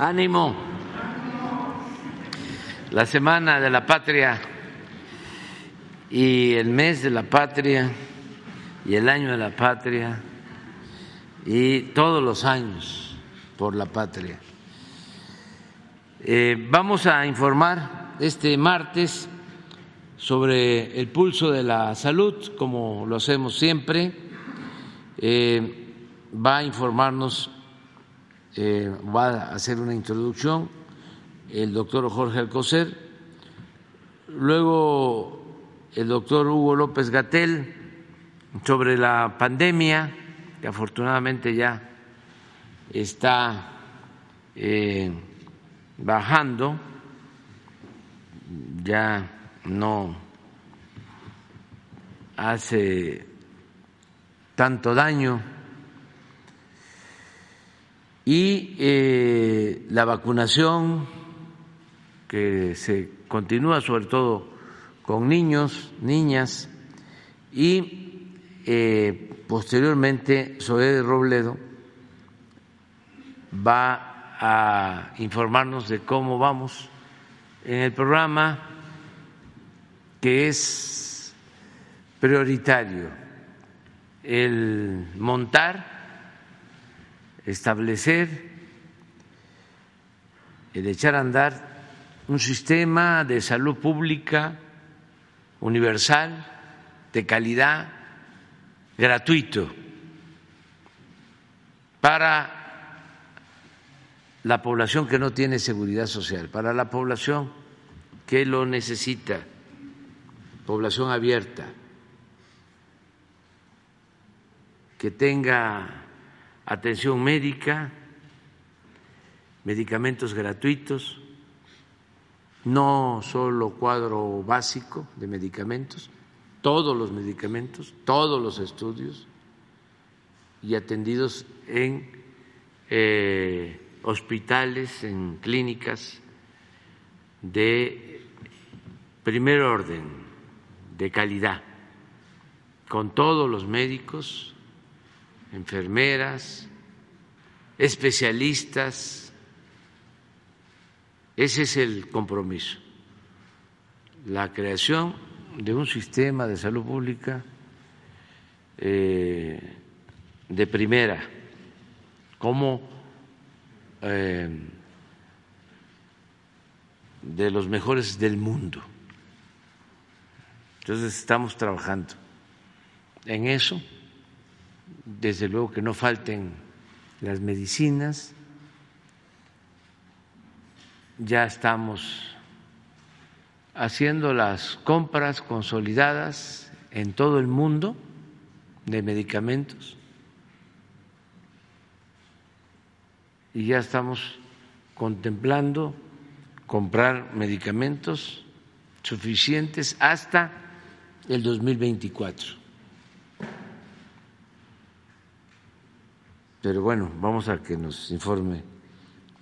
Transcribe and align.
Ánimo. 0.00 0.54
La 2.90 3.04
Semana 3.04 3.60
de 3.60 3.68
la 3.68 3.84
Patria 3.84 4.40
y 6.10 6.54
el 6.54 6.70
mes 6.70 7.02
de 7.02 7.10
la 7.10 7.24
patria 7.24 7.90
y 8.86 8.94
el 8.94 9.10
año 9.10 9.30
de 9.30 9.36
la 9.36 9.54
patria 9.54 10.22
y 11.44 11.82
todos 11.92 12.22
los 12.22 12.46
años 12.46 13.14
por 13.58 13.76
la 13.76 13.84
patria. 13.84 14.38
Eh, 16.20 16.66
vamos 16.70 17.06
a 17.06 17.26
informar 17.26 18.14
este 18.20 18.56
martes 18.56 19.28
sobre 20.16 20.98
el 20.98 21.08
pulso 21.08 21.50
de 21.50 21.62
la 21.62 21.94
salud, 21.94 22.56
como 22.56 23.04
lo 23.06 23.16
hacemos 23.16 23.58
siempre. 23.58 24.14
Eh, 25.18 25.92
va 26.34 26.56
a 26.56 26.64
informarnos, 26.64 27.50
eh, 28.56 28.92
va 29.14 29.28
a 29.28 29.54
hacer 29.54 29.78
una 29.78 29.94
introducción 29.94 30.68
el 31.52 31.72
doctor 31.72 32.08
Jorge 32.08 32.38
Alcocer, 32.38 32.96
luego 34.28 35.42
el 35.94 36.08
doctor 36.08 36.46
Hugo 36.46 36.76
López 36.76 37.10
Gatel 37.10 37.74
sobre 38.64 38.96
la 38.96 39.36
pandemia, 39.38 40.10
que 40.60 40.68
afortunadamente 40.68 41.54
ya 41.54 41.90
está 42.92 43.68
eh, 44.54 45.12
bajando, 45.98 46.78
ya 48.82 49.28
no 49.64 50.16
hace 52.36 53.26
tanto 54.54 54.94
daño 54.94 55.40
y 58.30 58.76
eh, 58.78 59.86
la 59.90 60.04
vacunación 60.04 61.04
que 62.28 62.76
se 62.76 63.10
continúa 63.26 63.80
sobre 63.80 64.06
todo 64.06 64.46
con 65.02 65.26
niños, 65.28 65.90
niñas 66.00 66.68
y 67.52 68.36
eh, 68.66 69.42
posteriormente 69.48 70.58
Zoé 70.60 71.02
Robledo 71.02 71.56
va 73.66 74.36
a 74.38 75.12
informarnos 75.18 75.88
de 75.88 75.98
cómo 75.98 76.38
vamos 76.38 76.88
en 77.64 77.80
el 77.80 77.92
programa 77.92 78.60
que 80.20 80.46
es 80.46 81.34
prioritario 82.20 83.08
el 84.22 85.08
montar, 85.18 85.99
establecer, 87.46 88.50
el 90.74 90.86
echar 90.86 91.14
a 91.14 91.20
andar 91.20 91.68
un 92.28 92.38
sistema 92.38 93.24
de 93.24 93.40
salud 93.40 93.76
pública 93.76 94.56
universal, 95.60 96.46
de 97.12 97.26
calidad, 97.26 97.88
gratuito, 98.96 99.72
para 102.00 102.60
la 104.44 104.62
población 104.62 105.08
que 105.08 105.18
no 105.18 105.32
tiene 105.32 105.58
seguridad 105.58 106.06
social, 106.06 106.48
para 106.48 106.72
la 106.72 106.88
población 106.88 107.52
que 108.26 108.46
lo 108.46 108.64
necesita, 108.64 109.40
población 110.66 111.10
abierta, 111.10 111.66
que 114.96 115.10
tenga 115.10 115.99
atención 116.70 117.20
médica, 117.20 117.90
medicamentos 119.64 120.34
gratuitos, 120.34 121.20
no 122.64 123.22
solo 123.24 123.70
cuadro 123.70 124.44
básico 124.44 125.08
de 125.16 125.26
medicamentos, 125.26 126.10
todos 126.62 126.96
los 126.96 127.10
medicamentos, 127.10 127.92
todos 128.04 128.40
los 128.40 128.60
estudios 128.60 129.26
y 130.62 130.76
atendidos 130.76 131.44
en 131.66 132.08
eh, 132.88 133.80
hospitales, 134.04 135.02
en 135.02 135.38
clínicas 135.40 136.20
de 137.42 138.22
primer 139.24 139.60
orden, 139.62 140.04
de 140.96 141.10
calidad, 141.10 141.64
con 142.88 143.10
todos 143.10 143.50
los 143.50 143.66
médicos, 143.66 144.54
enfermeras, 145.52 146.68
especialistas, 147.78 149.32
ese 151.36 151.62
es 151.62 151.76
el 151.76 152.08
compromiso, 152.08 152.78
la 154.26 154.52
creación 154.52 155.14
de 155.56 155.74
un 155.74 155.86
sistema 155.86 156.46
de 156.46 156.56
salud 156.56 156.84
pública 156.84 157.42
eh, 158.78 159.76
de 160.48 160.66
primera, 160.66 161.22
como 162.38 162.80
eh, 164.02 164.48
de 167.22 167.50
los 167.50 167.68
mejores 167.68 168.18
del 168.18 168.36
mundo. 168.36 168.82
Entonces 170.80 171.18
estamos 171.18 171.56
trabajando 171.56 172.14
en 173.26 173.46
eso, 173.46 173.80
desde 175.18 175.48
luego 175.48 175.70
que 175.70 175.82
no 175.82 175.94
falten 175.94 176.52
las 177.20 177.40
medicinas, 177.40 178.32
ya 181.18 181.44
estamos 181.44 182.36
haciendo 183.74 184.32
las 184.32 184.76
compras 184.84 185.42
consolidadas 185.42 186.70
en 186.90 187.12
todo 187.12 187.38
el 187.38 187.46
mundo 187.46 187.96
de 188.86 189.02
medicamentos 189.02 189.96
y 193.54 193.66
ya 193.66 193.78
estamos 193.78 194.38
contemplando 194.94 195.94
comprar 196.66 197.34
medicamentos 197.34 198.44
suficientes 199.02 199.96
hasta 199.98 200.52
el 201.28 201.42
2024. 201.42 202.59
Pero 206.62 206.82
bueno, 206.82 207.10
vamos 207.20 207.48
a 207.48 207.62
que 207.62 207.74
nos 207.74 208.10
informe 208.10 208.62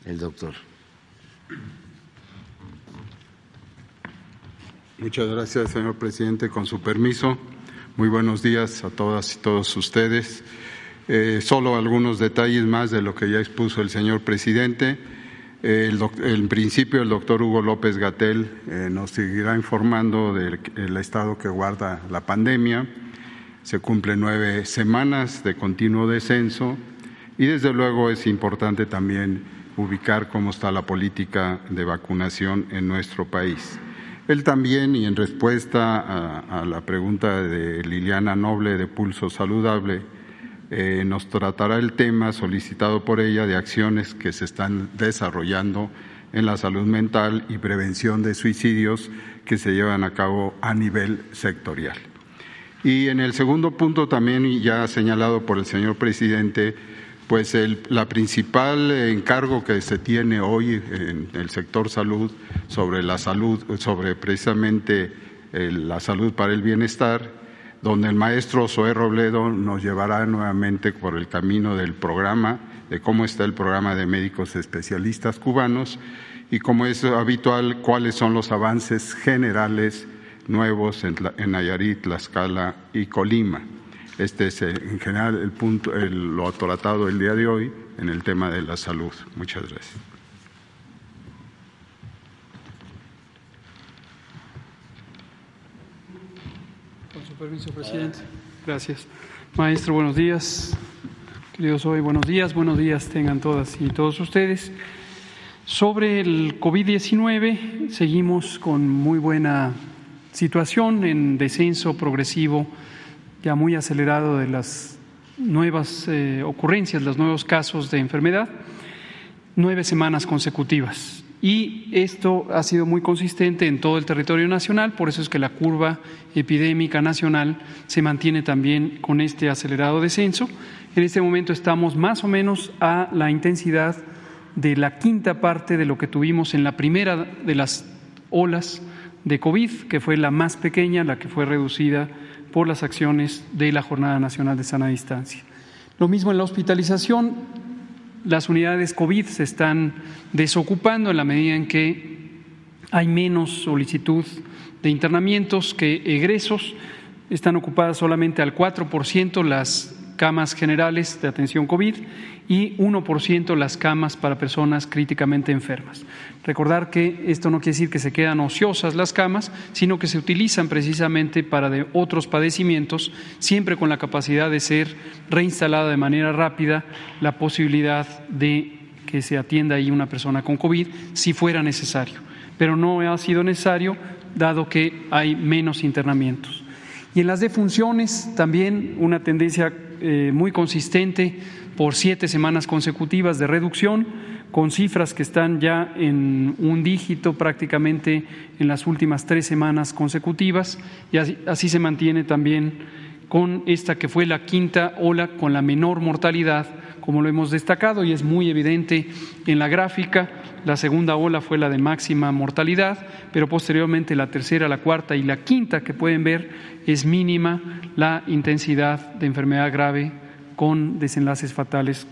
el 0.04 0.18
doctor. 0.18 0.54
Muchas 4.98 5.26
gracias, 5.26 5.70
señor 5.72 5.96
presidente. 5.96 6.48
Con 6.48 6.64
su 6.64 6.80
permiso, 6.80 7.36
muy 7.96 8.08
buenos 8.08 8.40
días 8.40 8.84
a 8.84 8.90
todas 8.90 9.34
y 9.34 9.38
todos 9.38 9.76
ustedes. 9.76 10.44
Eh, 11.08 11.40
solo 11.42 11.74
algunos 11.74 12.20
detalles 12.20 12.64
más 12.64 12.92
de 12.92 13.02
lo 13.02 13.16
que 13.16 13.28
ya 13.28 13.40
expuso 13.40 13.80
el 13.80 13.90
señor 13.90 14.20
presidente. 14.20 14.96
en 15.62 16.48
principio, 16.48 17.02
el 17.02 17.08
doctor 17.08 17.42
Hugo 17.42 17.62
López 17.62 17.98
Gatel 17.98 18.48
eh, 18.68 18.88
nos 18.92 19.10
seguirá 19.10 19.56
informando 19.56 20.32
del 20.32 20.96
estado 20.96 21.36
que 21.36 21.48
guarda 21.48 22.00
la 22.10 22.20
pandemia. 22.26 22.86
Se 23.64 23.80
cumplen 23.80 24.20
nueve 24.20 24.64
semanas 24.66 25.42
de 25.42 25.56
continuo 25.56 26.06
descenso 26.06 26.78
y, 27.38 27.46
desde 27.46 27.72
luego, 27.72 28.10
es 28.10 28.26
importante 28.26 28.84
también 28.84 29.44
ubicar 29.76 30.28
cómo 30.28 30.50
está 30.50 30.72
la 30.72 30.82
política 30.82 31.60
de 31.70 31.84
vacunación 31.84 32.66
en 32.70 32.88
nuestro 32.88 33.24
país. 33.24 33.78
Él 34.26 34.44
también, 34.44 34.94
y 34.94 35.06
en 35.06 35.16
respuesta 35.16 36.40
a, 36.40 36.66
la 36.66 36.82
pregunta 36.82 37.42
de 37.42 37.82
Liliana 37.82 38.36
Noble 38.36 38.76
de 38.76 38.86
Pulso 38.86 39.30
Saludable, 39.30 40.02
eh, 40.70 41.02
nos 41.06 41.30
tratará 41.30 41.78
el 41.78 41.94
tema 41.94 42.32
solicitado 42.32 43.06
por 43.06 43.20
ella 43.20 43.46
de 43.46 43.56
acciones 43.56 44.14
que 44.14 44.32
se 44.32 44.44
están 44.44 44.90
desarrollando 44.98 45.90
en 46.34 46.44
la 46.44 46.58
salud 46.58 46.84
mental 46.84 47.46
y 47.48 47.56
prevención 47.56 48.22
de 48.22 48.34
suicidios 48.34 49.10
que 49.46 49.56
se 49.56 49.72
llevan 49.72 50.04
a 50.04 50.12
cabo 50.12 50.54
a 50.60 50.74
nivel 50.74 51.22
sectorial. 51.32 51.96
Y 52.84 53.08
en 53.08 53.20
el 53.20 53.32
segundo 53.32 53.78
punto 53.78 54.08
también, 54.08 54.60
ya 54.60 54.86
señalado 54.88 55.46
por 55.46 55.56
el 55.56 55.64
señor 55.64 55.96
presidente, 55.96 56.74
pues 57.28 57.54
el 57.54 57.82
la 57.90 58.08
principal 58.08 58.90
encargo 58.90 59.62
que 59.62 59.80
se 59.82 59.98
tiene 59.98 60.40
hoy 60.40 60.82
en 60.90 61.28
el 61.34 61.50
sector 61.50 61.90
salud 61.90 62.32
sobre 62.68 63.02
la 63.02 63.18
salud, 63.18 63.62
sobre 63.78 64.16
precisamente 64.16 65.12
la 65.52 66.00
salud 66.00 66.32
para 66.32 66.52
el 66.54 66.62
bienestar, 66.62 67.30
donde 67.82 68.08
el 68.08 68.14
maestro 68.14 68.66
Zoé 68.66 68.94
Robledo 68.94 69.50
nos 69.50 69.82
llevará 69.82 70.26
nuevamente 70.26 70.92
por 70.92 71.16
el 71.16 71.28
camino 71.28 71.76
del 71.76 71.94
programa, 71.94 72.58
de 72.90 73.00
cómo 73.00 73.24
está 73.24 73.44
el 73.44 73.54
programa 73.54 73.94
de 73.94 74.06
médicos 74.06 74.56
especialistas 74.56 75.38
cubanos 75.38 75.98
y 76.50 76.60
como 76.60 76.86
es 76.86 77.04
habitual, 77.04 77.82
cuáles 77.82 78.14
son 78.14 78.32
los 78.32 78.50
avances 78.50 79.14
generales 79.14 80.08
nuevos 80.48 81.04
en, 81.04 81.14
en 81.36 81.50
Nayarit, 81.50 82.02
Tlaxcala 82.02 82.74
y 82.94 83.06
Colima. 83.06 83.60
Este 84.18 84.48
es 84.48 84.60
eh, 84.62 84.70
en 84.70 84.98
general 84.98 85.38
el 85.40 85.52
punto, 85.52 85.94
el, 85.94 86.34
lo 86.34 86.48
atoratado 86.48 87.06
del 87.06 87.20
día 87.20 87.34
de 87.34 87.46
hoy 87.46 87.72
en 87.98 88.08
el 88.08 88.24
tema 88.24 88.50
de 88.50 88.62
la 88.62 88.76
salud. 88.76 89.12
Muchas 89.36 89.62
gracias. 89.62 89.94
Con 97.12 97.24
su 97.24 97.32
permiso, 97.34 97.70
presidente. 97.70 98.18
Gracias. 98.66 99.06
Maestro, 99.56 99.94
buenos 99.94 100.16
días. 100.16 100.76
Queridos 101.56 101.86
hoy, 101.86 102.00
buenos 102.00 102.26
días. 102.26 102.54
Buenos 102.54 102.76
días 102.76 103.08
tengan 103.08 103.38
todas 103.38 103.80
y 103.80 103.86
todos 103.88 104.18
ustedes. 104.18 104.72
Sobre 105.64 106.18
el 106.20 106.58
COVID-19, 106.58 107.90
seguimos 107.90 108.58
con 108.58 108.88
muy 108.88 109.20
buena 109.20 109.74
situación 110.32 111.04
en 111.04 111.38
descenso 111.38 111.96
progresivo 111.96 112.66
ya 113.42 113.54
muy 113.54 113.74
acelerado 113.74 114.38
de 114.38 114.48
las 114.48 114.98
nuevas 115.36 116.06
eh, 116.08 116.42
ocurrencias, 116.44 117.02
los 117.02 117.18
nuevos 117.18 117.44
casos 117.44 117.90
de 117.90 117.98
enfermedad, 117.98 118.48
nueve 119.56 119.84
semanas 119.84 120.26
consecutivas. 120.26 121.24
Y 121.40 121.88
esto 121.92 122.48
ha 122.52 122.64
sido 122.64 122.84
muy 122.84 123.00
consistente 123.00 123.68
en 123.68 123.80
todo 123.80 123.96
el 123.96 124.04
territorio 124.04 124.48
nacional, 124.48 124.92
por 124.92 125.08
eso 125.08 125.22
es 125.22 125.28
que 125.28 125.38
la 125.38 125.50
curva 125.50 126.00
epidémica 126.34 127.00
nacional 127.00 127.58
se 127.86 128.02
mantiene 128.02 128.42
también 128.42 128.98
con 129.00 129.20
este 129.20 129.48
acelerado 129.48 130.00
descenso. 130.00 130.48
En 130.96 131.04
este 131.04 131.20
momento 131.20 131.52
estamos 131.52 131.94
más 131.94 132.24
o 132.24 132.28
menos 132.28 132.72
a 132.80 133.08
la 133.12 133.30
intensidad 133.30 133.96
de 134.56 134.76
la 134.76 134.98
quinta 134.98 135.40
parte 135.40 135.76
de 135.76 135.86
lo 135.86 135.96
que 135.96 136.08
tuvimos 136.08 136.54
en 136.54 136.64
la 136.64 136.76
primera 136.76 137.16
de 137.46 137.54
las 137.54 137.84
olas 138.30 138.82
de 139.22 139.38
COVID, 139.38 139.70
que 139.88 140.00
fue 140.00 140.16
la 140.16 140.32
más 140.32 140.56
pequeña, 140.56 141.04
la 141.04 141.20
que 141.20 141.28
fue 141.28 141.44
reducida 141.44 142.08
por 142.58 142.66
las 142.66 142.82
acciones 142.82 143.44
de 143.52 143.70
la 143.70 143.82
Jornada 143.82 144.18
Nacional 144.18 144.56
de 144.56 144.64
Sana 144.64 144.88
Distancia. 144.88 145.44
Lo 146.00 146.08
mismo 146.08 146.32
en 146.32 146.38
la 146.38 146.42
hospitalización, 146.42 147.36
las 148.24 148.48
unidades 148.48 148.94
COVID 148.94 149.26
se 149.26 149.44
están 149.44 149.94
desocupando 150.32 151.12
en 151.12 151.18
la 151.18 151.22
medida 151.22 151.54
en 151.54 151.68
que 151.68 152.18
hay 152.90 153.06
menos 153.06 153.62
solicitud 153.62 154.24
de 154.82 154.90
internamientos 154.90 155.72
que 155.72 156.02
egresos. 156.16 156.74
Están 157.30 157.54
ocupadas 157.54 157.98
solamente 157.98 158.42
al 158.42 158.56
4% 158.56 159.44
las 159.44 159.96
camas 160.16 160.54
generales 160.54 161.22
de 161.22 161.28
atención 161.28 161.68
COVID 161.68 161.94
y 162.48 162.76
1% 162.78 163.54
las 163.54 163.76
camas 163.76 164.16
para 164.16 164.36
personas 164.36 164.88
críticamente 164.88 165.52
enfermas. 165.52 166.04
Recordar 166.48 166.88
que 166.88 167.24
esto 167.26 167.50
no 167.50 167.60
quiere 167.60 167.72
decir 167.72 167.90
que 167.90 167.98
se 167.98 168.10
quedan 168.10 168.40
ociosas 168.40 168.94
las 168.94 169.12
camas, 169.12 169.52
sino 169.74 169.98
que 169.98 170.06
se 170.06 170.16
utilizan 170.16 170.68
precisamente 170.68 171.44
para 171.44 171.70
otros 171.92 172.26
padecimientos, 172.26 173.12
siempre 173.38 173.76
con 173.76 173.90
la 173.90 173.98
capacidad 173.98 174.50
de 174.50 174.58
ser 174.58 174.96
reinstalada 175.28 175.90
de 175.90 175.98
manera 175.98 176.32
rápida 176.32 176.86
la 177.20 177.36
posibilidad 177.36 178.26
de 178.30 178.78
que 179.04 179.20
se 179.20 179.36
atienda 179.36 179.74
ahí 179.74 179.90
una 179.90 180.06
persona 180.06 180.40
con 180.40 180.56
COVID 180.56 180.86
si 181.12 181.34
fuera 181.34 181.62
necesario. 181.62 182.18
Pero 182.56 182.76
no 182.76 183.02
ha 183.02 183.18
sido 183.18 183.44
necesario 183.44 183.98
dado 184.34 184.70
que 184.70 185.06
hay 185.10 185.36
menos 185.36 185.84
internamientos. 185.84 186.64
Y 187.14 187.20
en 187.20 187.26
las 187.26 187.40
defunciones 187.40 188.34
también 188.36 188.96
una 189.00 189.22
tendencia 189.22 189.70
eh, 190.00 190.30
muy 190.32 190.50
consistente 190.52 191.40
por 191.76 191.94
siete 191.94 192.26
semanas 192.26 192.66
consecutivas 192.66 193.38
de 193.38 193.46
reducción, 193.46 194.06
con 194.50 194.70
cifras 194.70 195.14
que 195.14 195.22
están 195.22 195.60
ya 195.60 195.92
en 195.96 196.54
un 196.58 196.82
dígito 196.82 197.34
prácticamente 197.34 198.24
en 198.58 198.68
las 198.68 198.86
últimas 198.86 199.26
tres 199.26 199.46
semanas 199.46 199.92
consecutivas, 199.92 200.78
y 201.12 201.18
así, 201.18 201.68
se 201.68 201.78
mantiene 201.78 202.24
también 202.24 202.72
con 203.28 203.62
esta 203.66 203.96
que 203.96 204.08
fue 204.08 204.24
la 204.24 204.46
quinta 204.46 204.94
ola 204.98 205.28
con 205.28 205.52
la 205.52 205.60
menor 205.60 206.00
mortalidad, 206.00 206.66
como 207.00 207.22
lo 207.22 207.28
hemos 207.28 207.50
destacado, 207.50 208.04
y 208.04 208.12
es 208.12 208.22
muy 208.22 208.50
evidente 208.50 209.08
en 209.46 209.58
la 209.58 209.68
gráfica. 209.68 210.28
La 210.64 210.76
segunda 210.76 211.16
ola 211.16 211.40
fue 211.40 211.56
la 211.56 211.70
de 211.70 211.78
máxima 211.78 212.32
mortalidad, 212.32 213.06
pero 213.32 213.48
posteriormente 213.48 214.16
la 214.16 214.30
tercera, 214.30 214.68
la 214.68 214.78
cuarta 214.78 215.14
y 215.14 215.22
la 215.22 215.38
quinta 215.38 215.82
que 215.82 215.94
pueden 215.94 216.24
ver 216.24 216.50
es 216.86 217.04
mínima 217.04 217.80
la 217.96 218.24
intensidad 218.26 219.14
de 219.14 219.26
enfermedad 219.26 219.72
grave 219.72 220.12
con 220.56 220.98
desenlaces 220.98 221.52
fatales 221.52 222.06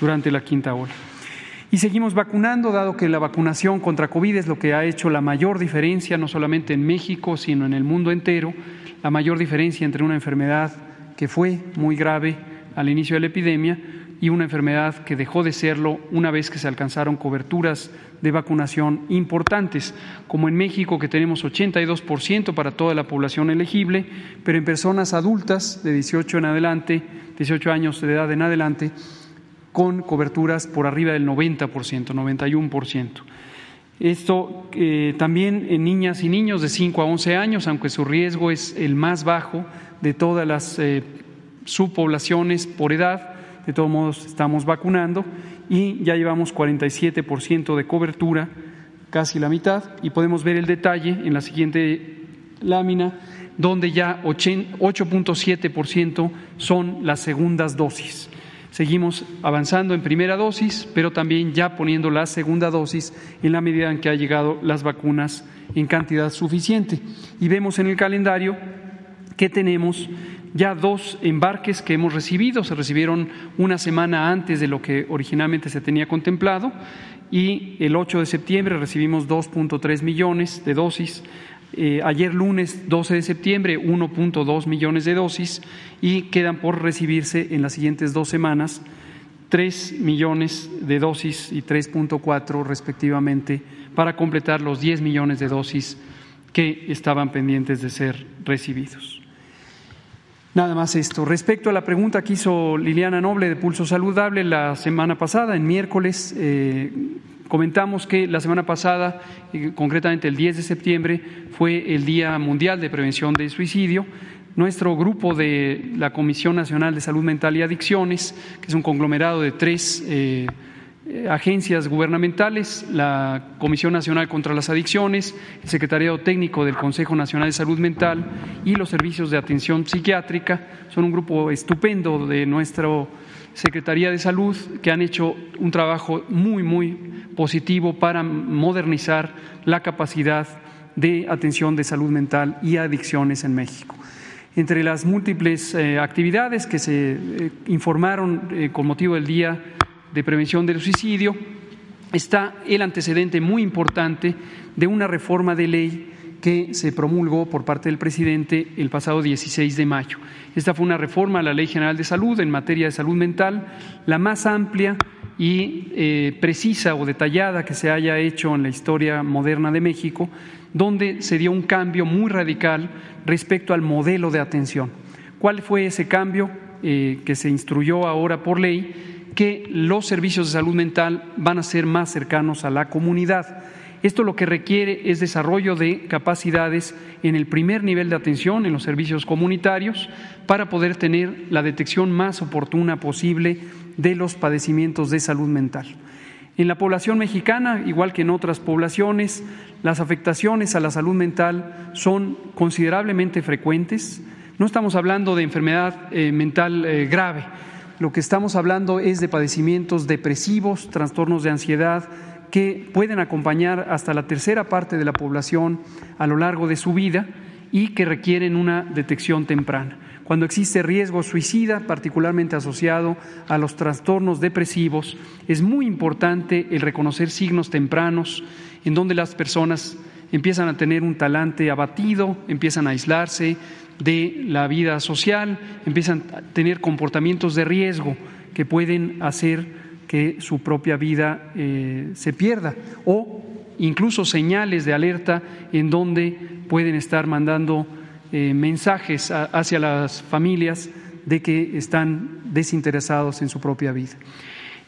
durante 0.00 0.30
la 0.30 0.42
quinta 0.42 0.74
ola. 0.74 0.92
Y 1.72 1.78
seguimos 1.78 2.12
vacunando, 2.12 2.70
dado 2.70 2.98
que 2.98 3.08
la 3.08 3.18
vacunación 3.18 3.80
contra 3.80 4.08
COVID 4.08 4.36
es 4.36 4.46
lo 4.46 4.58
que 4.58 4.74
ha 4.74 4.84
hecho 4.84 5.08
la 5.08 5.22
mayor 5.22 5.58
diferencia, 5.58 6.18
no 6.18 6.28
solamente 6.28 6.74
en 6.74 6.86
México, 6.86 7.38
sino 7.38 7.64
en 7.64 7.72
el 7.72 7.82
mundo 7.82 8.10
entero, 8.10 8.52
la 9.02 9.10
mayor 9.10 9.38
diferencia 9.38 9.86
entre 9.86 10.04
una 10.04 10.12
enfermedad 10.12 10.70
que 11.16 11.28
fue 11.28 11.60
muy 11.76 11.96
grave 11.96 12.36
al 12.76 12.90
inicio 12.90 13.16
de 13.16 13.20
la 13.20 13.28
epidemia 13.28 13.78
y 14.20 14.28
una 14.28 14.44
enfermedad 14.44 15.02
que 15.04 15.16
dejó 15.16 15.42
de 15.42 15.54
serlo 15.54 15.98
una 16.10 16.30
vez 16.30 16.50
que 16.50 16.58
se 16.58 16.68
alcanzaron 16.68 17.16
coberturas 17.16 17.90
de 18.20 18.30
vacunación 18.30 19.06
importantes, 19.08 19.94
como 20.28 20.50
en 20.50 20.56
México 20.56 20.98
que 20.98 21.08
tenemos 21.08 21.42
82% 21.42 22.52
para 22.52 22.72
toda 22.72 22.94
la 22.94 23.08
población 23.08 23.48
elegible, 23.48 24.04
pero 24.44 24.58
en 24.58 24.66
personas 24.66 25.14
adultas 25.14 25.82
de 25.82 25.94
18 25.94 26.36
en 26.36 26.44
adelante, 26.44 27.02
18 27.38 27.72
años 27.72 27.98
de 28.02 28.12
edad 28.12 28.30
en 28.30 28.42
adelante, 28.42 28.90
con 29.72 30.02
coberturas 30.02 30.66
por 30.66 30.86
arriba 30.86 31.12
del 31.12 31.26
90%, 31.26 31.70
91%. 31.70 33.08
Esto 34.00 34.68
eh, 34.72 35.14
también 35.16 35.66
en 35.70 35.84
niñas 35.84 36.22
y 36.22 36.28
niños 36.28 36.60
de 36.60 36.68
5 36.68 37.02
a 37.02 37.04
11 37.04 37.36
años, 37.36 37.68
aunque 37.68 37.88
su 37.88 38.04
riesgo 38.04 38.50
es 38.50 38.76
el 38.76 38.94
más 38.94 39.24
bajo 39.24 39.64
de 40.00 40.12
todas 40.12 40.46
las 40.46 40.78
eh, 40.78 41.02
subpoblaciones 41.64 42.66
por 42.66 42.92
edad, 42.92 43.34
de 43.66 43.72
todos 43.72 43.88
modos 43.88 44.26
estamos 44.26 44.64
vacunando 44.64 45.24
y 45.68 46.02
ya 46.02 46.16
llevamos 46.16 46.52
47% 46.54 47.76
de 47.76 47.86
cobertura, 47.86 48.48
casi 49.10 49.38
la 49.38 49.48
mitad, 49.48 49.84
y 50.02 50.10
podemos 50.10 50.42
ver 50.42 50.56
el 50.56 50.66
detalle 50.66 51.10
en 51.10 51.32
la 51.32 51.40
siguiente 51.40 52.24
lámina, 52.60 53.20
donde 53.56 53.92
ya 53.92 54.20
8.7% 54.24 56.30
son 56.56 57.06
las 57.06 57.20
segundas 57.20 57.76
dosis. 57.76 58.28
Seguimos 58.72 59.26
avanzando 59.42 59.92
en 59.92 60.00
primera 60.00 60.38
dosis, 60.38 60.88
pero 60.94 61.10
también 61.10 61.52
ya 61.52 61.76
poniendo 61.76 62.08
la 62.08 62.24
segunda 62.24 62.70
dosis 62.70 63.12
en 63.42 63.52
la 63.52 63.60
medida 63.60 63.90
en 63.90 64.00
que 64.00 64.08
ha 64.08 64.14
llegado 64.14 64.58
las 64.62 64.82
vacunas 64.82 65.44
en 65.74 65.86
cantidad 65.86 66.30
suficiente. 66.30 66.98
Y 67.38 67.48
vemos 67.48 67.78
en 67.78 67.88
el 67.88 67.96
calendario 67.96 68.56
que 69.36 69.50
tenemos 69.50 70.08
ya 70.54 70.74
dos 70.74 71.18
embarques 71.20 71.82
que 71.82 71.92
hemos 71.92 72.14
recibido, 72.14 72.64
se 72.64 72.74
recibieron 72.74 73.28
una 73.58 73.76
semana 73.76 74.30
antes 74.30 74.58
de 74.58 74.68
lo 74.68 74.80
que 74.80 75.04
originalmente 75.10 75.68
se 75.68 75.82
tenía 75.82 76.08
contemplado 76.08 76.72
y 77.30 77.76
el 77.78 77.94
8 77.94 78.20
de 78.20 78.26
septiembre 78.26 78.78
recibimos 78.78 79.28
2.3 79.28 80.02
millones 80.02 80.64
de 80.64 80.74
dosis. 80.74 81.22
Eh, 81.74 82.00
ayer 82.04 82.34
lunes 82.34 82.88
12 82.88 83.14
de 83.14 83.22
septiembre 83.22 83.78
1.2 83.78 84.66
millones 84.66 85.04
de 85.04 85.14
dosis 85.14 85.62
y 86.00 86.22
quedan 86.22 86.56
por 86.56 86.82
recibirse 86.82 87.54
en 87.54 87.62
las 87.62 87.72
siguientes 87.72 88.12
dos 88.12 88.28
semanas 88.28 88.82
3 89.52 90.00
millones 90.00 90.70
de 90.80 90.98
dosis 90.98 91.52
y 91.52 91.62
3.4 91.62 92.64
respectivamente 92.64 93.62
para 93.94 94.16
completar 94.16 94.62
los 94.62 94.80
10 94.80 95.02
millones 95.02 95.40
de 95.40 95.48
dosis 95.48 95.98
que 96.54 96.86
estaban 96.88 97.32
pendientes 97.32 97.82
de 97.82 97.90
ser 97.90 98.26
recibidos. 98.44 99.20
Nada 100.54 100.74
más 100.74 100.96
esto. 100.96 101.24
Respecto 101.24 101.70
a 101.70 101.72
la 101.72 101.84
pregunta 101.84 102.22
que 102.22 102.34
hizo 102.34 102.76
Liliana 102.76 103.20
Noble 103.20 103.48
de 103.48 103.56
Pulso 103.56 103.86
Saludable 103.86 104.44
la 104.44 104.76
semana 104.76 105.16
pasada, 105.16 105.56
en 105.56 105.66
miércoles, 105.66 106.34
eh, 106.36 106.90
comentamos 107.52 108.06
que 108.06 108.26
la 108.26 108.40
semana 108.40 108.64
pasada, 108.64 109.20
eh, 109.52 109.72
concretamente 109.74 110.26
el 110.26 110.36
10 110.36 110.56
de 110.56 110.62
septiembre, 110.62 111.20
fue 111.50 111.94
el 111.94 112.06
Día 112.06 112.38
Mundial 112.38 112.80
de 112.80 112.88
Prevención 112.88 113.34
del 113.34 113.50
Suicidio. 113.50 114.06
Nuestro 114.56 114.96
grupo 114.96 115.34
de 115.34 115.92
la 115.98 116.14
Comisión 116.14 116.56
Nacional 116.56 116.94
de 116.94 117.02
Salud 117.02 117.22
Mental 117.22 117.54
y 117.54 117.60
Adicciones, 117.60 118.34
que 118.62 118.68
es 118.68 118.74
un 118.74 118.80
conglomerado 118.80 119.42
de 119.42 119.52
tres 119.52 120.02
eh, 120.08 120.46
eh, 121.06 121.28
agencias 121.28 121.88
gubernamentales, 121.88 122.86
la 122.90 123.48
Comisión 123.58 123.92
Nacional 123.92 124.28
contra 124.28 124.54
las 124.54 124.70
Adicciones, 124.70 125.34
el 125.62 125.68
Secretariado 125.68 126.20
Técnico 126.20 126.64
del 126.64 126.76
Consejo 126.76 127.14
Nacional 127.14 127.48
de 127.48 127.52
Salud 127.52 127.78
Mental 127.78 128.24
y 128.64 128.76
los 128.76 128.88
servicios 128.88 129.30
de 129.30 129.36
atención 129.36 129.86
psiquiátrica. 129.86 130.68
Son 130.88 131.04
un 131.04 131.12
grupo 131.12 131.50
estupendo 131.50 132.26
de 132.26 132.46
nuestra 132.46 132.88
Secretaría 133.54 134.10
de 134.10 134.18
Salud 134.18 134.56
que 134.80 134.90
han 134.90 135.02
hecho 135.02 135.36
un 135.58 135.70
trabajo 135.70 136.24
muy, 136.28 136.62
muy 136.62 136.92
positivo 137.36 137.98
para 137.98 138.22
modernizar 138.22 139.34
la 139.64 139.80
capacidad 139.80 140.46
de 140.96 141.26
atención 141.28 141.76
de 141.76 141.84
salud 141.84 142.10
mental 142.10 142.58
y 142.62 142.76
adicciones 142.76 143.44
en 143.44 143.54
México. 143.54 143.96
Entre 144.54 144.82
las 144.82 145.04
múltiples 145.04 145.74
eh, 145.74 145.98
actividades 145.98 146.66
que 146.66 146.78
se 146.78 147.12
eh, 147.12 147.50
informaron 147.68 148.70
con 148.72 148.86
motivo 148.86 149.14
del 149.14 149.26
Día 149.26 149.58
de 150.12 150.24
Prevención 150.24 150.66
del 150.66 150.80
Suicidio, 150.80 151.34
está 152.12 152.54
el 152.66 152.82
antecedente 152.82 153.40
muy 153.40 153.62
importante 153.62 154.34
de 154.76 154.86
una 154.86 155.06
reforma 155.06 155.54
de 155.54 155.68
ley 155.68 156.11
que 156.42 156.74
se 156.74 156.92
promulgó 156.92 157.46
por 157.46 157.64
parte 157.64 157.88
del 157.88 157.98
presidente 157.98 158.66
el 158.76 158.90
pasado 158.90 159.22
16 159.22 159.76
de 159.76 159.86
mayo. 159.86 160.18
Esta 160.56 160.74
fue 160.74 160.84
una 160.84 160.98
reforma 160.98 161.38
a 161.38 161.42
la 161.42 161.54
Ley 161.54 161.68
General 161.68 161.96
de 161.96 162.04
Salud 162.04 162.38
en 162.40 162.50
materia 162.50 162.86
de 162.86 162.92
salud 162.92 163.14
mental, 163.14 163.68
la 164.04 164.18
más 164.18 164.44
amplia 164.44 164.96
y 165.38 165.92
eh, 165.94 166.36
precisa 166.40 166.96
o 166.96 167.06
detallada 167.06 167.64
que 167.64 167.74
se 167.74 167.90
haya 167.90 168.18
hecho 168.18 168.54
en 168.54 168.64
la 168.64 168.68
historia 168.68 169.22
moderna 169.22 169.70
de 169.70 169.80
México, 169.80 170.28
donde 170.74 171.22
se 171.22 171.38
dio 171.38 171.52
un 171.52 171.62
cambio 171.62 172.04
muy 172.04 172.28
radical 172.28 172.90
respecto 173.24 173.72
al 173.72 173.80
modelo 173.80 174.30
de 174.30 174.40
atención. 174.40 174.90
¿Cuál 175.38 175.62
fue 175.62 175.86
ese 175.86 176.08
cambio 176.08 176.50
eh, 176.82 177.20
que 177.24 177.36
se 177.36 177.48
instruyó 177.50 178.06
ahora 178.06 178.42
por 178.42 178.58
ley? 178.58 179.30
Que 179.36 179.64
los 179.70 180.06
servicios 180.06 180.48
de 180.48 180.58
salud 180.58 180.74
mental 180.74 181.32
van 181.36 181.58
a 181.58 181.62
ser 181.62 181.86
más 181.86 182.12
cercanos 182.12 182.64
a 182.64 182.70
la 182.70 182.88
comunidad. 182.88 183.64
Esto 184.02 184.24
lo 184.24 184.34
que 184.34 184.46
requiere 184.46 185.10
es 185.10 185.20
desarrollo 185.20 185.76
de 185.76 186.06
capacidades 186.06 186.94
en 187.22 187.36
el 187.36 187.46
primer 187.46 187.84
nivel 187.84 188.10
de 188.10 188.16
atención, 188.16 188.66
en 188.66 188.72
los 188.72 188.82
servicios 188.82 189.24
comunitarios, 189.24 190.08
para 190.46 190.68
poder 190.68 190.96
tener 190.96 191.46
la 191.50 191.62
detección 191.62 192.10
más 192.10 192.42
oportuna 192.42 192.98
posible 192.98 193.58
de 193.96 194.16
los 194.16 194.34
padecimientos 194.34 195.10
de 195.10 195.20
salud 195.20 195.48
mental. 195.48 195.86
En 196.56 196.66
la 196.68 196.78
población 196.78 197.18
mexicana, 197.18 197.84
igual 197.86 198.12
que 198.12 198.22
en 198.22 198.30
otras 198.30 198.58
poblaciones, 198.58 199.44
las 199.84 200.00
afectaciones 200.00 200.74
a 200.74 200.80
la 200.80 200.90
salud 200.90 201.14
mental 201.14 201.90
son 201.92 202.36
considerablemente 202.54 203.40
frecuentes. 203.40 204.20
No 204.58 204.66
estamos 204.66 204.96
hablando 204.96 205.36
de 205.36 205.44
enfermedad 205.44 206.08
eh, 206.10 206.32
mental 206.32 206.84
eh, 206.84 207.06
grave, 207.06 207.44
lo 208.02 208.10
que 208.10 208.18
estamos 208.18 208.56
hablando 208.56 208.98
es 208.98 209.20
de 209.20 209.28
padecimientos 209.28 210.08
depresivos, 210.08 210.90
trastornos 210.90 211.44
de 211.44 211.50
ansiedad, 211.50 212.08
que 212.52 212.86
pueden 212.92 213.18
acompañar 213.18 213.88
hasta 213.90 214.12
la 214.12 214.26
tercera 214.26 214.68
parte 214.68 214.98
de 214.98 215.06
la 215.06 215.14
población 215.14 215.80
a 216.18 216.26
lo 216.26 216.36
largo 216.36 216.68
de 216.68 216.76
su 216.76 216.92
vida 216.92 217.26
y 217.72 217.88
que 217.88 218.04
requieren 218.04 218.56
una 218.56 218.82
detección 218.82 219.46
temprana. 219.46 219.96
Cuando 220.24 220.44
existe 220.44 220.82
riesgo 220.82 221.22
suicida, 221.22 221.80
particularmente 221.80 222.54
asociado 222.54 223.16
a 223.48 223.56
los 223.56 223.74
trastornos 223.76 224.38
depresivos, 224.38 225.16
es 225.48 225.62
muy 225.62 225.86
importante 225.86 226.68
el 226.70 226.82
reconocer 226.82 227.30
signos 227.30 227.70
tempranos 227.70 228.44
en 228.84 228.92
donde 228.92 229.14
las 229.14 229.34
personas 229.34 229.96
empiezan 230.30 230.68
a 230.68 230.76
tener 230.76 231.02
un 231.02 231.16
talante 231.16 231.70
abatido, 231.70 232.36
empiezan 232.48 232.86
a 232.86 232.90
aislarse 232.90 233.56
de 233.98 234.44
la 234.46 234.68
vida 234.68 235.00
social, 235.00 235.58
empiezan 235.86 236.22
a 236.36 236.42
tener 236.42 236.82
comportamientos 236.82 237.54
de 237.54 237.64
riesgo 237.64 238.14
que 238.52 238.66
pueden 238.66 239.22
hacer 239.22 239.81
que 240.12 240.42
su 240.42 240.58
propia 240.58 240.98
vida 240.98 241.52
eh, 241.56 242.10
se 242.12 242.34
pierda 242.34 242.74
o 243.06 243.42
incluso 243.78 244.26
señales 244.26 244.84
de 244.84 244.92
alerta 244.92 245.42
en 245.72 245.88
donde 245.88 246.36
pueden 246.68 246.96
estar 246.96 247.26
mandando 247.26 247.86
eh, 248.30 248.52
mensajes 248.52 249.30
hacia 249.30 249.78
las 249.78 250.20
familias 250.20 250.90
de 251.24 251.40
que 251.40 251.78
están 251.78 252.42
desinteresados 252.44 253.40
en 253.40 253.48
su 253.48 253.58
propia 253.58 253.92
vida. 253.92 254.18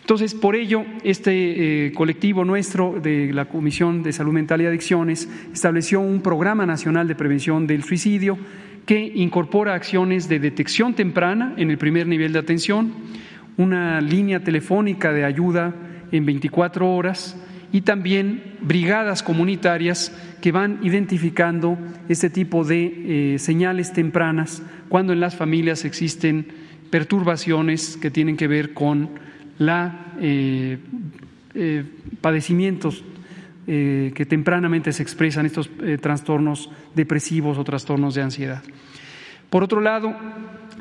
Entonces, 0.03 0.35
por 0.35 0.57
ello, 0.57 0.85
este 1.05 1.87
eh, 1.87 1.93
colectivo 1.93 2.45
nuestro 2.45 3.01
de 3.03 3.33
la 3.33 3.47
Comisión 3.47 4.03
de 4.03 4.13
Salud 4.13 4.35
Mental 4.35 4.61
y 4.61 4.67
Adicciones 4.67 5.27
estableció 5.55 6.01
un 6.01 6.21
programa 6.21 6.67
nacional 6.67 7.09
de 7.09 7.15
prevención 7.15 7.67
del 7.67 7.83
suicidio 7.83 8.37
que 8.85 9.01
incorpora 9.15 9.73
acciones 9.73 10.29
de 10.29 10.39
detección 10.39 10.93
temprana 10.93 11.55
en 11.57 11.71
el 11.71 11.79
primer 11.79 12.07
nivel 12.07 12.35
de 12.35 12.41
atención, 12.41 12.93
una 13.57 14.01
línea 14.01 14.43
telefónica 14.43 15.13
de 15.13 15.25
ayuda 15.25 15.75
en 16.13 16.27
24 16.27 16.91
horas 16.91 17.37
y 17.73 17.81
también 17.81 18.55
brigadas 18.61 19.23
comunitarias 19.23 20.13
que 20.41 20.53
van 20.53 20.79
identificando 20.83 21.77
este 22.09 22.31
tipo 22.31 22.63
de 22.63 23.35
eh, 23.35 23.39
señales 23.41 23.93
tempranas 23.93 24.63
cuando 24.89 25.13
en 25.13 25.19
las 25.19 25.35
familias 25.35 25.85
existen 25.85 26.47
perturbaciones 26.91 27.97
que 27.97 28.13
tienen 28.13 28.37
que 28.37 28.47
ver 28.47 28.75
con 28.75 29.11
la 29.59 30.13
eh, 30.21 30.79
eh, 31.55 31.85
padecimientos 32.21 33.05
que 33.67 34.27
tempranamente 34.29 34.93
se 34.93 35.03
expresan 35.03 35.47
estos 35.47 35.71
trastornos 36.03 36.71
depresivos 36.95 37.57
o 37.57 37.65
trastornos 37.65 38.15
de 38.15 38.21
ansiedad. 38.21 38.63
Por 39.49 39.65
otro 39.65 39.81
lado, 39.81 40.15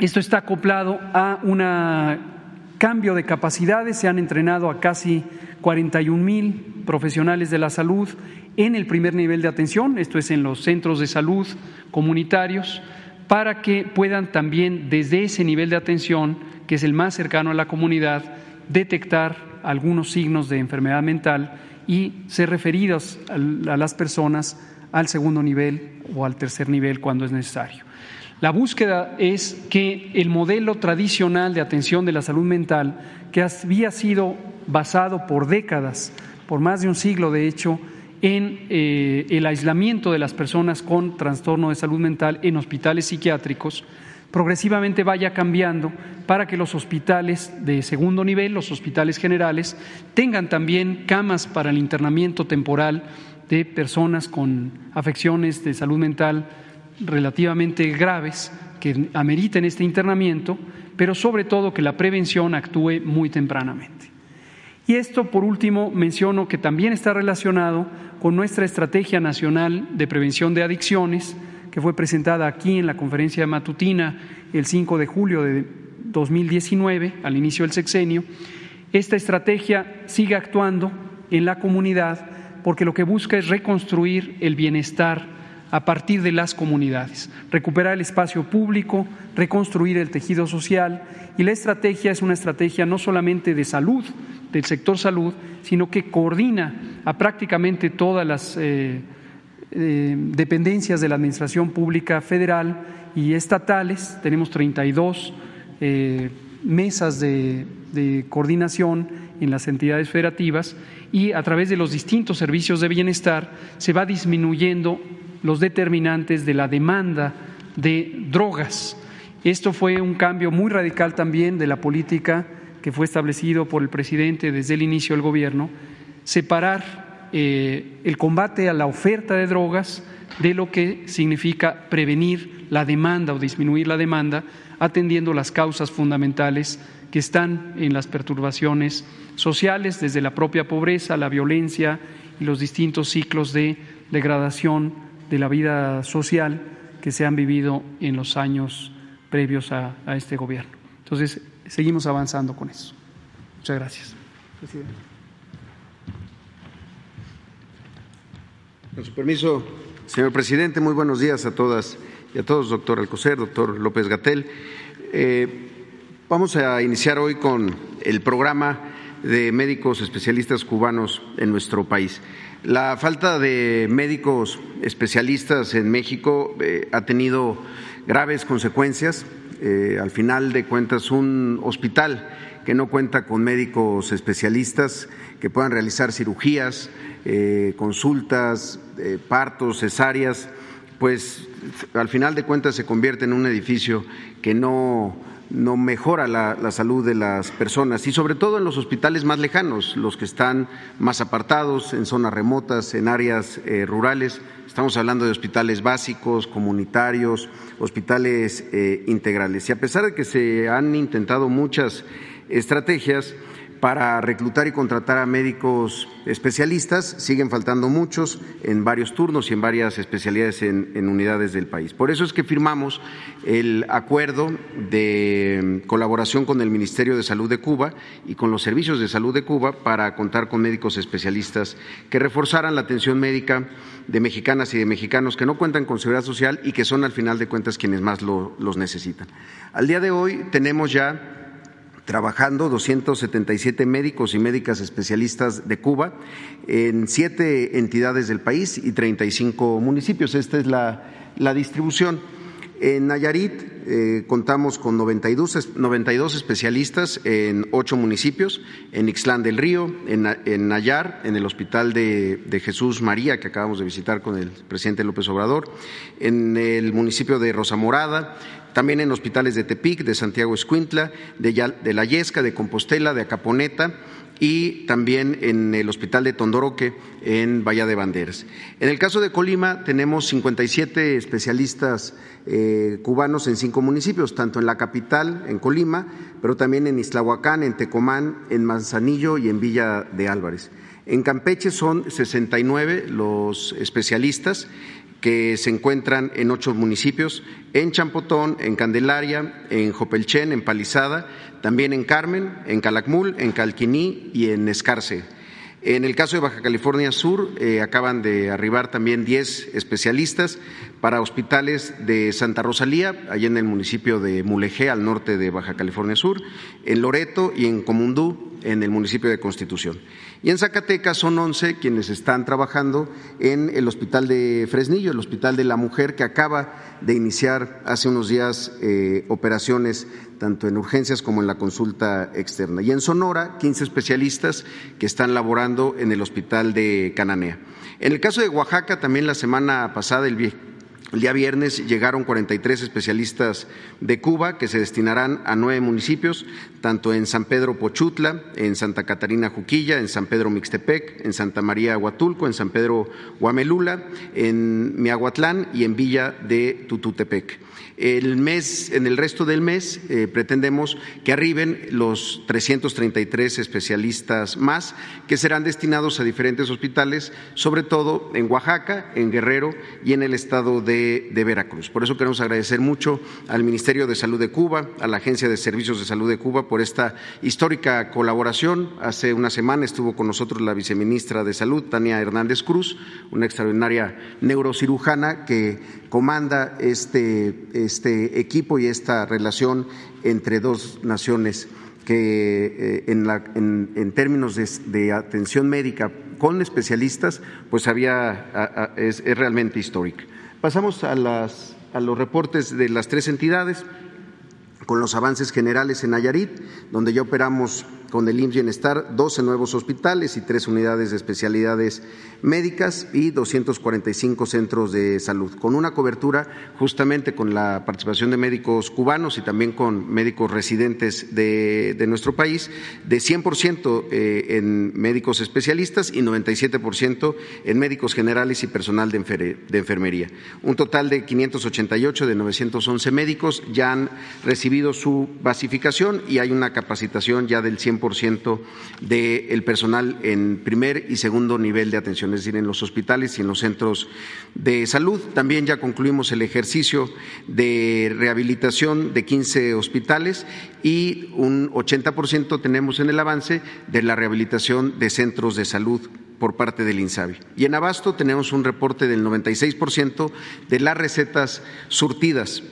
esto 0.02 0.20
está 0.20 0.40
acoplado 0.40 1.00
a 1.14 1.40
una 1.44 2.43
cambio 2.84 3.16
de 3.16 3.24
capacidades, 3.24 3.98
se 3.98 4.10
han 4.10 4.20
entrenado 4.20 4.70
a 4.70 4.82
casi 4.82 5.24
41 5.62 6.22
mil 6.22 6.84
profesionales 6.86 7.50
de 7.50 7.58
la 7.58 7.70
salud 7.70 8.10
en 8.58 8.76
el 8.76 8.88
primer 8.88 9.16
nivel 9.16 9.42
de 9.42 9.48
atención, 9.48 9.98
esto 9.98 10.20
es 10.20 10.32
en 10.32 10.44
los 10.44 10.64
centros 10.64 11.00
de 11.00 11.08
salud 11.08 11.48
comunitarios, 11.92 12.82
para 13.30 13.62
que 13.62 13.86
puedan 13.86 14.34
también 14.34 14.90
desde 14.90 15.24
ese 15.24 15.46
nivel 15.46 15.70
de 15.70 15.78
atención, 15.78 16.38
que 16.68 16.76
es 16.76 16.84
el 16.84 16.92
más 16.92 17.14
cercano 17.14 17.52
a 17.52 17.54
la 17.54 17.70
comunidad, 17.70 18.22
detectar 18.68 19.38
algunos 19.64 20.12
signos 20.12 20.50
de 20.50 20.58
enfermedad 20.58 21.02
mental 21.02 21.54
y 21.88 22.26
ser 22.28 22.50
referidos 22.50 23.18
a 23.30 23.78
las 23.78 23.94
personas 23.94 24.60
al 24.92 25.08
segundo 25.08 25.42
nivel 25.42 26.02
o 26.14 26.26
al 26.26 26.36
tercer 26.36 26.68
nivel 26.68 27.00
cuando 27.00 27.24
es 27.24 27.32
necesario. 27.32 27.86
La 28.44 28.52
búsqueda 28.52 29.16
es 29.20 29.66
que 29.70 30.12
el 30.16 30.28
modelo 30.28 30.76
tradicional 30.76 31.54
de 31.54 31.62
atención 31.62 32.04
de 32.04 32.12
la 32.12 32.22
salud 32.22 32.44
mental, 32.44 33.00
que 33.32 33.42
había 33.42 33.90
sido 33.90 34.36
basado 34.68 35.28
por 35.28 35.48
décadas, 35.48 36.12
por 36.46 36.60
más 36.60 36.82
de 36.82 36.90
un 36.90 36.96
siglo 36.96 37.32
de 37.32 37.48
hecho, 37.48 37.80
en 38.22 38.66
eh, 38.70 39.28
el 39.30 39.46
aislamiento 39.46 40.12
de 40.12 40.20
las 40.20 40.34
personas 40.34 40.82
con 40.82 41.16
trastorno 41.16 41.70
de 41.70 41.76
salud 41.76 42.00
mental 42.00 42.40
en 42.44 42.58
hospitales 42.58 43.06
psiquiátricos, 43.06 43.86
progresivamente 44.30 45.06
vaya 45.06 45.34
cambiando 45.34 45.94
para 46.26 46.46
que 46.46 46.58
los 46.58 46.76
hospitales 46.76 47.54
de 47.62 47.82
segundo 47.82 48.26
nivel, 48.26 48.54
los 48.54 48.74
hospitales 48.74 49.20
generales, 49.20 49.78
tengan 50.16 50.50
también 50.50 51.06
camas 51.08 51.48
para 51.48 51.70
el 51.70 51.78
internamiento 51.78 52.46
temporal 52.46 53.04
de 53.48 53.64
personas 53.64 54.28
con 54.28 54.74
afecciones 54.94 55.64
de 55.64 55.74
salud 55.74 55.98
mental 55.98 56.46
relativamente 57.00 57.88
graves 57.92 58.52
que 58.80 59.10
ameriten 59.14 59.66
este 59.66 59.84
internamiento, 59.84 60.58
pero 60.96 61.16
sobre 61.16 61.44
todo 61.44 61.74
que 61.74 61.82
la 61.82 61.98
prevención 61.98 62.56
actúe 62.56 63.02
muy 63.04 63.30
tempranamente. 63.30 64.12
Y 64.86 64.96
esto, 64.96 65.32
por 65.32 65.44
último, 65.46 65.92
menciono 65.92 66.48
que 66.48 66.58
también 66.58 66.92
está 66.92 67.14
relacionado 67.14 67.88
con 68.20 68.36
nuestra 68.36 68.66
Estrategia 68.66 69.20
Nacional 69.20 69.88
de 69.94 70.08
Prevención 70.08 70.54
de 70.54 70.64
Adicciones, 70.64 71.38
que 71.72 71.82
fue 71.82 71.96
presentada 71.96 72.48
aquí 72.48 72.78
en 72.78 72.86
la 72.86 72.98
conferencia 72.98 73.48
matutina 73.48 74.20
el 74.52 74.66
5 74.66 74.98
de 74.98 75.06
julio 75.06 75.44
de 75.44 75.66
2019, 76.04 77.14
al 77.24 77.38
inicio 77.38 77.64
del 77.64 77.72
sexenio. 77.72 78.24
Esta 78.92 79.16
estrategia 79.16 80.04
sigue 80.06 80.36
actuando 80.36 80.92
en 81.32 81.46
la 81.46 81.60
comunidad 81.60 82.30
porque 82.64 82.86
lo 82.86 82.94
que 82.94 83.04
busca 83.04 83.38
es 83.38 83.48
reconstruir 83.48 84.38
el 84.40 84.56
bienestar 84.56 85.26
a 85.74 85.86
partir 85.86 86.22
de 86.22 86.32
las 86.32 86.54
comunidades, 86.54 87.32
recuperar 87.50 87.94
el 87.94 88.02
espacio 88.02 88.44
público, 88.44 89.08
reconstruir 89.36 89.98
el 89.98 90.12
tejido 90.12 90.46
social 90.46 91.02
y 91.36 91.42
la 91.42 91.52
estrategia 91.52 92.12
es 92.12 92.22
una 92.22 92.36
estrategia 92.36 92.86
no 92.86 93.00
solamente 93.00 93.56
de 93.56 93.66
salud, 93.66 94.06
del 94.52 94.66
sector 94.66 95.00
salud, 95.00 95.34
sino 95.64 95.90
que 95.90 96.12
coordina 96.12 97.00
a 97.06 97.18
prácticamente 97.18 97.90
todas 97.90 98.28
las 98.28 98.56
eh, 98.56 99.02
eh, 99.72 100.16
dependencias 100.16 101.02
de 101.02 101.10
la 101.10 101.16
Administración 101.16 101.72
Pública 101.72 102.22
Federal 102.22 102.84
y 103.16 103.34
estatales. 103.34 104.20
Tenemos 104.22 104.52
32 104.52 105.34
eh, 105.82 106.30
mesas 106.64 107.20
de, 107.20 107.66
de 107.94 108.28
coordinación 108.30 109.08
en 109.42 109.50
las 109.50 109.68
entidades 109.68 110.08
federativas 110.08 110.76
y 111.12 111.32
a 111.32 111.42
través 111.42 111.68
de 111.70 111.78
los 111.78 111.92
distintos 111.92 112.38
servicios 112.38 112.80
de 112.80 112.90
bienestar 112.90 113.50
se 113.80 113.92
va 113.92 114.06
disminuyendo 114.06 115.02
los 115.44 115.60
determinantes 115.60 116.46
de 116.46 116.54
la 116.54 116.68
demanda 116.68 117.34
de 117.76 118.16
drogas. 118.30 118.98
Esto 119.44 119.74
fue 119.74 120.02
un 120.02 120.16
cambio 120.16 120.52
muy 120.52 120.72
radical 120.72 121.16
también 121.16 121.58
de 121.58 121.68
la 121.68 121.78
política 121.78 122.48
que 122.82 122.92
fue 122.92 123.06
establecido 123.06 123.66
por 123.66 123.82
el 123.82 123.90
presidente 123.90 124.52
desde 124.52 124.74
el 124.74 124.82
inicio 124.82 125.16
del 125.16 125.22
gobierno, 125.22 125.70
separar 126.24 127.30
eh, 127.32 128.00
el 128.04 128.18
combate 128.18 128.70
a 128.70 128.74
la 128.74 128.86
oferta 128.86 129.36
de 129.36 129.48
drogas 129.48 130.04
de 130.40 130.54
lo 130.54 130.72
que 130.72 131.04
significa 131.06 131.90
prevenir 131.90 132.68
la 132.70 132.86
demanda 132.86 133.34
o 133.34 133.40
disminuir 133.40 133.88
la 133.88 133.98
demanda, 133.98 134.44
atendiendo 134.80 135.34
las 135.34 135.52
causas 135.52 135.92
fundamentales 135.92 136.80
que 137.12 137.20
están 137.20 137.76
en 137.78 137.94
las 137.94 138.08
perturbaciones 138.08 139.06
sociales, 139.36 140.00
desde 140.00 140.22
la 140.22 140.34
propia 140.34 140.68
pobreza, 140.68 141.18
la 141.18 141.30
violencia 141.30 142.00
y 142.40 142.44
los 142.44 142.60
distintos 142.60 143.10
ciclos 143.10 143.54
de 143.54 143.78
degradación 144.12 144.94
de 145.30 145.40
la 145.40 145.48
vida 145.48 146.04
social 146.04 146.62
que 147.02 147.12
se 147.12 147.26
han 147.26 147.36
vivido 147.36 147.84
en 148.00 148.16
los 148.16 148.38
años 148.38 148.92
previos 149.30 149.72
a, 149.72 149.96
este 150.16 150.38
gobierno. 150.38 150.72
Entonces, 151.00 151.42
seguimos 151.68 152.06
avanzando 152.06 152.56
con 152.56 152.70
eso. 152.70 152.94
Muchas 153.58 153.76
gracias. 153.76 154.16
Con 158.96 159.04
su 159.04 159.14
permiso, 159.14 159.66
señor 160.06 160.32
presidente, 160.32 160.80
muy 160.80 160.94
buenos 160.94 161.20
días 161.20 161.46
a 161.46 161.56
todas 161.56 161.98
y 162.34 162.40
a 162.40 162.44
todos, 162.44 162.70
doctor 162.70 163.00
Alcocer, 163.00 163.38
doctor 163.38 163.80
López 163.80 164.08
Gatel. 164.08 164.46
Eh, 165.12 165.72
vamos 166.30 166.56
a 166.56 166.82
iniciar 166.82 167.20
hoy 167.20 167.36
con 167.36 167.76
el 168.02 168.22
programa 168.22 168.93
de 169.24 169.52
médicos 169.52 170.02
especialistas 170.02 170.66
cubanos 170.66 171.22
en 171.38 171.50
nuestro 171.50 171.86
país. 171.86 172.22
La 172.64 172.98
falta 172.98 173.40
de 173.40 173.88
médicos 173.90 174.60
especialistas 174.82 175.74
en 175.76 175.90
México 175.90 176.56
eh, 176.60 176.88
ha 176.92 177.06
tenido 177.06 177.58
graves 178.06 178.46
consecuencias. 178.46 179.26
Eh, 179.62 179.98
al 180.02 180.12
final 180.12 180.52
de 180.52 180.66
cuentas, 180.66 181.10
un 181.10 181.60
hospital 181.64 182.30
que 182.66 182.74
no 182.74 182.90
cuenta 182.90 183.26
con 183.26 183.44
médicos 183.44 184.12
especialistas 184.12 185.10
que 185.40 185.50
puedan 185.50 185.72
realizar 185.72 186.12
cirugías, 186.12 186.90
eh, 187.26 187.74
consultas, 187.78 188.80
partos, 189.28 189.80
cesáreas, 189.80 190.50
pues 191.00 191.48
al 191.94 192.08
final 192.08 192.36
de 192.36 192.44
cuentas 192.44 192.76
se 192.76 192.86
convierte 192.86 193.26
en 193.26 193.34
un 193.34 193.46
edificio 193.46 194.06
que 194.42 194.54
no 194.54 195.18
no 195.50 195.78
mejora 195.78 196.28
la, 196.28 196.72
salud 196.72 197.06
de 197.06 197.16
las 197.16 197.52
personas 197.52 198.08
y 198.08 198.12
sobre 198.12 198.36
todo 198.36 198.58
en 198.58 198.64
los 198.64 198.78
hospitales 198.78 199.24
más 199.24 199.40
lejanos, 199.40 199.96
los 199.96 200.18
que 200.18 200.26
están 200.26 200.68
más 201.00 201.22
apartados, 201.22 201.94
en 201.94 202.06
zonas 202.06 202.34
remotas, 202.34 202.94
en 202.94 203.08
áreas 203.08 203.60
eh, 203.66 203.86
rurales. 203.86 204.42
Estamos 204.66 204.98
hablando 204.98 205.26
de 205.26 205.32
hospitales 205.32 205.84
básicos, 205.84 206.48
comunitarios, 206.48 207.50
hospitales 207.80 208.66
eh, 208.72 209.04
integrales. 209.08 209.70
Y 209.70 209.72
a 209.72 209.80
pesar 209.80 210.06
de 210.06 210.16
que 210.16 210.26
se 210.26 210.70
han 210.70 210.96
intentado 210.96 211.50
muchas 211.50 212.04
estrategias, 212.50 213.36
para 213.84 214.22
reclutar 214.22 214.66
y 214.66 214.72
contratar 214.72 215.18
a 215.18 215.26
médicos 215.26 216.08
especialistas. 216.26 217.16
Siguen 217.18 217.50
faltando 217.50 217.90
muchos 217.90 218.40
en 218.64 218.86
varios 218.86 219.14
turnos 219.14 219.52
y 219.52 219.56
en 219.56 219.60
varias 219.60 220.00
especialidades 220.00 220.62
en, 220.62 221.10
unidades 221.10 221.52
del 221.52 221.68
país. 221.68 221.94
Por 221.94 222.10
eso 222.10 222.24
es 222.24 222.32
que 222.32 222.46
firmamos 222.46 223.02
el 223.46 223.86
acuerdo 223.90 224.54
de 224.90 225.84
colaboración 225.86 226.46
con 226.46 226.62
el 226.62 226.70
Ministerio 226.70 227.18
de 227.18 227.24
Salud 227.24 227.50
de 227.50 227.58
Cuba 227.58 227.94
y 228.26 228.36
con 228.36 228.52
los 228.52 228.64
servicios 228.64 229.02
de 229.02 229.10
salud 229.10 229.34
de 229.34 229.44
Cuba 229.44 229.74
para 229.84 230.16
contar 230.16 230.48
con 230.48 230.62
médicos 230.62 230.96
especialistas 230.96 231.76
que 232.10 232.20
reforzaran 232.20 232.76
la 232.76 232.82
atención 232.82 233.20
médica 233.20 233.68
de 234.08 234.22
mexicanas 234.22 234.74
y 234.74 234.78
de 234.78 234.86
mexicanos 234.86 235.36
que 235.36 235.46
no 235.46 235.58
cuentan 235.58 235.84
con 235.84 236.00
seguridad 236.00 236.24
social 236.24 236.62
y 236.64 236.72
que 236.72 236.86
son 236.86 237.04
al 237.04 237.12
final 237.12 237.38
de 237.38 237.50
cuentas 237.50 237.78
quienes 237.78 238.00
más 238.00 238.22
los 238.22 238.78
necesitan. 238.78 239.28
Al 239.74 239.88
día 239.88 240.00
de 240.00 240.12
hoy 240.12 240.46
tenemos 240.52 240.94
ya 240.94 241.43
trabajando 242.06 242.70
277 242.70 243.86
médicos 243.86 244.34
y 244.34 244.40
médicas 244.40 244.82
especialistas 244.82 245.68
de 245.68 245.80
Cuba 245.80 246.14
en 246.68 247.08
siete 247.08 247.80
entidades 247.80 248.28
del 248.28 248.42
país 248.42 248.78
y 248.78 248.92
35 248.92 249.80
municipios. 249.80 250.36
Esta 250.36 250.58
es 250.58 250.68
la, 250.68 251.54
distribución. 251.54 252.20
En 252.82 253.08
Nayarit 253.08 253.54
eh, 253.86 254.26
contamos 254.28 254.78
con 254.78 254.98
92, 254.98 255.78
92, 255.78 256.36
especialistas 256.36 257.22
en 257.24 257.68
ocho 257.72 257.96
municipios, 257.96 258.62
en 258.92 259.08
Ixlán 259.08 259.42
del 259.42 259.58
Río, 259.58 259.94
en, 260.08 260.68
Nayar, 260.68 261.22
en 261.24 261.38
el 261.38 261.46
Hospital 261.46 261.94
de, 261.94 262.38
de, 262.46 262.60
Jesús 262.60 263.02
María, 263.02 263.40
que 263.40 263.48
acabamos 263.48 263.80
de 263.80 263.86
visitar 263.86 264.22
con 264.22 264.38
el 264.38 264.50
presidente 264.50 265.06
López 265.06 265.30
Obrador, 265.30 265.72
en 266.20 266.58
el 266.58 266.92
municipio 266.92 267.40
de 267.40 267.54
Rosa 267.54 267.78
Morada, 267.78 268.36
también 268.74 269.00
en 269.00 269.12
hospitales 269.12 269.56
de 269.56 269.64
Tepic, 269.64 270.04
de 270.04 270.16
Santiago 270.16 270.54
Escuintla, 270.54 271.12
de, 271.40 271.94
La 271.94 272.06
Yesca, 272.06 272.42
de 272.42 272.54
Compostela, 272.54 273.14
de 273.14 273.22
Acaponeta 273.22 273.94
y 274.40 274.86
también 274.88 275.38
en 275.42 275.74
el 275.76 275.88
Hospital 275.90 276.24
de 276.24 276.34
Tondoroque 276.34 276.94
en 277.22 277.64
Bahía 277.64 277.86
de 277.86 277.96
Banderas. 277.96 278.46
En 278.80 278.90
el 278.90 279.00
caso 279.00 279.22
de 279.22 279.32
Colima 279.32 279.84
tenemos 279.84 280.28
57 280.28 281.16
especialistas 281.16 282.16
eh, 282.46 283.00
cubanos 283.04 283.48
en 283.48 283.56
cinco 283.56 283.82
municipios, 283.82 284.36
tanto 284.36 284.60
en 284.60 284.66
la 284.66 284.78
capital, 284.78 285.46
en 285.48 285.60
Colima, 285.60 286.08
pero 286.42 286.58
también 286.58 286.88
en 286.88 287.00
Islahuacán, 287.00 287.64
en 287.64 287.78
Tecomán, 287.78 288.40
en 288.50 288.66
Manzanillo 288.66 289.38
y 289.38 289.50
en 289.50 289.60
Villa 289.60 290.08
de 290.12 290.28
Álvarez. 290.28 290.72
En 291.06 291.22
Campeche 291.22 291.70
son 291.70 292.10
69 292.10 293.06
los 293.10 293.76
especialistas 293.78 294.68
que 295.24 295.56
se 295.56 295.70
encuentran 295.70 296.34
en 296.36 296.52
ocho 296.52 296.74
municipios, 296.74 297.44
en 297.72 297.94
Champotón, 297.94 298.58
en 298.60 298.76
Candelaria, 298.76 299.68
en 299.70 299.94
Jopelchen, 299.94 300.52
en 300.52 300.66
Palizada, 300.66 301.30
también 301.62 301.94
en 301.94 302.04
Carmen, 302.04 302.58
en 302.66 302.82
Calakmul, 302.82 303.34
en 303.40 303.54
Calquiní 303.54 304.32
y 304.34 304.50
en 304.50 304.68
Escarce. 304.68 305.24
En 305.86 306.06
el 306.06 306.16
caso 306.16 306.38
de 306.38 306.42
Baja 306.42 306.62
California 306.62 307.12
Sur, 307.12 307.50
eh, 307.60 307.82
acaban 307.82 308.22
de 308.22 308.50
arribar 308.50 308.90
también 308.90 309.26
diez 309.26 309.70
especialistas 309.74 310.58
para 311.02 311.20
hospitales 311.20 311.94
de 312.06 312.32
Santa 312.32 312.62
Rosalía, 312.62 313.26
allá 313.30 313.48
en 313.48 313.58
el 313.58 313.66
municipio 313.66 314.22
de 314.22 314.44
Mulegé, 314.44 314.90
al 314.90 315.04
norte 315.04 315.38
de 315.38 315.50
Baja 315.50 315.74
California 315.74 316.16
Sur, 316.16 316.42
en 316.86 317.02
Loreto 317.02 317.52
y 317.54 317.66
en 317.66 317.82
Comundú, 317.82 318.54
en 318.64 318.82
el 318.82 318.92
municipio 318.92 319.30
de 319.30 319.42
Constitución. 319.42 320.00
Y 320.42 320.52
en 320.52 320.58
Zacatecas 320.58 321.18
son 321.18 321.38
once 321.38 321.76
quienes 321.76 322.10
están 322.10 322.46
trabajando 322.46 323.12
en 323.42 323.70
el 323.74 323.86
Hospital 323.90 324.30
de 324.30 324.68
Fresnillo, 324.72 325.12
el 325.12 325.20
Hospital 325.20 325.58
de 325.58 325.66
la 325.66 325.76
Mujer, 325.76 326.16
que 326.16 326.24
acaba 326.24 327.00
de 327.02 327.14
iniciar 327.14 327.82
hace 327.86 328.08
unos 328.08 328.30
días 328.30 328.72
eh, 328.82 329.26
operaciones 329.28 330.08
tanto 330.44 330.68
en 330.68 330.76
urgencias 330.76 331.22
como 331.22 331.40
en 331.40 331.48
la 331.48 331.56
consulta 331.56 332.30
externa. 332.36 332.82
Y 332.82 332.92
en 332.92 333.00
Sonora, 333.00 333.58
15 333.60 333.86
especialistas 333.86 334.66
que 335.00 335.06
están 335.06 335.34
laborando 335.34 335.96
en 335.98 336.12
el 336.12 336.22
Hospital 336.22 336.74
de 336.74 337.14
Cananea. 337.16 337.60
En 338.02 338.12
el 338.12 338.20
caso 338.20 338.42
de 338.42 338.50
Oaxaca, 338.50 339.00
también 339.00 339.26
la 339.26 339.36
semana 339.36 339.94
pasada, 339.94 340.28
el 340.28 340.36
día 341.14 341.32
viernes 341.32 341.88
llegaron 341.88 342.26
43 342.26 342.82
especialistas 342.82 343.68
de 344.02 344.20
Cuba 344.20 344.58
que 344.58 344.68
se 344.68 344.80
destinarán 344.80 345.40
a 345.46 345.56
nueve 345.56 345.80
municipios, 345.80 346.46
tanto 346.82 347.14
en 347.14 347.26
San 347.26 347.46
Pedro 347.46 347.80
Pochutla, 347.80 348.44
en 348.58 348.76
Santa 348.76 349.06
Catarina 349.06 349.50
Juquilla, 349.50 349.98
en 349.98 350.10
San 350.10 350.26
Pedro 350.26 350.50
Mixtepec, 350.50 351.26
en 351.26 351.32
Santa 351.32 351.62
María 351.62 351.98
Huatulco, 351.98 352.48
en 352.48 352.54
San 352.54 352.70
Pedro 352.70 353.10
Huamelula, 353.40 354.04
en 354.36 355.02
Miahuatlán 355.02 355.70
y 355.74 355.86
en 355.86 355.96
Villa 355.96 356.36
de 356.46 356.86
Tututepec. 356.90 357.62
El 357.98 358.38
mes, 358.38 358.92
en 358.92 359.06
el 359.06 359.18
resto 359.18 359.46
del 359.46 359.62
mes 359.62 360.02
eh, 360.10 360.28
pretendemos 360.28 360.98
que 361.24 361.32
arriben 361.32 361.88
los 361.92 362.44
333 362.48 363.60
especialistas 363.60 364.58
más 364.58 364.96
que 365.28 365.38
serán 365.38 365.64
destinados 365.64 366.20
a 366.20 366.24
diferentes 366.24 366.70
hospitales, 366.70 367.34
sobre 367.54 367.84
todo 367.84 368.32
en 368.34 368.50
Oaxaca, 368.52 369.12
en 369.16 369.32
Guerrero 369.32 369.76
y 370.04 370.14
en 370.14 370.24
el 370.24 370.34
estado 370.34 370.82
de, 370.82 371.32
Veracruz. 371.44 371.90
Por 371.90 372.04
eso 372.04 372.18
queremos 372.18 372.42
agradecer 372.42 372.80
mucho 372.80 373.20
al 373.48 373.64
Ministerio 373.64 374.08
de 374.08 374.16
Salud 374.16 374.40
de 374.40 374.50
Cuba, 374.50 374.90
a 375.00 375.08
la 375.08 375.18
Agencia 375.18 375.50
de 375.50 375.58
Servicios 375.58 376.00
de 376.00 376.06
Salud 376.06 376.30
de 376.30 376.38
Cuba 376.38 376.68
por 376.68 376.82
esta 376.82 377.16
histórica 377.42 378.10
colaboración. 378.12 378.90
Hace 379.02 379.34
una 379.34 379.50
semana 379.50 379.86
estuvo 379.86 380.16
con 380.16 380.28
nosotros 380.28 380.62
la 380.62 380.74
viceministra 380.74 381.44
de 381.44 381.54
Salud, 381.54 381.84
Tania 381.84 382.20
Hernández 382.20 382.64
Cruz, 382.64 382.98
una 383.30 383.46
extraordinaria 383.46 384.18
neurocirujana 384.42 385.46
que 385.46 385.80
comanda 386.14 386.76
este, 386.80 387.70
este 387.74 388.40
equipo 388.40 388.78
y 388.78 388.86
esta 388.86 389.26
relación 389.26 389.88
entre 390.24 390.60
dos 390.60 391.00
naciones 391.02 391.68
que 392.06 393.02
eh, 393.08 393.12
en, 393.12 394.12
términos 394.12 394.56
de, 394.56 395.12
atención 395.12 395.68
médica 395.70 396.12
con 396.38 396.62
especialistas, 396.62 397.42
pues 397.72 397.88
había, 397.88 398.94
es, 398.96 399.26
realmente 399.26 399.80
histórico. 399.80 400.20
Pasamos 400.62 401.04
a, 401.04 401.16
las, 401.16 401.76
a 401.96 402.00
los 402.00 402.16
reportes 402.16 402.78
de 402.78 402.90
las 402.90 403.08
tres 403.08 403.28
entidades 403.28 403.84
con 404.86 405.00
los 405.00 405.16
avances 405.16 405.52
generales 405.52 406.04
en 406.04 406.12
Nayarit, 406.12 406.52
donde 406.92 407.12
ya 407.14 407.24
operamos 407.24 407.88
con 408.14 408.30
el 408.30 408.40
IMSS 408.40 408.54
Bienestar 408.54 409.16
12 409.16 409.42
nuevos 409.42 409.74
hospitales 409.74 410.38
y 410.38 410.42
tres 410.42 410.68
unidades 410.68 411.10
de 411.10 411.18
especialidades 411.18 412.04
médicas 412.44 413.08
y 413.12 413.32
245 413.32 414.46
centros 414.46 414.92
de 414.92 415.20
salud, 415.20 415.56
con 415.56 415.74
una 415.74 415.96
cobertura 415.96 416.48
justamente 416.78 417.34
con 417.34 417.56
la 417.56 417.86
participación 417.88 418.30
de 418.30 418.38
médicos 418.38 418.92
cubanos 418.92 419.40
y 419.40 419.42
también 419.42 419.72
con 419.72 420.14
médicos 420.14 420.52
residentes 420.52 421.34
de, 421.34 422.06
nuestro 422.08 422.36
país, 422.36 422.70
de 423.04 423.18
100% 423.18 424.04
eh, 424.12 424.58
en 424.58 424.94
médicos 424.94 425.42
especialistas 425.42 426.12
y 426.14 426.22
97% 426.22 427.36
en 427.66 427.80
médicos 427.80 428.14
generales 428.14 428.62
y 428.62 428.68
personal 428.68 429.10
de, 429.10 429.58
de 429.68 429.78
enfermería. 429.80 430.28
Un 430.62 430.76
total 430.76 431.10
de 431.10 431.26
588 431.26 432.28
de 432.28 432.36
911 432.36 433.10
médicos 433.10 433.64
ya 433.72 433.92
han 433.92 434.12
recibido 434.46 434.94
su 434.94 435.28
basificación 435.42 436.22
y 436.28 436.38
hay 436.38 436.52
una 436.52 436.74
capacitación 436.74 437.48
ya 437.48 437.64
del 437.64 437.80
100% 438.12 438.60
del 439.02 439.64
personal 439.64 440.20
en 440.24 440.62
primer 440.64 441.08
y 441.10 441.16
segundo 441.16 441.58
nivel 441.58 441.92
de 441.92 441.98
atención, 441.98 442.34
es 442.34 442.42
decir, 442.42 442.56
en 442.56 442.68
los 442.68 442.84
hospitales 442.84 443.38
y 443.38 443.42
en 443.42 443.48
los 443.48 443.60
centros 443.60 444.10
de 444.56 444.86
salud. 444.86 445.20
También 445.34 445.66
ya 445.66 445.80
concluimos 445.80 446.32
el 446.32 446.42
ejercicio 446.42 447.10
de 447.48 448.14
rehabilitación 448.18 449.14
de 449.14 449.26
15 449.26 449.74
hospitales 449.74 450.46
y 450.84 451.30
un 451.36 451.72
80% 451.72 452.62
tenemos 452.62 453.00
en 453.00 453.10
el 453.10 453.20
avance 453.20 453.62
de 453.88 454.02
la 454.02 454.16
rehabilitación 454.16 455.00
de 455.00 455.10
centros 455.10 455.56
de 455.56 455.66
salud 455.66 456.02
por 456.40 456.56
parte 456.56 456.84
del 456.84 457.00
INSABI. 457.00 457.38
Y 457.56 457.66
en 457.66 457.76
Abasto 457.76 458.16
tenemos 458.16 458.52
un 458.52 458.66
reporte 458.66 459.08
del 459.08 459.24
96% 459.24 460.32
de 460.68 460.80
las 460.82 460.98
recetas 460.98 461.62
surtidas 461.88 462.64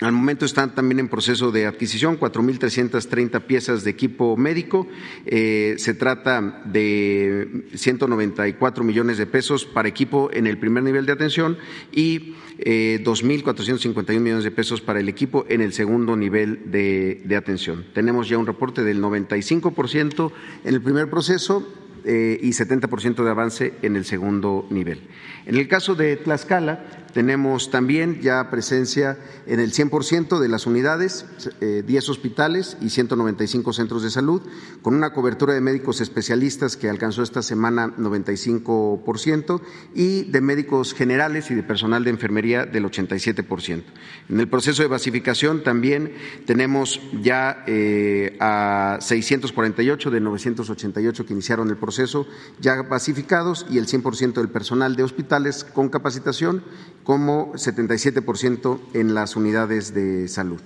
Al 0.00 0.10
momento 0.10 0.44
están 0.44 0.74
también 0.74 0.98
en 0.98 1.08
proceso 1.08 1.52
de 1.52 1.66
adquisición 1.66 2.18
4.330 2.18 3.40
piezas 3.42 3.84
de 3.84 3.90
equipo 3.90 4.36
médico. 4.36 4.88
Eh, 5.24 5.76
se 5.78 5.94
trata 5.94 6.62
de 6.64 7.66
194 7.74 8.82
millones 8.82 9.18
de 9.18 9.26
pesos 9.26 9.64
para 9.64 9.88
equipo 9.88 10.30
en 10.32 10.48
el 10.48 10.58
primer 10.58 10.82
nivel 10.82 11.06
de 11.06 11.12
atención 11.12 11.58
y 11.92 12.34
eh, 12.58 13.02
2.451 13.04 14.18
millones 14.18 14.42
de 14.42 14.50
pesos 14.50 14.80
para 14.80 14.98
el 14.98 15.08
equipo 15.08 15.46
en 15.48 15.60
el 15.60 15.72
segundo 15.72 16.16
nivel 16.16 16.72
de, 16.72 17.22
de 17.24 17.36
atención. 17.36 17.84
Tenemos 17.94 18.28
ya 18.28 18.36
un 18.36 18.46
reporte 18.46 18.82
del 18.82 19.00
95% 19.00 20.32
en 20.64 20.74
el 20.74 20.82
primer 20.82 21.08
proceso 21.08 21.64
eh, 22.06 22.38
y 22.42 22.50
70% 22.50 23.24
de 23.24 23.30
avance 23.30 23.74
en 23.80 23.96
el 23.96 24.04
segundo 24.04 24.66
nivel. 24.68 25.00
En 25.46 25.56
el 25.56 25.68
caso 25.68 25.94
de 25.94 26.16
Tlaxcala, 26.16 27.04
tenemos 27.14 27.70
también 27.70 28.20
ya 28.20 28.50
presencia 28.50 29.16
en 29.46 29.60
el 29.60 29.72
100% 29.72 30.40
de 30.40 30.48
las 30.48 30.66
unidades, 30.66 31.24
10 31.60 31.88
eh, 31.88 32.10
hospitales 32.10 32.76
y 32.80 32.90
195 32.90 33.72
centros 33.72 34.02
de 34.02 34.10
salud, 34.10 34.42
con 34.82 34.94
una 34.96 35.12
cobertura 35.12 35.54
de 35.54 35.60
médicos 35.60 36.00
especialistas 36.00 36.76
que 36.76 36.90
alcanzó 36.90 37.22
esta 37.22 37.40
semana 37.42 37.94
95% 37.96 39.60
y 39.94 40.24
de 40.24 40.40
médicos 40.40 40.92
generales 40.92 41.52
y 41.52 41.54
de 41.54 41.62
personal 41.62 42.02
de 42.02 42.10
enfermería 42.10 42.66
del 42.66 42.84
87%. 42.84 43.84
En 44.28 44.40
el 44.40 44.48
proceso 44.48 44.82
de 44.82 44.88
basificación 44.88 45.62
también 45.62 46.14
tenemos 46.46 47.00
ya 47.22 47.62
eh, 47.68 48.36
a 48.40 48.98
648 49.00 50.10
de 50.10 50.20
988 50.20 51.26
que 51.26 51.32
iniciaron 51.32 51.70
el 51.70 51.76
proceso 51.76 52.26
ya 52.60 52.82
basificados 52.82 53.66
y 53.70 53.78
el 53.78 53.86
100% 53.86 54.32
del 54.32 54.48
personal 54.48 54.96
de 54.96 55.04
hospitales 55.34 55.64
con 55.64 55.88
capacitación 55.88 56.62
como 57.02 57.52
77% 57.54 58.78
en 58.94 59.14
las 59.14 59.34
unidades 59.34 59.92
de 59.92 60.28
salud. 60.28 60.60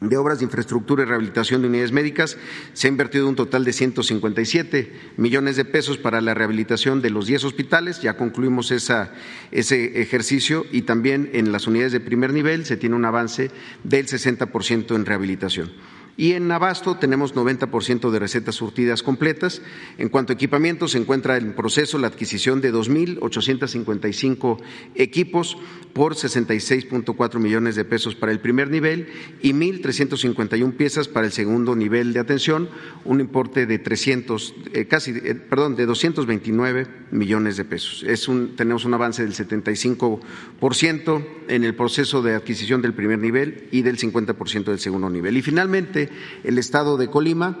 De 0.00 0.16
obras 0.16 0.40
de 0.40 0.44
infraestructura 0.44 1.04
y 1.04 1.06
rehabilitación 1.06 1.62
de 1.62 1.68
unidades 1.68 1.92
médicas 1.92 2.36
se 2.74 2.86
ha 2.86 2.90
invertido 2.90 3.28
un 3.28 3.36
total 3.36 3.64
de 3.64 3.72
157 3.72 4.92
millones 5.16 5.56
de 5.56 5.64
pesos 5.64 5.96
para 5.96 6.20
la 6.20 6.34
rehabilitación 6.34 7.00
de 7.00 7.10
los 7.10 7.26
10 7.26 7.44
hospitales. 7.44 8.02
Ya 8.02 8.16
concluimos 8.16 8.72
ese 8.72 10.02
ejercicio 10.02 10.66
y 10.70 10.82
también 10.82 11.30
en 11.32 11.52
las 11.52 11.66
unidades 11.66 11.92
de 11.92 12.00
primer 12.00 12.32
nivel 12.32 12.66
se 12.66 12.76
tiene 12.76 12.96
un 12.96 13.04
avance 13.04 13.50
del 13.84 14.06
60% 14.06 14.96
en 14.96 15.06
rehabilitación. 15.06 15.70
Y 16.16 16.32
en 16.32 16.50
Abasto 16.50 16.96
tenemos 16.98 17.34
90% 17.34 18.10
de 18.10 18.18
recetas 18.18 18.56
surtidas 18.56 19.02
completas. 19.02 19.62
En 19.96 20.10
cuanto 20.10 20.32
a 20.32 20.34
equipamiento, 20.34 20.86
se 20.86 20.98
encuentra 20.98 21.38
en 21.38 21.54
proceso 21.54 21.98
la 21.98 22.08
adquisición 22.08 22.60
de 22.60 22.72
2.855 22.72 24.58
equipos 24.94 25.56
por 25.92 26.14
66.4 26.14 27.38
millones 27.38 27.76
de 27.76 27.84
pesos 27.84 28.14
para 28.14 28.32
el 28.32 28.40
primer 28.40 28.70
nivel 28.70 29.08
y 29.40 29.52
1.351 29.52 30.72
piezas 30.74 31.08
para 31.08 31.26
el 31.26 31.32
segundo 31.32 31.74
nivel 31.76 32.12
de 32.12 32.20
atención, 32.20 32.68
un 33.04 33.20
importe 33.20 33.66
de 33.66 33.78
300, 33.78 34.54
eh, 34.72 34.86
casi, 34.86 35.12
eh, 35.12 35.34
perdón, 35.34 35.76
de 35.76 35.86
229 35.86 36.86
millones 37.10 37.56
de 37.56 37.64
pesos. 37.64 38.04
Es 38.06 38.28
un, 38.28 38.56
tenemos 38.56 38.84
un 38.84 38.94
avance 38.94 39.22
del 39.22 39.34
75% 39.34 41.26
en 41.48 41.64
el 41.64 41.74
proceso 41.74 42.22
de 42.22 42.34
adquisición 42.34 42.82
del 42.82 42.94
primer 42.94 43.18
nivel 43.18 43.68
y 43.70 43.82
del 43.82 43.98
50% 43.98 44.64
del 44.64 44.78
segundo 44.78 45.10
nivel. 45.10 45.36
Y 45.36 45.42
finalmente, 45.42 46.01
el 46.44 46.58
Estado 46.58 46.96
de 46.96 47.08
Colima. 47.08 47.58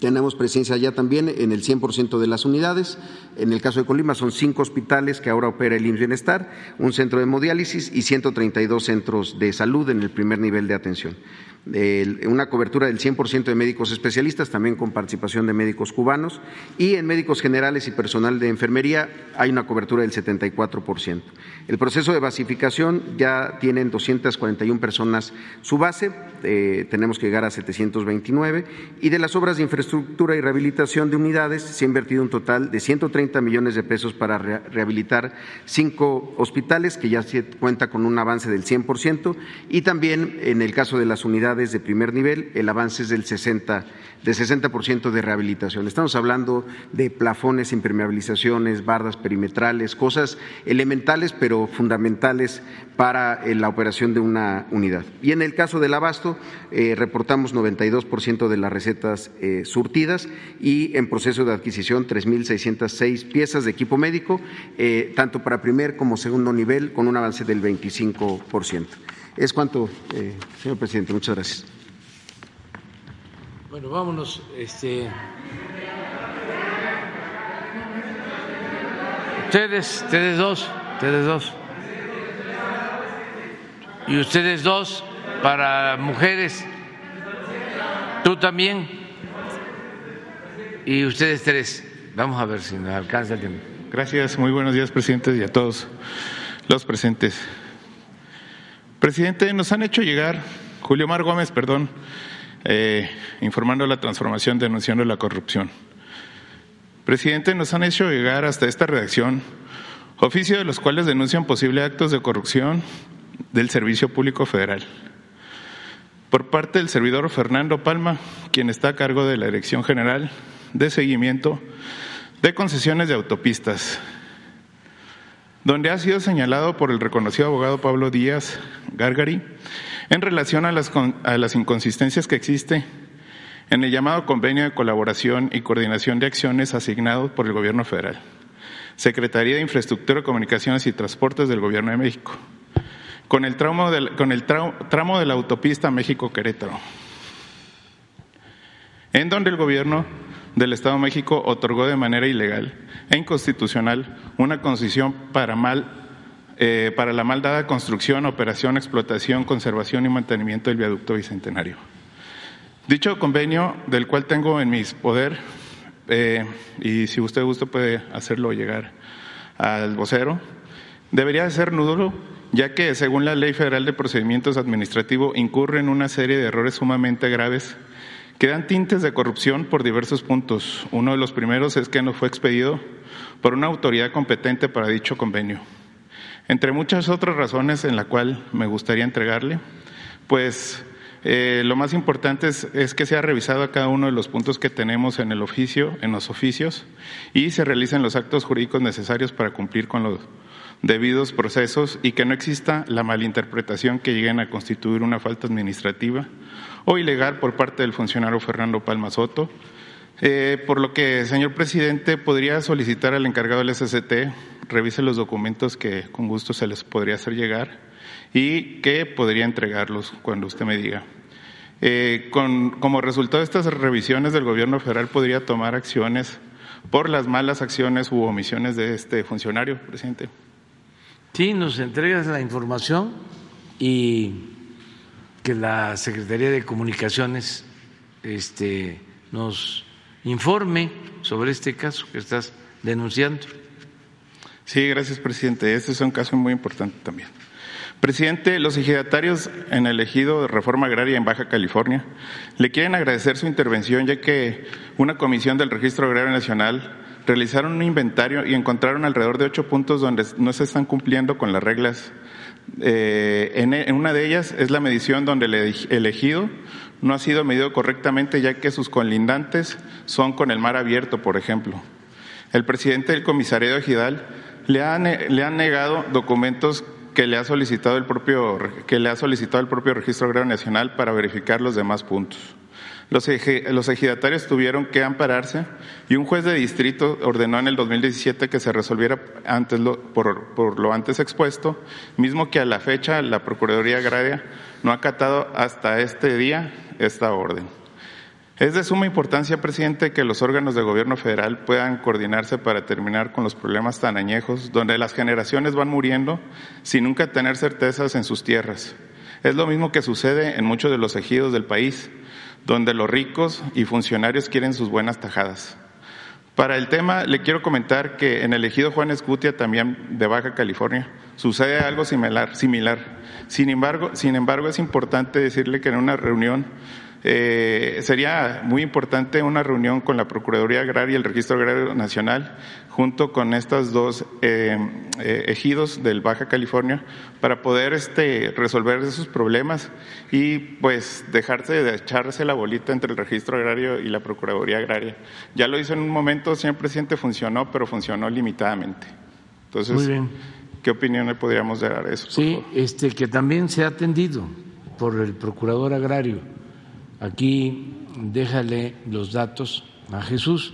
Tenemos 0.00 0.34
presencia 0.34 0.76
ya 0.78 0.92
también 0.92 1.28
en 1.28 1.52
el 1.52 1.62
100% 1.62 2.18
de 2.18 2.26
las 2.26 2.44
unidades. 2.44 2.96
En 3.36 3.52
el 3.52 3.60
caso 3.60 3.80
de 3.80 3.86
Colima 3.86 4.14
son 4.14 4.32
cinco 4.32 4.62
hospitales 4.62 5.20
que 5.20 5.28
ahora 5.28 5.48
opera 5.48 5.76
el 5.76 5.86
IMSS 5.86 5.98
Bienestar, 5.98 6.50
un 6.78 6.92
centro 6.92 7.18
de 7.18 7.24
hemodiálisis 7.24 7.92
y 7.94 8.02
132 8.02 8.82
centros 8.82 9.38
de 9.38 9.52
salud 9.52 9.88
en 9.90 10.02
el 10.02 10.10
primer 10.10 10.38
nivel 10.38 10.68
de 10.68 10.74
atención 10.74 11.16
una 11.66 12.48
cobertura 12.48 12.86
del 12.86 12.98
100% 12.98 13.44
de 13.44 13.54
médicos 13.54 13.92
especialistas, 13.92 14.50
también 14.50 14.76
con 14.76 14.92
participación 14.92 15.46
de 15.46 15.52
médicos 15.52 15.92
cubanos, 15.92 16.40
y 16.78 16.94
en 16.94 17.06
médicos 17.06 17.42
generales 17.42 17.86
y 17.86 17.90
personal 17.90 18.38
de 18.38 18.48
enfermería 18.48 19.08
hay 19.36 19.50
una 19.50 19.66
cobertura 19.66 20.02
del 20.02 20.12
74%. 20.12 21.22
El 21.68 21.78
proceso 21.78 22.12
de 22.12 22.18
basificación 22.18 23.02
ya 23.18 23.58
tienen 23.60 23.90
241 23.90 24.80
personas 24.80 25.32
su 25.60 25.78
base, 25.78 26.10
eh, 26.42 26.86
tenemos 26.90 27.18
que 27.18 27.26
llegar 27.26 27.44
a 27.44 27.50
729, 27.50 28.64
y 29.00 29.10
de 29.10 29.18
las 29.18 29.36
obras 29.36 29.58
de 29.58 29.62
infraestructura 29.62 30.36
y 30.36 30.40
rehabilitación 30.40 31.10
de 31.10 31.16
unidades 31.16 31.62
se 31.62 31.84
ha 31.84 31.88
invertido 31.88 32.22
un 32.22 32.30
total 32.30 32.70
de 32.70 32.80
130 32.80 33.40
millones 33.42 33.74
de 33.74 33.82
pesos 33.82 34.14
para 34.14 34.38
rehabilitar 34.38 35.34
cinco 35.66 36.34
hospitales, 36.38 36.96
que 36.96 37.10
ya 37.10 37.24
cuenta 37.60 37.90
con 37.90 38.06
un 38.06 38.18
avance 38.18 38.50
del 38.50 38.64
100%, 38.64 39.36
y 39.68 39.82
también 39.82 40.38
en 40.42 40.62
el 40.62 40.72
caso 40.72 40.98
de 40.98 41.06
las 41.06 41.24
unidades 41.24 41.49
de 41.54 41.80
primer 41.80 42.14
nivel, 42.14 42.50
el 42.54 42.68
avance 42.68 43.02
es 43.02 43.08
del 43.08 43.24
60, 43.24 43.84
de 44.22 44.32
60% 44.32 45.10
de 45.10 45.22
rehabilitación. 45.22 45.86
Estamos 45.86 46.14
hablando 46.14 46.66
de 46.92 47.10
plafones, 47.10 47.72
impermeabilizaciones, 47.72 48.84
bardas 48.84 49.16
perimetrales, 49.16 49.96
cosas 49.96 50.38
elementales 50.64 51.32
pero 51.32 51.66
fundamentales 51.66 52.62
para 52.96 53.42
eh, 53.44 53.54
la 53.54 53.68
operación 53.68 54.14
de 54.14 54.20
una 54.20 54.66
unidad. 54.70 55.04
Y 55.22 55.32
en 55.32 55.42
el 55.42 55.54
caso 55.54 55.80
del 55.80 55.94
abasto, 55.94 56.38
eh, 56.70 56.94
reportamos 56.96 57.54
92% 57.54 58.48
de 58.48 58.56
las 58.56 58.72
recetas 58.72 59.30
eh, 59.40 59.62
surtidas 59.64 60.28
y 60.60 60.96
en 60.96 61.08
proceso 61.08 61.44
de 61.44 61.52
adquisición 61.52 62.06
3.606 62.06 63.32
piezas 63.32 63.64
de 63.64 63.70
equipo 63.70 63.96
médico, 63.96 64.40
tanto 65.14 65.42
para 65.42 65.62
primer 65.62 65.96
como 65.96 66.16
segundo 66.16 66.52
nivel, 66.52 66.92
con 66.92 67.08
un 67.08 67.16
avance 67.16 67.44
del 67.44 67.62
25%. 67.62 68.86
Es 69.36 69.52
cuanto, 69.52 69.88
eh, 70.14 70.36
señor 70.62 70.78
presidente. 70.78 71.12
Muchas 71.12 71.34
gracias. 71.34 71.64
Bueno, 73.70 73.90
vámonos. 73.90 74.42
Este... 74.56 75.08
Ustedes, 79.46 80.02
ustedes 80.04 80.38
dos, 80.38 80.68
ustedes 80.94 81.26
dos. 81.26 81.52
Y 84.06 84.18
ustedes 84.18 84.62
dos 84.62 85.04
para 85.42 85.96
mujeres. 85.96 86.64
Tú 88.22 88.36
también. 88.36 88.88
Y 90.86 91.04
ustedes 91.04 91.42
tres. 91.42 91.84
Vamos 92.14 92.40
a 92.40 92.44
ver 92.44 92.60
si 92.60 92.76
nos 92.76 92.92
alcanza 92.92 93.34
el 93.34 93.40
tiempo. 93.40 93.64
Gracias, 93.90 94.38
muy 94.38 94.52
buenos 94.52 94.72
días, 94.72 94.90
presidente, 94.90 95.36
y 95.36 95.42
a 95.42 95.48
todos 95.48 95.88
los 96.68 96.84
presentes. 96.84 97.40
Presidente, 99.10 99.52
nos 99.54 99.72
han 99.72 99.82
hecho 99.82 100.02
llegar, 100.02 100.40
Julio 100.82 101.08
Mar 101.08 101.24
Gómez, 101.24 101.50
perdón, 101.50 101.88
eh, 102.62 103.10
informando 103.40 103.84
la 103.88 103.98
transformación, 103.98 104.60
denunciando 104.60 105.04
la 105.04 105.16
corrupción. 105.16 105.68
Presidente, 107.04 107.56
nos 107.56 107.74
han 107.74 107.82
hecho 107.82 108.08
llegar 108.08 108.44
hasta 108.44 108.66
esta 108.66 108.86
redacción 108.86 109.42
oficio 110.18 110.58
de 110.58 110.64
los 110.64 110.78
cuales 110.78 111.06
denuncian 111.06 111.44
posibles 111.44 111.86
actos 111.86 112.12
de 112.12 112.22
corrupción 112.22 112.84
del 113.50 113.68
Servicio 113.68 114.10
Público 114.10 114.46
Federal. 114.46 114.84
Por 116.30 116.48
parte 116.50 116.78
del 116.78 116.88
servidor 116.88 117.28
Fernando 117.30 117.82
Palma, 117.82 118.16
quien 118.52 118.70
está 118.70 118.90
a 118.90 118.94
cargo 118.94 119.26
de 119.26 119.38
la 119.38 119.46
Dirección 119.46 119.82
General 119.82 120.30
de 120.72 120.88
Seguimiento 120.88 121.60
de 122.42 122.54
Concesiones 122.54 123.08
de 123.08 123.14
Autopistas, 123.14 123.98
donde 125.70 125.90
ha 125.90 125.98
sido 125.98 126.18
señalado 126.18 126.76
por 126.76 126.90
el 126.90 126.98
reconocido 126.98 127.46
abogado 127.46 127.80
Pablo 127.80 128.10
Díaz 128.10 128.58
Gargari 128.92 129.40
en 130.08 130.20
relación 130.20 130.64
a 130.64 130.72
las, 130.72 130.90
a 131.22 131.38
las 131.38 131.54
inconsistencias 131.54 132.26
que 132.26 132.34
existe 132.34 132.84
en 133.70 133.84
el 133.84 133.92
llamado 133.92 134.26
convenio 134.26 134.64
de 134.64 134.74
colaboración 134.74 135.48
y 135.52 135.60
coordinación 135.60 136.18
de 136.18 136.26
acciones 136.26 136.74
asignado 136.74 137.36
por 137.36 137.46
el 137.46 137.52
Gobierno 137.52 137.84
federal, 137.84 138.18
Secretaría 138.96 139.54
de 139.54 139.60
Infraestructura, 139.60 140.24
Comunicaciones 140.24 140.88
y 140.88 140.92
Transportes 140.92 141.48
del 141.48 141.60
Gobierno 141.60 141.92
de 141.92 141.98
México, 141.98 142.32
con 143.28 143.44
el, 143.44 143.54
tramo 143.54 143.92
tramo 144.88 145.20
de 145.20 145.26
la 145.26 145.34
autopista 145.34 145.92
México-Querétaro, 145.92 146.80
en 149.12 149.28
donde 149.28 149.50
el 149.50 149.56
Gobierno 149.56 150.04
del 150.56 150.72
Estado 150.72 150.96
de 150.96 151.02
México 151.02 151.40
otorgó 151.46 151.86
de 151.86 151.94
manera 151.94 152.26
ilegal 152.26 152.74
e 153.10 153.16
inconstitucional 153.16 154.16
una 154.38 154.62
concesión 154.62 155.12
para 155.32 155.56
mal 155.56 156.00
eh, 156.62 156.92
para 156.94 157.14
la 157.14 157.24
mal 157.24 157.40
dada 157.40 157.66
construcción, 157.66 158.26
operación, 158.26 158.76
explotación, 158.76 159.44
conservación 159.44 160.04
y 160.04 160.10
mantenimiento 160.10 160.68
del 160.68 160.76
viaducto 160.76 161.14
bicentenario. 161.14 161.78
Dicho 162.86 163.18
convenio, 163.18 163.76
del 163.86 164.06
cual 164.06 164.26
tengo 164.26 164.60
en 164.60 164.68
mis 164.68 164.92
poder, 164.92 165.38
eh, 166.08 166.44
y 166.82 167.06
si 167.06 167.22
usted 167.22 167.44
gusta 167.44 167.64
puede 167.64 168.02
hacerlo 168.12 168.52
llegar 168.52 168.92
al 169.56 169.96
vocero, 169.96 170.38
debería 171.12 171.44
de 171.44 171.50
ser 171.50 171.72
nulo, 171.72 172.12
ya 172.52 172.74
que 172.74 172.94
según 172.94 173.24
la 173.24 173.34
Ley 173.34 173.54
Federal 173.54 173.86
de 173.86 173.94
Procedimientos 173.94 174.58
Administrativos 174.58 175.34
incurre 175.38 175.80
en 175.80 175.88
una 175.88 176.10
serie 176.10 176.36
de 176.36 176.44
errores 176.44 176.74
sumamente 176.74 177.30
graves 177.30 177.74
que 178.38 178.48
dan 178.48 178.66
tintes 178.66 179.00
de 179.00 179.14
corrupción 179.14 179.64
por 179.64 179.82
diversos 179.82 180.22
puntos. 180.22 180.86
Uno 180.90 181.12
de 181.12 181.16
los 181.16 181.32
primeros 181.32 181.78
es 181.78 181.88
que 181.88 182.02
no 182.02 182.12
fue 182.12 182.28
expedido 182.28 182.80
por 183.40 183.54
una 183.54 183.66
autoridad 183.66 184.12
competente 184.12 184.68
para 184.68 184.88
dicho 184.88 185.16
convenio. 185.16 185.60
Entre 186.48 186.72
muchas 186.72 187.08
otras 187.08 187.36
razones 187.36 187.84
en 187.84 187.96
la 187.96 188.04
cual 188.04 188.44
me 188.52 188.66
gustaría 188.66 189.04
entregarle, 189.04 189.60
pues 190.26 190.84
eh, 191.22 191.62
lo 191.64 191.76
más 191.76 191.92
importante 191.92 192.48
es, 192.48 192.64
es, 192.72 192.94
que 192.94 193.06
sea 193.06 193.22
revisado 193.22 193.70
cada 193.70 193.88
uno 193.88 194.06
de 194.06 194.12
los 194.12 194.28
puntos 194.28 194.58
que 194.58 194.70
tenemos 194.70 195.18
en 195.18 195.32
el 195.32 195.42
oficio, 195.42 195.96
en 196.00 196.12
los 196.12 196.30
oficios, 196.30 196.86
y 197.34 197.50
se 197.50 197.64
realicen 197.64 198.02
los 198.02 198.16
actos 198.16 198.44
jurídicos 198.44 198.80
necesarios 198.80 199.32
para 199.32 199.50
cumplir 199.50 199.86
con 199.86 200.02
los 200.02 200.20
debidos 200.82 201.32
procesos 201.32 201.98
y 202.02 202.12
que 202.12 202.24
no 202.24 202.32
exista 202.32 202.84
la 202.88 203.02
malinterpretación 203.02 203.98
que 203.98 204.14
lleguen 204.14 204.40
a 204.40 204.48
constituir 204.48 205.02
una 205.02 205.20
falta 205.20 205.46
administrativa 205.46 206.26
o 206.86 206.96
ilegal 206.96 207.38
por 207.38 207.54
parte 207.54 207.82
del 207.82 207.92
funcionario 207.92 208.40
Fernando 208.40 208.80
Palma 208.80 209.10
Soto. 209.10 209.50
Eh, 210.20 210.62
por 210.66 210.80
lo 210.80 210.92
que, 210.92 211.24
señor 211.24 211.54
presidente, 211.54 212.18
podría 212.18 212.60
solicitar 212.60 213.14
al 213.14 213.24
encargado 213.26 213.64
del 213.64 213.74
SCT 213.74 214.12
revise 214.68 215.02
los 215.02 215.16
documentos 215.16 215.76
que 215.76 216.04
con 216.12 216.28
gusto 216.28 216.52
se 216.52 216.66
les 216.66 216.84
podría 216.84 217.16
hacer 217.16 217.34
llegar 217.34 217.80
y 218.32 218.80
que 218.82 219.06
podría 219.06 219.44
entregarlos 219.44 220.12
cuando 220.22 220.46
usted 220.46 220.64
me 220.64 220.76
diga. 220.76 221.02
Eh, 221.82 222.28
con, 222.30 222.78
como 222.78 223.00
resultado 223.00 223.38
de 223.38 223.44
estas 223.44 223.66
revisiones 223.66 224.32
del 224.32 224.44
gobierno 224.44 224.78
federal 224.80 225.08
podría 225.08 225.46
tomar 225.46 225.74
acciones 225.74 226.38
por 226.90 227.08
las 227.08 227.26
malas 227.26 227.62
acciones 227.62 228.12
u 228.12 228.22
omisiones 228.22 228.76
de 228.76 228.94
este 228.94 229.24
funcionario, 229.24 229.80
presidente. 229.86 230.28
Sí, 231.32 231.54
nos 231.54 231.78
entregas 231.78 232.26
la 232.26 232.40
información 232.40 233.12
y 233.78 234.34
que 235.42 235.54
la 235.54 235.96
Secretaría 235.96 236.50
de 236.50 236.64
Comunicaciones 236.64 237.64
este, 238.22 239.00
nos 239.32 239.86
informe 240.24 240.90
sobre 241.22 241.50
este 241.50 241.74
caso 241.74 242.06
que 242.12 242.18
estás 242.18 242.52
denunciando. 242.82 243.46
Sí, 244.64 244.86
gracias, 244.88 245.18
presidente. 245.18 245.74
Este 245.74 245.92
es 245.92 246.00
un 246.00 246.10
caso 246.10 246.36
muy 246.36 246.52
importante 246.52 246.96
también. 247.02 247.28
Presidente, 248.00 248.58
los 248.60 248.78
ejidatarios 248.78 249.50
en 249.70 249.86
el 249.86 250.00
ejido 250.00 250.42
de 250.42 250.48
reforma 250.48 250.86
agraria 250.86 251.18
en 251.18 251.24
Baja 251.26 251.48
California 251.48 252.02
le 252.56 252.70
quieren 252.70 252.94
agradecer 252.94 253.36
su 253.36 253.46
intervención 253.46 254.06
ya 254.06 254.22
que 254.22 254.64
una 254.96 255.18
comisión 255.18 255.58
del 255.58 255.68
Registro 255.68 256.06
Agrario 256.06 256.30
Nacional 256.30 256.96
realizaron 257.26 257.72
un 257.72 257.82
inventario 257.82 258.46
y 258.46 258.54
encontraron 258.54 259.04
alrededor 259.04 259.36
de 259.36 259.44
ocho 259.44 259.68
puntos 259.68 260.00
donde 260.00 260.24
no 260.38 260.52
se 260.54 260.64
están 260.64 260.86
cumpliendo 260.86 261.36
con 261.36 261.52
las 261.52 261.62
reglas. 261.62 262.12
Eh, 262.80 263.52
en, 263.56 263.94
una 263.94 264.14
de 264.14 264.26
ellas 264.26 264.54
es 264.56 264.70
la 264.70 264.80
medición 264.80 265.26
donde 265.26 265.46
el 265.46 265.54
elegido 265.90 266.48
no 267.02 267.14
ha 267.14 267.18
sido 267.18 267.44
medido 267.44 267.72
correctamente 267.72 268.40
ya 268.40 268.54
que 268.54 268.70
sus 268.70 268.88
colindantes 268.88 269.78
son 270.06 270.32
con 270.32 270.50
el 270.50 270.58
mar 270.58 270.76
abierto, 270.76 271.22
por 271.22 271.36
ejemplo. 271.36 271.80
El 272.52 272.64
presidente 272.64 273.12
del 273.12 273.22
comisariado 273.22 273.76
ejidal 273.76 274.26
le 274.66 274.82
ha, 274.82 274.98
le 274.98 275.44
han 275.44 275.56
negado 275.56 276.04
documentos 276.12 276.84
que 277.14 277.26
le 277.26 277.36
ha 277.36 277.44
solicitado 277.44 277.96
el 277.96 278.04
propio 278.04 278.58
que 278.86 278.98
le 278.98 279.08
ha 279.08 279.16
solicitado 279.16 279.60
el 279.60 279.68
propio 279.68 279.94
Registro 279.94 280.28
Agrario 280.28 280.48
Nacional 280.48 280.94
para 280.94 281.12
verificar 281.12 281.60
los 281.60 281.74
demás 281.74 282.04
puntos. 282.04 282.38
Los, 283.10 283.28
ejidatarios 283.28 284.46
tuvieron 284.46 284.86
que 284.86 285.02
ampararse 285.02 285.66
y 286.08 286.14
un 286.14 286.24
juez 286.24 286.44
de 286.44 286.54
distrito 286.54 287.18
ordenó 287.22 287.58
en 287.58 287.66
el 287.66 287.74
2017 287.74 288.48
que 288.48 288.60
se 288.60 288.70
resolviera 288.70 289.20
antes 289.44 289.80
por, 290.14 290.54
por, 290.54 290.78
lo 290.78 290.92
antes 290.92 291.18
expuesto, 291.18 291.82
mismo 292.16 292.50
que 292.50 292.60
a 292.60 292.64
la 292.64 292.78
fecha 292.78 293.20
la 293.20 293.44
Procuraduría 293.44 293.98
Agraria 293.98 294.44
no 294.84 294.92
ha 294.92 294.94
acatado 294.94 295.50
hasta 295.56 295.98
este 295.98 296.36
día 296.36 296.72
esta 297.00 297.32
orden. 297.32 297.66
Es 298.58 298.74
de 298.74 298.84
suma 298.84 299.06
importancia, 299.06 299.60
presidente, 299.60 300.12
que 300.12 300.22
los 300.22 300.42
órganos 300.42 300.74
de 300.74 300.82
gobierno 300.82 301.16
federal 301.16 301.64
puedan 301.64 301.96
coordinarse 301.98 302.58
para 302.58 302.86
terminar 302.86 303.32
con 303.32 303.42
los 303.42 303.54
problemas 303.54 304.00
tan 304.00 304.16
añejos, 304.16 304.70
donde 304.70 304.98
las 304.98 305.14
generaciones 305.14 305.74
van 305.74 305.88
muriendo 305.88 306.38
sin 306.82 307.04
nunca 307.04 307.32
tener 307.32 307.56
certezas 307.56 308.14
en 308.14 308.24
sus 308.24 308.44
tierras. 308.44 308.94
Es 309.42 309.54
lo 309.54 309.66
mismo 309.66 309.90
que 309.90 310.02
sucede 310.02 310.58
en 310.58 310.66
muchos 310.66 310.90
de 310.90 310.98
los 310.98 311.16
ejidos 311.16 311.52
del 311.52 311.64
país 311.64 312.10
donde 312.66 312.94
los 312.94 313.08
ricos 313.08 313.62
y 313.74 313.84
funcionarios 313.84 314.48
quieren 314.48 314.74
sus 314.74 314.90
buenas 314.90 315.20
tajadas. 315.20 315.76
Para 316.60 316.76
el 316.76 316.88
tema, 316.88 317.24
le 317.24 317.40
quiero 317.40 317.62
comentar 317.62 318.18
que 318.18 318.44
en 318.44 318.52
el 318.52 318.66
ejido 318.66 318.92
Juan 318.92 319.10
Escutia, 319.10 319.56
también 319.56 319.96
de 320.10 320.26
Baja 320.26 320.52
California, 320.52 321.08
sucede 321.36 321.78
algo 321.78 322.04
similar. 322.04 322.54
similar. 322.54 322.98
Sin, 323.48 323.70
embargo, 323.70 324.10
sin 324.12 324.36
embargo, 324.36 324.68
es 324.68 324.78
importante 324.78 325.38
decirle 325.38 325.80
que 325.80 325.88
en 325.88 325.96
una 325.96 326.18
reunión 326.18 326.66
eh, 327.22 327.98
sería 328.02 328.62
muy 328.64 328.82
importante 328.82 329.42
una 329.42 329.62
reunión 329.62 330.00
con 330.00 330.16
la 330.16 330.26
Procuraduría 330.26 330.80
Agraria 330.80 331.12
y 331.12 331.16
el 331.16 331.24
Registro 331.24 331.58
Agrario 331.58 331.94
Nacional, 331.94 332.56
junto 332.88 333.32
con 333.32 333.52
estos 333.52 333.92
dos 333.92 334.24
eh, 334.40 334.78
eh, 335.18 335.44
ejidos 335.48 336.02
del 336.02 336.22
Baja 336.22 336.48
California, 336.48 337.04
para 337.40 337.60
poder 337.60 337.92
este, 337.92 338.52
resolver 338.56 339.00
esos 339.00 339.26
problemas 339.26 339.90
y 340.32 340.58
pues 340.58 341.26
dejarse 341.30 341.82
de 341.82 341.96
echarse 341.96 342.44
la 342.46 342.54
bolita 342.54 342.92
entre 342.92 343.10
el 343.10 343.18
Registro 343.18 343.58
Agrario 343.58 344.00
y 344.00 344.08
la 344.08 344.20
Procuraduría 344.20 344.78
Agraria. 344.78 345.16
Ya 345.54 345.68
lo 345.68 345.78
hizo 345.78 345.92
en 345.92 345.98
un 345.98 346.08
momento, 346.08 346.56
señor 346.56 346.76
presidente, 346.76 347.18
funcionó, 347.18 347.70
pero 347.70 347.86
funcionó 347.86 348.30
limitadamente. 348.30 349.06
Entonces, 349.66 350.10
¿qué 350.82 350.90
opinión 350.90 351.26
le 351.26 351.34
podríamos 351.34 351.80
dar 351.80 352.06
a 352.06 352.12
eso? 352.12 352.30
Sí, 352.30 352.64
este, 352.74 353.10
que 353.10 353.28
también 353.28 353.68
se 353.68 353.84
ha 353.84 353.88
atendido 353.88 354.42
por 354.98 355.20
el 355.20 355.34
Procurador 355.34 355.92
Agrario 355.92 356.59
Aquí 357.20 358.06
déjale 358.16 358.94
los 359.06 359.32
datos 359.32 359.84
a 360.10 360.22
Jesús 360.22 360.72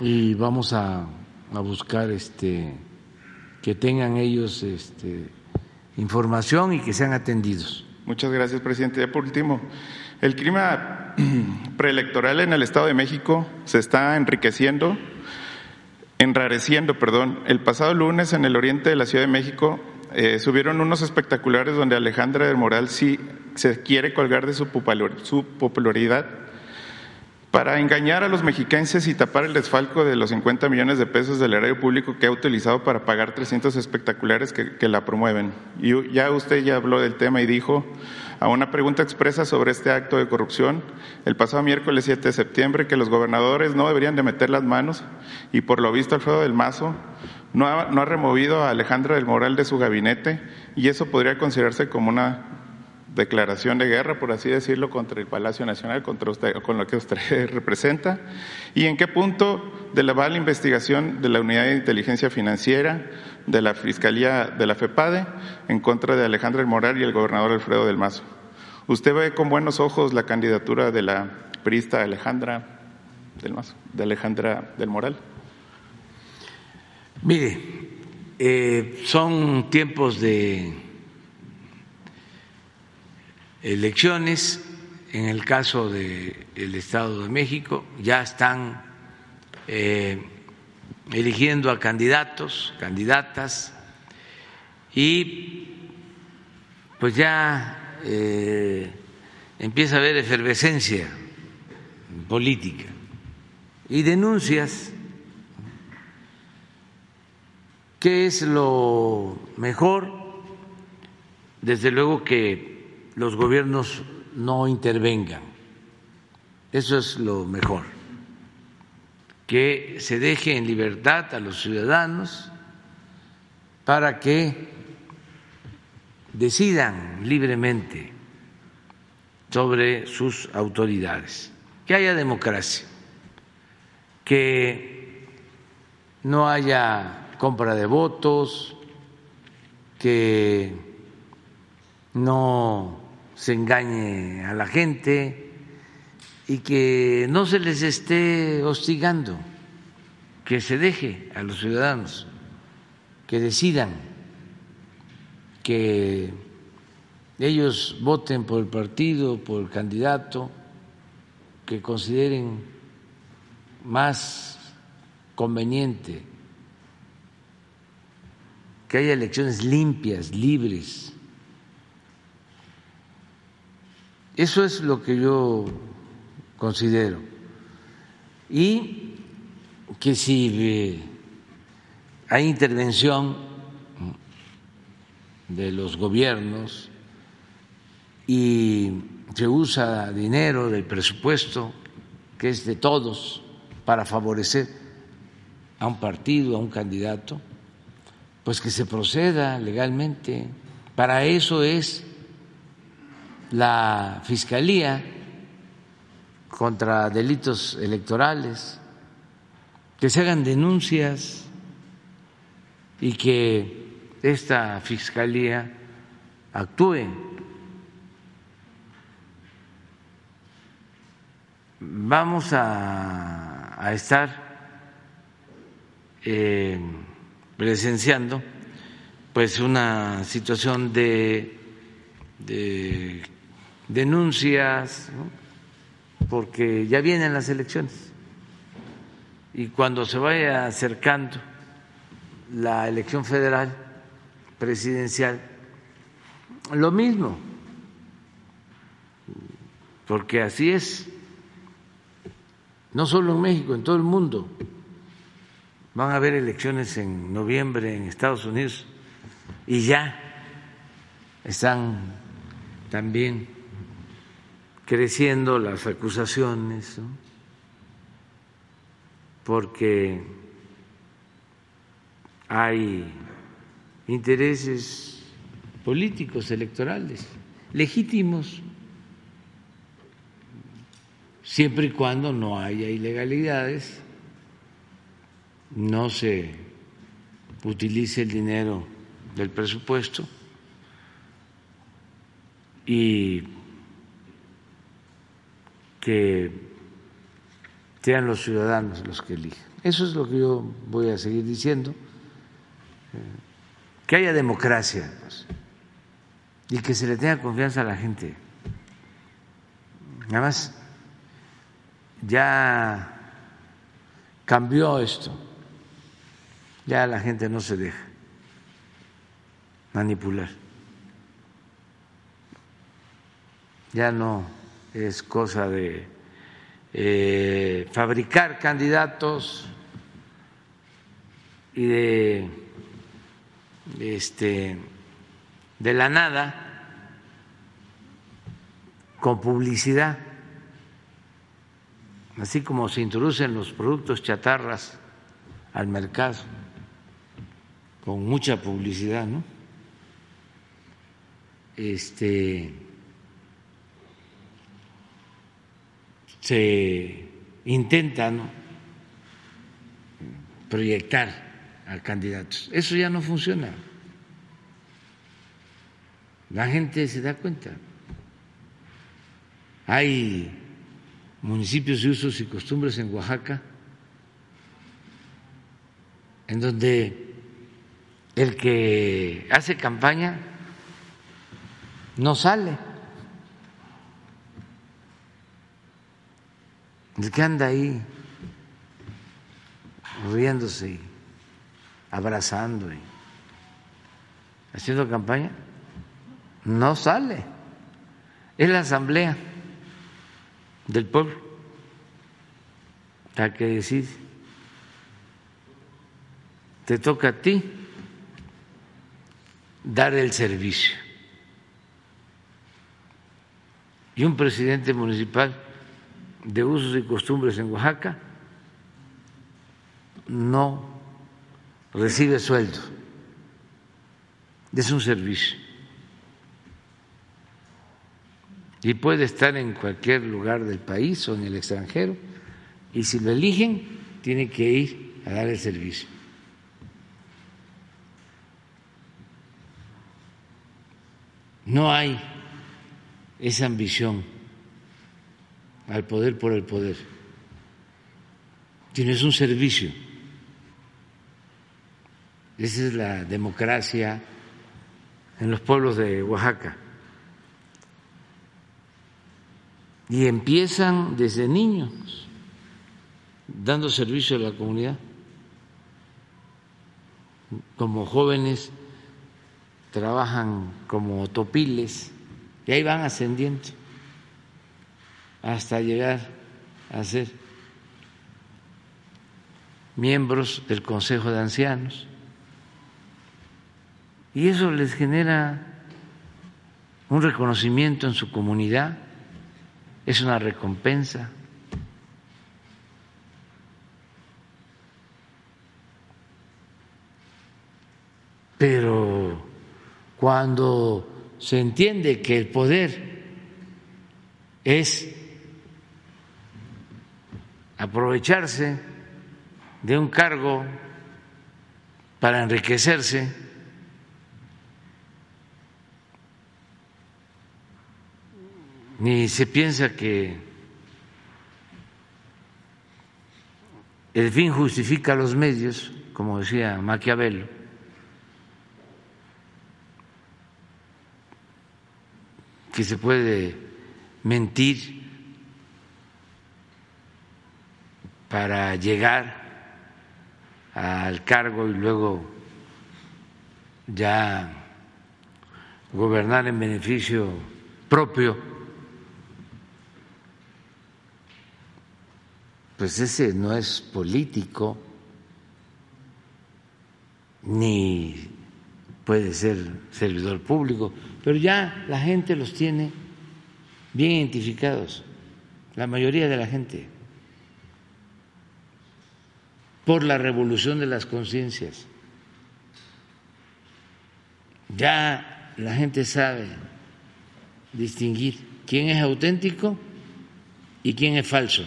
y 0.00 0.32
vamos 0.32 0.72
a, 0.72 1.06
buscar 1.52 2.10
este 2.10 2.74
que 3.60 3.74
tengan 3.74 4.16
ellos 4.16 4.62
este, 4.62 5.28
información 5.98 6.72
y 6.72 6.80
que 6.80 6.94
sean 6.94 7.12
atendidos. 7.12 7.84
Muchas 8.06 8.30
gracias, 8.30 8.62
presidente. 8.62 9.00
Ya 9.00 9.12
por 9.12 9.24
último, 9.24 9.60
el 10.22 10.34
clima 10.36 11.14
preelectoral 11.76 12.40
en 12.40 12.54
el 12.54 12.62
Estado 12.62 12.86
de 12.86 12.94
México 12.94 13.46
se 13.66 13.78
está 13.78 14.16
enriqueciendo, 14.16 14.96
enrareciendo, 16.18 16.98
perdón. 16.98 17.40
El 17.46 17.60
pasado 17.60 17.92
lunes 17.92 18.32
en 18.32 18.46
el 18.46 18.56
oriente 18.56 18.88
de 18.88 18.96
la 18.96 19.04
Ciudad 19.04 19.24
de 19.24 19.30
México 19.30 19.80
eh, 20.14 20.38
subieron 20.38 20.80
unos 20.80 21.02
espectaculares 21.02 21.76
donde 21.76 21.96
Alejandra 21.96 22.46
del 22.46 22.56
Moral 22.56 22.88
sí 22.88 23.20
se 23.54 23.82
quiere 23.82 24.14
colgar 24.14 24.46
de 24.46 24.54
su 24.54 24.66
popularidad 24.68 26.26
para 27.50 27.80
engañar 27.80 28.22
a 28.22 28.28
los 28.28 28.44
mexicanos 28.44 29.06
y 29.08 29.14
tapar 29.14 29.44
el 29.44 29.52
desfalco 29.52 30.04
de 30.04 30.14
los 30.14 30.30
50 30.30 30.68
millones 30.68 30.98
de 30.98 31.06
pesos 31.06 31.40
del 31.40 31.54
erario 31.54 31.80
público 31.80 32.16
que 32.18 32.26
ha 32.26 32.30
utilizado 32.30 32.84
para 32.84 33.04
pagar 33.04 33.34
300 33.34 33.74
espectaculares 33.74 34.52
que, 34.52 34.76
que, 34.76 34.88
la 34.88 35.04
promueven. 35.04 35.52
Y 35.80 36.12
ya 36.12 36.30
usted 36.30 36.62
ya 36.62 36.76
habló 36.76 37.00
del 37.00 37.16
tema 37.16 37.42
y 37.42 37.46
dijo 37.46 37.84
a 38.38 38.48
una 38.48 38.70
pregunta 38.70 39.02
expresa 39.02 39.44
sobre 39.44 39.72
este 39.72 39.90
acto 39.90 40.16
de 40.16 40.28
corrupción 40.28 40.82
el 41.24 41.36
pasado 41.36 41.62
miércoles 41.64 42.04
7 42.04 42.28
de 42.28 42.32
septiembre 42.32 42.86
que 42.86 42.96
los 42.96 43.08
gobernadores 43.08 43.74
no 43.74 43.88
deberían 43.88 44.16
de 44.16 44.22
meter 44.22 44.48
las 44.48 44.62
manos 44.62 45.02
y 45.52 45.60
por 45.62 45.80
lo 45.80 45.90
visto 45.92 46.14
Alfredo 46.14 46.40
del 46.40 46.54
Mazo 46.54 46.94
no 47.52 47.66
ha, 47.66 47.86
no 47.86 48.02
ha 48.02 48.04
removido 48.04 48.62
a 48.62 48.70
Alejandra 48.70 49.16
del 49.16 49.26
Moral 49.26 49.56
de 49.56 49.64
su 49.64 49.78
gabinete 49.78 50.40
y 50.76 50.88
eso 50.88 51.06
podría 51.06 51.38
considerarse 51.38 51.88
como 51.88 52.08
una 52.08 52.60
declaración 53.14 53.78
de 53.78 53.86
guerra, 53.86 54.18
por 54.18 54.32
así 54.32 54.48
decirlo, 54.48 54.90
contra 54.90 55.20
el 55.20 55.26
Palacio 55.26 55.66
Nacional, 55.66 56.02
contra 56.02 56.30
usted, 56.30 56.54
con 56.62 56.78
lo 56.78 56.86
que 56.86 56.96
usted 56.96 57.18
representa, 57.52 58.20
y 58.74 58.86
en 58.86 58.96
qué 58.96 59.08
punto 59.08 59.72
de 59.94 60.02
la, 60.02 60.12
va 60.12 60.28
la 60.28 60.36
investigación 60.36 61.20
de 61.20 61.28
la 61.28 61.40
Unidad 61.40 61.64
de 61.64 61.76
Inteligencia 61.76 62.30
Financiera, 62.30 63.06
de 63.46 63.62
la 63.62 63.74
Fiscalía 63.74 64.44
de 64.46 64.66
la 64.66 64.74
FEPADE, 64.74 65.26
en 65.68 65.80
contra 65.80 66.16
de 66.16 66.24
Alejandra 66.24 66.60
del 66.60 66.68
Moral 66.68 66.98
y 66.98 67.02
el 67.02 67.12
gobernador 67.12 67.52
Alfredo 67.52 67.86
del 67.86 67.96
Mazo. 67.96 68.22
¿Usted 68.86 69.14
ve 69.14 69.34
con 69.34 69.48
buenos 69.48 69.80
ojos 69.80 70.12
la 70.12 70.24
candidatura 70.24 70.90
de 70.90 71.02
la 71.02 71.30
prista 71.64 72.02
Alejandra 72.02 72.78
del 73.42 73.54
Mazo, 73.54 73.74
de 73.92 74.04
Alejandra 74.04 74.72
del 74.78 74.88
Moral? 74.88 75.16
Mire, 77.22 77.60
eh, 78.38 79.02
son 79.04 79.68
tiempos 79.68 80.22
de 80.22 80.72
elecciones, 83.62 84.64
en 85.12 85.26
el 85.26 85.44
caso 85.44 85.90
del 85.90 86.74
Estado 86.74 87.22
de 87.22 87.28
México, 87.28 87.84
ya 88.02 88.22
están 88.22 88.82
eh, 89.68 90.18
eligiendo 91.12 91.70
a 91.70 91.78
candidatos, 91.78 92.72
candidatas, 92.80 93.74
y 94.94 95.90
pues 96.98 97.14
ya 97.16 97.98
eh, 98.02 98.90
empieza 99.58 99.96
a 99.96 99.98
haber 99.98 100.16
efervescencia 100.16 101.06
política 102.28 102.86
y 103.90 104.04
denuncias 104.04 104.94
¿Qué 108.00 108.24
es 108.24 108.40
lo 108.40 109.38
mejor? 109.58 110.10
Desde 111.60 111.90
luego 111.90 112.24
que 112.24 113.10
los 113.14 113.36
gobiernos 113.36 114.02
no 114.34 114.66
intervengan. 114.66 115.42
Eso 116.72 116.96
es 116.96 117.18
lo 117.18 117.44
mejor. 117.44 117.84
Que 119.46 119.98
se 120.00 120.18
deje 120.18 120.56
en 120.56 120.66
libertad 120.66 121.34
a 121.34 121.40
los 121.40 121.60
ciudadanos 121.60 122.50
para 123.84 124.18
que 124.18 124.70
decidan 126.32 127.20
libremente 127.24 128.14
sobre 129.50 130.06
sus 130.06 130.48
autoridades, 130.54 131.52
que 131.84 131.96
haya 131.96 132.14
democracia, 132.14 132.86
que 134.24 135.26
no 136.22 136.48
haya 136.48 137.19
compra 137.40 137.74
de 137.74 137.86
votos, 137.86 138.76
que 139.98 140.74
no 142.12 143.00
se 143.34 143.54
engañe 143.54 144.44
a 144.44 144.52
la 144.52 144.66
gente 144.66 145.50
y 146.48 146.58
que 146.58 147.26
no 147.30 147.46
se 147.46 147.58
les 147.58 147.80
esté 147.80 148.62
hostigando, 148.62 149.38
que 150.44 150.60
se 150.60 150.76
deje 150.76 151.32
a 151.34 151.42
los 151.42 151.60
ciudadanos 151.60 152.26
que 153.26 153.40
decidan, 153.40 153.88
que 155.62 156.34
ellos 157.38 157.96
voten 158.02 158.44
por 158.44 158.60
el 158.60 158.66
partido, 158.66 159.38
por 159.38 159.62
el 159.62 159.70
candidato 159.70 160.50
que 161.64 161.80
consideren 161.80 162.60
más 163.82 164.58
conveniente, 165.34 166.28
que 168.90 168.98
haya 168.98 169.12
elecciones 169.12 169.64
limpias, 169.64 170.34
libres. 170.34 171.12
Eso 174.36 174.64
es 174.64 174.80
lo 174.80 175.00
que 175.00 175.16
yo 175.16 175.66
considero. 176.58 177.20
Y 178.50 179.14
que 180.00 180.16
si 180.16 180.50
eh, 180.58 181.02
hay 182.28 182.48
intervención 182.48 183.36
de 185.46 185.70
los 185.70 185.96
gobiernos, 185.96 186.90
y 188.26 188.90
se 189.34 189.46
usa 189.46 190.10
dinero 190.10 190.68
del 190.68 190.84
presupuesto 190.84 191.72
que 192.38 192.48
es 192.48 192.64
de 192.64 192.74
todos 192.74 193.40
para 193.84 194.04
favorecer 194.04 194.68
a 195.78 195.86
un 195.86 196.00
partido, 196.00 196.56
a 196.56 196.58
un 196.58 196.70
candidato, 196.70 197.40
pues 198.44 198.60
que 198.60 198.70
se 198.70 198.86
proceda 198.86 199.58
legalmente. 199.58 200.46
Para 200.94 201.24
eso 201.24 201.62
es 201.62 202.04
la 203.50 204.20
Fiscalía 204.24 205.02
contra 206.48 207.10
delitos 207.10 207.78
electorales, 207.80 208.78
que 209.98 210.10
se 210.10 210.20
hagan 210.20 210.44
denuncias 210.44 211.44
y 213.00 213.12
que 213.12 213.88
esta 214.22 214.80
Fiscalía 214.80 215.72
actúe 216.52 217.30
vamos 221.80 222.52
a, 222.52 223.90
estar 223.92 224.50
eh, 226.24 226.78
presenciando 227.60 228.42
pues 229.34 229.60
una 229.60 230.24
situación 230.24 230.94
de, 230.94 231.58
denuncias, 233.86 235.10
porque 236.30 236.86
ya 236.86 237.02
vienen 237.02 237.34
las 237.34 237.50
elecciones. 237.50 238.12
Y 239.52 239.66
cuando 239.66 240.06
se 240.06 240.16
vaya 240.16 240.64
acercando 240.64 241.36
la 242.54 242.88
elección 242.88 243.26
federal 243.26 243.76
presidencial, 244.58 245.38
lo 246.72 246.90
mismo, 246.90 247.36
porque 250.06 250.40
así 250.40 250.70
es. 250.70 251.10
No 252.94 253.04
solo 253.04 253.34
en 253.34 253.42
México, 253.42 253.74
en 253.74 253.84
todo 253.84 253.96
el 253.96 254.02
mundo. 254.02 254.48
Van 255.94 256.10
a 256.12 256.16
haber 256.16 256.34
elecciones 256.34 256.96
en 256.98 257.32
noviembre 257.32 257.96
en 257.96 258.04
Estados 258.04 258.44
Unidos 258.44 258.86
y 259.66 259.80
ya 259.86 260.18
están 261.44 262.14
también 262.90 263.48
creciendo 264.84 265.58
las 265.58 265.86
acusaciones, 265.86 267.00
porque 269.44 270.20
hay 272.48 273.04
intereses 274.08 275.22
políticos, 275.84 276.50
electorales, 276.50 277.26
legítimos 277.72 278.60
siempre 281.44 281.86
y 281.86 281.90
cuando 281.90 282.32
no 282.32 282.58
haya 282.58 282.88
ilegalidades, 282.88 284.00
no 285.76 286.10
se 286.10 286.54
utilice 287.64 288.22
el 288.22 288.28
dinero 288.30 288.86
del 289.36 289.50
presupuesto 289.50 290.26
y 292.86 293.44
que 296.00 296.50
sean 298.02 298.26
los 298.26 298.42
ciudadanos 298.42 299.06
los 299.06 299.22
que 299.22 299.34
elijan. 299.34 299.70
Eso 299.82 300.04
es 300.04 300.14
lo 300.14 300.28
que 300.28 300.38
yo 300.38 300.64
voy 300.88 301.10
a 301.10 301.18
seguir 301.18 301.44
diciendo, 301.44 301.94
que 304.06 304.16
haya 304.16 304.32
democracia 304.32 305.12
pues, 305.20 305.46
y 306.68 306.78
que 306.78 306.94
se 306.94 307.06
le 307.06 307.16
tenga 307.16 307.40
confianza 307.40 307.82
a 307.82 307.84
la 307.84 307.96
gente. 307.96 308.34
Nada 310.28 310.46
más 310.46 310.74
ya 312.26 313.32
cambió 314.44 314.98
esto, 314.98 315.32
ya 316.90 317.06
la 317.06 317.20
gente 317.20 317.48
no 317.48 317.60
se 317.60 317.76
deja 317.76 318.04
manipular, 319.92 320.48
ya 323.92 324.10
no 324.10 324.44
es 324.92 325.22
cosa 325.22 325.68
de 325.68 326.08
eh, 326.92 327.88
fabricar 327.92 328.58
candidatos 328.58 329.68
y 331.74 331.86
de 331.86 332.50
este 334.00 334.76
de 335.78 335.94
la 335.94 336.08
nada 336.08 336.54
con 339.20 339.40
publicidad. 339.40 340.18
Así 342.36 342.62
como 342.62 342.88
se 342.88 343.00
introducen 343.00 343.54
los 343.54 343.70
productos 343.70 344.24
chatarras 344.24 344.98
al 345.72 345.86
mercado 345.86 346.59
con 348.04 348.26
mucha 348.26 348.60
publicidad, 348.60 349.26
¿no? 349.26 349.44
Este 351.76 352.72
se 356.40 357.28
intenta 357.64 358.30
¿no? 358.30 358.50
proyectar 360.68 361.82
a 361.86 361.98
candidatos. 362.00 362.70
Eso 362.72 362.96
ya 362.96 363.10
no 363.10 363.20
funciona. 363.20 363.72
La 366.50 366.66
gente 366.66 367.06
se 367.06 367.20
da 367.20 367.34
cuenta. 367.34 367.70
Hay 369.86 370.50
municipios 371.42 372.02
de 372.02 372.10
usos 372.10 372.40
y 372.40 372.46
costumbres 372.46 372.98
en 372.98 373.12
Oaxaca, 373.14 373.62
en 376.46 376.60
donde 376.60 377.29
el 378.36 378.56
que 378.56 379.48
hace 379.50 379.76
campaña 379.76 380.38
no 382.16 382.34
sale, 382.34 382.76
el 387.18 387.30
que 387.30 387.42
anda 387.42 387.66
ahí 387.66 388.00
riéndose 390.30 390.90
y 390.90 391.00
abrazando 392.10 392.92
y 392.92 392.98
haciendo 394.72 395.08
campaña, 395.08 395.50
no 396.64 396.94
sale, 396.94 397.44
es 398.58 398.68
la 398.68 398.80
asamblea 398.80 399.36
del 400.86 401.06
pueblo. 401.06 401.50
La 403.36 403.54
que 403.54 403.66
decide. 403.66 404.08
Te 406.84 406.98
toca 406.98 407.28
a 407.28 407.32
ti 407.32 407.79
dar 409.84 410.14
el 410.14 410.32
servicio. 410.32 410.96
Y 414.14 414.24
un 414.24 414.36
presidente 414.36 414.92
municipal 414.92 415.54
de 416.44 416.64
usos 416.64 416.96
y 416.96 417.02
costumbres 417.02 417.58
en 417.58 417.70
Oaxaca 417.70 418.18
no 420.26 420.88
recibe 421.92 422.38
sueldo 422.38 423.00
es 424.78 424.90
un 424.90 425.00
servicio. 425.00 425.56
Y 428.82 428.94
puede 428.94 429.24
estar 429.24 429.56
en 429.56 429.74
cualquier 429.74 430.22
lugar 430.22 430.64
del 430.64 430.78
país 430.78 431.28
o 431.28 431.34
en 431.34 431.44
el 431.44 431.56
extranjero. 431.56 432.16
Y 432.94 433.04
si 433.04 433.18
lo 433.20 433.30
eligen, 433.30 433.98
tiene 434.22 434.48
que 434.48 434.72
ir 434.72 435.22
a 435.26 435.30
dar 435.30 435.48
el 435.48 435.58
servicio. 435.58 436.08
No 441.70 441.92
hay 441.92 442.20
esa 443.38 443.66
ambición 443.66 444.24
al 445.86 446.04
poder 446.04 446.36
por 446.36 446.52
el 446.52 446.64
poder. 446.64 446.96
Tienes 448.92 449.22
un 449.22 449.30
servicio. 449.30 449.92
Esa 452.58 452.86
es 452.86 452.94
la 452.94 453.24
democracia 453.24 454.20
en 455.38 455.50
los 455.52 455.60
pueblos 455.60 455.96
de 455.96 456.24
Oaxaca. 456.24 456.76
Y 460.08 460.26
empiezan 460.26 461.16
desde 461.16 461.46
niños 461.46 462.26
dando 463.46 463.90
servicio 463.90 464.34
a 464.34 464.40
la 464.40 464.50
comunidad. 464.50 464.98
Como 467.76 468.06
jóvenes 468.06 468.72
trabajan 469.90 470.70
como 470.86 471.26
topiles 471.28 472.12
y 472.66 472.72
ahí 472.72 472.82
van 472.82 473.00
ascendiendo 473.00 473.68
hasta 475.42 475.80
llegar 475.80 476.20
a 476.90 477.02
ser 477.04 477.28
miembros 479.96 480.62
del 480.68 480.82
Consejo 480.82 481.30
de 481.30 481.40
Ancianos. 481.40 482.06
Y 484.34 484.48
eso 484.48 484.70
les 484.70 484.94
genera 484.94 485.66
un 487.08 487.22
reconocimiento 487.22 488.06
en 488.06 488.14
su 488.14 488.30
comunidad, 488.30 488.98
es 490.06 490.20
una 490.20 490.38
recompensa. 490.38 491.30
Pero 498.56 499.49
cuando 500.20 501.34
se 501.38 501.58
entiende 501.58 502.20
que 502.20 502.36
el 502.36 502.48
poder 502.48 503.22
es 504.62 505.08
aprovecharse 507.78 508.78
de 509.82 509.98
un 509.98 510.08
cargo 510.08 510.66
para 512.20 512.42
enriquecerse, 512.42 513.34
ni 518.98 519.26
se 519.26 519.46
piensa 519.46 519.96
que 519.96 520.36
el 524.12 524.30
fin 524.30 524.52
justifica 524.52 525.14
los 525.14 525.34
medios, 525.34 525.90
como 526.12 526.40
decía 526.40 526.76
Maquiavelo. 526.76 527.59
Que 532.72 532.84
se 532.84 532.98
puede 532.98 533.56
mentir 534.22 535.00
para 538.28 538.76
llegar 538.76 539.40
al 540.74 541.24
cargo 541.24 541.66
y 541.66 541.72
luego 541.72 542.24
ya 543.86 544.52
gobernar 545.92 546.46
en 546.46 546.60
beneficio 546.60 547.32
propio, 547.88 548.36
pues 552.76 553.00
ese 553.00 553.34
no 553.34 553.52
es 553.56 553.80
político 553.80 554.78
ni 557.42 558.29
puede 559.04 559.34
ser 559.34 559.56
servidor 559.90 560.40
público, 560.40 560.92
pero 561.24 561.36
ya 561.36 561.84
la 561.88 562.00
gente 562.00 562.36
los 562.36 562.52
tiene 562.54 562.90
bien 563.92 564.12
identificados, 564.12 565.04
la 565.74 565.86
mayoría 565.86 566.28
de 566.28 566.36
la 566.36 566.46
gente, 566.46 566.86
por 569.84 570.04
la 570.04 570.18
revolución 570.18 570.78
de 570.78 570.86
las 570.86 571.06
conciencias. 571.06 571.86
Ya 574.76 575.52
la 575.56 575.74
gente 575.74 576.04
sabe 576.04 576.46
distinguir 577.72 578.36
quién 578.66 578.88
es 578.88 579.02
auténtico 579.02 579.76
y 580.82 580.94
quién 580.94 581.16
es 581.16 581.26
falso. 581.26 581.64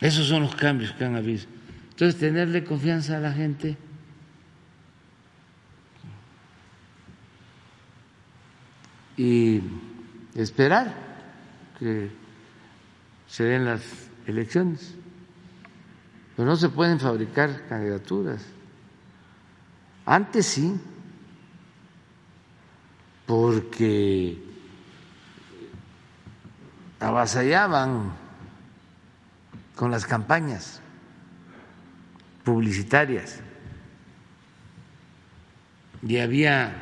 Esos 0.00 0.26
son 0.26 0.42
los 0.42 0.54
cambios 0.54 0.92
que 0.92 1.04
han 1.04 1.16
habido. 1.16 1.51
Entonces, 1.92 2.18
tenerle 2.18 2.64
confianza 2.64 3.18
a 3.18 3.20
la 3.20 3.32
gente 3.32 3.76
y 9.16 9.62
esperar 10.34 10.94
que 11.78 12.10
se 13.28 13.44
den 13.44 13.66
las 13.66 13.82
elecciones. 14.26 14.94
Pero 16.34 16.48
no 16.48 16.56
se 16.56 16.70
pueden 16.70 16.98
fabricar 16.98 17.66
candidaturas. 17.68 18.42
Antes 20.06 20.46
sí, 20.46 20.74
porque 23.26 24.42
avasallaban 26.98 28.12
con 29.76 29.90
las 29.90 30.06
campañas 30.06 30.81
publicitarias 32.44 33.40
y 36.06 36.18
había 36.18 36.74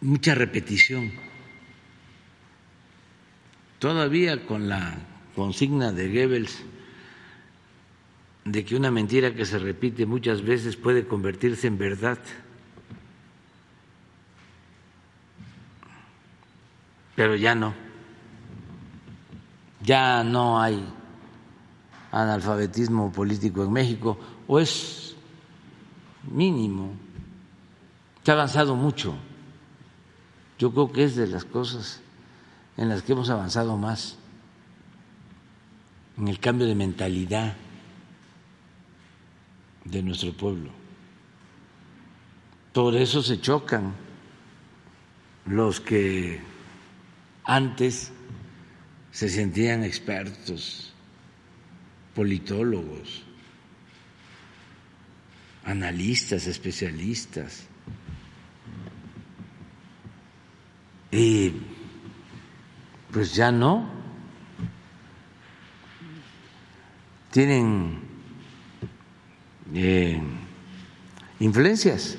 mucha 0.00 0.34
repetición. 0.34 1.12
Todavía 3.78 4.44
con 4.46 4.68
la 4.68 4.96
consigna 5.34 5.92
de 5.92 6.08
Goebbels 6.08 6.64
de 8.44 8.64
que 8.64 8.76
una 8.76 8.90
mentira 8.90 9.34
que 9.34 9.44
se 9.44 9.58
repite 9.58 10.06
muchas 10.06 10.42
veces 10.42 10.76
puede 10.76 11.06
convertirse 11.06 11.66
en 11.66 11.78
verdad. 11.78 12.18
Pero 17.14 17.36
ya 17.36 17.54
no. 17.54 17.74
Ya 19.82 20.24
no 20.24 20.60
hay 20.60 20.82
analfabetismo 22.10 23.12
político 23.12 23.64
en 23.64 23.72
México, 23.72 24.18
o 24.46 24.58
es 24.58 25.14
mínimo. 26.30 26.92
Se 28.22 28.30
ha 28.30 28.34
avanzado 28.34 28.74
mucho. 28.74 29.14
Yo 30.58 30.72
creo 30.72 30.92
que 30.92 31.04
es 31.04 31.16
de 31.16 31.26
las 31.26 31.44
cosas 31.44 32.00
en 32.76 32.88
las 32.88 33.02
que 33.02 33.12
hemos 33.12 33.30
avanzado 33.30 33.76
más, 33.76 34.16
en 36.16 36.28
el 36.28 36.38
cambio 36.38 36.66
de 36.66 36.74
mentalidad 36.74 37.56
de 39.84 40.02
nuestro 40.02 40.32
pueblo. 40.32 40.70
Por 42.72 42.94
eso 42.96 43.22
se 43.22 43.40
chocan 43.40 43.94
los 45.46 45.80
que 45.80 46.40
antes 47.44 48.12
se 49.10 49.28
sentían 49.28 49.82
expertos 49.82 50.87
politólogos, 52.18 53.22
analistas, 55.64 56.48
especialistas. 56.48 57.64
Y 61.12 61.52
pues 63.12 63.36
ya 63.36 63.52
no. 63.52 63.88
Tienen 67.30 68.00
eh, 69.72 70.20
influencias. 71.38 72.18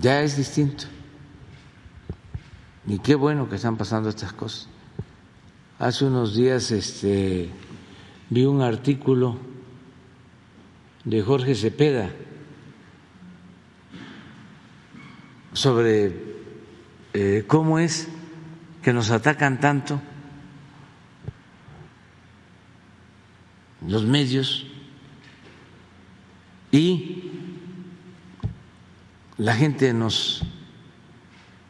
Ya 0.00 0.20
es 0.22 0.36
distinto. 0.36 0.86
Y 2.88 2.98
qué 2.98 3.14
bueno 3.14 3.48
que 3.48 3.54
están 3.54 3.76
pasando 3.76 4.08
estas 4.08 4.32
cosas. 4.32 4.73
Hace 5.76 6.04
unos 6.04 6.36
días 6.36 6.70
este, 6.70 7.50
vi 8.30 8.44
un 8.44 8.62
artículo 8.62 9.36
de 11.02 11.20
Jorge 11.20 11.56
Cepeda 11.56 12.10
sobre 15.52 16.12
eh, 17.12 17.44
cómo 17.48 17.80
es 17.80 18.08
que 18.82 18.92
nos 18.92 19.10
atacan 19.10 19.58
tanto 19.58 20.00
los 23.84 24.04
medios 24.04 24.68
y 26.70 27.32
la 29.38 29.56
gente 29.56 29.92
nos 29.92 30.44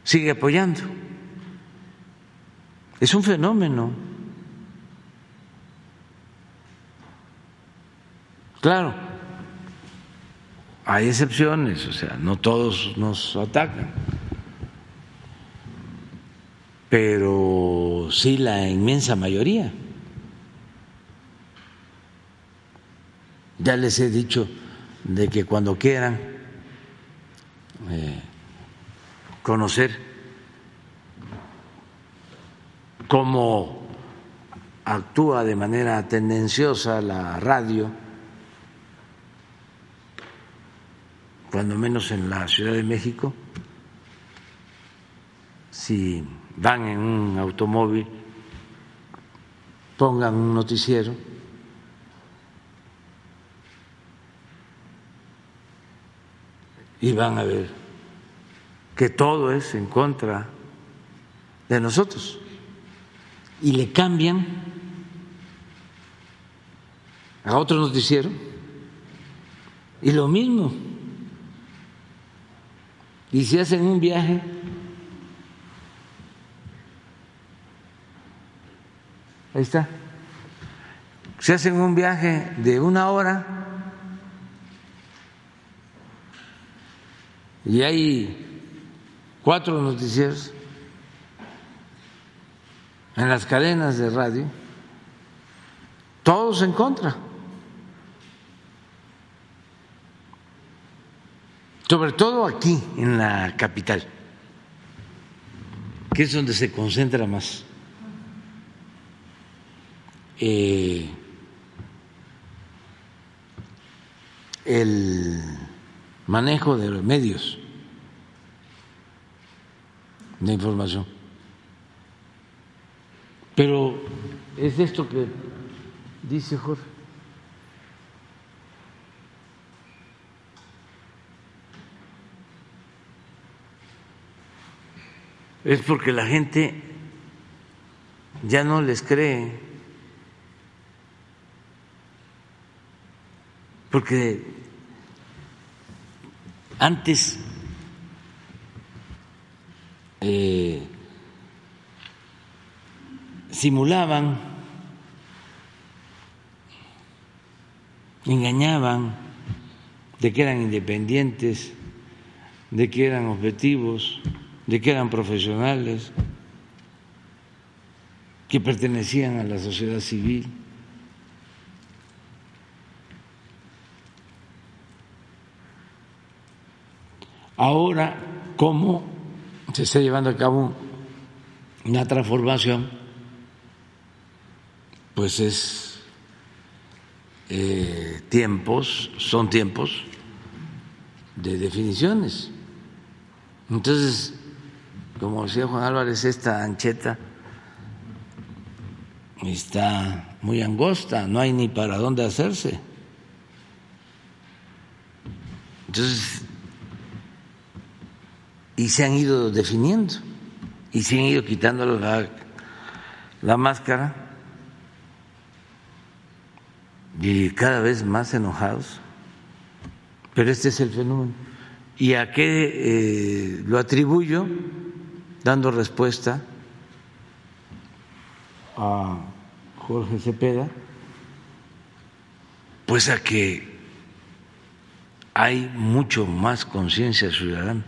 sigue 0.03 0.29
apoyando. 0.29 0.81
Es 2.99 3.13
un 3.13 3.23
fenómeno. 3.23 3.91
Claro, 8.61 8.93
hay 10.85 11.07
excepciones, 11.07 11.85
o 11.87 11.93
sea, 11.93 12.17
no 12.19 12.37
todos 12.37 12.97
nos 12.97 13.35
atacan, 13.35 13.91
pero 16.89 18.07
sí 18.11 18.37
la 18.37 18.67
inmensa 18.67 19.15
mayoría. 19.15 19.71
Ya 23.59 23.77
les 23.77 23.99
he 23.99 24.09
dicho 24.09 24.47
de 25.03 25.27
que 25.27 25.45
cuando 25.45 25.77
quieran 25.77 26.19
eh, 27.89 28.19
conocer 29.43 30.04
cómo 33.07 33.85
actúa 34.85 35.43
de 35.43 35.55
manera 35.55 36.07
tendenciosa 36.07 37.01
la 37.01 37.39
radio, 37.39 37.89
cuando 41.51 41.75
menos 41.75 42.11
en 42.11 42.29
la 42.29 42.47
Ciudad 42.47 42.73
de 42.73 42.83
México, 42.83 43.33
si 45.71 46.23
van 46.57 46.85
en 46.85 46.99
un 46.99 47.39
automóvil, 47.39 48.07
pongan 49.97 50.35
un 50.35 50.53
noticiero 50.53 51.13
y 57.01 57.13
van 57.13 57.37
a 57.37 57.43
ver 57.43 57.69
que 58.95 59.09
todo 59.09 59.51
es 59.51 59.75
en 59.75 59.85
contra 59.85 60.47
de 61.69 61.79
nosotros 61.79 62.39
y 63.61 63.71
le 63.71 63.91
cambian. 63.91 64.45
A 67.43 67.57
otro 67.57 67.77
noticiero. 67.77 68.29
Y 70.01 70.11
lo 70.11 70.27
mismo. 70.27 70.73
Y 73.31 73.43
si 73.43 73.59
hacen 73.59 73.81
un 73.81 73.99
viaje, 73.99 74.41
ahí 79.53 79.61
está, 79.61 79.89
si 81.39 81.51
hacen 81.51 81.75
un 81.75 81.95
viaje 81.95 82.53
de 82.57 82.79
una 82.79 83.09
hora. 83.09 83.45
Y 87.65 87.81
hay 87.81 88.63
cuatro 89.43 89.81
noticieros, 89.81 90.53
en 93.15 93.29
las 93.29 93.45
cadenas 93.45 93.97
de 93.97 94.09
radio, 94.09 94.45
todos 96.23 96.61
en 96.61 96.73
contra. 96.73 97.15
Sobre 101.87 102.11
todo 102.13 102.45
aquí, 102.45 102.81
en 102.97 103.17
la 103.17 103.55
capital, 103.55 104.05
que 106.13 106.23
es 106.23 106.33
donde 106.33 106.53
se 106.53 106.71
concentra 106.71 107.27
más 107.27 107.63
eh, 110.39 111.09
el 114.65 115.41
manejo 116.25 116.77
de 116.77 116.89
los 116.89 117.03
medios 117.03 117.59
de 120.39 120.53
información. 120.53 121.14
Pero 123.55 123.97
es 124.57 124.79
esto 124.79 125.07
que 125.07 125.27
dice 126.23 126.57
Jorge. 126.57 126.83
Es 135.63 135.81
porque 135.81 136.11
la 136.11 136.27
gente 136.27 136.83
ya 138.43 138.63
no 138.63 138.81
les 138.81 139.01
cree, 139.01 139.51
porque 143.89 144.43
antes 146.77 147.39
eh, 150.21 150.83
simulaban, 153.55 154.37
engañaban 158.25 159.15
de 160.19 160.33
que 160.33 160.41
eran 160.41 160.61
independientes, 160.61 161.73
de 162.71 162.89
que 162.89 163.05
eran 163.05 163.27
objetivos, 163.27 164.19
de 164.67 164.81
que 164.81 164.91
eran 164.91 165.09
profesionales, 165.09 166.11
que 168.49 168.59
pertenecían 168.59 169.39
a 169.39 169.43
la 169.45 169.57
sociedad 169.57 170.01
civil. 170.01 170.47
Ahora, 177.55 178.17
¿cómo 178.57 179.01
se 179.71 179.83
está 179.83 180.01
llevando 180.01 180.29
a 180.29 180.35
cabo 180.35 180.73
una 181.85 182.05
transformación? 182.05 183.04
Pues 185.15 185.39
es 185.39 185.99
eh, 187.49 188.21
tiempos, 188.29 189.09
son 189.17 189.49
tiempos 189.49 190.03
de 191.37 191.57
definiciones. 191.57 192.51
Entonces, 193.69 194.33
como 195.19 195.45
decía 195.45 195.65
Juan 195.65 195.83
Álvarez, 195.83 196.25
esta 196.25 196.63
ancheta 196.63 197.17
está 199.43 200.37
muy 200.41 200.61
angosta, 200.61 201.27
no 201.27 201.39
hay 201.39 201.53
ni 201.53 201.69
para 201.69 201.97
dónde 201.97 202.25
hacerse. 202.25 202.79
Entonces, 205.87 206.41
y 208.75 208.89
se 208.89 209.05
han 209.05 209.13
ido 209.13 209.49
definiendo, 209.49 210.15
y 210.91 211.03
se 211.03 211.17
han 211.17 211.25
ido 211.25 211.45
quitando 211.45 211.85
la, 211.85 212.27
la 213.41 213.55
máscara 213.57 214.24
y 217.19 217.49
cada 217.51 217.79
vez 217.79 218.03
más 218.03 218.33
enojados. 218.33 218.99
Pero 220.33 220.51
este 220.51 220.69
es 220.69 220.79
el 220.79 220.89
fenómeno. 220.89 221.31
¿Y 221.97 222.13
a 222.13 222.31
qué 222.31 222.71
eh, 222.73 223.63
lo 223.65 223.79
atribuyo? 223.79 224.45
Dando 225.43 225.71
respuesta 225.71 226.41
a 228.75 229.17
Jorge 229.77 230.19
Cepeda, 230.19 230.67
pues 232.85 233.09
a 233.09 233.21
que 233.21 233.75
hay 235.33 235.71
mucho 235.75 236.25
más 236.25 236.65
conciencia 236.65 237.31
ciudadana. 237.31 237.85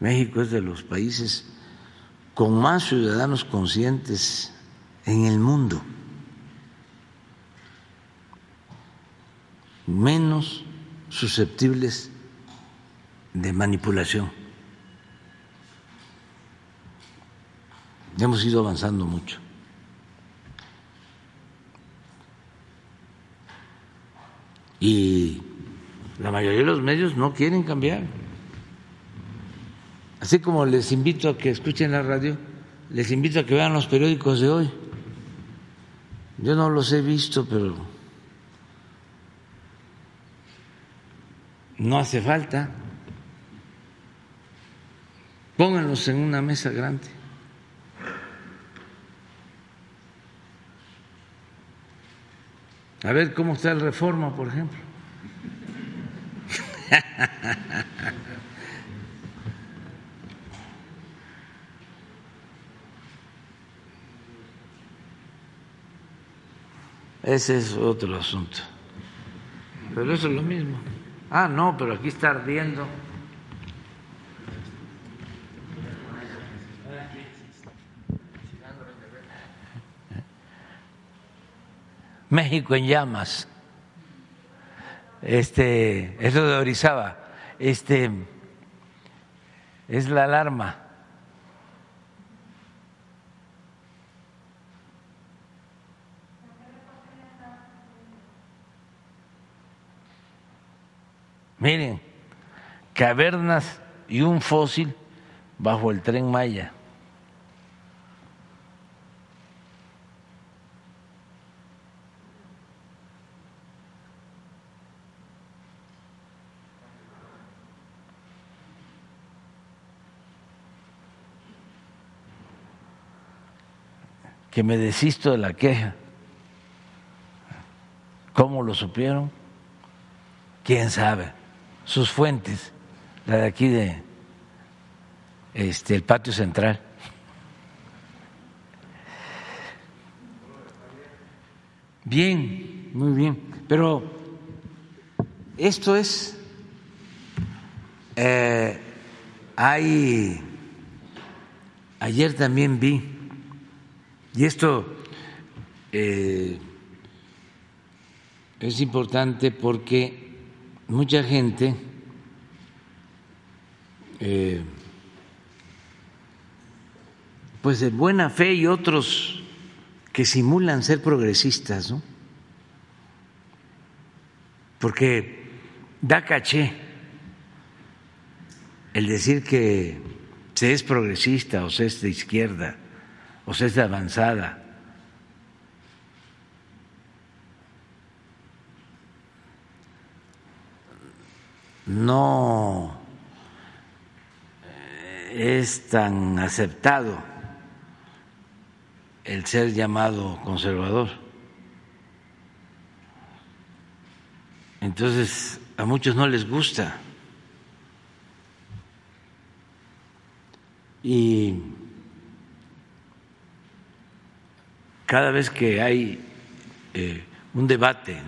México 0.00 0.42
es 0.42 0.50
de 0.50 0.60
los 0.60 0.82
países 0.82 1.46
con 2.34 2.58
más 2.58 2.84
ciudadanos 2.84 3.44
conscientes 3.44 4.55
en 5.06 5.24
el 5.24 5.38
mundo, 5.38 5.80
menos 9.86 10.64
susceptibles 11.08 12.10
de 13.32 13.52
manipulación. 13.52 14.30
Hemos 18.18 18.44
ido 18.44 18.60
avanzando 18.60 19.06
mucho. 19.06 19.38
Y 24.80 25.42
la 26.18 26.30
mayoría 26.30 26.60
de 26.60 26.66
los 26.66 26.82
medios 26.82 27.16
no 27.16 27.32
quieren 27.32 27.62
cambiar. 27.62 28.02
Así 30.20 30.40
como 30.40 30.66
les 30.66 30.92
invito 30.92 31.28
a 31.28 31.38
que 31.38 31.50
escuchen 31.50 31.92
la 31.92 32.02
radio, 32.02 32.36
les 32.90 33.12
invito 33.12 33.38
a 33.38 33.44
que 33.44 33.54
vean 33.54 33.72
los 33.72 33.86
periódicos 33.86 34.40
de 34.40 34.48
hoy. 34.48 34.70
Yo 36.46 36.54
no 36.54 36.70
los 36.70 36.92
he 36.92 37.02
visto, 37.02 37.44
pero 37.44 37.74
no 41.78 41.98
hace 41.98 42.22
falta. 42.22 42.68
Pónganlos 45.56 46.06
en 46.06 46.18
una 46.18 46.40
mesa 46.42 46.70
grande. 46.70 47.08
A 53.02 53.10
ver 53.10 53.34
cómo 53.34 53.54
está 53.54 53.72
el 53.72 53.80
reforma, 53.80 54.36
por 54.36 54.46
ejemplo. 54.46 54.78
Ese 67.26 67.58
es 67.58 67.76
otro 67.76 68.16
asunto. 68.16 68.58
Pero 69.92 70.12
eso 70.14 70.28
es 70.28 70.34
lo 70.34 70.42
mismo. 70.42 70.78
Ah, 71.28 71.48
no, 71.48 71.76
pero 71.76 71.94
aquí 71.94 72.06
está 72.06 72.30
ardiendo. 72.30 72.86
México 82.30 82.76
en 82.76 82.86
llamas. 82.86 83.48
Este, 85.20 86.16
eso 86.24 86.46
de 86.46 86.54
Orizaba. 86.54 87.18
Este 87.58 88.08
es 89.88 90.08
la 90.08 90.24
alarma. 90.24 90.86
Miren, 101.58 102.00
cavernas 102.96 103.78
y 104.08 104.22
un 104.22 104.40
fósil 104.40 104.94
bajo 105.58 105.90
el 105.90 106.00
tren 106.02 106.30
Maya. 106.30 106.72
que 124.50 124.62
me 124.62 124.78
desisto 124.78 125.32
de 125.32 125.36
la 125.36 125.52
queja. 125.52 125.94
¿Cómo 128.32 128.62
lo 128.62 128.72
supieron? 128.72 129.30
¿Quién 130.64 130.90
sabe? 130.90 131.30
Sus 131.84 132.10
fuentes, 132.10 132.72
la 133.26 133.36
de 133.38 133.46
aquí 133.46 133.68
de 133.68 134.02
este 135.54 135.94
el 135.96 136.02
patio 136.02 136.32
central. 136.32 136.80
Bien, 142.04 142.90
muy 142.94 143.12
bien. 143.12 143.36
Pero 143.66 144.02
esto 145.58 145.96
es, 145.96 146.38
eh, 148.14 148.78
hay, 149.56 150.40
ayer 151.98 152.34
también 152.34 152.78
vi, 152.78 153.02
y 154.36 154.44
esto 154.44 154.86
eh, 155.90 156.58
es 158.60 158.80
importante 158.80 159.50
porque 159.50 160.36
mucha 160.86 161.24
gente 161.24 161.74
eh, 164.20 164.62
pues 167.62 167.80
de 167.80 167.90
buena 167.90 168.30
fe 168.30 168.54
y 168.54 168.66
otros 168.66 169.42
que 170.12 170.24
simulan 170.24 170.82
ser 170.82 171.02
progresistas, 171.02 171.90
¿no? 171.90 172.02
Porque 174.78 175.44
da 176.00 176.24
caché 176.24 176.72
el 178.94 179.06
decir 179.06 179.42
que 179.42 180.00
se 180.54 180.72
es 180.72 180.82
progresista 180.82 181.64
o 181.64 181.70
se 181.70 181.86
es 181.86 182.00
de 182.00 182.08
izquierda 182.08 182.76
o 183.44 183.52
se 183.52 183.66
es 183.66 183.74
de 183.74 183.82
avanzada. 183.82 184.62
No 191.86 193.05
es 195.36 195.88
tan 195.88 196.38
aceptado 196.38 197.18
el 199.22 199.44
ser 199.44 199.74
llamado 199.74 200.40
conservador. 200.42 201.10
Entonces, 204.80 205.60
a 205.76 205.84
muchos 205.84 206.16
no 206.16 206.26
les 206.26 206.48
gusta. 206.48 206.96
Y 211.02 211.54
cada 215.04 215.30
vez 215.32 215.50
que 215.50 215.82
hay 215.82 216.18
eh, 216.94 217.24
un 217.52 217.66
debate, 217.66 218.22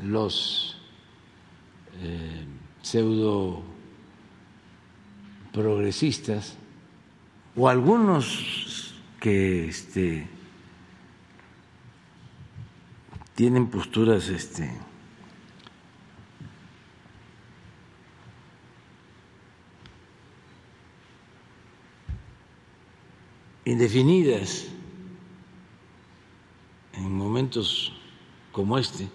los 0.00 0.80
eh, 2.00 2.44
pseudo 2.84 3.62
progresistas. 5.52 6.56
O 7.56 7.68
algunos 7.68 8.94
que 9.20 9.68
este, 9.68 10.28
tienen 13.34 13.68
posturas 13.68 14.28
este, 14.28 14.70
indefinidas 23.64 24.66
en 26.92 27.16
momentos 27.16 27.92
como 28.52 28.78
este, 28.78 29.08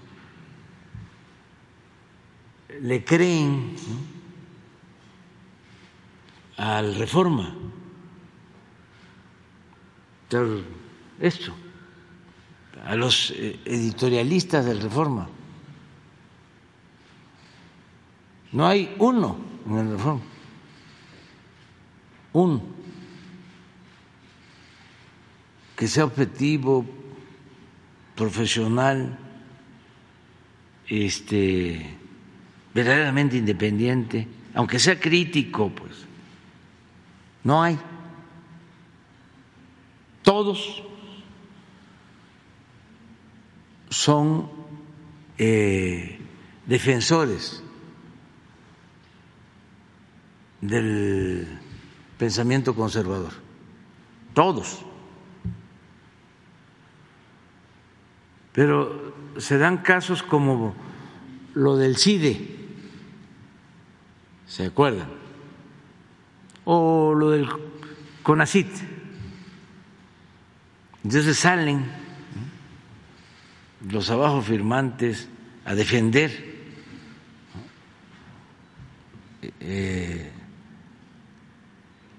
le 2.81 3.03
creen 3.03 3.75
al 6.57 6.95
reforma. 6.95 7.55
Esto, 11.19 11.53
a 12.85 12.95
los 12.95 13.31
eh, 13.31 13.59
editorialistas 13.65 14.65
del 14.65 14.79
Reforma. 14.79 15.27
No 18.51 18.67
hay 18.67 18.95
uno 18.99 19.37
en 19.65 19.77
el 19.77 19.91
Reforma, 19.91 20.21
un 22.33 22.79
que 25.75 25.87
sea 25.87 26.05
objetivo, 26.05 26.85
profesional, 28.15 29.17
este, 30.87 31.97
verdaderamente 32.83 33.35
independiente, 33.35 34.25
aunque 34.53 34.79
sea 34.79 34.97
crítico, 34.97 35.69
pues, 35.69 36.05
no 37.43 37.61
hay. 37.61 37.77
Todos 40.23 40.81
son 43.89 44.49
eh, 45.37 46.19
defensores 46.65 47.61
del 50.61 51.59
pensamiento 52.17 52.73
conservador, 52.75 53.33
todos. 54.33 54.85
Pero 58.53 59.13
se 59.37 59.57
dan 59.57 59.79
casos 59.79 60.23
como 60.23 60.75
lo 61.53 61.75
del 61.75 61.97
CIDE, 61.97 62.58
¿se 64.49 64.65
acuerdan? 64.65 65.07
O 66.65 67.13
lo 67.13 67.29
del 67.29 67.47
CONACIT. 68.23 68.67
Entonces 71.03 71.37
salen 71.37 71.85
los 73.89 74.09
abajo 74.09 74.41
firmantes 74.41 75.29
a 75.63 75.75
defender 75.75 76.49
eh, 79.61 80.31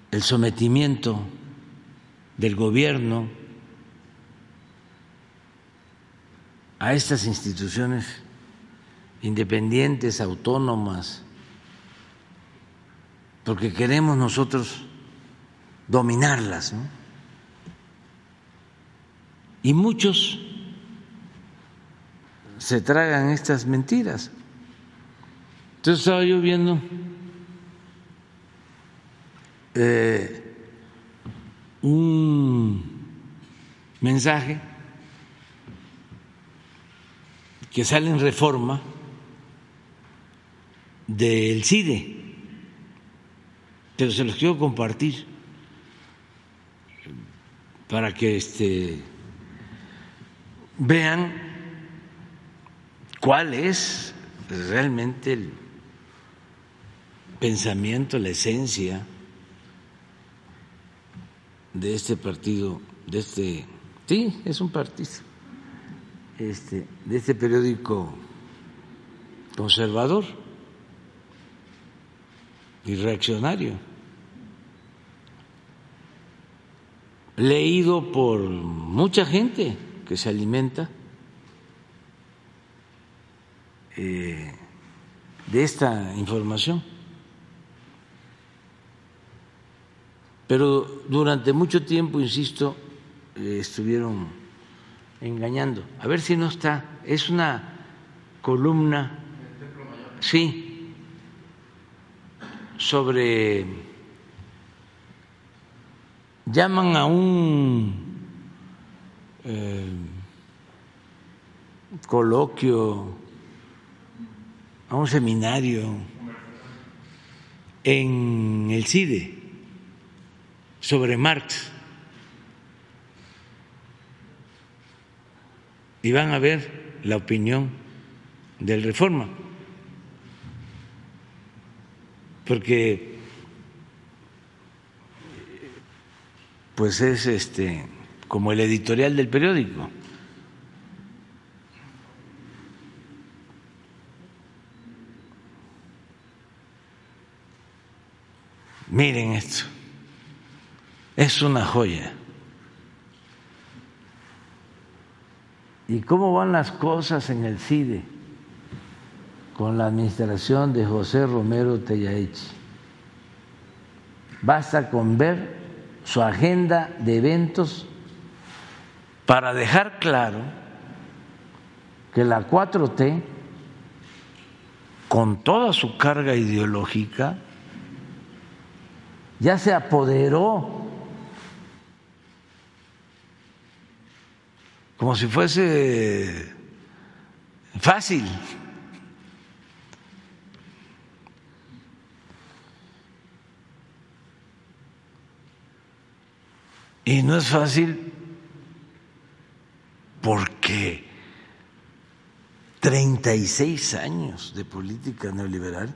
el 0.09 0.21
sometimiento 0.23 1.21
del 2.37 2.55
gobierno 2.55 3.27
a 6.79 6.93
estas 6.93 7.25
instituciones 7.25 8.07
independientes, 9.21 10.19
autónomas, 10.19 11.23
porque 13.43 13.73
queremos 13.73 14.17
nosotros 14.17 14.85
dominarlas. 15.87 16.73
¿no? 16.73 16.81
Y 19.63 19.73
muchos 19.73 20.39
se 22.57 22.81
tragan 22.81 23.29
estas 23.29 23.65
mentiras. 23.65 24.31
Entonces 25.77 25.99
estaba 25.99 26.23
yo 26.23 26.39
viendo 26.41 26.79
eh, 29.73 30.55
un 31.81 32.83
mensaje 33.99 34.59
que 37.71 37.85
sale 37.85 38.09
en 38.09 38.19
reforma 38.19 38.81
del 41.07 41.63
CIDE, 41.63 42.20
pero 44.01 44.11
se 44.11 44.23
los 44.23 44.35
quiero 44.35 44.57
compartir 44.57 45.27
para 47.87 48.11
que 48.11 48.35
este, 48.35 48.99
vean 50.79 51.31
cuál 53.19 53.53
es 53.53 54.15
realmente 54.49 55.33
el 55.33 55.53
pensamiento, 57.39 58.17
la 58.17 58.29
esencia 58.29 59.05
de 61.75 61.93
este 61.93 62.17
partido, 62.17 62.81
de 63.05 63.19
este, 63.19 63.65
sí, 64.07 64.41
es 64.45 64.61
un 64.61 64.71
partido, 64.71 65.11
este, 66.39 66.87
de 67.05 67.17
este 67.17 67.35
periódico 67.35 68.11
conservador 69.55 70.25
y 72.83 72.95
reaccionario, 72.95 73.90
leído 77.37 78.11
por 78.11 78.39
mucha 78.39 79.25
gente 79.25 79.77
que 80.07 80.17
se 80.17 80.29
alimenta 80.29 80.89
eh, 83.97 84.53
de 85.47 85.63
esta 85.63 86.13
información. 86.15 86.83
Pero 90.47 91.03
durante 91.07 91.53
mucho 91.53 91.83
tiempo, 91.83 92.19
insisto, 92.19 92.75
eh, 93.35 93.59
estuvieron 93.61 94.27
engañando. 95.21 95.83
A 95.99 96.07
ver 96.07 96.19
si 96.19 96.35
no 96.35 96.47
está. 96.47 96.99
Es 97.05 97.29
una 97.29 97.77
columna. 98.41 99.19
Sí. 100.19 100.93
Sobre. 102.77 103.90
Llaman 106.51 106.97
a 106.97 107.05
un 107.05 107.93
eh, 109.45 109.89
coloquio, 112.07 113.15
a 114.89 114.95
un 114.95 115.07
seminario 115.07 115.95
en 117.85 118.67
el 118.69 118.85
CIDE 118.85 119.39
sobre 120.81 121.15
Marx. 121.15 121.71
Y 126.03 126.11
van 126.11 126.31
a 126.31 126.39
ver 126.39 126.99
la 127.03 127.15
opinión 127.15 127.69
del 128.59 128.83
Reforma. 128.83 129.29
Porque 132.45 133.10
pues 136.81 136.99
es 136.99 137.27
este 137.27 137.85
como 138.27 138.51
el 138.51 138.59
editorial 138.59 139.15
del 139.15 139.27
periódico. 139.27 139.87
Miren 148.87 149.33
esto 149.33 149.65
es 151.15 151.43
una 151.43 151.63
joya. 151.63 152.13
¿Y 155.87 155.99
cómo 156.01 156.33
van 156.33 156.51
las 156.51 156.71
cosas 156.71 157.29
en 157.29 157.45
el 157.45 157.59
CIDE 157.59 158.01
con 159.55 159.77
la 159.77 159.85
administración 159.85 160.73
de 160.73 160.87
José 160.87 161.27
Romero 161.27 161.79
Tellaechi? 161.79 162.47
Basta 164.41 164.89
con 164.89 165.19
ver 165.19 165.60
su 166.03 166.21
agenda 166.21 166.89
de 166.99 167.17
eventos 167.17 167.87
para 169.25 169.53
dejar 169.53 169.99
claro 169.99 170.39
que 172.13 172.23
la 172.23 172.49
4T, 172.49 173.21
con 175.07 175.43
toda 175.43 175.73
su 175.73 175.97
carga 175.97 176.35
ideológica, 176.35 177.37
ya 179.39 179.57
se 179.57 179.73
apoderó 179.73 180.81
como 184.97 185.15
si 185.15 185.25
fuese 185.25 186.53
fácil. 187.79 188.23
Y 197.03 197.23
no 197.23 197.37
es 197.37 197.47
fácil 197.47 198.13
porque 200.21 201.03
36 202.79 203.93
años 203.95 204.53
de 204.55 204.65
política 204.65 205.31
neoliberal 205.31 205.95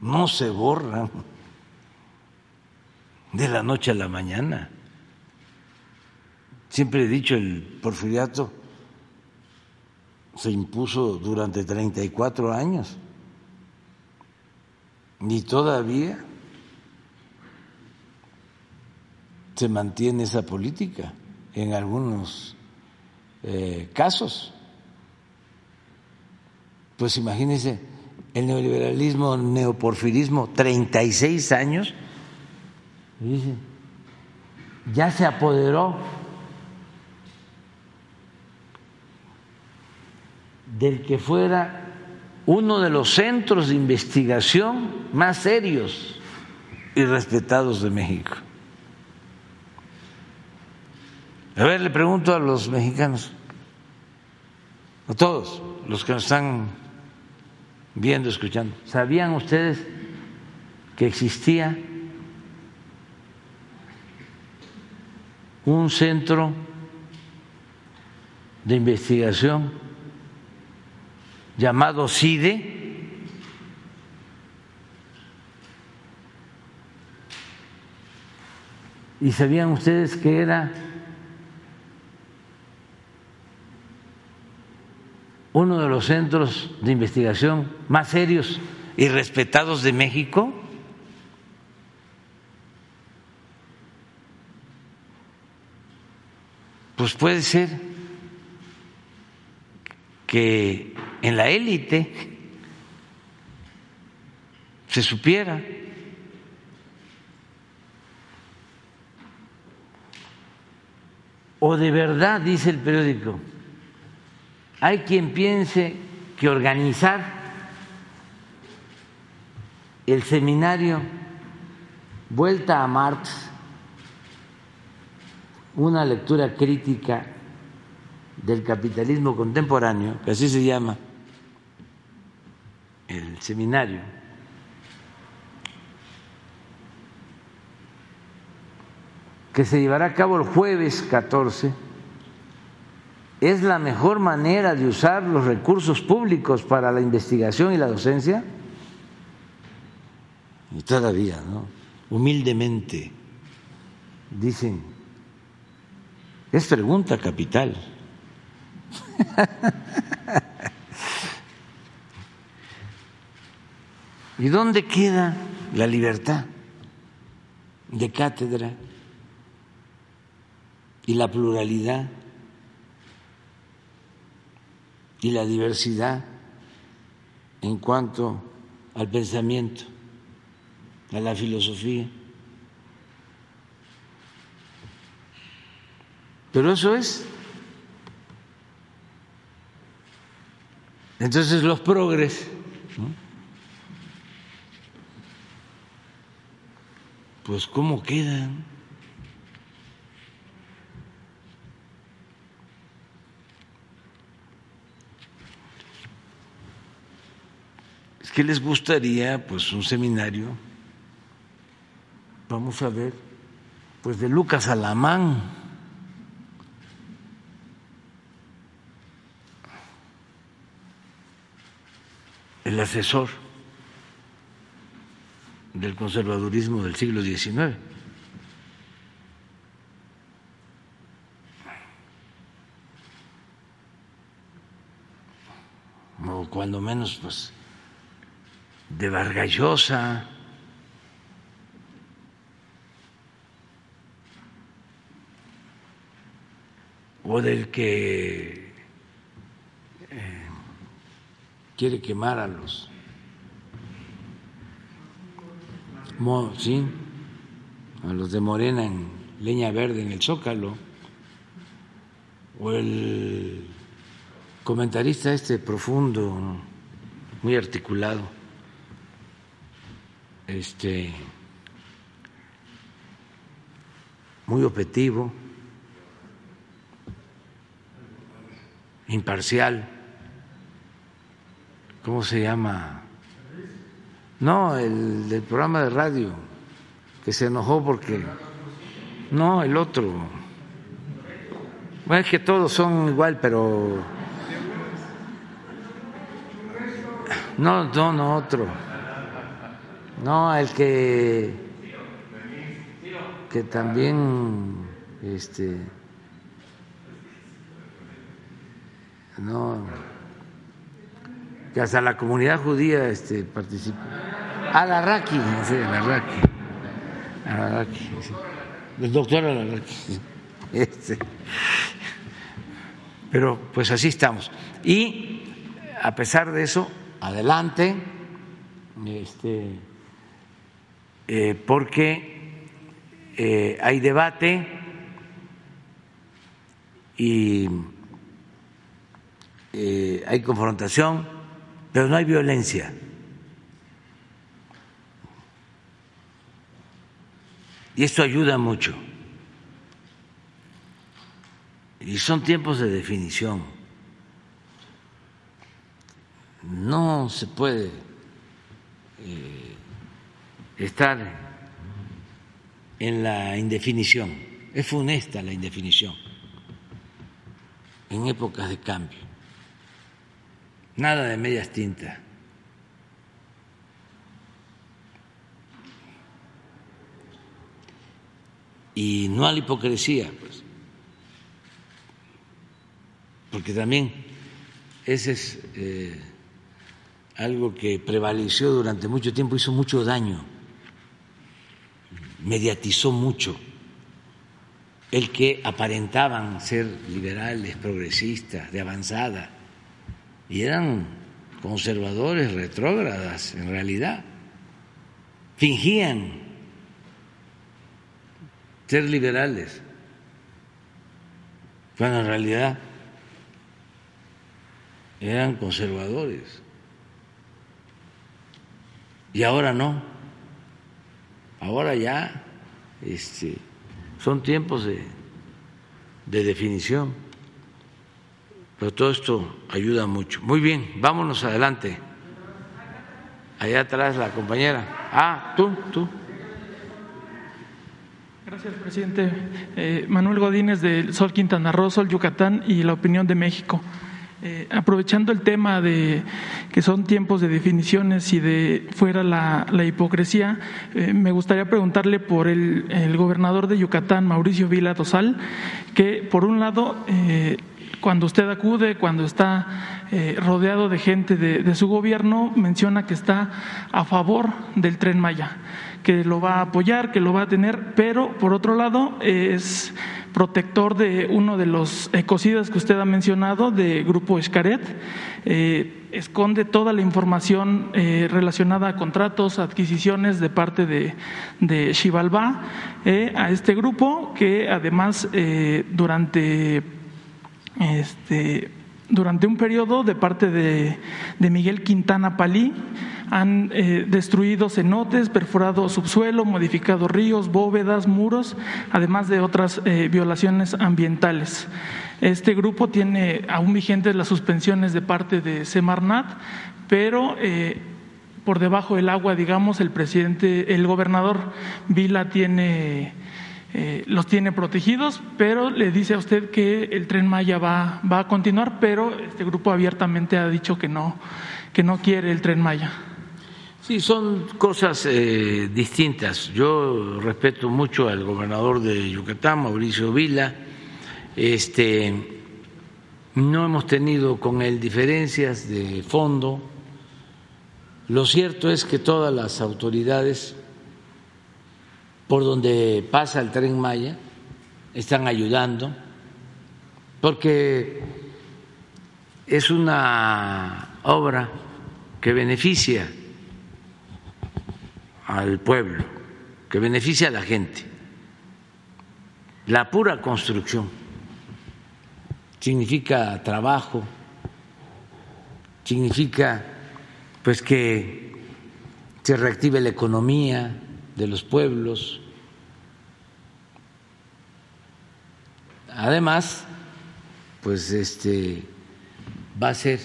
no 0.00 0.28
se 0.28 0.50
borran 0.50 1.10
de 3.32 3.48
la 3.48 3.62
noche 3.62 3.92
a 3.92 3.94
la 3.94 4.08
mañana. 4.08 4.70
Siempre 6.68 7.04
he 7.04 7.08
dicho, 7.08 7.36
el 7.36 7.62
porfiriato 7.80 8.52
se 10.36 10.50
impuso 10.50 11.18
durante 11.18 11.64
34 11.64 12.52
años 12.52 12.96
y 15.20 15.42
todavía 15.42 16.18
se 19.54 19.68
mantiene 19.68 20.24
esa 20.24 20.42
política 20.42 21.12
en 21.54 21.74
algunos 21.74 22.56
eh, 23.42 23.88
casos. 23.92 24.52
Pues 26.96 27.16
imagínense, 27.16 27.80
el 28.34 28.46
neoliberalismo, 28.46 29.36
neoporfirismo, 29.36 30.50
36 30.54 31.52
años, 31.52 31.94
ya 34.92 35.10
se 35.10 35.24
apoderó 35.24 35.96
del 40.78 41.02
que 41.02 41.18
fuera 41.18 41.80
uno 42.46 42.80
de 42.80 42.90
los 42.90 43.14
centros 43.14 43.68
de 43.68 43.74
investigación 43.74 45.08
más 45.12 45.38
serios 45.38 46.20
y 46.94 47.04
respetados 47.04 47.82
de 47.82 47.90
México. 47.90 48.36
A 51.56 51.62
ver, 51.62 51.80
le 51.80 51.90
pregunto 51.90 52.34
a 52.34 52.40
los 52.40 52.68
mexicanos, 52.68 53.30
a 55.06 55.14
todos 55.14 55.62
los 55.86 56.04
que 56.04 56.12
nos 56.12 56.24
están 56.24 56.66
viendo, 57.94 58.28
escuchando, 58.28 58.74
¿sabían 58.84 59.32
ustedes 59.34 59.86
que 60.96 61.06
existía 61.06 61.78
un 65.64 65.90
centro 65.90 66.52
de 68.64 68.74
investigación 68.74 69.72
llamado 71.56 72.08
CIDE, 72.08 72.74
¿Y 79.20 79.32
sabían 79.32 79.70
ustedes 79.70 80.18
que 80.18 80.42
era 80.42 80.70
uno 85.54 85.80
de 85.80 85.88
los 85.88 86.06
centros 86.06 86.70
de 86.82 86.92
investigación 86.92 87.72
más 87.88 88.08
serios 88.08 88.60
y 88.96 89.08
respetados 89.08 89.82
de 89.82 89.94
México? 89.94 90.52
Pues 96.96 97.14
puede 97.14 97.40
ser 97.40 97.70
que 100.26 100.92
en 101.22 101.36
la 101.36 101.48
élite 101.48 102.12
se 104.88 105.02
supiera. 105.02 105.60
o 111.66 111.78
de 111.78 111.90
verdad, 111.90 112.42
dice 112.42 112.68
el 112.68 112.76
periódico, 112.76 113.40
hay 114.84 114.98
quien 114.98 115.32
piense 115.32 115.96
que 116.38 116.46
organizar 116.46 117.24
el 120.06 120.22
seminario 120.24 121.00
Vuelta 122.28 122.82
a 122.82 122.86
Marx, 122.86 123.48
una 125.76 126.04
lectura 126.04 126.54
crítica 126.54 127.24
del 128.36 128.62
capitalismo 128.62 129.34
contemporáneo, 129.34 130.20
que 130.22 130.32
así 130.32 130.50
se 130.50 130.62
llama 130.62 130.98
el 133.08 133.40
seminario, 133.40 134.02
que 139.54 139.64
se 139.64 139.80
llevará 139.80 140.04
a 140.04 140.14
cabo 140.14 140.36
el 140.36 140.42
jueves 140.42 141.00
14, 141.10 141.72
es 143.44 143.62
la 143.62 143.78
mejor 143.78 144.18
manera 144.20 144.74
de 144.74 144.88
usar 144.88 145.22
los 145.22 145.44
recursos 145.44 146.00
públicos 146.00 146.62
para 146.62 146.90
la 146.90 147.02
investigación 147.02 147.74
y 147.74 147.76
la 147.76 147.86
docencia? 147.86 148.42
Y 150.74 150.80
todavía, 150.82 151.42
¿no? 151.50 151.66
Humildemente 152.08 153.12
dicen, 154.30 154.82
es 156.52 156.66
pregunta 156.66 157.18
capital. 157.18 157.76
¿Y 164.38 164.48
dónde 164.48 164.86
queda 164.86 165.36
la 165.74 165.86
libertad 165.86 166.46
de 167.88 168.10
cátedra 168.10 168.72
y 171.06 171.12
la 171.14 171.30
pluralidad 171.30 172.08
y 175.24 175.30
la 175.30 175.46
diversidad 175.46 176.22
en 177.62 177.78
cuanto 177.78 178.44
al 178.94 179.08
pensamiento, 179.08 179.84
a 181.12 181.18
la 181.18 181.34
filosofía? 181.34 182.06
Pero 186.52 186.70
eso 186.70 186.94
es 186.94 187.24
Entonces 191.18 191.62
los 191.62 191.80
progres, 191.80 192.46
pues 197.44 197.66
¿cómo 197.66 198.02
quedan? 198.02 198.73
Que 208.34 208.42
les 208.42 208.60
gustaría 208.60 209.46
pues 209.46 209.72
un 209.72 209.84
seminario, 209.84 210.48
vamos 212.48 212.82
a 212.82 212.88
ver, 212.88 213.12
pues 214.02 214.18
de 214.18 214.28
Lucas 214.28 214.68
Alamán. 214.68 215.62
el 222.64 222.80
asesor 222.80 223.28
del 225.74 225.94
conservadurismo 225.94 226.82
del 226.82 226.96
siglo 226.96 227.22
XIX. 227.22 227.76
O 236.26 236.48
cuando 236.48 236.80
menos, 236.80 237.18
pues, 237.20 237.52
de 238.88 239.08
Vargallosa. 239.08 240.28
O 247.24 247.40
del 247.40 247.70
que 247.70 248.72
quiere 251.76 252.00
quemar 252.00 252.38
a 252.38 252.46
los 252.46 252.88
sí, 256.58 256.84
a 258.08 258.12
los 258.12 258.30
de 258.30 258.40
Morena 258.40 258.84
en 258.84 259.08
leña 259.40 259.70
verde 259.72 260.02
en 260.02 260.12
el 260.12 260.22
Zócalo, 260.22 260.76
o 262.60 262.72
el 262.72 263.66
comentarista 264.62 265.34
este 265.34 265.58
profundo, 265.58 266.56
muy 267.42 267.56
articulado, 267.56 268.22
este 270.54 271.12
muy 274.46 274.62
objetivo, 274.62 275.32
imparcial. 279.08 279.90
¿cómo 282.04 282.22
se 282.22 282.42
llama? 282.42 283.00
No, 284.40 284.76
el 284.76 285.28
del 285.28 285.42
programa 285.42 285.84
de 285.84 285.90
radio, 285.90 286.30
que 287.24 287.32
se 287.32 287.46
enojó 287.46 287.82
porque... 287.82 288.22
No, 289.30 289.62
el 289.62 289.76
otro. 289.76 290.12
Bueno, 292.04 292.20
es 292.20 292.30
que 292.30 292.38
todos 292.38 292.72
son 292.72 293.08
igual, 293.08 293.38
pero... 293.40 294.02
No, 297.56 297.84
no, 297.84 298.12
no, 298.12 298.36
otro. 298.36 298.66
No, 300.24 300.56
el 300.56 300.68
que... 300.70 301.54
que 303.50 303.62
también... 303.64 304.88
este... 305.22 305.76
No 309.38 309.84
que 311.74 311.80
hasta 311.80 312.00
la 312.00 312.16
comunidad 312.16 312.62
judía 312.62 313.08
este, 313.08 313.42
participa. 313.42 313.98
Alarraqui, 314.72 315.36
sí, 315.64 315.74
Alarraqui. 315.74 316.40
Alarraqui. 317.44 318.10
El 319.00 319.12
doctor 319.12 319.44
Alarraqui. 319.44 320.20
Este. 320.72 321.16
Pero 323.30 323.56
pues 323.72 323.92
así 323.92 324.08
estamos. 324.08 324.50
Y 324.82 325.42
a 326.02 326.16
pesar 326.16 326.50
de 326.50 326.64
eso, 326.64 326.90
adelante, 327.20 327.94
este, 329.06 329.78
eh, 331.28 331.54
porque 331.54 332.66
eh, 333.36 333.78
hay 333.82 334.00
debate 334.00 334.66
y 337.16 337.68
eh, 339.72 340.24
hay 340.26 340.42
confrontación 340.42 341.34
pero 341.94 342.08
no 342.08 342.16
hay 342.16 342.24
violencia. 342.24 342.92
Y 347.94 348.02
esto 348.02 348.24
ayuda 348.24 348.58
mucho. 348.58 348.96
Y 352.00 352.18
son 352.18 352.42
tiempos 352.42 352.80
de 352.80 352.90
definición. 352.90 353.62
No 356.64 357.28
se 357.28 357.46
puede 357.46 357.92
eh, 359.20 359.73
estar 360.78 361.18
en 362.98 363.22
la 363.22 363.56
indefinición. 363.56 364.32
Es 364.72 364.86
funesta 364.86 365.42
la 365.42 365.52
indefinición 365.52 366.14
en 368.10 368.26
épocas 368.26 368.68
de 368.68 368.78
cambio. 368.78 369.18
Nada 370.96 371.24
de 371.24 371.36
medias 371.36 371.70
tintas. 371.70 372.18
Y 378.94 379.26
no 379.28 379.46
a 379.46 379.52
la 379.52 379.58
hipocresía, 379.58 380.30
pues. 380.38 380.62
Porque 383.50 383.72
también 383.72 384.12
ese 385.04 385.32
es 385.32 385.58
eh, 385.74 386.20
algo 387.36 387.74
que 387.74 387.98
prevaleció 387.98 388.70
durante 388.70 389.08
mucho 389.08 389.32
tiempo, 389.34 389.56
hizo 389.56 389.72
mucho 389.72 390.04
daño, 390.04 390.44
mediatizó 392.44 393.10
mucho 393.10 393.58
el 395.10 395.30
que 395.30 395.60
aparentaban 395.64 396.60
ser 396.60 396.86
liberales, 397.08 397.76
progresistas, 397.76 398.72
de 398.72 398.80
avanzada, 398.80 399.50
y 400.48 400.62
eran 400.62 401.06
conservadores, 401.62 402.52
retrógradas 402.52 403.54
en 403.54 403.70
realidad. 403.70 404.24
Fingían 405.56 406.42
ser 408.86 409.04
liberales. 409.04 409.80
cuando 411.96 412.20
en 412.20 412.26
realidad 412.26 412.78
eran 415.20 415.54
conservadores. 415.56 416.60
Y 419.32 419.44
ahora 419.44 419.72
no. 419.72 420.13
Ahora 421.64 421.94
ya 421.94 422.42
este, 423.00 423.56
son 424.18 424.42
tiempos 424.42 424.84
de, 424.84 425.02
de 426.26 426.44
definición. 426.44 427.14
Pero 428.78 428.92
todo 428.92 429.10
esto 429.10 429.56
ayuda 429.70 430.06
mucho. 430.06 430.42
Muy 430.42 430.60
bien, 430.60 430.86
vámonos 430.96 431.42
adelante. 431.42 431.96
Allá 433.58 433.80
atrás 433.80 434.16
la 434.16 434.28
compañera. 434.28 435.08
Ah, 435.10 435.54
tú, 435.56 435.70
tú. 435.90 436.06
Gracias, 438.44 438.74
presidente. 438.74 439.32
Eh, 439.74 440.04
Manuel 440.06 440.40
Godínez 440.40 440.82
del 440.82 441.14
Sol 441.14 441.32
Quintana 441.32 441.72
Roo, 441.72 441.88
Sol 441.88 442.08
Yucatán 442.08 442.62
y 442.66 442.82
la 442.82 442.92
opinión 442.92 443.26
de 443.26 443.36
México. 443.36 443.80
Eh, 444.42 444.66
aprovechando 444.70 445.32
el 445.32 445.40
tema 445.40 445.80
de 445.80 446.22
que 446.70 446.82
son 446.82 447.04
tiempos 447.04 447.40
de 447.40 447.48
definiciones 447.48 448.32
y 448.32 448.40
de 448.40 448.88
fuera 448.94 449.22
la, 449.22 449.84
hipocresía, 449.84 450.58
eh, 450.94 451.14
me 451.14 451.30
gustaría 451.30 451.64
preguntarle 451.70 452.20
por 452.20 452.48
el, 452.48 453.16
gobernador 453.16 453.68
de 453.68 453.78
Yucatán, 453.78 454.26
Mauricio 454.26 454.68
Vila 454.68 454.92
Dosal, 454.92 455.38
que 455.94 456.28
por 456.30 456.44
un 456.44 456.60
lado, 456.60 456.96
eh, 457.06 457.56
cuando 458.00 458.26
usted 458.26 458.50
acude, 458.50 458.96
cuando 458.96 459.24
está 459.24 460.00
rodeado 460.36 460.88
de 460.88 460.98
gente 460.98 461.36
de 461.36 461.74
su 461.74 461.88
gobierno, 461.88 462.52
menciona 462.54 463.06
que 463.06 463.14
está 463.14 463.50
a 463.90 464.04
favor 464.04 464.50
del 464.76 464.98
tren 464.98 465.18
Maya 465.18 465.56
que 466.04 466.22
lo 466.22 466.40
va 466.40 466.56
a 466.56 466.60
apoyar, 466.60 467.10
que 467.10 467.18
lo 467.18 467.32
va 467.32 467.42
a 467.42 467.48
tener, 467.48 467.94
pero 467.96 468.36
por 468.38 468.52
otro 468.52 468.76
lado 468.76 469.16
es 469.22 469.94
protector 470.34 470.96
de 470.96 471.28
uno 471.30 471.56
de 471.56 471.64
los 471.64 472.10
ecocidas 472.12 472.68
que 472.68 472.76
usted 472.76 472.98
ha 472.98 473.04
mencionado, 473.04 473.70
de 473.70 474.02
Grupo 474.02 474.38
Escaret. 474.38 474.82
Eh, 475.46 476.08
esconde 476.10 476.64
toda 476.64 476.92
la 476.92 477.00
información 477.00 477.90
eh, 477.94 478.28
relacionada 478.30 478.88
a 478.88 478.96
contratos, 478.96 479.58
adquisiciones 479.58 480.40
de 480.40 480.50
parte 480.50 480.86
de, 480.86 481.14
de 481.60 481.94
eh, 483.04 483.32
a 483.36 483.50
este 483.50 483.74
grupo 483.74 484.34
que 484.34 484.68
además 484.68 485.28
durante 485.92 486.82
este 487.80 488.83
durante 489.14 489.46
un 489.46 489.56
periodo 489.56 490.02
de 490.02 490.14
parte 490.14 490.50
de, 490.50 490.98
Miguel 491.38 491.82
Quintana 491.82 492.36
Palí 492.36 492.72
han 493.30 493.70
eh, 493.72 494.04
destruido 494.06 494.68
cenotes, 494.68 495.28
perforado 495.28 495.88
subsuelo, 495.88 496.44
modificado 496.44 497.08
ríos, 497.08 497.50
bóvedas, 497.50 498.06
muros, 498.06 498.56
además 498.92 499.28
de 499.28 499.40
otras 499.40 499.80
eh, 499.84 500.08
violaciones 500.10 500.74
ambientales. 500.74 501.68
Este 502.20 502.54
grupo 502.54 502.88
tiene 502.88 503.42
aún 503.48 503.72
vigentes 503.72 504.14
las 504.14 504.28
suspensiones 504.28 504.92
de 504.92 505.02
parte 505.02 505.40
de 505.40 505.64
Semarnat, 505.64 506.26
pero 506.88 507.36
eh, 507.40 507.80
por 508.44 508.58
debajo 508.58 508.96
del 508.96 509.08
agua, 509.08 509.34
digamos, 509.34 509.80
el 509.80 509.90
presidente, 509.90 510.74
el 510.74 510.86
gobernador 510.86 511.38
Vila 511.88 512.28
tiene 512.28 513.12
eh, 513.76 514.04
los 514.06 514.28
tiene 514.28 514.52
protegidos, 514.52 515.20
pero 515.36 515.68
le 515.68 515.90
dice 515.90 516.14
a 516.14 516.18
usted 516.18 516.50
que 516.50 516.84
el 516.84 517.08
tren 517.08 517.26
Maya 517.26 517.58
va, 517.58 518.00
va 518.10 518.20
a 518.20 518.28
continuar, 518.28 518.78
pero 518.78 519.10
este 519.18 519.44
grupo 519.44 519.72
abiertamente 519.72 520.38
ha 520.38 520.48
dicho 520.48 520.78
que 520.78 520.86
no, 520.86 521.18
que 521.72 521.82
no 521.82 521.98
quiere 521.98 522.30
el 522.30 522.40
tren 522.40 522.60
Maya. 522.60 522.92
Sí, 523.82 523.98
son 523.98 524.46
cosas 524.58 525.06
eh, 525.06 525.68
distintas. 525.74 526.52
Yo 526.54 527.18
respeto 527.20 527.68
mucho 527.68 528.08
al 528.08 528.22
gobernador 528.22 528.80
de 528.80 529.10
Yucatán, 529.10 529.64
Mauricio 529.64 530.12
Vila. 530.12 530.54
Este, 531.34 532.42
no 533.34 533.64
hemos 533.64 533.88
tenido 533.88 534.38
con 534.38 534.62
él 534.62 534.78
diferencias 534.78 535.68
de 535.68 536.04
fondo. 536.04 536.62
Lo 538.06 538.24
cierto 538.24 538.70
es 538.70 538.84
que 538.84 539.00
todas 539.00 539.34
las 539.34 539.60
autoridades 539.60 540.54
por 542.26 542.42
donde 542.44 543.06
pasa 543.10 543.40
el 543.40 543.50
tren 543.50 543.78
Maya, 543.78 544.16
están 544.94 545.26
ayudando, 545.26 545.94
porque 547.20 548.00
es 549.46 549.70
una 549.70 550.98
obra 551.02 551.50
que 552.20 552.32
beneficia 552.32 553.08
al 555.26 555.58
pueblo, 555.58 556.04
que 556.70 556.78
beneficia 556.78 557.28
a 557.28 557.30
la 557.32 557.42
gente. 557.42 557.84
La 559.66 559.90
pura 559.90 560.20
construcción 560.20 560.88
significa 562.60 563.42
trabajo, 563.42 564.02
significa 565.84 566.64
pues 567.42 567.60
que 567.60 568.32
se 569.22 569.36
reactive 569.36 569.80
la 569.80 569.90
economía, 569.90 570.83
de 571.16 571.26
los 571.26 571.42
pueblos. 571.42 572.20
Además, 575.90 576.64
pues 577.62 577.92
este 577.92 578.62
va 579.62 579.68
a 579.68 579.74
ser 579.74 580.00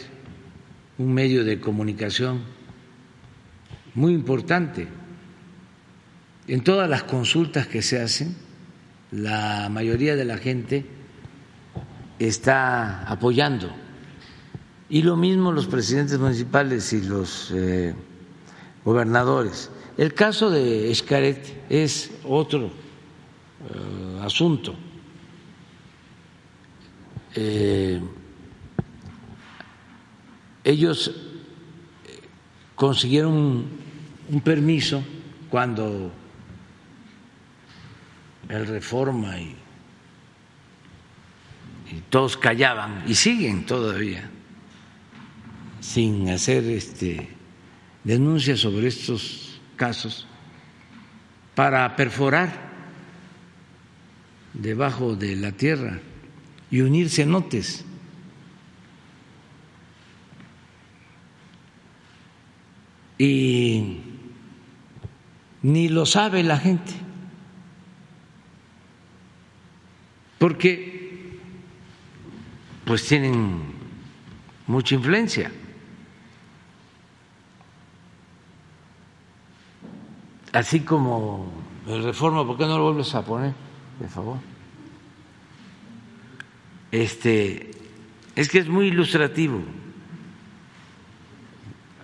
un 0.98 1.14
medio 1.14 1.44
de 1.44 1.60
comunicación 1.60 2.42
muy 3.96 4.14
importante. 4.14 4.88
En 6.48 6.64
todas 6.64 6.90
las 6.90 7.04
consultas 7.04 7.68
que 7.68 7.82
se 7.82 8.02
hacen, 8.02 8.36
la 9.12 9.70
mayoría 9.70 10.16
de 10.16 10.26
la 10.26 10.38
gente 10.38 10.86
está 12.20 13.04
apoyando. 13.10 13.72
Y 14.90 15.04
lo 15.04 15.16
mismo 15.16 15.52
los 15.52 15.68
presidentes 15.68 16.18
municipales 16.20 16.92
y 16.94 17.02
los 17.02 17.52
eh, 17.54 17.94
gobernadores. 18.84 19.70
El 20.00 20.14
caso 20.14 20.50
de 20.50 20.90
Escaret 20.92 21.66
es 21.70 22.10
otro 22.24 22.68
eh, 22.68 24.20
asunto. 24.22 24.74
Eh, 27.36 28.00
ellos 30.64 31.14
consiguieron 32.76 33.68
un, 34.30 34.42
permiso 34.42 35.04
cuando 35.50 36.14
el 38.48 38.68
reforma 38.68 39.38
y, 39.38 39.54
y, 41.92 42.02
todos 42.10 42.38
callaban 42.38 43.04
y 43.06 43.16
siguen 43.16 43.66
todavía 43.66 44.32
sin 45.82 46.30
hacer 46.30 46.64
este 46.64 47.36
denuncias 48.06 48.62
sobre 48.62 48.88
estos 48.88 49.39
casos 49.80 50.28
para 51.56 51.96
perforar 51.96 52.52
debajo 54.54 55.16
de 55.16 55.38
la 55.38 55.54
tierra 55.54 56.00
y 56.70 56.82
unir 56.82 57.10
cenotes. 57.10 57.86
Y 63.18 64.02
ni 65.62 65.88
lo 65.90 66.06
sabe 66.06 66.44
la 66.44 66.58
gente, 66.58 66.94
porque 70.38 71.40
pues 72.86 73.06
tienen 73.06 73.62
mucha 74.68 74.96
influencia. 74.96 75.52
Así 80.54 80.82
como 80.82 81.52
el 81.88 82.04
reforma, 82.04 82.46
¿por 82.46 82.58
qué 82.58 82.66
no 82.66 82.78
lo 82.78 82.86
vuelves 82.86 83.14
a 83.16 83.24
poner, 83.24 83.54
de 84.00 84.08
favor? 84.08 84.38
Este, 86.92 87.72
es 88.36 88.50
que 88.50 88.60
es 88.60 88.68
muy 88.68 88.88
ilustrativo. 88.88 89.62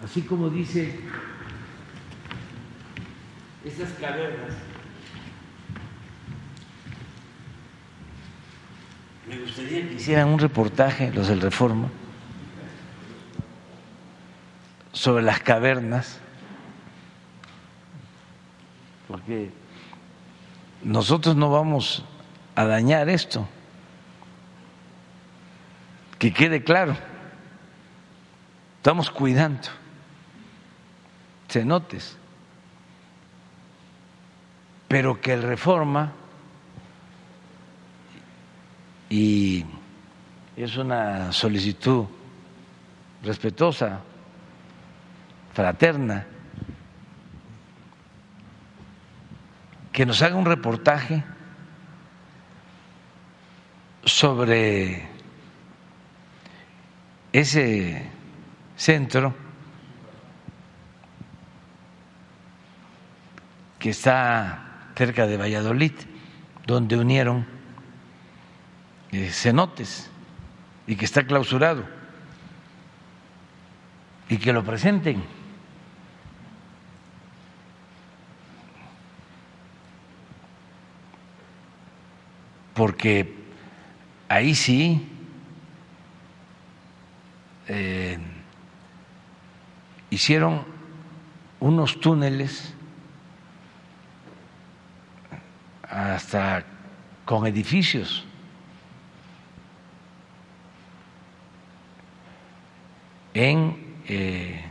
Así 0.04 0.22
como 0.22 0.50
dice 0.50 1.00
esas 3.64 3.90
cavernas. 3.94 4.54
Me 9.28 9.40
gustaría 9.40 9.88
que 9.88 9.96
hicieran 9.96 10.28
un 10.28 10.38
reportaje, 10.38 11.12
los 11.12 11.28
del 11.28 11.42
Reforma, 11.42 11.90
sobre 14.92 15.24
las 15.24 15.40
cavernas 15.40 16.20
porque 19.08 19.52
nosotros 20.84 21.36
no 21.36 21.50
vamos 21.50 22.04
a 22.56 22.66
dañar 22.66 23.10
esto. 23.10 23.48
Que 26.20 26.34
quede 26.34 26.64
claro, 26.64 26.96
estamos 28.78 29.12
cuidando 29.12 29.68
cenotes, 31.50 32.18
pero 34.88 35.20
que 35.20 35.34
el 35.34 35.44
reforma 35.44 36.14
y 39.10 39.66
es 40.56 40.78
una 40.78 41.32
solicitud 41.32 42.06
respetuosa, 43.24 44.00
fraterna, 45.54 46.26
que 49.96 50.06
nos 50.06 50.22
haga 50.22 50.36
un 50.36 50.44
reportaje 50.44 51.24
sobre 54.04 55.08
ese 57.32 58.06
centro 58.76 59.34
que 63.80 63.92
está 63.92 64.92
cerca 64.98 65.28
de 65.28 65.38
Valladolid, 65.38 65.94
donde 66.68 66.98
unieron 66.98 67.48
eh, 69.14 69.30
cenotes 69.32 70.12
y 70.88 70.98
que 70.98 71.06
está 71.06 71.26
clausurado 71.26 71.86
y 74.28 74.40
que 74.40 74.52
lo 74.52 74.62
presenten. 74.62 75.24
Porque 82.76 83.34
ahí 84.30 84.54
sí 84.54 85.08
eh, 87.68 88.20
hicieron 90.12 90.64
unos 91.60 92.00
túneles 92.00 92.74
hasta 95.90 96.64
con 97.26 97.48
edificios 97.48 98.26
en 103.34 104.02
eh, 104.08 104.64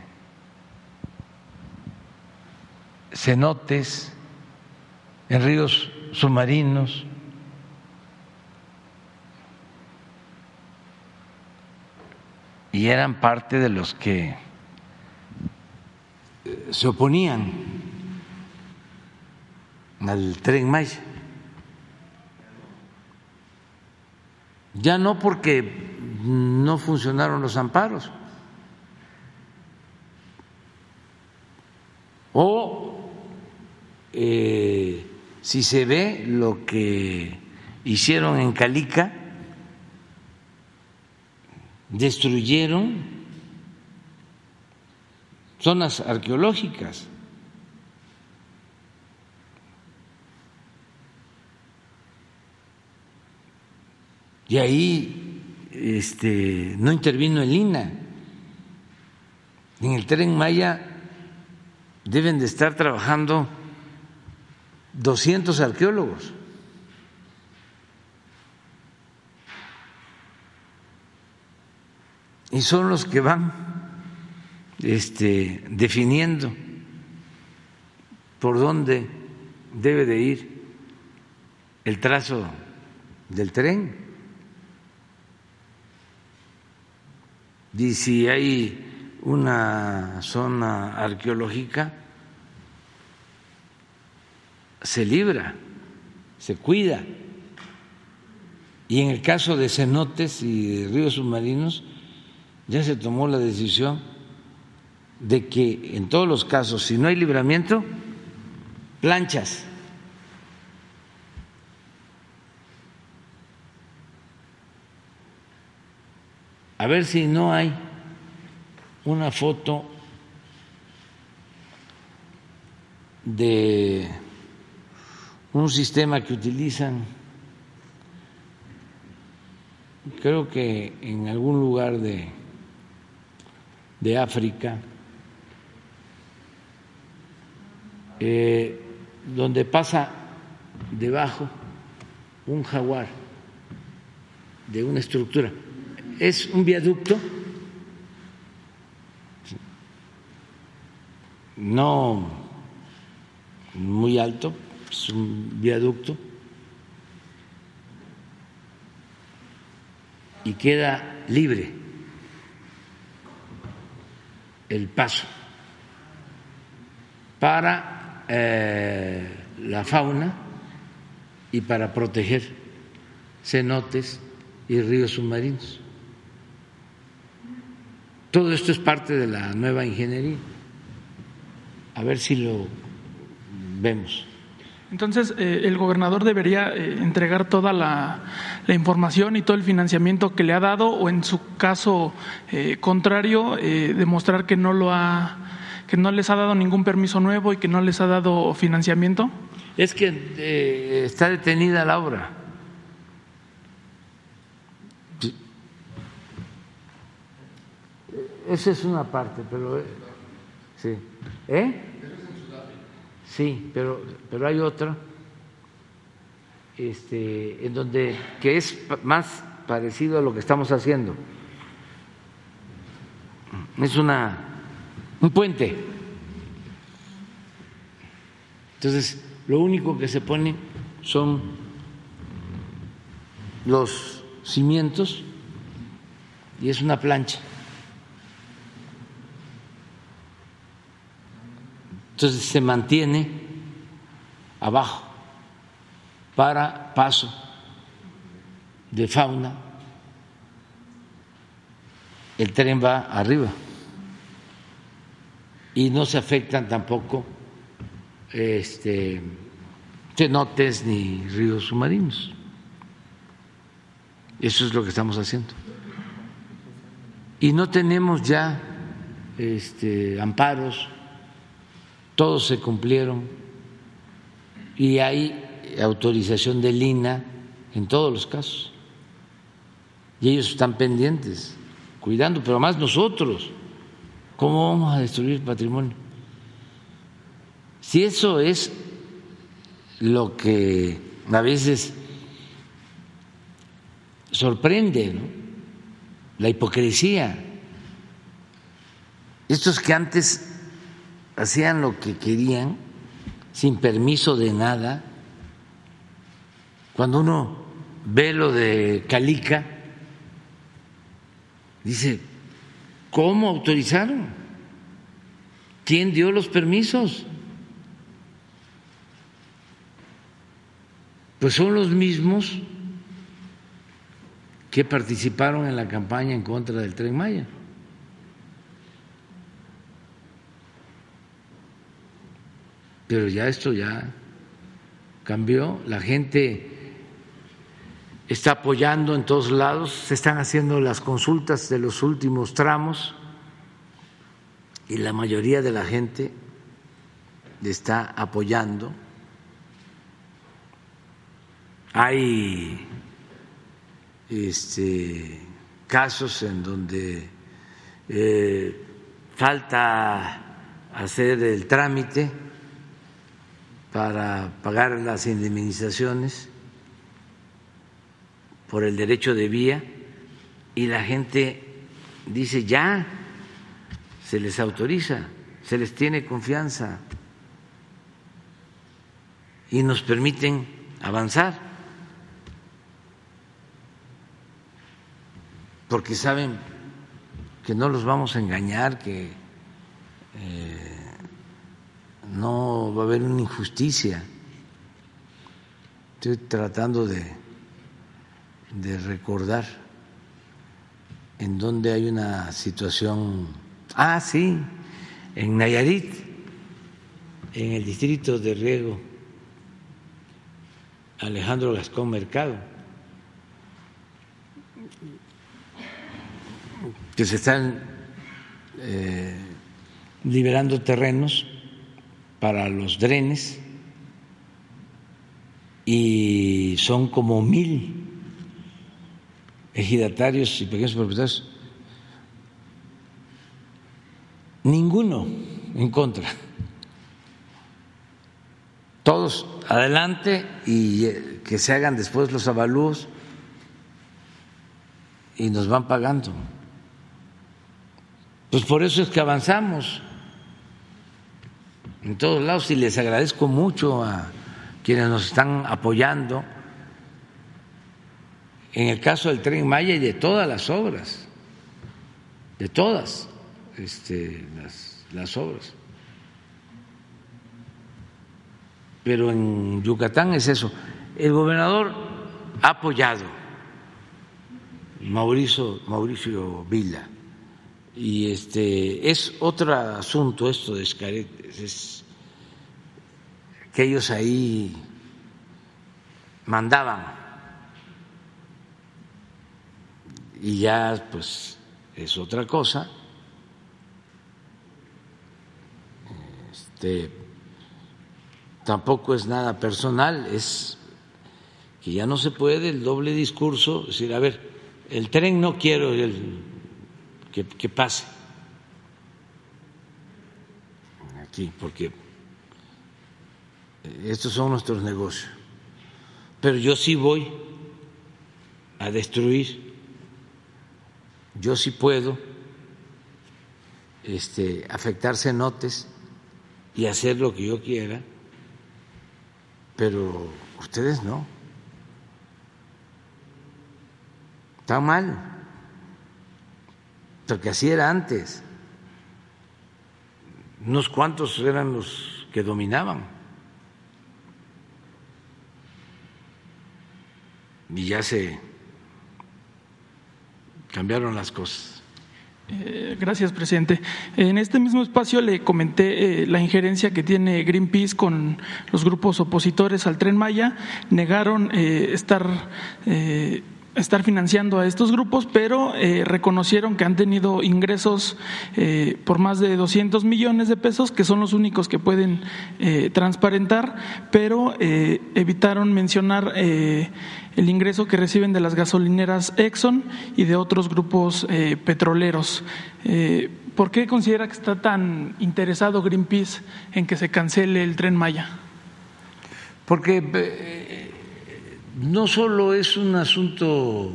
cenotes, 3.13 4.13
en 5.29 5.43
ríos 5.43 5.89
submarinos. 6.11 7.05
Y 12.75 12.89
eran 12.89 13.21
parte 13.21 13.57
de 13.57 13.69
los 13.69 13.93
que 13.93 14.35
eh, 16.43 16.67
se 16.71 16.89
oponían 16.89 17.53
al 20.01 20.35
tren 20.41 20.69
Maya. 20.69 20.99
Ya 24.73 24.97
no 24.97 25.19
porque 25.19 25.95
no 26.21 26.77
funcionaron 26.77 27.41
los 27.41 27.55
amparos, 27.55 28.11
O 32.33 33.09
eh, 34.11 35.09
si 35.39 35.63
se 35.63 35.85
ve 35.85 36.25
lo 36.27 36.65
que 36.65 37.39
hicieron 37.85 38.37
en 38.37 38.51
Calica, 38.51 39.24
destruyeron 41.97 42.95
zonas 45.59 46.01
arqueológicas. 46.01 47.07
Y 54.47 54.57
ahí 54.57 55.41
este, 55.71 56.75
no 56.77 56.91
intervino 56.91 57.41
el 57.41 57.51
INA. 57.51 57.91
En 59.81 59.91
el 59.91 60.05
tren 60.05 60.37
Maya 60.37 60.85
deben 62.03 62.39
de 62.39 62.45
estar 62.45 62.75
trabajando 62.75 63.47
200 64.93 65.59
arqueólogos. 65.59 66.33
Y 72.51 72.61
son 72.61 72.89
los 72.89 73.05
que 73.05 73.19
van 73.19 73.51
este, 74.81 75.63
definiendo 75.69 76.53
por 78.39 78.59
dónde 78.59 79.07
debe 79.73 80.05
de 80.05 80.21
ir 80.21 80.61
el 81.83 81.99
trazo 81.99 82.45
del 83.29 83.51
tren. 83.51 83.95
Y 87.77 87.93
si 87.93 88.27
hay 88.27 89.17
una 89.23 90.21
zona 90.21 90.95
arqueológica, 90.97 91.93
se 94.81 95.05
libra, 95.05 95.55
se 96.37 96.55
cuida. 96.55 97.03
Y 98.87 99.01
en 99.01 99.09
el 99.09 99.21
caso 99.21 99.57
de 99.57 99.67
cenotes 99.67 100.43
y 100.43 100.83
de 100.83 100.87
ríos 100.87 101.15
submarinos, 101.15 101.83
ya 102.67 102.83
se 102.83 102.95
tomó 102.95 103.27
la 103.27 103.37
decisión 103.37 104.01
de 105.19 105.47
que 105.47 105.95
en 105.95 106.09
todos 106.09 106.27
los 106.27 106.45
casos, 106.45 106.83
si 106.83 106.97
no 106.97 107.07
hay 107.07 107.15
libramiento, 107.15 107.83
planchas. 109.01 109.65
A 116.77 116.87
ver 116.87 117.05
si 117.05 117.25
no 117.25 117.53
hay 117.53 117.73
una 119.05 119.31
foto 119.31 119.85
de 123.23 124.07
un 125.53 125.69
sistema 125.69 126.21
que 126.21 126.33
utilizan, 126.33 127.05
creo 130.21 130.49
que 130.49 130.93
en 131.01 131.27
algún 131.27 131.59
lugar 131.59 131.99
de, 131.99 132.29
de 134.05 134.19
África, 134.19 134.77
eh, 138.19 138.79
donde 139.35 139.65
pasa 139.65 140.11
debajo 140.91 141.49
un 142.45 142.61
jaguar 142.61 143.07
de 144.67 144.83
una 144.83 144.99
estructura. 144.99 145.51
Es 146.19 146.45
un 146.45 146.63
viaducto. 146.63 147.17
No 151.57 152.29
muy 153.73 154.19
alto, 154.19 154.53
es 154.91 155.09
un 155.09 155.49
viaducto, 155.59 156.15
y 160.43 160.53
queda 160.53 161.23
libre 161.27 161.84
el 164.69 164.87
paso 164.87 165.27
para 167.39 168.23
eh, 168.27 169.27
la 169.61 169.83
fauna 169.83 170.33
y 171.51 171.61
para 171.61 171.93
proteger 171.93 172.43
cenotes 173.43 174.19
y 174.67 174.81
ríos 174.81 175.11
submarinos. 175.11 175.79
Todo 178.31 178.51
esto 178.51 178.71
es 178.71 178.79
parte 178.79 179.13
de 179.15 179.27
la 179.27 179.53
nueva 179.53 179.85
ingeniería 179.85 180.37
a 181.95 182.03
ver 182.03 182.19
si 182.19 182.35
lo 182.35 182.67
vemos. 183.79 184.27
Entonces, 184.95 185.33
eh, 185.37 185.63
el 185.65 185.77
gobernador 185.77 186.23
debería 186.23 186.73
eh, 186.73 186.99
entregar 187.01 187.49
toda 187.49 187.73
la, 187.73 188.21
información 188.69 189.35
y 189.35 189.41
todo 189.41 189.57
el 189.57 189.63
financiamiento 189.63 190.33
que 190.35 190.45
le 190.45 190.53
ha 190.53 190.61
dado, 190.61 190.87
o 190.87 191.09
en 191.09 191.21
su 191.25 191.57
caso 191.57 192.13
eh, 192.53 192.77
contrario, 192.79 193.57
demostrar 193.57 194.45
que 194.45 194.55
no 194.55 194.71
lo 194.71 194.93
ha, 194.93 195.35
que 195.87 195.97
no 195.97 196.11
les 196.11 196.29
ha 196.29 196.35
dado 196.37 196.55
ningún 196.55 196.85
permiso 196.85 197.19
nuevo 197.19 197.51
y 197.51 197.57
que 197.57 197.67
no 197.67 197.81
les 197.81 197.99
ha 197.99 198.07
dado 198.07 198.53
financiamiento. 198.53 199.29
Es 199.75 199.93
que 199.93 201.03
está 201.03 201.29
detenida 201.29 201.83
la 201.83 201.99
obra. 201.99 202.29
Esa 208.47 208.71
es 208.71 208.85
una 208.85 209.03
parte, 209.03 209.41
pero 209.51 209.83
sí. 210.77 210.97
¿Eh? 211.49 211.81
Sí, 213.35 213.69
pero, 213.73 214.01
pero 214.31 214.47
hay 214.47 214.59
otra 214.61 214.95
este, 216.77 217.65
en 217.65 217.73
donde 217.73 218.15
que 218.39 218.55
es 218.55 218.87
más 219.03 219.43
parecido 219.67 220.17
a 220.17 220.21
lo 220.21 220.33
que 220.33 220.39
estamos 220.39 220.71
haciendo. 220.71 221.13
Es 223.77 223.97
una 223.97 224.37
un 225.19 225.31
puente. 225.31 225.75
Entonces, 228.75 229.21
lo 229.49 229.59
único 229.59 229.97
que 229.97 230.07
se 230.07 230.21
pone 230.21 230.55
son 231.01 231.41
los 233.65 234.23
cimientos 234.45 235.25
y 236.61 236.69
es 236.69 236.81
una 236.81 237.01
plancha. 237.01 237.39
Entonces 242.15 242.43
se 242.43 242.61
mantiene 242.61 243.29
abajo 244.61 245.03
para 246.33 246.93
paso 246.93 247.29
de 248.89 249.05
fauna. 249.05 249.53
El 252.37 252.53
tren 252.53 252.81
va 252.81 252.99
arriba 252.99 253.49
y 255.73 255.89
no 255.89 256.05
se 256.05 256.17
afectan 256.17 256.69
tampoco 256.69 257.25
este, 258.31 259.21
cenotes 260.15 260.85
ni 260.85 261.27
ríos 261.27 261.65
submarinos. 261.65 262.31
Eso 264.39 264.65
es 264.65 264.73
lo 264.73 264.83
que 264.83 264.89
estamos 264.89 265.17
haciendo. 265.17 265.53
Y 267.41 267.51
no 267.51 267.69
tenemos 267.69 268.21
ya 268.21 268.61
este, 269.37 270.19
amparos, 270.21 270.87
todos 272.15 272.47
se 272.47 272.59
cumplieron 272.59 273.23
y 274.77 274.99
hay 274.99 275.43
autorización 275.81 276.61
de 276.61 276.71
Lina 276.71 277.23
en 277.73 277.87
todos 277.87 278.11
los 278.11 278.27
casos. 278.27 278.71
Y 280.21 280.29
ellos 280.29 280.49
están 280.49 280.77
pendientes, 280.77 281.55
cuidando, 281.99 282.41
pero 282.43 282.59
más 282.59 282.77
nosotros. 282.77 283.49
¿Cómo 284.37 284.71
vamos 284.71 284.95
a 284.95 284.99
destruir 284.99 285.41
patrimonio? 285.41 285.93
Si 287.81 288.03
eso 288.03 288.39
es 288.39 288.71
lo 289.99 290.35
que 290.35 290.99
a 291.31 291.41
veces 291.41 291.93
sorprende, 294.31 295.13
¿no? 295.13 295.21
la 296.37 296.49
hipocresía. 296.49 297.37
Estos 299.47 299.79
que 299.79 299.93
antes 299.93 300.54
hacían 301.35 301.81
lo 301.81 301.99
que 301.99 302.17
querían, 302.17 302.77
sin 303.53 303.77
permiso 303.77 304.35
de 304.35 304.53
nada, 304.53 305.03
cuando 306.93 307.19
uno 307.19 307.57
ve 308.05 308.33
lo 308.33 308.51
de 308.51 309.05
Calica, 309.07 309.65
dice, 311.83 312.19
¿cómo 313.11 313.49
autorizaron? 313.49 314.27
¿Quién 315.83 316.13
dio 316.13 316.31
los 316.31 316.47
permisos? 316.47 317.25
Pues 321.39 321.53
son 321.53 321.73
los 321.73 321.89
mismos 321.89 322.59
que 324.71 324.83
participaron 324.83 325.67
en 325.67 325.75
la 325.75 325.87
campaña 325.87 326.33
en 326.33 326.41
contra 326.41 326.75
del 326.75 326.95
tren 326.95 327.15
Maya. 327.15 327.45
Pero 333.07 333.27
ya 333.27 333.47
esto 333.47 333.71
ya 333.73 334.11
cambió, 335.23 335.79
la 335.85 335.99
gente 335.99 336.71
está 338.27 338.51
apoyando 338.51 339.13
en 339.15 339.25
todos 339.25 339.51
lados, 339.51 339.91
se 339.91 340.13
están 340.15 340.37
haciendo 340.37 340.79
las 340.79 341.01
consultas 341.01 341.69
de 341.69 341.79
los 341.79 342.01
últimos 342.03 342.53
tramos. 342.53 343.15
Y 344.87 344.97
la 344.97 345.13
mayoría 345.13 345.61
de 345.61 345.71
la 345.71 345.83
gente 345.83 346.31
está 347.63 348.13
apoyando. 348.15 348.91
Hay 351.93 352.87
este, 354.29 355.39
casos 355.87 356.43
en 356.43 356.61
donde 356.61 357.29
eh, 358.09 358.85
falta 359.35 360.41
hacer 360.93 361.41
el 361.43 361.65
trámite 361.67 362.31
para 363.95 364.51
pagar 364.61 364.91
las 364.99 365.25
indemnizaciones 365.25 366.49
por 368.69 368.83
el 368.83 368.97
derecho 368.97 369.33
de 369.33 369.47
vía 369.47 369.81
y 370.75 370.87
la 370.87 371.01
gente 371.01 371.63
dice 372.25 372.65
ya, 372.65 373.07
se 374.25 374.41
les 374.41 374.59
autoriza, 374.59 375.27
se 375.63 375.77
les 375.77 375.95
tiene 375.95 376.25
confianza 376.25 376.99
y 379.71 379.81
nos 379.81 380.01
permiten 380.01 380.67
avanzar. 381.01 381.57
porque 385.87 386.15
saben 386.15 386.57
que 387.63 387.73
no 387.73 387.87
los 387.87 388.03
vamos 388.03 388.35
a 388.35 388.39
engañar, 388.39 388.99
que 388.99 389.31
eh, 390.41 390.84
no 392.33 392.93
va 392.93 393.03
a 393.03 393.05
haber 393.05 393.23
una 393.23 393.41
injusticia. 393.41 394.23
Estoy 396.15 396.37
tratando 396.37 397.05
de, 397.05 397.23
de 398.73 398.97
recordar 398.97 399.65
en 401.39 401.57
donde 401.57 401.91
hay 401.91 402.07
una 402.07 402.51
situación. 402.51 403.47
Ah, 403.95 404.19
sí, 404.19 404.57
en 405.35 405.57
Nayarit, 405.57 406.13
en 407.53 407.73
el 407.73 407.85
distrito 407.85 408.39
de 408.39 408.53
Riego, 408.53 408.99
Alejandro 411.19 411.73
Gascón 411.73 412.09
Mercado 412.09 412.55
que 417.15 417.25
se 417.25 417.37
están 417.37 417.79
eh, 418.79 419.35
liberando 420.25 420.81
terrenos 420.81 421.47
para 422.45 422.69
los 422.69 422.99
drenes 422.99 423.59
y 425.83 426.75
son 426.77 427.07
como 427.07 427.41
mil 427.41 428.05
ejidatarios 429.73 430.61
y 430.61 430.65
pequeños 430.65 430.93
propietarios. 430.93 431.49
Ninguno 434.61 435.25
en 435.73 435.89
contra. 435.89 436.29
Todos 439.01 439.47
adelante 439.67 440.45
y 440.67 441.05
eh, 441.05 441.41
que 441.43 441.57
se 441.57 441.73
hagan 441.73 441.95
después 441.95 442.31
los 442.31 442.47
avalúos 442.47 443.07
y 445.35 445.49
nos 445.49 445.67
van 445.67 445.87
pagando. 445.87 446.31
Pues 448.51 448.65
por 448.65 448.83
eso 448.83 449.01
es 449.01 449.09
que 449.09 449.19
avanzamos 449.19 450.03
en 452.05 452.17
todos 452.17 452.41
lados 452.41 452.69
y 452.69 452.75
les 452.75 452.97
agradezco 452.99 453.47
mucho 453.47 454.03
a 454.03 454.27
quienes 454.83 455.09
nos 455.09 455.25
están 455.25 455.65
apoyando 455.65 456.43
en 458.73 458.89
el 458.89 458.99
caso 458.99 459.29
del 459.29 459.41
tren 459.41 459.67
Maya 459.67 459.95
y 459.95 459.99
de 459.99 460.13
todas 460.13 460.47
las 460.47 460.69
obras, 460.69 461.27
de 462.59 462.69
todas 462.69 463.27
este, 463.77 464.45
las, 464.55 465.03
las 465.13 465.35
obras. 465.35 465.73
Pero 469.03 469.31
en 469.31 469.81
Yucatán 469.81 470.33
es 470.33 470.47
eso. 470.47 470.71
El 471.17 471.31
gobernador 471.31 471.91
ha 472.61 472.69
apoyado, 472.69 473.23
Mauricio, 475.01 475.79
Mauricio 475.87 476.65
Vila, 476.65 477.07
y 477.95 478.31
este 478.31 479.09
es 479.09 479.33
otro 479.39 479.73
asunto 479.73 480.49
esto 480.49 480.75
de 480.75 480.83
Escaret, 480.83 481.27
es 481.45 482.03
que 483.73 483.83
ellos 483.83 484.11
ahí 484.11 484.75
mandaban 486.45 487.25
y 490.41 490.59
ya 490.59 491.07
pues 491.11 491.57
es 491.95 492.17
otra 492.17 492.45
cosa. 492.45 492.89
Este, 496.51 497.09
tampoco 498.65 499.15
es 499.15 499.25
nada 499.25 499.59
personal, 499.59 500.27
es 500.27 500.77
que 501.81 501.93
ya 501.93 502.05
no 502.05 502.17
se 502.17 502.31
puede 502.31 502.69
el 502.69 502.83
doble 502.83 503.13
discurso, 503.13 503.83
decir, 503.83 504.13
a 504.13 504.19
ver, 504.19 504.39
el 504.89 505.09
tren 505.09 505.39
no 505.39 505.57
quiero, 505.57 505.93
el 505.93 506.54
que, 507.43 507.67
pase 507.67 508.05
aquí, 511.21 511.51
porque 511.59 511.91
estos 514.05 514.31
son 514.31 514.51
nuestros 514.51 514.81
negocios. 514.81 515.29
Pero 516.39 516.57
yo 516.57 516.77
sí 516.77 516.95
voy 516.95 517.29
a 518.79 518.89
destruir, 518.89 519.73
yo 521.41 521.57
sí 521.57 521.71
puedo 521.71 522.17
este, 524.03 524.65
afectar 524.69 525.17
cenotes 525.17 525.87
y 526.73 526.85
hacer 526.85 527.17
lo 527.17 527.33
que 527.33 527.47
yo 527.47 527.61
quiera, 527.61 528.01
pero 529.75 530.29
ustedes 530.59 531.03
no. 531.03 531.25
Está 534.61 534.79
mal, 534.79 535.34
porque 537.27 537.49
así 537.49 537.69
era 537.69 537.89
antes. 537.89 538.43
Unos 540.65 540.89
cuantos 540.89 541.39
eran 541.39 541.73
los 541.73 542.27
que 542.33 542.43
dominaban. 542.43 543.03
Y 547.69 547.85
ya 547.85 548.01
se 548.03 548.39
cambiaron 550.71 551.15
las 551.15 551.31
cosas. 551.31 551.75
Eh, 552.47 552.95
gracias, 552.99 553.31
presidente. 553.31 553.81
En 554.17 554.37
este 554.37 554.59
mismo 554.59 554.83
espacio 554.83 555.19
le 555.19 555.39
comenté 555.39 556.23
eh, 556.23 556.27
la 556.27 556.39
injerencia 556.39 556.91
que 556.91 557.01
tiene 557.01 557.43
Greenpeace 557.43 557.95
con 557.95 558.37
los 558.71 558.85
grupos 558.85 559.19
opositores 559.19 559.87
al 559.87 559.97
tren 559.97 560.15
Maya. 560.15 560.55
Negaron 560.91 561.49
eh, 561.53 561.89
estar 561.93 562.49
estar 563.75 564.03
financiando 564.03 564.59
a 564.59 564.65
estos 564.65 564.91
grupos, 564.91 565.27
pero 565.31 565.75
eh, 565.75 566.03
reconocieron 566.05 566.75
que 566.77 566.85
han 566.85 566.95
tenido 566.95 567.43
ingresos 567.43 568.17
eh, 568.55 568.97
por 569.03 569.19
más 569.19 569.39
de 569.39 569.55
200 569.55 570.03
millones 570.05 570.47
de 570.47 570.57
pesos, 570.57 570.91
que 570.91 571.03
son 571.03 571.19
los 571.19 571.33
únicos 571.33 571.67
que 571.67 571.77
pueden 571.77 572.21
eh, 572.59 572.89
transparentar, 572.91 573.75
pero 574.11 574.53
evitaron 574.59 575.73
mencionar 575.73 576.33
el 576.35 577.49
ingreso 577.49 577.87
que 577.87 577.97
reciben 577.97 578.33
de 578.33 578.39
las 578.39 578.55
gasolineras 578.55 579.33
Exxon 579.37 579.83
y 580.15 580.23
de 580.23 580.35
otros 580.35 580.69
grupos 580.69 581.27
petroleros. 581.65 582.43
¿Por 583.55 583.71
qué 583.71 583.87
considera 583.87 584.27
que 584.27 584.33
está 584.33 584.61
tan 584.61 585.15
interesado 585.19 585.81
Greenpeace 585.81 586.41
en 586.73 586.85
que 586.85 586.95
se 586.95 587.09
cancele 587.09 587.63
el 587.63 587.75
tren 587.75 587.95
Maya? 587.95 588.29
Porque 589.65 590.84
no 591.75 592.07
solo 592.07 592.53
es 592.53 592.77
un 592.77 592.95
asunto, 592.95 593.91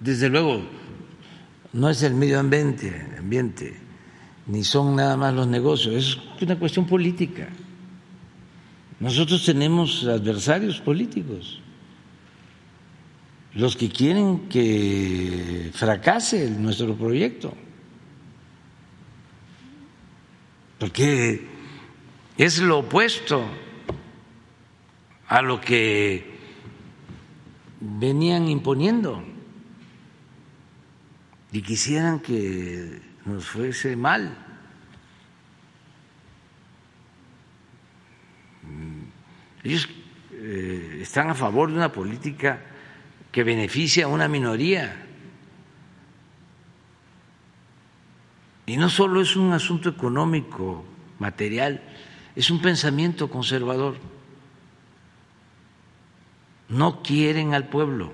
desde 0.00 0.28
luego, 0.28 0.62
no 1.72 1.90
es 1.90 2.02
el 2.02 2.14
medio 2.14 2.38
ambiente, 2.38 3.16
ambiente, 3.18 3.76
ni 4.46 4.62
son 4.62 4.94
nada 4.96 5.16
más 5.16 5.34
los 5.34 5.48
negocios, 5.48 5.94
es 5.94 6.42
una 6.42 6.58
cuestión 6.58 6.86
política. 6.86 7.48
Nosotros 9.00 9.44
tenemos 9.44 10.04
adversarios 10.04 10.80
políticos, 10.80 11.60
los 13.54 13.76
que 13.76 13.88
quieren 13.88 14.48
que 14.48 15.70
fracase 15.74 16.48
nuestro 16.50 16.94
proyecto, 16.94 17.52
porque 20.78 21.46
es 22.38 22.58
lo 22.60 22.78
opuesto 22.78 23.44
a 25.26 25.42
lo 25.42 25.60
que 25.60 26.33
venían 27.84 28.48
imponiendo 28.48 29.22
y 31.52 31.62
quisieran 31.62 32.20
que 32.20 33.00
nos 33.26 33.44
fuese 33.46 33.94
mal. 33.96 34.36
Ellos 39.62 39.88
eh, 40.32 40.98
están 41.02 41.30
a 41.30 41.34
favor 41.34 41.70
de 41.70 41.76
una 41.76 41.92
política 41.92 42.60
que 43.30 43.44
beneficia 43.44 44.06
a 44.06 44.08
una 44.08 44.28
minoría. 44.28 45.06
Y 48.66 48.76
no 48.76 48.88
solo 48.88 49.20
es 49.20 49.36
un 49.36 49.52
asunto 49.52 49.90
económico, 49.90 50.84
material, 51.18 51.82
es 52.34 52.50
un 52.50 52.60
pensamiento 52.60 53.30
conservador 53.30 53.96
no 56.74 57.02
quieren 57.02 57.54
al 57.54 57.68
pueblo, 57.68 58.12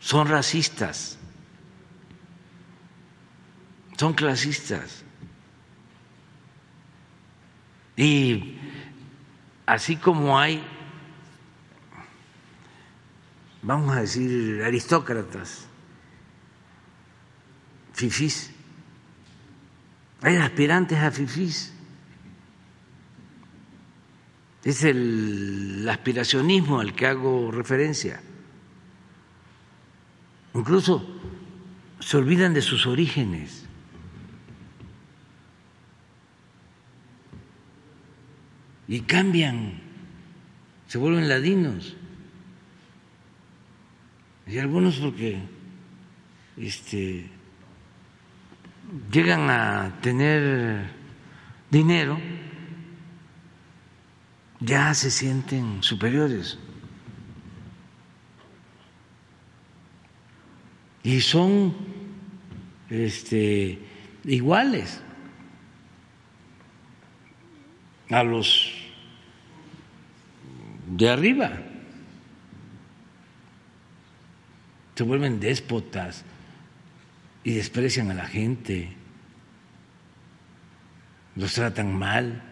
son 0.00 0.28
racistas, 0.28 1.18
son 3.96 4.12
clasistas. 4.12 5.02
Y 7.96 8.58
así 9.64 9.96
como 9.96 10.38
hay, 10.38 10.62
vamos 13.62 13.96
a 13.96 14.02
decir, 14.02 14.62
aristócratas, 14.62 15.66
fifís, 17.94 18.50
hay 20.20 20.36
aspirantes 20.36 20.98
a 20.98 21.10
fifís 21.10 21.72
es 24.70 24.84
el 24.84 25.86
aspiracionismo 25.88 26.80
al 26.80 26.94
que 26.94 27.06
hago 27.06 27.50
referencia. 27.50 28.20
Incluso 30.54 31.06
se 32.00 32.16
olvidan 32.16 32.52
de 32.52 32.60
sus 32.60 32.86
orígenes. 32.86 33.64
Y 38.88 39.00
cambian, 39.00 39.80
se 40.86 40.98
vuelven 40.98 41.28
ladinos. 41.28 41.96
Y 44.46 44.58
algunos 44.58 44.96
porque 44.96 45.38
este, 46.56 47.26
llegan 49.10 49.48
a 49.50 49.98
tener 50.00 50.90
dinero 51.70 52.18
ya 54.60 54.92
se 54.94 55.10
sienten 55.10 55.82
superiores. 55.82 56.58
Y 61.02 61.20
son 61.20 61.74
este, 62.90 63.78
iguales 64.24 65.00
a 68.10 68.22
los 68.22 68.72
de 70.88 71.08
arriba. 71.08 71.52
Se 74.94 75.04
vuelven 75.04 75.38
déspotas 75.38 76.24
y 77.44 77.54
desprecian 77.54 78.10
a 78.10 78.14
la 78.14 78.26
gente, 78.26 78.96
los 81.36 81.54
tratan 81.54 81.96
mal 81.96 82.47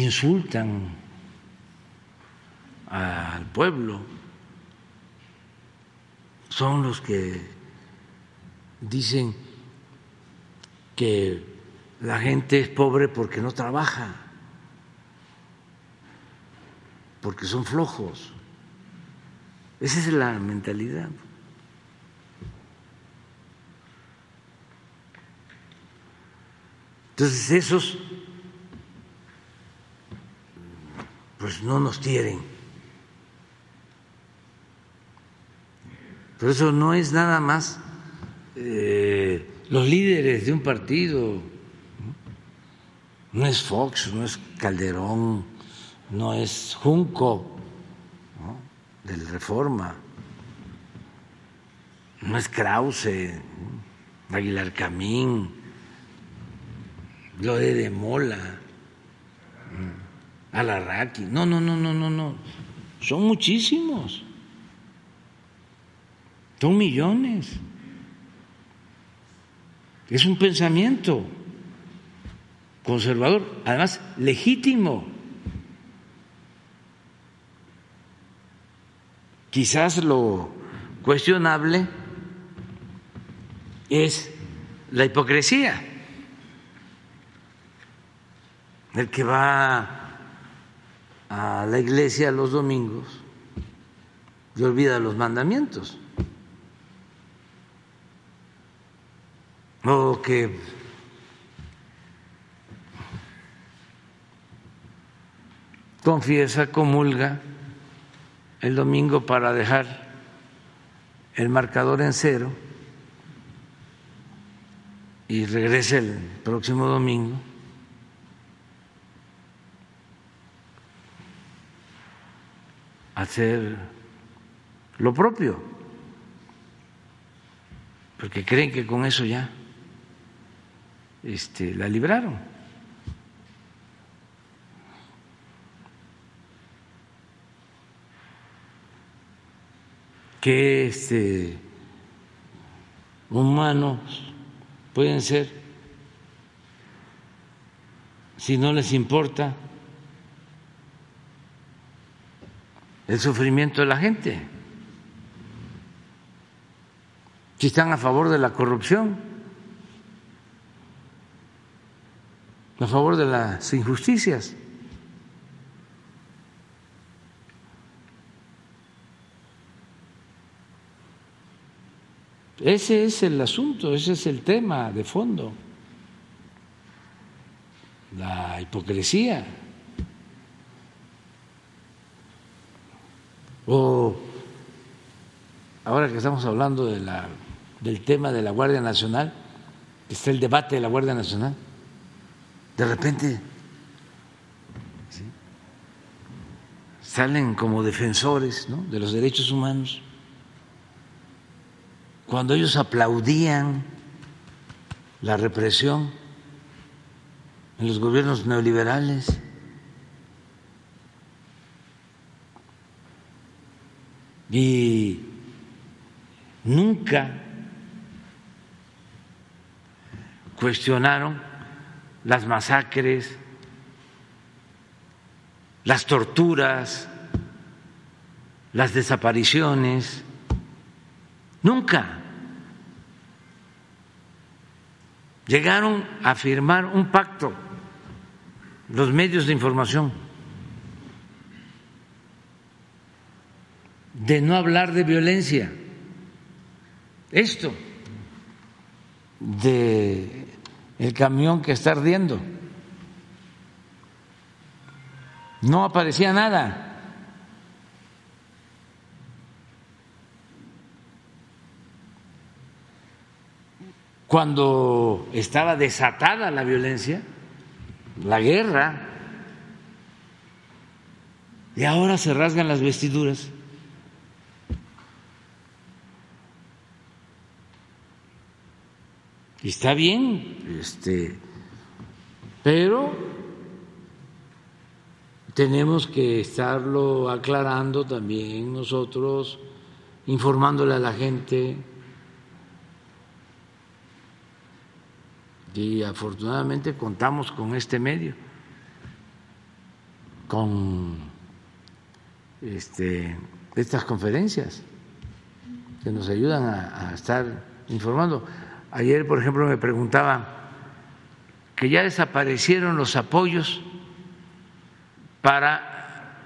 insultan 0.00 0.88
al 2.88 3.44
pueblo, 3.46 4.00
son 6.48 6.82
los 6.82 7.00
que 7.00 7.40
dicen 8.80 9.34
que 10.94 11.44
la 12.00 12.18
gente 12.18 12.60
es 12.60 12.68
pobre 12.68 13.08
porque 13.08 13.40
no 13.40 13.52
trabaja, 13.52 14.14
porque 17.20 17.46
son 17.46 17.64
flojos. 17.64 18.32
Esa 19.80 19.98
es 19.98 20.12
la 20.12 20.38
mentalidad. 20.38 21.08
Entonces 27.10 27.50
esos 27.50 27.98
pues 31.42 31.60
no 31.64 31.80
nos 31.80 31.98
quieren. 31.98 32.38
Por 36.38 36.50
eso 36.50 36.70
no 36.70 36.94
es 36.94 37.12
nada 37.12 37.40
más 37.40 37.80
eh, 38.54 39.50
los 39.68 39.88
líderes 39.88 40.46
de 40.46 40.52
un 40.52 40.60
partido, 40.60 41.42
no 43.32 43.44
es 43.44 43.60
Fox, 43.60 44.12
no 44.14 44.24
es 44.24 44.38
Calderón, 44.56 45.44
no 46.10 46.32
es 46.32 46.76
Junco 46.80 47.56
del 49.02 49.26
Reforma, 49.26 49.96
no 52.20 52.38
es 52.38 52.48
Krause, 52.48 53.32
Aguilar 54.30 54.72
Camín, 54.72 55.50
lo 57.40 57.56
de 57.56 57.90
Mola 57.90 58.61
Alarraqui. 60.52 61.22
No, 61.22 61.46
no, 61.46 61.60
no, 61.60 61.76
no, 61.76 61.92
no, 61.94 62.10
no. 62.10 62.34
Son 63.00 63.22
muchísimos. 63.22 64.22
Son 66.60 66.76
millones. 66.76 67.58
Es 70.08 70.26
un 70.26 70.36
pensamiento 70.36 71.24
conservador, 72.84 73.62
además 73.64 74.00
legítimo. 74.18 75.06
Quizás 79.50 80.04
lo 80.04 80.50
cuestionable 81.02 81.86
es 83.88 84.30
la 84.90 85.04
hipocresía. 85.06 85.82
El 88.94 89.08
que 89.08 89.24
va 89.24 90.01
a 91.34 91.64
la 91.64 91.78
iglesia 91.78 92.30
los 92.30 92.52
domingos 92.52 93.06
y 94.54 94.62
olvida 94.62 94.98
los 94.98 95.16
mandamientos. 95.16 95.98
O 99.82 100.20
que 100.20 100.60
confiesa, 106.04 106.66
comulga 106.66 107.40
el 108.60 108.76
domingo 108.76 109.24
para 109.24 109.54
dejar 109.54 110.12
el 111.34 111.48
marcador 111.48 112.02
en 112.02 112.12
cero 112.12 112.52
y 115.28 115.46
regrese 115.46 115.96
el 115.96 116.18
próximo 116.44 116.86
domingo. 116.88 117.51
Hacer 123.14 123.76
lo 124.98 125.12
propio, 125.12 125.62
porque 128.18 128.44
creen 128.44 128.72
que 128.72 128.86
con 128.86 129.04
eso 129.04 129.24
ya 129.24 129.50
este, 131.22 131.74
la 131.74 131.88
libraron. 131.88 132.36
Que 140.40 140.88
este, 140.88 141.56
humanos 143.30 144.00
pueden 144.92 145.22
ser 145.22 145.62
si 148.36 148.58
no 148.58 148.72
les 148.72 148.92
importa 148.92 149.54
el 153.08 153.18
sufrimiento 153.18 153.80
de 153.80 153.86
la 153.86 153.96
gente, 153.96 154.40
si 157.58 157.66
están 157.68 157.92
a 157.92 157.96
favor 157.96 158.28
de 158.28 158.38
la 158.38 158.50
corrupción, 158.50 159.16
a 162.80 162.86
favor 162.86 163.16
de 163.16 163.26
las 163.26 163.72
injusticias. 163.72 164.56
Ese 172.58 173.04
es 173.04 173.22
el 173.24 173.40
asunto, 173.40 173.94
ese 173.94 174.12
es 174.12 174.26
el 174.26 174.42
tema 174.42 174.92
de 174.92 175.02
fondo, 175.04 175.52
la 178.16 178.60
hipocresía. 178.60 179.44
O 183.66 184.14
ahora 185.84 186.08
que 186.08 186.16
estamos 186.16 186.44
hablando 186.44 186.86
de 186.86 187.00
la, 187.00 187.28
del 187.80 188.04
tema 188.04 188.32
de 188.32 188.42
la 188.42 188.50
Guardia 188.50 188.80
Nacional, 188.80 189.32
está 190.08 190.30
el 190.30 190.40
debate 190.40 190.76
de 190.76 190.80
la 190.80 190.88
Guardia 190.88 191.14
Nacional, 191.14 191.54
de 192.76 192.84
repente 192.84 193.40
salen 197.02 197.54
como 197.54 197.82
defensores 197.82 198.68
de 198.90 198.98
los 198.98 199.12
derechos 199.12 199.50
humanos, 199.50 200.00
cuando 202.26 202.54
ellos 202.54 202.76
aplaudían 202.76 203.84
la 205.20 205.36
represión 205.36 206.10
en 207.78 207.86
los 207.86 207.98
gobiernos 207.98 208.46
neoliberales. 208.46 209.38
Y 214.52 215.18
nunca 216.64 217.30
cuestionaron 220.56 221.40
las 222.24 222.46
masacres, 222.46 223.36
las 225.84 226.06
torturas, 226.06 227.08
las 228.74 228.92
desapariciones. 228.92 230.22
Nunca. 231.62 232.18
Llegaron 235.46 236.04
a 236.22 236.34
firmar 236.34 236.84
un 236.84 237.06
pacto 237.06 237.52
los 238.90 239.10
medios 239.12 239.46
de 239.46 239.54
información 239.54 240.12
de 244.14 244.40
no 244.40 244.56
hablar 244.56 244.92
de 244.92 245.04
violencia. 245.04 245.72
Esto 247.30 247.72
de 249.40 250.46
el 250.98 251.14
camión 251.14 251.62
que 251.62 251.72
está 251.72 251.92
ardiendo. 251.92 252.40
No 255.62 255.84
aparecía 255.84 256.32
nada. 256.32 256.88
Cuando 264.26 265.28
estaba 265.32 265.76
desatada 265.76 266.50
la 266.50 266.64
violencia, 266.64 267.20
la 268.24 268.40
guerra, 268.40 269.08
y 271.76 271.84
ahora 271.84 272.16
se 272.16 272.32
rasgan 272.32 272.68
las 272.68 272.80
vestiduras 272.80 273.50
Y 279.62 279.68
está 279.68 279.94
bien, 279.94 280.78
este, 280.80 281.38
pero 282.64 283.12
tenemos 285.54 286.08
que 286.08 286.40
estarlo 286.40 287.30
aclarando 287.30 288.04
también 288.04 288.72
nosotros, 288.72 289.60
informándole 290.26 290.94
a 290.94 290.98
la 290.98 291.12
gente. 291.12 291.76
Y 295.74 296.02
afortunadamente 296.02 296.94
contamos 296.94 297.52
con 297.52 297.76
este 297.76 298.00
medio, 298.00 298.34
con 300.48 301.18
este, 302.60 303.36
estas 303.76 304.04
conferencias 304.04 304.82
que 306.02 306.10
nos 306.10 306.28
ayudan 306.28 306.64
a, 306.64 307.10
a 307.10 307.14
estar 307.14 307.62
informando. 307.88 308.44
Ayer, 308.92 309.26
por 309.26 309.38
ejemplo, 309.40 309.66
me 309.66 309.78
preguntaba 309.78 310.46
que 311.74 311.88
ya 311.88 312.02
desaparecieron 312.02 312.98
los 312.98 313.16
apoyos 313.16 313.80
para 315.40 316.36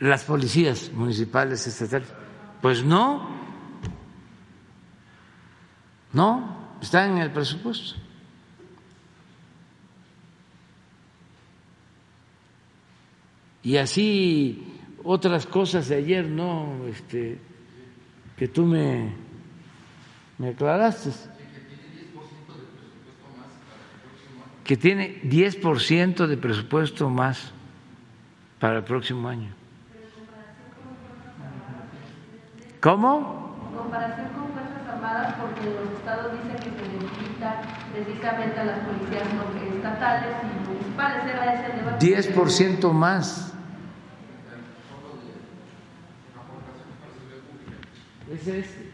las 0.00 0.24
policías 0.24 0.92
municipales 0.92 1.66
estatales. 1.66 2.12
Pues 2.60 2.84
no, 2.84 3.26
no, 6.12 6.76
está 6.82 7.06
en 7.06 7.16
el 7.16 7.30
presupuesto. 7.30 7.98
Y 13.62 13.78
así 13.78 14.78
otras 15.02 15.46
cosas 15.46 15.88
de 15.88 15.96
ayer, 15.96 16.28
¿no? 16.28 16.86
Este, 16.86 17.38
que 18.36 18.46
tú 18.48 18.66
me 18.66 19.23
¿Me 20.38 20.48
aclaraste? 20.48 21.10
Que 24.64 24.76
tiene 24.76 25.20
10% 25.22 26.26
de 26.26 26.36
presupuesto 26.36 27.08
más 27.10 27.52
para 28.58 28.78
el 28.78 28.84
próximo 28.84 29.28
año. 29.28 29.50
¿Cómo? 32.80 33.54
En 33.70 33.76
comparación 33.76 34.28
con 34.28 34.52
Fuerzas 34.52 34.88
Armadas, 34.88 35.34
porque 35.40 35.70
los 35.70 35.98
estados 35.98 36.32
dicen 36.32 36.56
que 36.56 36.70
se 36.70 36.88
necesita 36.92 37.62
precisamente 37.92 38.60
a 38.60 38.64
las 38.64 38.78
policías 38.80 39.22
estatales 39.76 40.36
y 40.42 40.68
municipales. 40.68 41.24
Era 41.24 41.54
ese 41.54 41.76
debate. 41.76 42.32
10% 42.32 42.92
más. 42.92 43.52
Ese 48.32 48.58
es. 48.60 48.93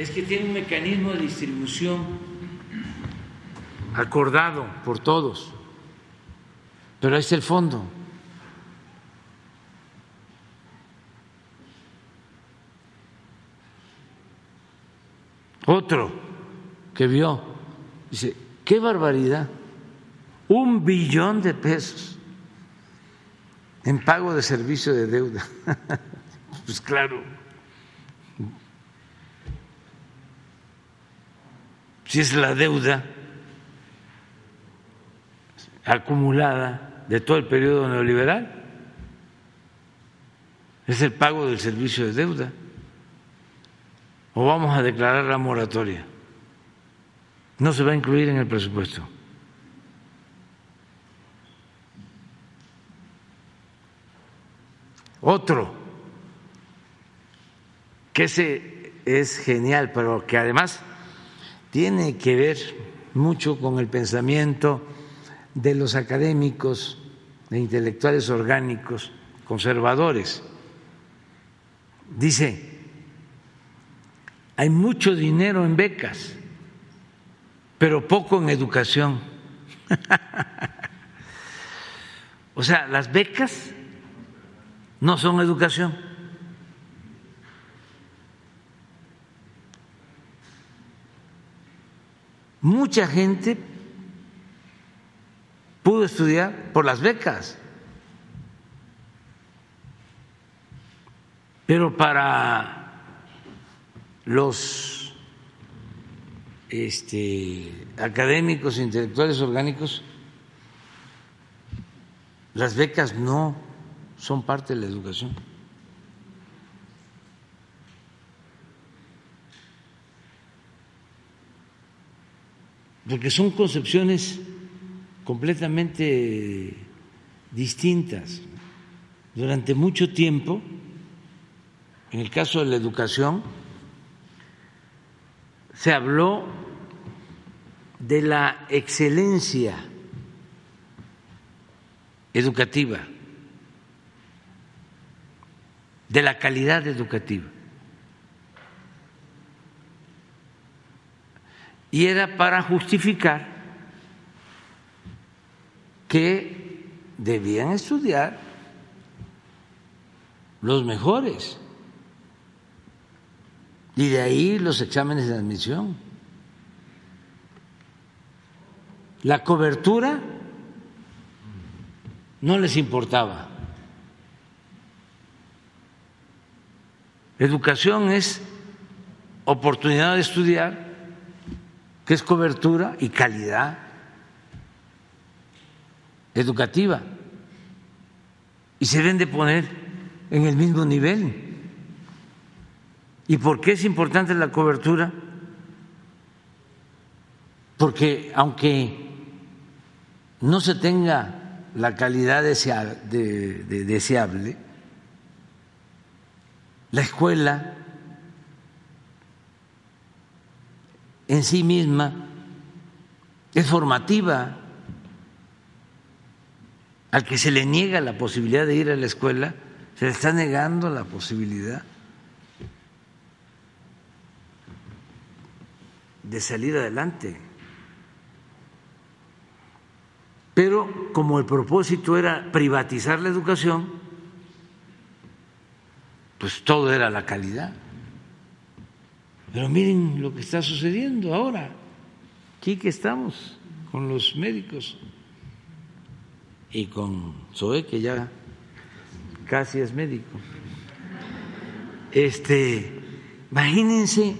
Es 0.00 0.10
que 0.10 0.22
tiene 0.22 0.46
un 0.46 0.54
mecanismo 0.54 1.12
de 1.12 1.18
distribución 1.18 2.00
acordado 3.94 4.64
por 4.82 4.98
todos, 4.98 5.52
pero 6.98 7.16
ahí 7.16 7.24
el 7.32 7.42
fondo. 7.42 7.84
Otro 15.66 16.10
que 16.94 17.06
vio, 17.06 17.42
dice, 18.10 18.34
qué 18.64 18.80
barbaridad, 18.80 19.50
un 20.48 20.82
billón 20.82 21.42
de 21.42 21.52
pesos 21.52 22.18
en 23.84 24.02
pago 24.02 24.32
de 24.32 24.40
servicio 24.40 24.94
de 24.94 25.06
deuda. 25.06 25.46
pues 26.64 26.80
claro, 26.80 27.22
si 32.10 32.18
es 32.18 32.34
la 32.34 32.56
deuda 32.56 33.04
acumulada 35.84 37.04
de 37.06 37.20
todo 37.20 37.36
el 37.36 37.46
periodo 37.46 37.88
neoliberal, 37.88 38.64
es 40.88 41.00
el 41.02 41.12
pago 41.12 41.46
del 41.46 41.60
servicio 41.60 42.06
de 42.06 42.12
deuda. 42.12 42.52
¿O 44.34 44.44
vamos 44.44 44.76
a 44.76 44.82
declarar 44.82 45.22
la 45.26 45.38
moratoria? 45.38 46.04
No 47.58 47.72
se 47.72 47.84
va 47.84 47.92
a 47.92 47.94
incluir 47.94 48.28
en 48.28 48.38
el 48.38 48.46
presupuesto. 48.48 49.08
Otro, 55.20 55.72
que 58.12 58.24
ese 58.24 58.94
es 59.04 59.38
genial, 59.38 59.92
pero 59.92 60.26
que 60.26 60.38
además 60.38 60.82
tiene 61.70 62.16
que 62.16 62.36
ver 62.36 62.58
mucho 63.14 63.58
con 63.58 63.78
el 63.78 63.86
pensamiento 63.86 64.82
de 65.54 65.74
los 65.74 65.94
académicos 65.94 66.98
e 67.50 67.58
intelectuales 67.58 68.30
orgánicos 68.30 69.12
conservadores. 69.44 70.42
Dice, 72.16 72.78
hay 74.56 74.70
mucho 74.70 75.14
dinero 75.14 75.64
en 75.64 75.76
becas, 75.76 76.34
pero 77.78 78.06
poco 78.06 78.38
en 78.38 78.50
educación. 78.50 79.20
o 82.54 82.62
sea, 82.62 82.86
las 82.86 83.12
becas 83.12 83.70
no 85.00 85.18
son 85.18 85.40
educación. 85.40 86.09
Mucha 92.60 93.06
gente 93.06 93.56
pudo 95.82 96.04
estudiar 96.04 96.72
por 96.72 96.84
las 96.84 97.00
becas, 97.00 97.58
pero 101.66 101.96
para 101.96 103.02
los 104.24 105.14
este, 106.68 107.86
académicos, 107.96 108.78
intelectuales 108.78 109.40
orgánicos, 109.40 110.02
las 112.54 112.74
becas 112.74 113.14
no 113.14 113.56
son 114.18 114.42
parte 114.42 114.74
de 114.74 114.80
la 114.80 114.86
educación. 114.86 115.34
Porque 123.10 123.30
son 123.30 123.50
concepciones 123.50 124.40
completamente 125.24 126.76
distintas. 127.50 128.40
Durante 129.34 129.74
mucho 129.74 130.14
tiempo, 130.14 130.62
en 132.12 132.20
el 132.20 132.30
caso 132.30 132.60
de 132.60 132.66
la 132.66 132.76
educación, 132.76 133.42
se 135.74 135.92
habló 135.92 136.46
de 137.98 138.22
la 138.22 138.66
excelencia 138.70 139.76
educativa 142.32 143.00
de 146.10 146.22
la 146.22 146.38
calidad 146.38 146.86
educativa. 146.86 147.44
Y 151.90 152.06
era 152.06 152.36
para 152.36 152.62
justificar 152.62 153.48
que 156.08 156.86
debían 157.18 157.72
estudiar 157.72 158.38
los 160.62 160.84
mejores. 160.84 161.58
Y 163.96 164.08
de 164.08 164.20
ahí 164.20 164.58
los 164.58 164.80
exámenes 164.80 165.28
de 165.28 165.34
admisión. 165.34 165.96
La 169.22 169.44
cobertura 169.44 170.20
no 172.40 172.58
les 172.58 172.76
importaba. 172.76 173.48
Educación 177.38 178.10
es 178.10 178.40
oportunidad 179.44 180.14
de 180.14 180.20
estudiar, 180.20 180.89
que 182.10 182.14
es 182.14 182.24
cobertura 182.24 182.96
y 182.98 183.10
calidad 183.10 183.78
educativa. 186.34 187.00
Y 188.80 188.86
se 188.86 188.98
deben 188.98 189.16
de 189.16 189.28
poner 189.28 189.68
en 190.28 190.44
el 190.44 190.56
mismo 190.56 190.84
nivel. 190.84 191.54
¿Y 193.28 193.36
por 193.36 193.60
qué 193.60 193.74
es 193.74 193.84
importante 193.84 194.34
la 194.34 194.50
cobertura? 194.50 195.12
Porque 197.76 198.32
aunque 198.34 199.08
no 200.40 200.60
se 200.60 200.74
tenga 200.74 201.60
la 201.76 201.94
calidad 201.94 202.42
deseable, 202.42 202.96
la 206.90 207.02
escuela 207.02 207.76
en 211.30 211.44
sí 211.44 211.62
misma 211.62 212.12
es 213.54 213.66
formativa. 213.68 214.56
Al 217.12 217.24
que 217.24 217.38
se 217.38 217.52
le 217.52 217.64
niega 217.66 218.00
la 218.00 218.18
posibilidad 218.18 218.66
de 218.66 218.74
ir 218.74 218.90
a 218.90 218.96
la 218.96 219.06
escuela, 219.06 219.54
se 219.94 220.06
le 220.06 220.10
está 220.10 220.32
negando 220.32 220.90
la 220.90 221.04
posibilidad 221.04 221.82
de 226.24 226.40
salir 226.40 226.76
adelante. 226.76 227.40
Pero 230.54 231.12
como 231.12 231.38
el 231.38 231.46
propósito 231.46 232.18
era 232.18 232.50
privatizar 232.50 233.20
la 233.20 233.28
educación, 233.28 233.88
pues 236.38 236.64
todo 236.64 236.92
era 236.92 237.08
la 237.08 237.24
calidad. 237.24 237.72
Pero 239.52 239.68
miren 239.68 240.22
lo 240.22 240.34
que 240.34 240.40
está 240.40 240.62
sucediendo 240.62 241.34
ahora. 241.34 241.70
Aquí 242.58 242.76
que 242.76 242.88
estamos 242.88 243.58
con 243.90 244.08
los 244.08 244.36
médicos 244.36 244.96
y 246.70 246.86
con 246.86 247.34
Zoe, 247.54 247.84
que 247.84 248.00
ya 248.00 248.28
casi 249.46 249.80
es 249.80 249.92
médico. 249.92 250.38
Este, 252.12 252.92
imagínense 253.50 254.36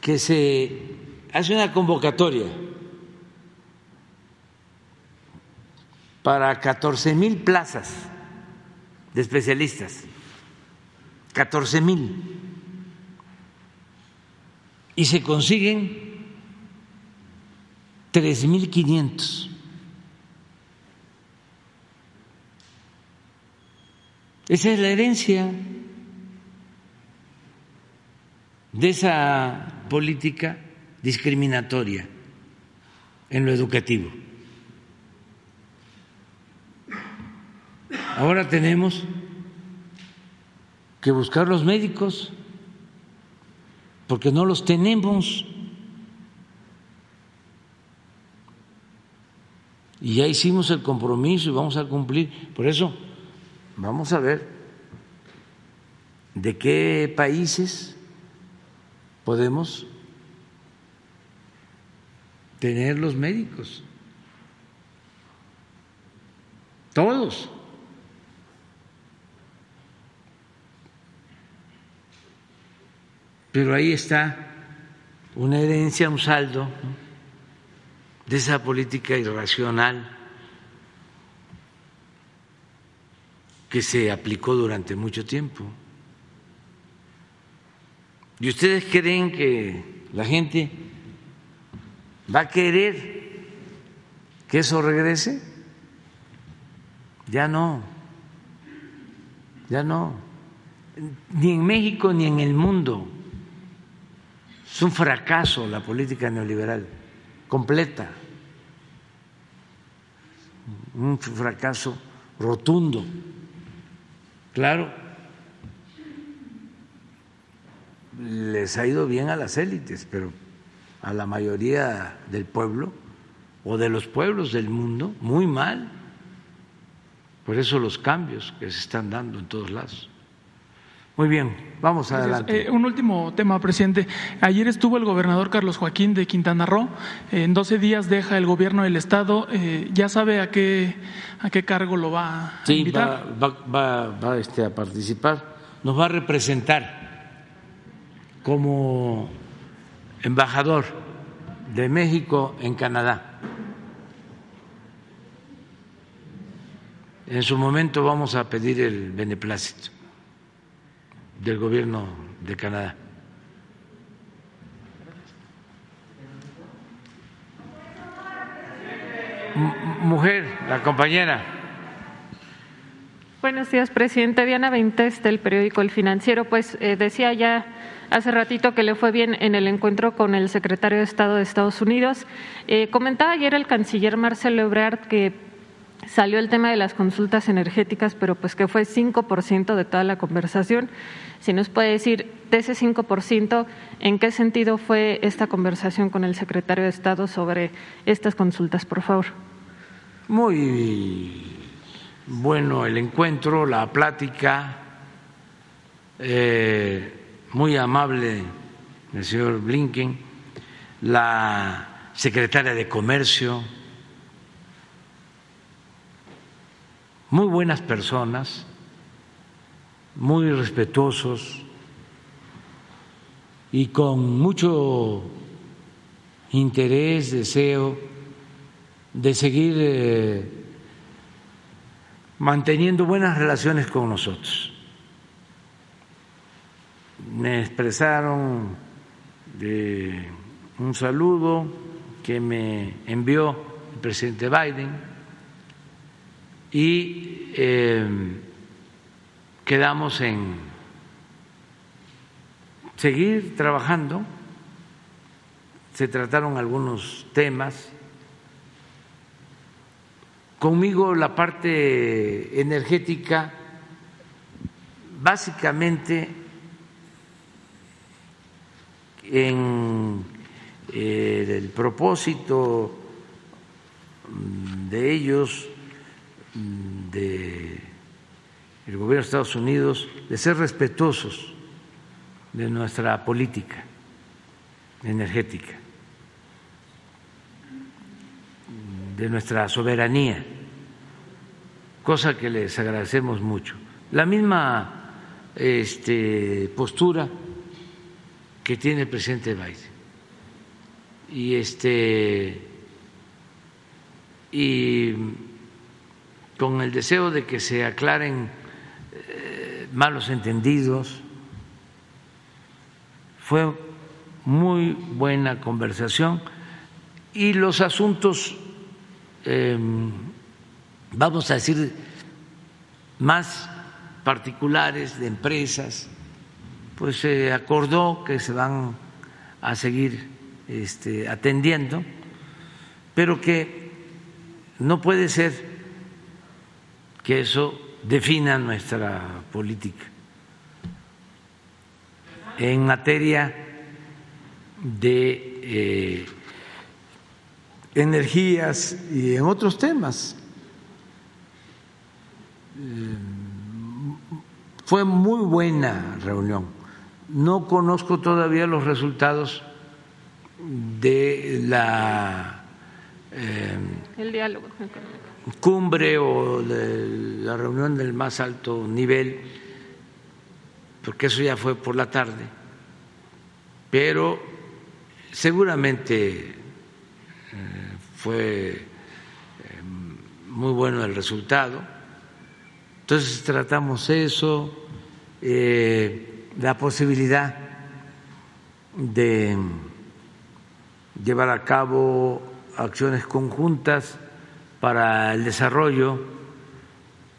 que 0.00 0.18
se 0.18 0.82
hace 1.32 1.54
una 1.54 1.72
convocatoria 1.72 2.46
para 6.22 6.60
14 6.60 7.14
mil 7.14 7.38
plazas 7.38 8.08
de 9.14 9.20
especialistas 9.20 10.04
14 11.32 11.80
mil 11.80 12.22
y 14.94 15.04
se 15.04 15.22
consiguen 15.22 16.12
3.500. 18.12 19.48
Esa 24.48 24.70
es 24.70 24.78
la 24.78 24.88
herencia 24.88 25.50
de 28.72 28.88
esa 28.88 29.84
política 29.88 30.58
discriminatoria 31.02 32.08
en 33.30 33.46
lo 33.46 33.52
educativo. 33.52 34.10
Ahora 38.16 38.48
tenemos 38.48 39.04
que 41.00 41.10
buscar 41.10 41.48
los 41.48 41.64
médicos, 41.64 42.32
porque 44.06 44.32
no 44.32 44.44
los 44.44 44.64
tenemos. 44.64 45.44
Y 50.00 50.16
ya 50.16 50.26
hicimos 50.26 50.70
el 50.70 50.82
compromiso 50.82 51.50
y 51.50 51.52
vamos 51.52 51.76
a 51.76 51.84
cumplir. 51.84 52.30
Por 52.54 52.66
eso, 52.66 52.94
vamos 53.76 54.12
a 54.12 54.18
ver 54.18 54.48
de 56.34 56.58
qué 56.58 57.12
países 57.16 57.96
podemos 59.24 59.86
tener 62.58 62.98
los 62.98 63.14
médicos. 63.14 63.82
Todos. 66.94 67.48
Pero 73.52 73.74
ahí 73.74 73.92
está 73.92 74.48
una 75.36 75.60
herencia, 75.60 76.08
un 76.08 76.18
saldo 76.18 76.68
de 78.26 78.36
esa 78.36 78.62
política 78.62 79.16
irracional 79.16 80.18
que 83.68 83.82
se 83.82 84.10
aplicó 84.10 84.54
durante 84.54 84.96
mucho 84.96 85.24
tiempo. 85.24 85.64
¿Y 88.40 88.48
ustedes 88.48 88.84
creen 88.90 89.32
que 89.32 90.04
la 90.12 90.24
gente 90.24 90.70
va 92.34 92.40
a 92.40 92.48
querer 92.48 93.46
que 94.48 94.58
eso 94.58 94.82
regrese? 94.82 95.42
Ya 97.28 97.48
no, 97.48 97.82
ya 99.70 99.82
no, 99.82 100.14
ni 101.32 101.52
en 101.52 101.64
México 101.64 102.12
ni 102.12 102.26
en 102.26 102.40
el 102.40 102.52
mundo. 102.52 103.08
Es 104.72 104.80
un 104.80 104.90
fracaso 104.90 105.66
la 105.66 105.80
política 105.80 106.30
neoliberal, 106.30 106.86
completa, 107.46 108.08
un 110.94 111.18
fracaso 111.18 111.98
rotundo. 112.40 113.04
Claro, 114.54 114.90
les 118.18 118.78
ha 118.78 118.86
ido 118.86 119.06
bien 119.06 119.28
a 119.28 119.36
las 119.36 119.58
élites, 119.58 120.08
pero 120.10 120.32
a 121.02 121.12
la 121.12 121.26
mayoría 121.26 122.16
del 122.30 122.46
pueblo 122.46 122.94
o 123.64 123.76
de 123.76 123.90
los 123.90 124.06
pueblos 124.06 124.52
del 124.52 124.70
mundo 124.70 125.14
muy 125.20 125.46
mal. 125.46 125.92
Por 127.44 127.58
eso 127.58 127.78
los 127.78 127.98
cambios 127.98 128.54
que 128.58 128.70
se 128.70 128.78
están 128.78 129.10
dando 129.10 129.38
en 129.38 129.46
todos 129.46 129.70
lados. 129.70 130.08
Muy 131.22 131.28
bien, 131.28 131.54
vamos 131.80 132.10
adelante. 132.10 132.62
Eh, 132.66 132.70
un 132.72 132.84
último 132.84 133.32
tema, 133.32 133.60
presidente. 133.60 134.08
Ayer 134.40 134.66
estuvo 134.66 134.96
el 134.96 135.04
gobernador 135.04 135.50
Carlos 135.50 135.76
Joaquín 135.76 136.14
de 136.14 136.26
Quintana 136.26 136.66
Roo. 136.66 136.88
en 137.30 137.54
12 137.54 137.78
días 137.78 138.10
deja 138.10 138.36
el 138.38 138.44
gobierno 138.44 138.82
del 138.82 138.96
Estado. 138.96 139.46
Eh, 139.52 139.88
¿Ya 139.92 140.08
sabe 140.08 140.40
a 140.40 140.50
qué, 140.50 140.96
a 141.38 141.48
qué 141.48 141.64
cargo 141.64 141.96
lo 141.96 142.10
va 142.10 142.64
a 142.66 142.72
invitar? 142.72 143.22
Sí, 143.24 143.40
va, 143.40 143.56
va, 143.72 144.06
va 144.08 144.36
este, 144.36 144.64
a 144.64 144.74
participar. 144.74 145.54
Nos 145.84 145.96
va 145.96 146.06
a 146.06 146.08
representar 146.08 147.44
como 148.42 149.30
embajador 150.24 150.86
de 151.72 151.88
México 151.88 152.56
en 152.60 152.74
Canadá. 152.74 153.38
En 157.28 157.44
su 157.44 157.56
momento 157.56 158.02
vamos 158.02 158.34
a 158.34 158.50
pedir 158.50 158.80
el 158.80 159.12
beneplácito 159.12 159.91
del 161.42 161.58
gobierno 161.58 162.06
de 162.40 162.56
Canadá. 162.56 162.94
mujer, 170.02 170.44
la 170.68 170.82
compañera. 170.82 171.42
Buenos 173.42 173.70
días, 173.70 173.90
presidente. 173.90 174.46
Diana 174.46 174.70
Veintes 174.70 175.22
del 175.22 175.40
periódico 175.40 175.80
El 175.80 175.90
Financiero. 175.90 176.44
Pues 176.44 176.78
eh, 176.80 176.96
decía 176.96 177.32
ya 177.32 177.66
hace 178.10 178.30
ratito 178.30 178.74
que 178.74 178.82
le 178.82 178.94
fue 178.94 179.10
bien 179.10 179.36
en 179.40 179.54
el 179.54 179.66
encuentro 179.66 180.14
con 180.14 180.34
el 180.34 180.48
secretario 180.48 180.98
de 180.98 181.04
Estado 181.04 181.36
de 181.36 181.42
Estados 181.42 181.82
Unidos. 181.82 182.26
Eh, 182.66 182.88
comentaba 182.88 183.32
ayer 183.32 183.54
el 183.54 183.66
canciller 183.66 184.16
Marcelo 184.16 184.62
Ebrard 184.62 185.00
que 185.00 185.32
salió 186.06 186.38
el 186.38 186.48
tema 186.48 186.70
de 186.70 186.76
las 186.76 186.94
consultas 186.94 187.48
energéticas, 187.48 188.14
pero 188.14 188.34
pues 188.34 188.54
que 188.54 188.68
fue 188.68 188.82
5% 188.82 189.74
de 189.74 189.84
toda 189.84 190.04
la 190.04 190.18
conversación. 190.18 190.90
Si 191.40 191.52
nos 191.52 191.68
puede 191.68 191.90
decir 191.90 192.32
de 192.50 192.58
ese 192.58 192.74
5%, 192.74 193.66
¿en 194.00 194.18
qué 194.18 194.30
sentido 194.30 194.78
fue 194.78 195.18
esta 195.22 195.46
conversación 195.46 196.10
con 196.10 196.24
el 196.24 196.34
secretario 196.34 196.84
de 196.84 196.90
Estado 196.90 197.26
sobre 197.26 197.70
estas 198.06 198.34
consultas, 198.34 198.84
por 198.84 199.02
favor? 199.02 199.26
Muy 200.28 201.42
bueno 202.26 202.86
el 202.86 202.96
encuentro, 202.98 203.66
la 203.66 203.92
plática. 203.92 204.76
Eh, 206.18 207.12
muy 207.52 207.76
amable 207.76 208.42
el 209.12 209.24
señor 209.24 209.60
Blinken, 209.60 210.16
la 211.02 212.10
secretaria 212.14 212.74
de 212.74 212.88
Comercio, 212.88 213.62
muy 217.32 217.46
buenas 217.46 217.80
personas, 217.80 218.66
muy 220.16 220.52
respetuosos 220.52 221.62
y 223.72 223.86
con 223.86 224.38
mucho 224.38 225.22
interés, 226.50 227.32
deseo 227.32 227.98
de 229.14 229.32
seguir 229.32 229.76
eh, 229.78 230.50
manteniendo 232.38 233.06
buenas 233.06 233.38
relaciones 233.38 233.86
con 233.86 234.10
nosotros. 234.10 234.70
Me 237.34 237.62
expresaron 237.62 238.76
de 239.58 240.28
un 240.78 240.92
saludo 240.92 241.64
que 242.22 242.40
me 242.40 242.92
envió 243.06 243.56
el 243.94 244.00
presidente 244.00 244.50
Biden 244.50 245.11
y 246.72 247.52
eh, 247.54 248.08
quedamos 249.64 250.20
en 250.20 250.54
seguir 252.96 253.56
trabajando. 253.56 254.22
Se 255.94 256.08
trataron 256.08 256.56
algunos 256.56 257.26
temas. 257.34 257.90
Conmigo 260.58 261.14
la 261.14 261.34
parte 261.34 262.60
energética 262.60 263.52
básicamente 265.20 266.28
en 269.24 270.24
eh, 270.92 271.58
el 271.58 271.68
propósito 271.68 272.98
de 274.90 275.12
ellos, 275.12 275.68
mm, 276.54 277.10
de 277.10 277.92
gobierno 278.86 279.14
de 279.14 279.20
Estados 279.20 279.56
Unidos, 279.56 280.08
de 280.28 280.36
ser 280.36 280.56
respetuosos 280.56 281.52
de 282.52 282.68
nuestra 282.68 283.24
política 283.24 283.84
energética, 285.02 285.74
de 289.16 289.28
nuestra 289.28 289.68
soberanía, 289.68 290.44
cosa 292.02 292.36
que 292.36 292.50
les 292.50 292.78
agradecemos 292.78 293.40
mucho. 293.40 293.76
La 294.12 294.26
misma 294.26 295.14
este, 295.54 296.70
postura 296.76 297.28
que 298.62 298.76
tiene 298.76 299.02
el 299.02 299.08
presidente 299.08 299.54
Biden. 299.54 299.92
Y 301.30 301.54
este 301.54 302.68
y 304.52 305.14
con 306.58 306.80
el 306.80 306.92
deseo 306.92 307.30
de 307.30 307.44
que 307.44 307.60
se 307.60 307.84
aclaren 307.84 308.50
eh, 309.12 309.86
malos 309.92 310.28
entendidos. 310.28 311.20
Fue 313.40 313.72
muy 314.44 314.92
buena 314.92 315.60
conversación 315.60 316.40
y 317.34 317.52
los 317.52 317.80
asuntos, 317.80 318.56
em, 319.44 320.10
vamos 321.12 321.50
a 321.50 321.54
decir, 321.54 321.92
más 323.18 323.68
particulares 324.24 325.18
de 325.18 325.26
empresas, 325.26 326.08
pues 326.96 327.16
se 327.16 327.52
acordó 327.52 328.24
que 328.24 328.38
se 328.38 328.52
van 328.52 328.94
a 329.60 329.74
seguir 329.74 330.28
este, 330.68 331.28
atendiendo, 331.28 332.04
pero 333.14 333.40
que 333.40 333.90
no 334.78 335.00
puede 335.00 335.28
ser 335.28 335.71
que 337.22 337.40
eso 337.40 337.78
defina 338.02 338.58
nuestra 338.58 339.42
política 339.52 340.04
en 342.58 342.84
materia 342.84 343.54
de 344.82 345.60
eh, 345.62 346.26
energías 347.94 348.96
y 349.10 349.36
en 349.36 349.42
otros 349.42 349.78
temas. 349.78 350.36
Eh, 352.78 353.16
fue 354.84 355.04
muy 355.04 355.44
buena 355.44 356.16
reunión 356.22 356.82
no 357.32 357.66
conozco 357.66 358.20
todavía 358.20 358.66
los 358.66 358.84
resultados 358.84 359.62
de 361.00 361.60
la 361.66 362.62
eh, 363.32 363.78
el 364.18 364.32
diálogo 364.32 364.66
cumbre 365.60 366.18
o 366.18 366.62
la 366.62 367.56
reunión 367.56 367.96
del 367.96 368.12
más 368.12 368.40
alto 368.40 368.86
nivel, 368.86 369.40
porque 371.04 371.26
eso 371.26 371.42
ya 371.42 371.56
fue 371.56 371.74
por 371.74 371.96
la 371.96 372.10
tarde, 372.10 372.44
pero 373.90 374.40
seguramente 375.32 376.48
eh, 376.48 376.54
fue 378.16 378.70
eh, 378.70 378.82
muy 380.48 380.72
bueno 380.72 381.04
el 381.04 381.14
resultado. 381.14 381.82
Entonces 383.00 383.42
tratamos 383.42 384.08
eso, 384.10 384.86
la 385.40 386.78
posibilidad 386.78 387.56
de 388.96 389.58
llevar 391.22 391.50
a 391.50 391.64
cabo 391.64 392.40
acciones 392.76 393.26
conjuntas 393.26 394.18
para 394.82 395.32
el 395.32 395.44
desarrollo 395.44 396.18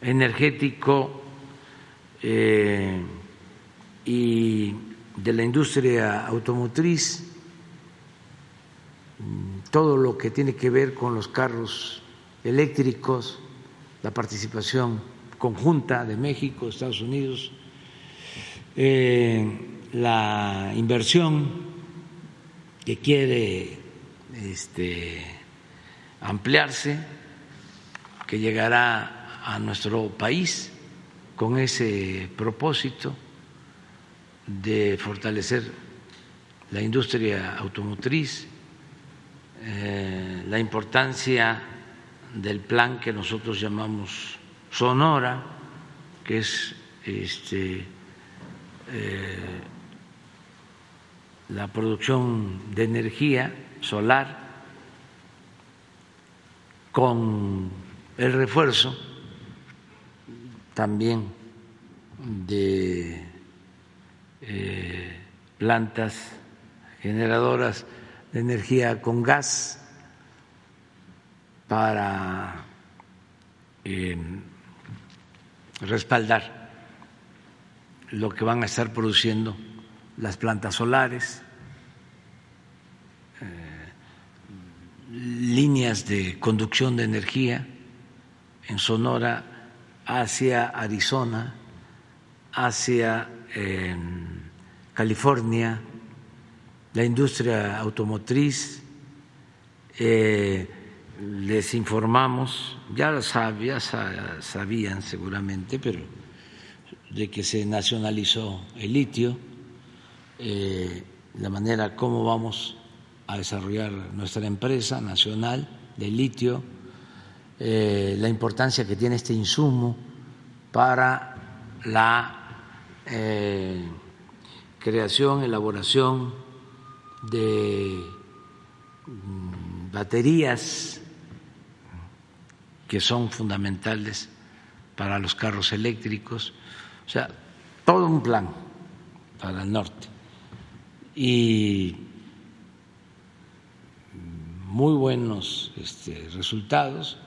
energético 0.00 1.20
eh, 2.22 3.02
y 4.06 4.74
de 5.14 5.32
la 5.34 5.42
industria 5.42 6.26
automotriz, 6.26 7.22
todo 9.70 9.98
lo 9.98 10.16
que 10.16 10.30
tiene 10.30 10.54
que 10.54 10.70
ver 10.70 10.94
con 10.94 11.14
los 11.14 11.28
carros 11.28 12.00
eléctricos, 12.44 13.38
la 14.02 14.10
participación 14.10 15.02
conjunta 15.36 16.06
de 16.06 16.16
México, 16.16 16.70
Estados 16.70 17.02
Unidos, 17.02 17.52
eh, 18.74 19.46
la 19.92 20.72
inversión 20.74 21.50
que 22.86 22.96
quiere 22.96 23.76
este, 24.34 25.22
ampliarse, 26.22 27.23
llegará 28.38 29.42
a 29.44 29.58
nuestro 29.58 30.08
país 30.08 30.72
con 31.36 31.58
ese 31.58 32.28
propósito 32.36 33.14
de 34.46 34.96
fortalecer 34.98 35.64
la 36.70 36.80
industria 36.80 37.56
automotriz, 37.56 38.46
eh, 39.62 40.44
la 40.48 40.58
importancia 40.58 41.62
del 42.34 42.60
plan 42.60 42.98
que 42.98 43.12
nosotros 43.12 43.60
llamamos 43.60 44.36
Sonora, 44.70 45.42
que 46.24 46.38
es 46.38 46.74
este, 47.04 47.84
eh, 48.90 49.60
la 51.50 51.68
producción 51.68 52.74
de 52.74 52.84
energía 52.84 53.54
solar 53.80 54.38
con 56.90 57.83
el 58.16 58.32
refuerzo 58.32 58.96
también 60.72 61.32
de 62.18 63.24
eh, 64.40 65.20
plantas 65.58 66.32
generadoras 67.00 67.86
de 68.32 68.40
energía 68.40 69.00
con 69.00 69.22
gas 69.22 69.80
para 71.68 72.64
eh, 73.84 74.16
respaldar 75.80 76.70
lo 78.10 78.30
que 78.30 78.44
van 78.44 78.62
a 78.62 78.66
estar 78.66 78.92
produciendo 78.92 79.56
las 80.18 80.36
plantas 80.36 80.76
solares, 80.76 81.42
eh, 83.40 83.92
líneas 85.10 86.06
de 86.06 86.38
conducción 86.38 86.96
de 86.96 87.04
energía 87.04 87.66
en 88.68 88.78
Sonora 88.78 89.44
hacia 90.06 90.68
Arizona, 90.68 91.54
hacia 92.52 93.28
em, 93.54 94.40
California, 94.92 95.80
la 96.92 97.04
industria 97.04 97.78
automotriz. 97.78 98.82
Eh, 99.98 100.68
les 101.20 101.74
informamos, 101.74 102.76
ya 102.94 103.22
sabían 103.22 105.00
seguramente, 105.00 105.78
pero 105.78 106.00
de 107.10 107.30
que 107.30 107.44
se 107.44 107.64
nacionalizó 107.64 108.60
el 108.76 108.92
litio 108.92 109.38
eh, 110.38 111.04
la 111.38 111.48
manera 111.48 111.94
como 111.94 112.24
vamos 112.24 112.76
a 113.26 113.38
desarrollar 113.38 113.92
nuestra 113.92 114.46
empresa 114.46 115.00
nacional 115.00 115.68
de 115.96 116.08
litio, 116.08 116.62
eh, 117.58 118.16
la 118.18 118.28
importancia 118.28 118.86
que 118.86 118.96
tiene 118.96 119.16
este 119.16 119.32
insumo 119.32 119.96
para 120.72 121.36
la 121.84 122.34
eh, 123.06 123.84
creación, 124.78 125.42
elaboración 125.42 126.34
de 127.22 128.00
mm, 129.06 129.92
baterías 129.92 131.00
que 132.88 133.00
son 133.00 133.30
fundamentales 133.30 134.28
para 134.96 135.18
los 135.18 135.34
carros 135.34 135.72
eléctricos, 135.72 136.52
o 137.06 137.08
sea, 137.08 137.28
todo 137.84 138.06
un 138.06 138.22
plan 138.22 138.48
para 139.40 139.62
el 139.62 139.72
norte 139.72 140.08
y 141.14 141.96
muy 144.66 144.94
buenos 144.94 145.72
este, 145.76 146.28
resultados. 146.34 147.18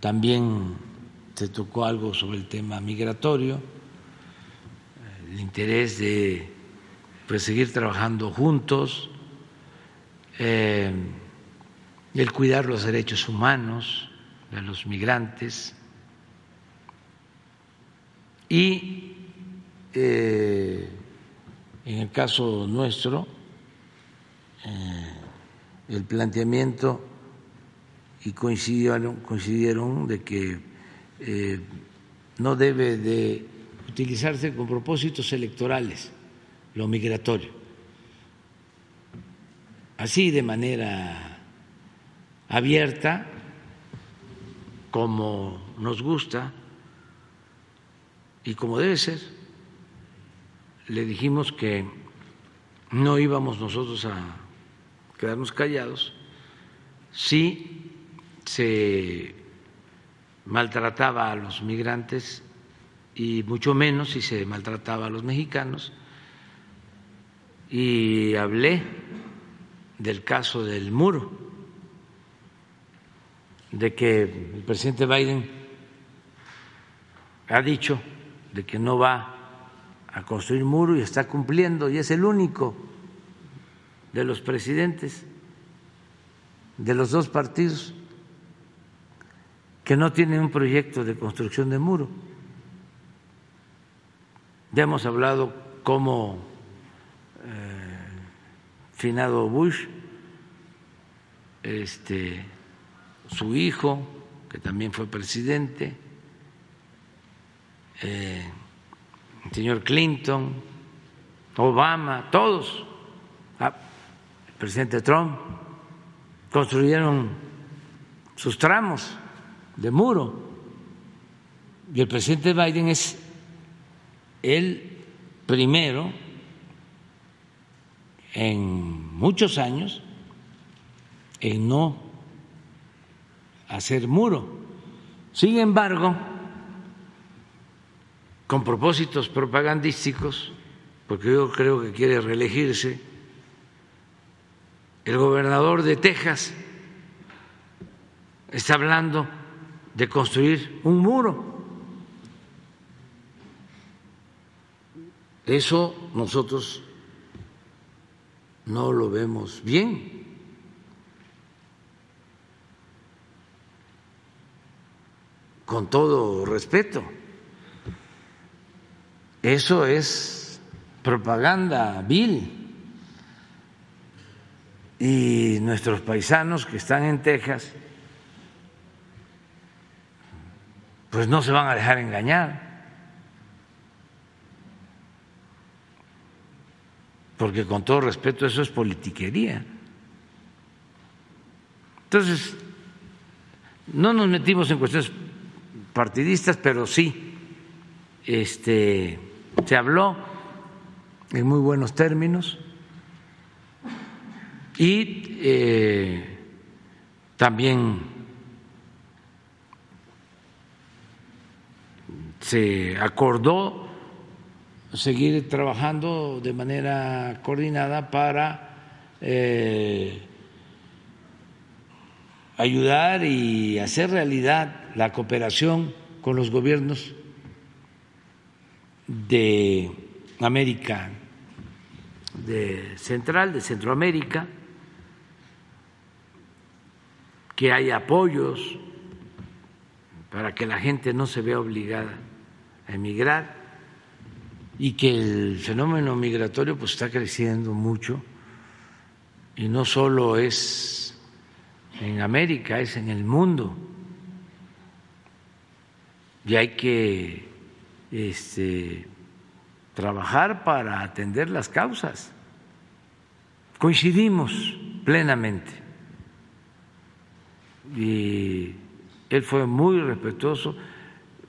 También 0.00 0.76
se 1.34 1.48
tocó 1.48 1.84
algo 1.84 2.14
sobre 2.14 2.38
el 2.38 2.48
tema 2.48 2.80
migratorio, 2.80 3.60
el 5.30 5.40
interés 5.40 5.98
de 5.98 6.50
pues, 7.26 7.42
seguir 7.42 7.72
trabajando 7.72 8.30
juntos, 8.30 9.10
eh, 10.38 10.92
el 12.14 12.32
cuidar 12.32 12.66
los 12.66 12.84
derechos 12.84 13.28
humanos 13.28 14.08
de 14.50 14.62
los 14.62 14.86
migrantes 14.86 15.74
y 18.48 19.16
eh, 19.94 20.88
en 21.84 21.98
el 21.98 22.10
caso 22.10 22.66
nuestro, 22.66 23.26
eh, 24.64 25.12
el 25.88 26.04
planteamiento 26.04 27.07
y 28.24 28.32
coincidieron, 28.32 29.16
coincidieron 29.16 30.06
de 30.06 30.22
que 30.22 30.58
eh, 31.20 31.60
no 32.38 32.56
debe 32.56 32.96
de 32.96 33.46
utilizarse 33.88 34.54
con 34.54 34.66
propósitos 34.66 35.32
electorales 35.32 36.10
lo 36.74 36.86
migratorio, 36.86 37.50
así 39.96 40.30
de 40.30 40.42
manera 40.42 41.38
abierta, 42.48 43.26
como 44.90 45.60
nos 45.78 46.02
gusta 46.02 46.52
y 48.44 48.54
como 48.54 48.78
debe 48.78 48.96
ser. 48.96 49.20
Le 50.86 51.04
dijimos 51.04 51.52
que 51.52 51.84
no 52.90 53.18
íbamos 53.18 53.60
nosotros 53.60 54.04
a 54.06 54.36
quedarnos 55.18 55.52
callados 55.52 56.14
si 57.12 57.77
se 58.48 59.34
maltrataba 60.46 61.30
a 61.30 61.36
los 61.36 61.62
migrantes 61.62 62.42
y 63.14 63.42
mucho 63.42 63.74
menos 63.74 64.10
si 64.10 64.22
se 64.22 64.46
maltrataba 64.46 65.06
a 65.06 65.10
los 65.10 65.22
mexicanos. 65.22 65.92
Y 67.70 68.34
hablé 68.36 68.82
del 69.98 70.24
caso 70.24 70.64
del 70.64 70.90
muro, 70.90 71.30
de 73.70 73.94
que 73.94 74.22
el 74.22 74.62
presidente 74.64 75.04
Biden 75.04 75.50
ha 77.48 77.60
dicho 77.60 78.00
de 78.54 78.64
que 78.64 78.78
no 78.78 78.96
va 78.96 79.34
a 80.10 80.22
construir 80.24 80.64
muro 80.64 80.96
y 80.96 81.02
está 81.02 81.28
cumpliendo 81.28 81.90
y 81.90 81.98
es 81.98 82.10
el 82.10 82.24
único 82.24 82.74
de 84.14 84.24
los 84.24 84.40
presidentes 84.40 85.26
de 86.78 86.94
los 86.94 87.10
dos 87.10 87.28
partidos 87.28 87.94
que 89.88 89.96
no 89.96 90.12
tiene 90.12 90.38
un 90.38 90.50
proyecto 90.50 91.02
de 91.02 91.18
construcción 91.18 91.70
de 91.70 91.78
muro. 91.78 92.10
Ya 94.70 94.82
hemos 94.82 95.06
hablado 95.06 95.54
cómo 95.82 96.44
eh, 97.42 97.98
finado 98.92 99.48
Bush, 99.48 99.86
este, 101.62 102.44
su 103.28 103.56
hijo, 103.56 104.06
que 104.50 104.58
también 104.58 104.92
fue 104.92 105.06
presidente, 105.06 105.96
eh, 108.02 108.46
señor 109.52 109.82
Clinton, 109.84 110.52
Obama, 111.56 112.28
todos 112.30 112.84
presidente 114.58 115.00
Trump, 115.00 115.38
construyeron 116.52 117.30
sus 118.36 118.58
tramos 118.58 119.18
de 119.78 119.90
muro. 119.90 120.34
Y 121.94 122.00
el 122.00 122.08
presidente 122.08 122.52
Biden 122.52 122.88
es 122.88 123.18
el 124.42 124.98
primero 125.46 126.12
en 128.34 129.16
muchos 129.16 129.56
años 129.56 130.02
en 131.40 131.68
no 131.68 131.96
hacer 133.68 134.06
muro. 134.06 134.58
Sin 135.32 135.58
embargo, 135.58 136.16
con 138.46 138.64
propósitos 138.64 139.28
propagandísticos, 139.28 140.52
porque 141.06 141.32
yo 141.32 141.50
creo 141.50 141.80
que 141.80 141.92
quiere 141.92 142.20
reelegirse, 142.20 143.00
el 145.04 145.16
gobernador 145.16 145.82
de 145.82 145.96
Texas 145.96 146.52
está 148.50 148.74
hablando 148.74 149.26
de 149.98 150.08
construir 150.08 150.80
un 150.84 150.98
muro. 150.98 151.44
Eso 155.44 156.10
nosotros 156.14 156.84
no 158.66 158.92
lo 158.92 159.10
vemos 159.10 159.60
bien. 159.64 160.24
Con 165.66 165.90
todo 165.90 166.46
respeto. 166.46 167.02
Eso 169.42 169.84
es 169.84 170.60
propaganda 171.02 172.02
vil. 172.02 172.54
Y 175.00 175.58
nuestros 175.60 176.00
paisanos 176.02 176.66
que 176.66 176.76
están 176.76 177.02
en 177.02 177.20
Texas, 177.20 177.72
pues 181.10 181.28
no 181.28 181.42
se 181.42 181.52
van 181.52 181.68
a 181.68 181.74
dejar 181.74 181.98
engañar. 181.98 182.68
Porque 187.36 187.64
con 187.64 187.84
todo 187.84 188.00
respeto 188.00 188.46
eso 188.46 188.62
es 188.62 188.68
politiquería. 188.68 189.64
Entonces, 192.04 192.56
no 193.92 194.12
nos 194.12 194.28
metimos 194.28 194.70
en 194.70 194.78
cuestiones 194.78 195.12
partidistas, 195.92 196.56
pero 196.56 196.86
sí 196.86 197.28
este, 198.26 199.18
se 199.64 199.76
habló 199.76 200.16
en 201.32 201.46
muy 201.46 201.60
buenos 201.60 201.94
términos 201.94 202.58
y 204.78 205.38
eh, 205.40 206.38
también 207.36 208.17
se 212.48 212.96
acordó 212.98 213.86
seguir 214.94 215.50
trabajando 215.50 216.40
de 216.42 216.54
manera 216.54 217.40
coordinada 217.42 218.10
para 218.10 218.70
eh, 219.20 220.22
ayudar 222.56 223.22
y 223.22 223.78
hacer 223.78 224.08
realidad 224.12 224.80
la 224.94 225.12
cooperación 225.12 225.92
con 226.22 226.36
los 226.36 226.50
gobiernos 226.50 227.14
de 229.06 229.90
América 230.40 231.10
de 232.46 232.96
Central, 232.96 233.52
de 233.52 233.60
Centroamérica, 233.60 234.46
que 237.54 237.72
haya 237.72 237.96
apoyos 237.96 238.78
para 240.30 240.54
que 240.54 240.64
la 240.64 240.78
gente 240.78 241.12
no 241.12 241.26
se 241.26 241.42
vea 241.42 241.60
obligada 241.60 242.27
emigrar 242.88 243.54
y 244.78 244.92
que 244.92 245.10
el 245.10 245.58
fenómeno 245.58 246.16
migratorio 246.16 246.76
pues 246.76 246.92
está 246.92 247.10
creciendo 247.10 247.72
mucho 247.74 248.22
y 249.56 249.68
no 249.68 249.84
solo 249.84 250.36
es 250.36 251.18
en 252.00 252.20
América, 252.20 252.78
es 252.78 252.96
en 252.96 253.08
el 253.08 253.24
mundo. 253.24 253.76
Y 256.44 256.54
hay 256.54 256.76
que 256.76 257.48
este, 258.12 259.06
trabajar 259.94 260.62
para 260.62 261.00
atender 261.00 261.50
las 261.50 261.68
causas. 261.68 262.32
Coincidimos 263.78 264.76
plenamente. 265.04 265.72
Y 267.96 268.74
él 269.28 269.42
fue 269.42 269.66
muy 269.66 270.00
respetuoso. 270.00 270.76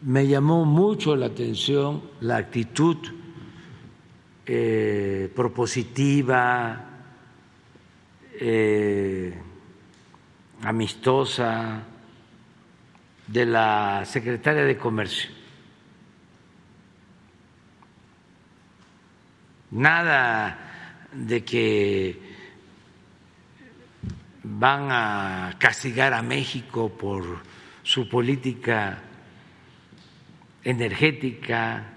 Me 0.02 0.26
llamó 0.28 0.64
mucho 0.64 1.14
la 1.18 1.26
atención 1.26 2.02
la 2.22 2.38
actitud 2.38 2.96
eh, 4.46 5.30
propositiva, 5.36 6.86
eh, 8.40 9.38
amistosa 10.64 11.84
de 13.28 13.46
la 13.46 14.04
secretaria 14.06 14.64
de 14.64 14.78
Comercio. 14.78 15.32
Nada 19.72 21.08
de 21.12 21.44
que 21.44 22.22
van 24.44 24.88
a 24.92 25.56
castigar 25.60 26.14
a 26.14 26.22
México 26.22 26.88
por 26.88 27.44
su 27.84 28.08
política 28.08 29.04
energética, 30.64 31.94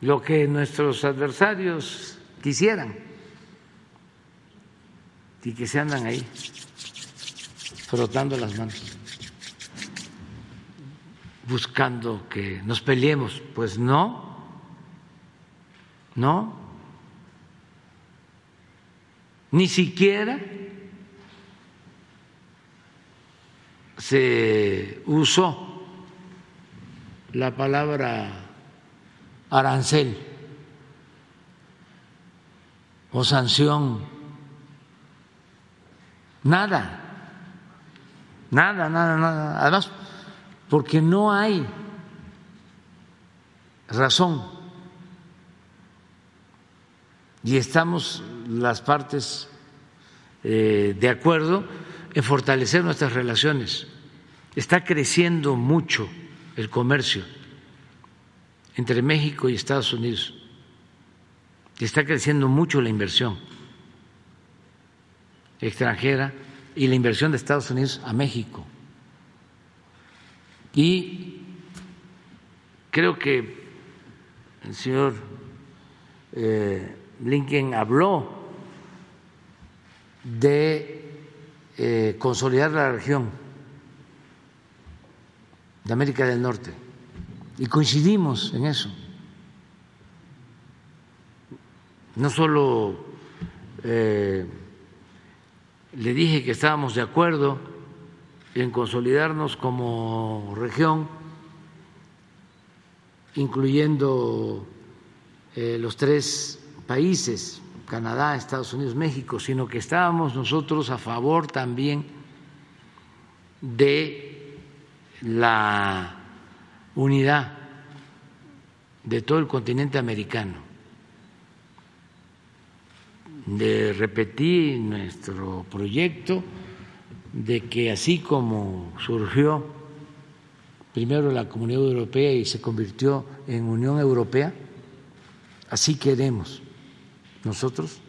lo 0.00 0.22
que 0.22 0.46
nuestros 0.46 1.04
adversarios 1.04 2.18
quisieran 2.42 2.94
y 5.48 5.52
que 5.54 5.66
se 5.66 5.80
andan 5.80 6.04
ahí 6.04 6.22
frotando 7.86 8.36
las 8.36 8.58
manos, 8.58 8.98
buscando 11.48 12.28
que 12.28 12.60
nos 12.64 12.82
peleemos. 12.82 13.40
Pues 13.54 13.78
no, 13.78 14.36
no, 16.16 16.54
ni 19.52 19.68
siquiera 19.68 20.38
se 23.96 25.02
usó 25.06 25.67
la 27.38 27.54
palabra 27.54 28.32
arancel 29.48 30.18
o 33.12 33.22
sanción. 33.22 34.02
Nada, 36.42 36.98
nada, 38.50 38.88
nada, 38.88 39.16
nada. 39.16 39.62
Además, 39.62 39.88
porque 40.68 41.00
no 41.00 41.32
hay 41.32 41.64
razón. 43.88 44.42
Y 47.44 47.56
estamos 47.56 48.24
las 48.48 48.82
partes 48.82 49.48
eh, 50.42 50.96
de 50.98 51.08
acuerdo 51.08 51.64
en 52.14 52.22
fortalecer 52.24 52.82
nuestras 52.82 53.12
relaciones. 53.12 53.86
Está 54.56 54.82
creciendo 54.82 55.54
mucho 55.54 56.08
el 56.58 56.68
comercio 56.68 57.22
entre 58.74 59.00
México 59.00 59.48
y 59.48 59.54
Estados 59.54 59.92
Unidos. 59.92 60.34
Está 61.78 62.04
creciendo 62.04 62.48
mucho 62.48 62.82
la 62.82 62.88
inversión 62.88 63.38
extranjera 65.60 66.32
y 66.74 66.88
la 66.88 66.96
inversión 66.96 67.30
de 67.30 67.36
Estados 67.36 67.70
Unidos 67.70 68.00
a 68.04 68.12
México. 68.12 68.66
Y 70.74 71.42
creo 72.90 73.16
que 73.20 73.62
el 74.64 74.74
señor 74.74 75.14
eh, 76.32 76.92
Blinken 77.20 77.74
habló 77.74 78.48
de 80.24 81.08
eh, 81.76 82.16
consolidar 82.18 82.72
la 82.72 82.90
región 82.90 83.30
de 85.88 85.94
América 85.94 86.26
del 86.26 86.42
Norte 86.42 86.70
y 87.56 87.64
coincidimos 87.64 88.52
en 88.52 88.66
eso. 88.66 88.90
No 92.14 92.28
solo 92.28 92.94
eh, 93.82 94.46
le 95.94 96.12
dije 96.12 96.44
que 96.44 96.50
estábamos 96.50 96.94
de 96.94 97.00
acuerdo 97.00 97.58
en 98.54 98.70
consolidarnos 98.70 99.56
como 99.56 100.52
región, 100.58 101.08
incluyendo 103.36 104.66
eh, 105.56 105.78
los 105.80 105.96
tres 105.96 106.60
países 106.86 107.62
Canadá, 107.86 108.36
Estados 108.36 108.74
Unidos, 108.74 108.94
México, 108.94 109.40
sino 109.40 109.66
que 109.66 109.78
estábamos 109.78 110.34
nosotros 110.34 110.90
a 110.90 110.98
favor 110.98 111.46
también 111.46 112.04
de 113.62 114.27
la 115.22 116.14
unidad 116.94 117.52
de 119.04 119.22
todo 119.22 119.38
el 119.38 119.46
continente 119.46 119.98
americano, 119.98 120.54
de 123.46 123.92
repetir 123.94 124.78
nuestro 124.78 125.64
proyecto 125.70 126.44
de 127.32 127.60
que 127.68 127.90
así 127.90 128.18
como 128.18 128.92
surgió 128.98 129.64
primero 130.92 131.30
la 131.30 131.48
Comunidad 131.48 131.82
Europea 131.82 132.32
y 132.32 132.44
se 132.44 132.60
convirtió 132.60 133.24
en 133.46 133.64
Unión 133.64 133.98
Europea, 133.98 134.52
así 135.70 135.96
queremos 135.96 136.62
nosotros, 137.44 138.00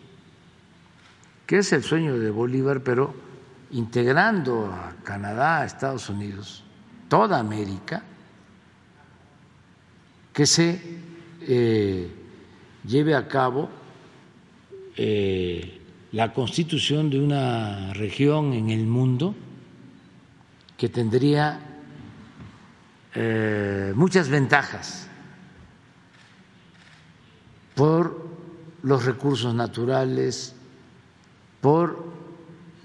que 1.46 1.60
es 1.60 1.72
el 1.74 1.84
sueño 1.84 2.18
de 2.18 2.30
Bolívar, 2.32 2.82
pero 2.84 3.14
integrando 3.72 4.66
a 4.66 4.96
Canadá, 5.04 5.62
a 5.62 5.66
Estados 5.66 6.10
Unidos, 6.10 6.64
toda 7.10 7.40
América, 7.40 8.04
que 10.32 10.46
se 10.46 10.80
eh, 11.42 12.08
lleve 12.86 13.16
a 13.16 13.28
cabo 13.28 13.70
eh, 14.96 15.82
la 16.12 16.34
constitución 16.34 17.10
de 17.10 17.20
una 17.20 17.94
región 17.94 18.54
en 18.54 18.70
el 18.70 18.86
mundo 18.86 19.36
que 20.78 20.88
tendría 20.88 21.60
eh, 23.16 23.92
muchas 23.96 24.30
ventajas 24.30 25.08
por 27.76 28.30
los 28.84 29.06
recursos 29.06 29.54
naturales, 29.54 30.56
por 31.60 32.06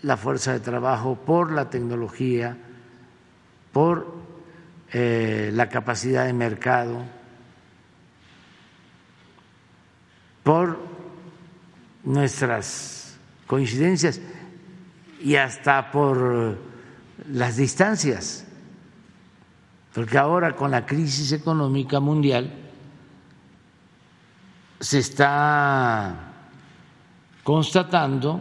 la 0.03 0.17
fuerza 0.17 0.53
de 0.53 0.61
trabajo, 0.61 1.17
por 1.17 1.53
la 1.53 1.71
tecnología, 1.71 2.57
por 3.73 4.14
eh, 4.97 5.51
la 5.53 5.69
capacidad 5.69 6.25
de 6.25 6.33
mercado, 6.33 7.03
por 10.45 10.79
nuestras 12.05 13.19
coincidencias 13.49 14.21
y 15.21 15.35
hasta 15.35 15.91
por 15.91 16.61
las 17.29 17.57
distancias, 17.57 18.47
porque 19.93 20.17
ahora 20.17 20.55
con 20.55 20.71
la 20.71 20.87
crisis 20.87 21.33
económica 21.33 21.99
mundial 21.99 22.55
se 24.79 25.01
está 25.01 26.35
constatando 27.43 28.41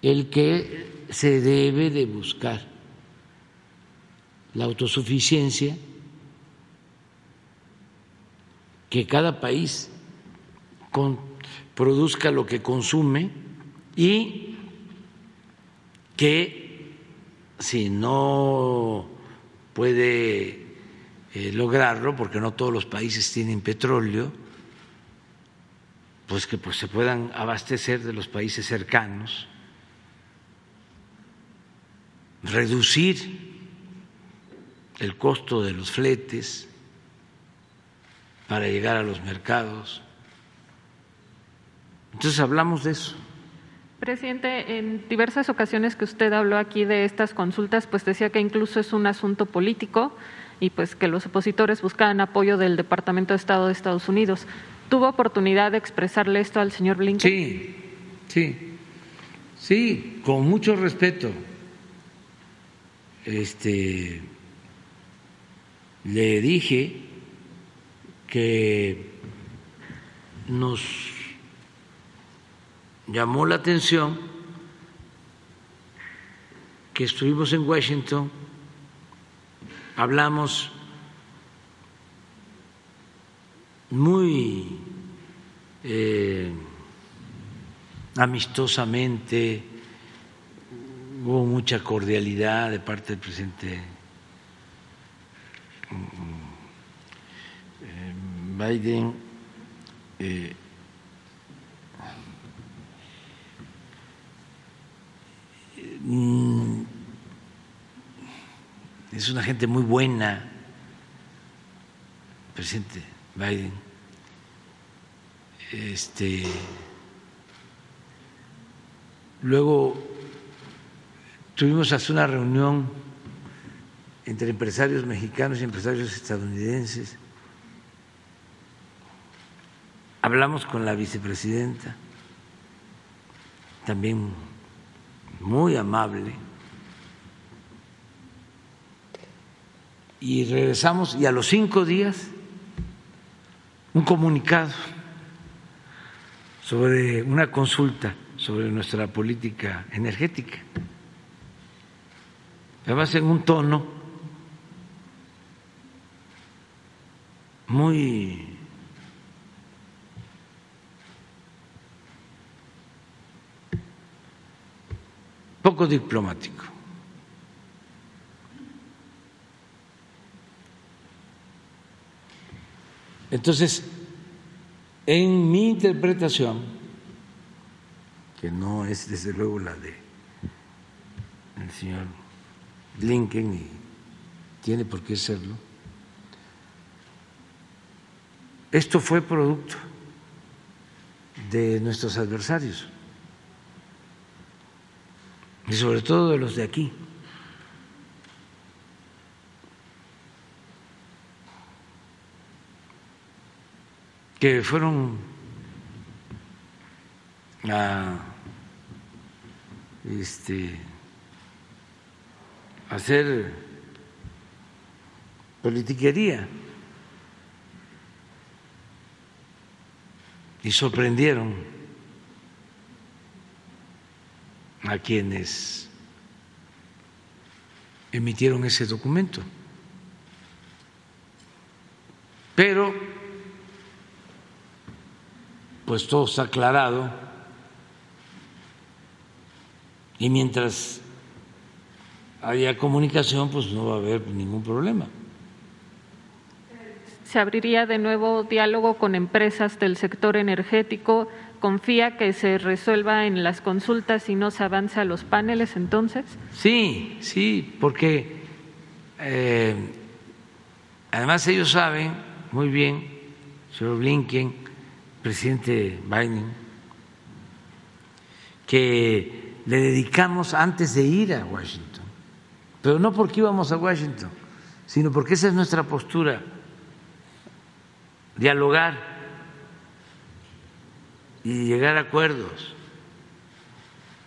el 0.00 0.30
que 0.30 1.06
se 1.10 1.40
debe 1.40 1.90
de 1.90 2.06
buscar 2.06 2.77
la 4.54 4.64
autosuficiencia, 4.64 5.76
que 8.90 9.06
cada 9.06 9.40
país 9.40 9.90
produzca 11.74 12.30
lo 12.30 12.46
que 12.46 12.62
consume 12.62 13.30
y 13.94 14.56
que 16.16 16.94
si 17.58 17.90
no 17.90 19.08
puede 19.74 20.66
eh, 21.34 21.52
lograrlo, 21.52 22.16
porque 22.16 22.40
no 22.40 22.54
todos 22.54 22.72
los 22.72 22.86
países 22.86 23.30
tienen 23.32 23.60
petróleo, 23.60 24.32
pues 26.26 26.46
que 26.46 26.58
pues, 26.58 26.76
se 26.76 26.88
puedan 26.88 27.30
abastecer 27.34 28.02
de 28.02 28.12
los 28.12 28.28
países 28.28 28.66
cercanos, 28.66 29.46
reducir 32.42 33.47
el 34.98 35.16
costo 35.16 35.62
de 35.62 35.72
los 35.72 35.90
fletes 35.90 36.68
para 38.48 38.66
llegar 38.66 38.96
a 38.96 39.02
los 39.02 39.22
mercados. 39.22 40.02
Entonces 42.12 42.40
hablamos 42.40 42.84
de 42.84 42.92
eso. 42.92 43.14
Presidente, 44.00 44.78
en 44.78 45.08
diversas 45.08 45.48
ocasiones 45.48 45.96
que 45.96 46.04
usted 46.04 46.32
habló 46.32 46.56
aquí 46.56 46.84
de 46.84 47.04
estas 47.04 47.34
consultas, 47.34 47.86
pues 47.86 48.04
decía 48.04 48.30
que 48.30 48.40
incluso 48.40 48.80
es 48.80 48.92
un 48.92 49.06
asunto 49.06 49.46
político 49.46 50.16
y 50.60 50.70
pues 50.70 50.94
que 50.94 51.08
los 51.08 51.26
opositores 51.26 51.82
buscaban 51.82 52.20
apoyo 52.20 52.56
del 52.56 52.76
Departamento 52.76 53.34
de 53.34 53.36
Estado 53.38 53.66
de 53.66 53.72
Estados 53.72 54.08
Unidos. 54.08 54.46
¿Tuvo 54.88 55.08
oportunidad 55.08 55.72
de 55.72 55.78
expresarle 55.78 56.40
esto 56.40 56.60
al 56.60 56.72
señor 56.72 56.96
Blinken? 56.96 57.30
Sí, 57.30 57.76
sí, 58.28 58.56
sí, 59.58 60.22
con 60.24 60.48
mucho 60.48 60.76
respeto. 60.76 61.30
Este, 63.24 64.22
le 66.12 66.40
dije 66.40 66.96
que 68.26 69.10
nos 70.48 70.80
llamó 73.06 73.44
la 73.44 73.56
atención 73.56 74.18
que 76.94 77.04
estuvimos 77.04 77.52
en 77.52 77.68
Washington, 77.68 78.30
hablamos 79.96 80.70
muy 83.90 84.78
eh, 85.84 86.50
amistosamente, 88.16 89.62
hubo 91.24 91.44
mucha 91.44 91.84
cordialidad 91.84 92.70
de 92.70 92.80
parte 92.80 93.12
del 93.12 93.18
presidente 93.18 93.97
Biden. 98.58 99.14
Eh, 100.18 100.52
mm, 106.00 106.82
es 109.12 109.28
una 109.30 109.42
gente 109.42 109.66
muy 109.68 109.82
buena, 109.84 110.50
presidente 112.54 113.02
Biden. 113.36 113.72
Este, 115.70 116.44
luego 119.42 119.94
tuvimos 121.54 121.92
hasta 121.92 122.12
una 122.12 122.26
reunión 122.26 122.90
entre 124.26 124.50
empresarios 124.50 125.06
mexicanos 125.06 125.60
y 125.60 125.64
empresarios 125.64 126.12
estadounidenses. 126.12 127.16
Hablamos 130.20 130.66
con 130.66 130.84
la 130.84 130.94
vicepresidenta, 130.94 131.94
también 133.86 134.32
muy 135.40 135.76
amable, 135.76 136.34
y 140.20 140.44
regresamos 140.46 141.14
y 141.14 141.26
a 141.26 141.32
los 141.32 141.46
cinco 141.46 141.84
días 141.84 142.28
un 143.94 144.02
comunicado 144.02 144.72
sobre 146.62 147.22
una 147.22 147.50
consulta 147.50 148.14
sobre 148.36 148.68
nuestra 148.70 149.06
política 149.06 149.86
energética. 149.92 150.58
Además 152.84 153.14
en 153.14 153.24
un 153.24 153.42
tono 153.44 153.86
muy 157.68 158.57
poco 165.62 165.86
diplomático. 165.86 166.64
Entonces, 173.30 173.84
en 175.06 175.50
mi 175.50 175.70
interpretación, 175.70 176.62
que 178.40 178.50
no 178.50 178.86
es 178.86 179.08
desde 179.08 179.32
luego 179.32 179.58
la 179.58 179.74
de 179.74 179.94
el 181.60 181.70
señor 181.72 182.06
Lincoln 183.00 183.54
y 183.54 183.66
tiene 184.62 184.84
por 184.84 185.02
qué 185.02 185.16
serlo, 185.16 185.56
esto 188.70 189.00
fue 189.00 189.20
producto 189.20 189.74
de 191.50 191.80
nuestros 191.80 192.16
adversarios 192.16 192.86
y 195.68 195.72
sobre 195.74 196.02
todo 196.02 196.30
de 196.30 196.38
los 196.38 196.56
de 196.56 196.62
aquí. 196.62 196.92
que 204.38 204.62
fueron 204.62 205.18
a 207.64 208.18
este, 210.08 210.78
hacer 212.90 213.52
politiquería. 215.62 216.46
Y 220.62 220.72
sorprendieron 220.72 221.54
a 224.88 224.98
quienes 224.98 225.88
emitieron 228.12 228.64
ese 228.64 228.86
documento. 228.86 229.42
Pero, 232.54 232.92
pues 235.84 236.06
todo 236.08 236.24
está 236.24 236.42
aclarado 236.42 237.10
y 240.18 240.28
mientras 240.28 241.00
haya 242.42 242.76
comunicación, 242.76 243.50
pues 243.50 243.66
no 243.72 243.86
va 243.86 243.94
a 243.94 243.98
haber 243.98 244.26
ningún 244.26 244.62
problema. 244.62 245.06
Se 247.24 247.38
abriría 247.38 247.86
de 247.86 247.98
nuevo 247.98 248.42
diálogo 248.42 248.94
con 248.94 249.14
empresas 249.14 249.78
del 249.78 249.96
sector 249.96 250.36
energético. 250.36 251.28
¿Confía 251.60 252.16
que 252.16 252.32
se 252.32 252.58
resuelva 252.58 253.26
en 253.26 253.42
las 253.42 253.60
consultas 253.60 254.28
y 254.28 254.34
no 254.34 254.50
se 254.50 254.62
avanza 254.62 255.00
a 255.00 255.04
los 255.04 255.24
paneles 255.24 255.76
entonces? 255.76 256.24
Sí, 256.52 257.18
sí, 257.20 257.76
porque 257.80 258.42
eh, 259.18 259.74
además 261.10 261.46
ellos 261.48 261.70
saben 261.70 262.12
muy 262.52 262.68
bien, 262.68 263.04
señor 263.72 263.98
Blinken, 263.98 264.54
presidente 265.22 265.98
Biden, 266.04 266.52
que 268.66 269.54
le 269.66 269.76
dedicamos 269.78 270.54
antes 270.54 270.94
de 270.94 271.02
ir 271.02 271.34
a 271.34 271.44
Washington, 271.44 272.04
pero 272.80 272.98
no 272.98 273.12
porque 273.12 273.40
íbamos 273.40 273.72
a 273.72 273.76
Washington, 273.76 274.30
sino 274.86 275.10
porque 275.10 275.34
esa 275.34 275.48
es 275.48 275.54
nuestra 275.54 275.82
postura, 275.82 276.40
dialogar 278.36 279.17
y 281.44 281.64
llegar 281.64 281.96
a 281.96 282.00
acuerdos 282.00 282.74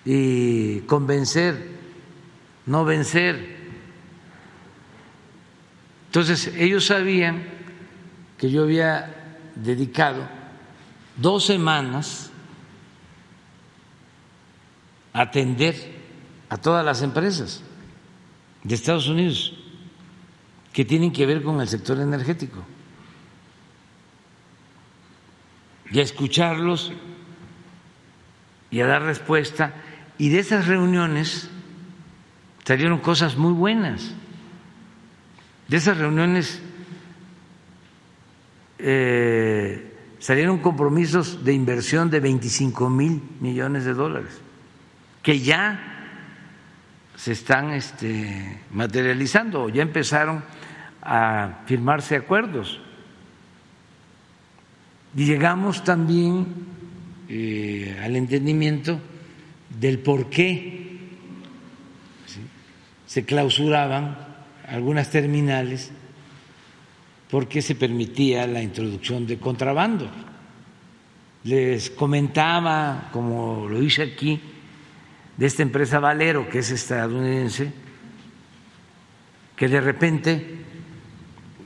y 0.05 0.79
convencer, 0.81 1.69
no 2.65 2.85
vencer. 2.85 3.57
Entonces, 6.07 6.47
ellos 6.57 6.85
sabían 6.85 7.43
que 8.37 8.49
yo 8.49 8.63
había 8.63 9.37
dedicado 9.55 10.27
dos 11.17 11.45
semanas 11.45 12.31
atender 15.13 15.75
a 16.49 16.57
todas 16.57 16.83
las 16.83 17.01
empresas 17.01 17.63
de 18.63 18.75
Estados 18.75 19.07
Unidos 19.07 19.53
que 20.73 20.85
tienen 20.85 21.11
que 21.11 21.25
ver 21.25 21.43
con 21.43 21.59
el 21.61 21.67
sector 21.67 21.99
energético 21.99 22.63
y 25.91 25.99
a 25.99 26.03
escucharlos 26.03 26.93
y 28.69 28.79
a 28.81 28.87
dar 28.87 29.03
respuesta. 29.03 29.73
Y 30.17 30.29
de 30.29 30.39
esas 30.39 30.67
reuniones 30.67 31.49
salieron 32.63 32.99
cosas 32.99 33.37
muy 33.37 33.53
buenas. 33.53 34.13
De 35.67 35.77
esas 35.77 35.97
reuniones 35.97 36.61
eh, 38.79 39.95
salieron 40.19 40.59
compromisos 40.59 41.43
de 41.43 41.53
inversión 41.53 42.09
de 42.09 42.19
25 42.19 42.89
mil 42.89 43.21
millones 43.39 43.85
de 43.85 43.93
dólares 43.93 44.41
que 45.21 45.39
ya 45.39 45.79
se 47.15 47.33
están 47.33 47.71
este, 47.71 48.61
materializando, 48.71 49.69
ya 49.69 49.83
empezaron 49.83 50.43
a 51.01 51.59
firmarse 51.65 52.15
acuerdos. 52.15 52.81
Llegamos 55.15 55.83
también 55.83 56.47
eh, 57.27 57.99
al 58.01 58.15
entendimiento 58.15 58.99
del 59.79 59.99
por 59.99 60.29
qué 60.29 60.99
se 63.05 63.25
clausuraban 63.25 64.17
algunas 64.67 65.09
terminales 65.09 65.91
porque 67.29 67.61
se 67.61 67.75
permitía 67.75 68.47
la 68.47 68.61
introducción 68.61 69.27
de 69.27 69.37
contrabando. 69.37 70.09
Les 71.43 71.89
comentaba, 71.89 73.09
como 73.11 73.67
lo 73.67 73.81
hice 73.81 74.03
aquí, 74.03 74.39
de 75.35 75.45
esta 75.45 75.63
empresa 75.63 75.99
Valero, 75.99 76.47
que 76.47 76.59
es 76.59 76.71
estadounidense, 76.71 77.73
que 79.55 79.67
de 79.67 79.81
repente, 79.81 80.57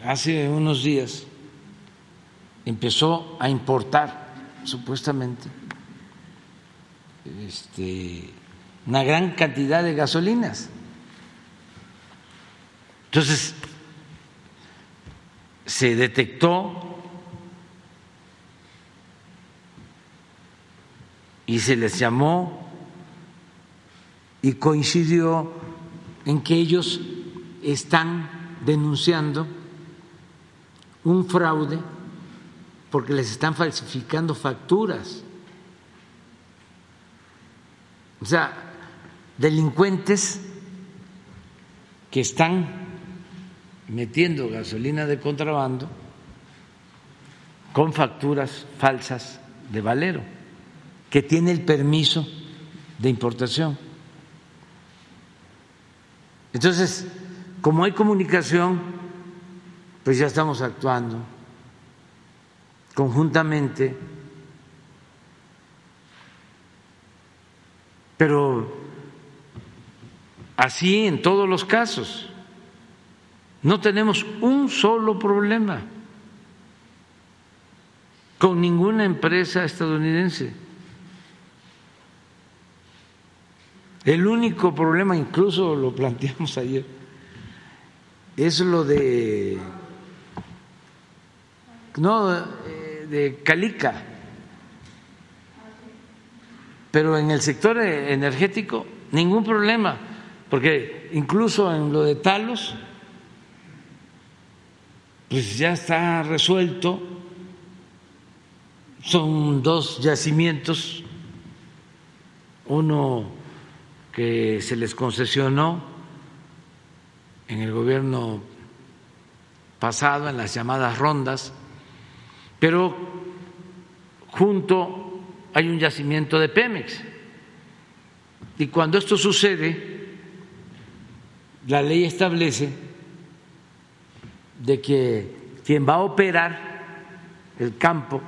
hace 0.03 0.47
unos 0.47 0.83
días, 0.83 1.27
empezó 2.65 3.37
a 3.39 3.49
importar, 3.49 4.33
supuestamente, 4.63 5.47
este, 7.45 8.29
una 8.87 9.03
gran 9.03 9.31
cantidad 9.31 9.83
de 9.83 9.93
gasolinas. 9.93 10.69
Entonces, 13.05 13.53
se 15.65 15.95
detectó 15.95 16.95
y 21.45 21.59
se 21.59 21.75
les 21.75 21.97
llamó 21.97 22.67
y 24.41 24.53
coincidió 24.53 25.51
en 26.25 26.41
que 26.41 26.55
ellos 26.55 26.99
están 27.63 28.29
denunciando 28.65 29.47
un 31.03 31.27
fraude 31.27 31.79
porque 32.95 33.11
les 33.11 33.29
están 33.29 33.53
falsificando 33.53 34.33
facturas. 34.33 35.21
O 38.21 38.25
sea, 38.25 38.53
delincuentes 39.37 40.39
que 42.09 42.21
están 42.21 42.69
metiendo 43.89 44.47
gasolina 44.47 45.05
de 45.05 45.19
contrabando 45.19 45.89
con 47.73 47.91
facturas 47.91 48.65
falsas 48.79 49.41
de 49.73 49.81
Valero, 49.81 50.21
que 51.09 51.21
tiene 51.21 51.51
el 51.51 51.65
permiso 51.65 52.25
de 52.97 53.09
importación. 53.09 53.77
Entonces, 56.53 57.05
como 57.59 57.83
hay 57.83 57.91
comunicación, 57.91 58.79
pues 60.05 60.17
ya 60.17 60.27
estamos 60.27 60.61
actuando 60.61 61.34
conjuntamente, 62.95 63.95
pero 68.17 68.73
así 70.57 71.05
en 71.05 71.21
todos 71.21 71.47
los 71.47 71.65
casos. 71.65 72.29
No 73.61 73.81
tenemos 73.81 74.25
un 74.41 74.69
solo 74.69 75.19
problema 75.19 75.81
con 78.37 78.61
ninguna 78.61 79.03
empresa 79.03 79.65
estadounidense. 79.65 80.53
El 84.05 84.27
único 84.27 84.73
problema, 84.73 85.17
incluso 85.17 85.75
lo 85.75 85.93
planteamos 85.93 86.57
ayer, 86.59 86.85
es 88.37 88.59
lo 88.59 88.83
de 88.83 89.57
no 91.97 92.37
eh, 92.37 92.84
de 93.09 93.41
Calica, 93.43 94.01
pero 96.91 97.17
en 97.17 97.31
el 97.31 97.41
sector 97.41 97.77
energético 97.77 98.85
ningún 99.11 99.43
problema, 99.43 99.97
porque 100.49 101.09
incluso 101.13 101.73
en 101.73 101.91
lo 101.91 102.03
de 102.03 102.15
Talos, 102.15 102.75
pues 105.29 105.57
ya 105.57 105.73
está 105.73 106.23
resuelto, 106.23 107.01
son 109.03 109.61
dos 109.61 109.99
yacimientos, 109.99 111.03
uno 112.67 113.25
que 114.11 114.61
se 114.61 114.75
les 114.75 114.95
concesionó 114.95 115.83
en 117.47 117.61
el 117.61 117.71
gobierno 117.71 118.41
pasado, 119.79 120.29
en 120.29 120.37
las 120.37 120.53
llamadas 120.53 120.97
rondas, 120.97 121.53
pero 122.59 122.95
junto 124.29 125.19
hay 125.53 125.67
un 125.67 125.79
yacimiento 125.79 126.39
de 126.39 126.49
Pemex. 126.49 127.01
Y 128.57 128.67
cuando 128.67 128.97
esto 128.97 129.17
sucede, 129.17 130.05
la 131.67 131.81
ley 131.81 132.05
establece 132.05 132.69
de 134.63 134.81
que 134.81 135.35
quien 135.65 135.87
va 135.87 135.95
a 135.95 135.99
operar 135.99 136.75
el 137.59 137.77
campo 137.77 138.21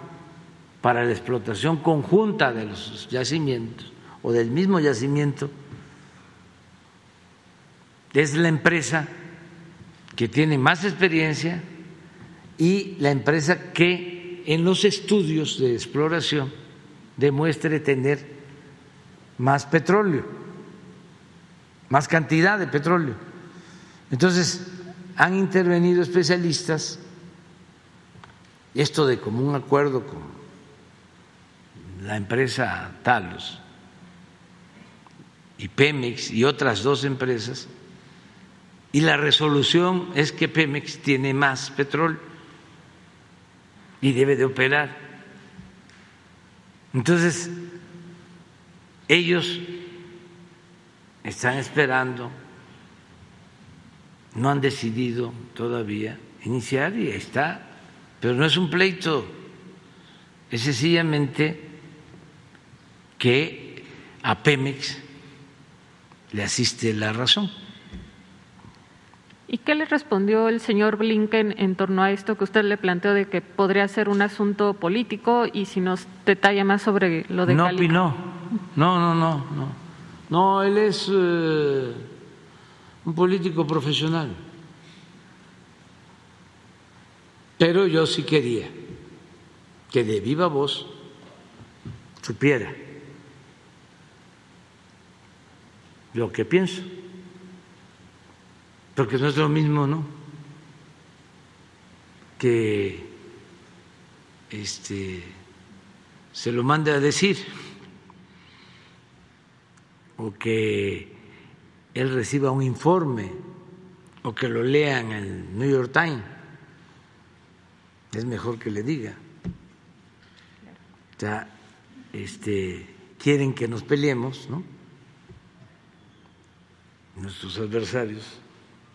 para 0.82 1.04
la 1.04 1.12
explotación 1.12 1.78
conjunta 1.78 2.52
de 2.52 2.66
los 2.66 3.08
yacimientos 3.10 3.92
o 4.24 4.32
del 4.32 4.52
mismo 4.52 4.80
yacimiento 4.80 5.50
es 8.14 8.34
la 8.34 8.48
empresa 8.48 9.08
que 10.16 10.28
tiene 10.28 10.58
más 10.58 10.84
experiencia 10.84 11.62
y 12.58 12.96
la 13.00 13.12
empresa 13.12 13.72
que 13.74 14.17
en 14.48 14.64
los 14.64 14.86
estudios 14.86 15.60
de 15.60 15.74
exploración 15.74 16.52
demuestre 17.18 17.82
tener 17.82 18.26
más 19.38 19.66
petróleo, 19.66 20.26
más 21.90 22.08
cantidad 22.08 22.58
de 22.58 22.68
petróleo. 22.68 23.16
Entonces, 24.10 24.66
han 25.18 25.36
intervenido 25.36 26.02
especialistas, 26.02 26.98
esto 28.74 29.06
de 29.06 29.20
común 29.20 29.54
acuerdo 29.54 30.08
con 30.08 30.22
la 32.04 32.16
empresa 32.16 32.92
Talos 33.04 33.60
y 35.58 35.68
Pemex 35.68 36.32
y 36.32 36.46
otras 36.46 36.84
dos 36.84 37.04
empresas, 37.04 37.68
y 38.94 39.02
la 39.02 39.18
resolución 39.18 40.08
es 40.16 40.32
que 40.32 40.48
Pemex 40.48 41.00
tiene 41.00 41.34
más 41.34 41.70
petróleo 41.72 42.37
y 44.02 44.12
debe 44.12 44.36
de 44.36 44.46
operar. 44.46 44.96
Entonces, 46.94 47.50
ellos 49.08 49.60
están 51.24 51.58
esperando, 51.58 52.32
no 54.36 54.50
han 54.50 54.62
decidido 54.62 55.34
todavía 55.54 56.18
iniciar 56.46 56.96
y 56.96 57.10
está, 57.10 57.68
pero 58.20 58.34
no 58.34 58.46
es 58.46 58.58
un 58.58 58.70
pleito, 58.70 59.26
es 60.50 60.62
sencillamente 60.62 61.62
que 63.18 63.84
a 64.24 64.42
Pemex 64.42 64.98
le 66.32 66.44
asiste 66.44 66.94
la 66.94 67.14
razón. 67.14 67.52
¿Y 69.50 69.60
qué 69.60 69.76
le 69.76 69.86
respondió 69.86 70.50
el 70.50 70.60
señor 70.60 70.98
Blinken 70.98 71.56
en 71.58 71.76
torno 71.76 72.04
a 72.04 72.12
esto 72.12 72.38
que 72.38 72.44
usted 72.44 72.66
le 72.66 72.76
planteó 72.76 73.14
de 73.14 73.30
que 73.30 73.42
podría 73.42 73.88
ser 73.88 74.10
un 74.10 74.22
asunto 74.22 74.74
político 74.74 75.46
y 75.52 75.66
si 75.66 75.80
nos 75.80 76.06
detalla 76.26 76.66
más 76.66 76.82
sobre 76.82 77.26
lo 77.30 77.46
de 77.46 77.56
No 77.56 77.68
opinó, 77.68 78.14
no, 78.76 79.00
no, 79.00 79.16
no, 79.16 79.46
no. 79.56 79.88
No, 80.30 80.64
él 80.64 80.78
es 80.78 81.10
eh, 81.10 81.94
un 83.06 83.16
político 83.16 83.66
profesional. 83.66 84.36
Pero 87.58 87.88
yo 87.88 88.06
sí 88.06 88.24
quería 88.24 88.68
que 89.90 90.04
de 90.04 90.20
viva 90.20 90.48
voz 90.48 90.86
supiera 92.22 92.70
lo 96.14 96.32
que 96.34 96.44
pienso 96.44 96.82
porque 98.98 99.20
no 99.20 99.28
es 99.28 99.38
lo 99.38 99.48
mismo, 99.48 99.86
¿no? 99.86 100.04
Que 102.40 103.08
este, 104.50 105.24
se 106.34 106.52
lo 106.52 106.64
mande 106.64 106.90
a 106.90 107.00
decir 107.00 107.38
o 110.18 110.34
que 110.34 111.16
él 111.94 112.12
reciba 112.12 112.50
un 112.50 112.64
informe 112.64 113.32
o 114.24 114.34
que 114.34 114.50
lo 114.50 114.64
lea 114.64 115.00
en 115.00 115.12
el 115.12 115.60
New 115.60 115.70
York 115.70 115.92
Times. 115.94 116.24
Es 118.14 118.26
mejor 118.26 118.58
que 118.58 118.72
le 118.72 118.82
diga. 118.82 119.14
O 121.16 121.20
sea, 121.20 121.48
este, 122.14 122.96
quieren 123.20 123.54
que 123.54 123.68
nos 123.68 123.84
peleemos, 123.84 124.50
¿no? 124.50 124.64
Nuestros 127.16 127.60
adversarios 127.60 128.47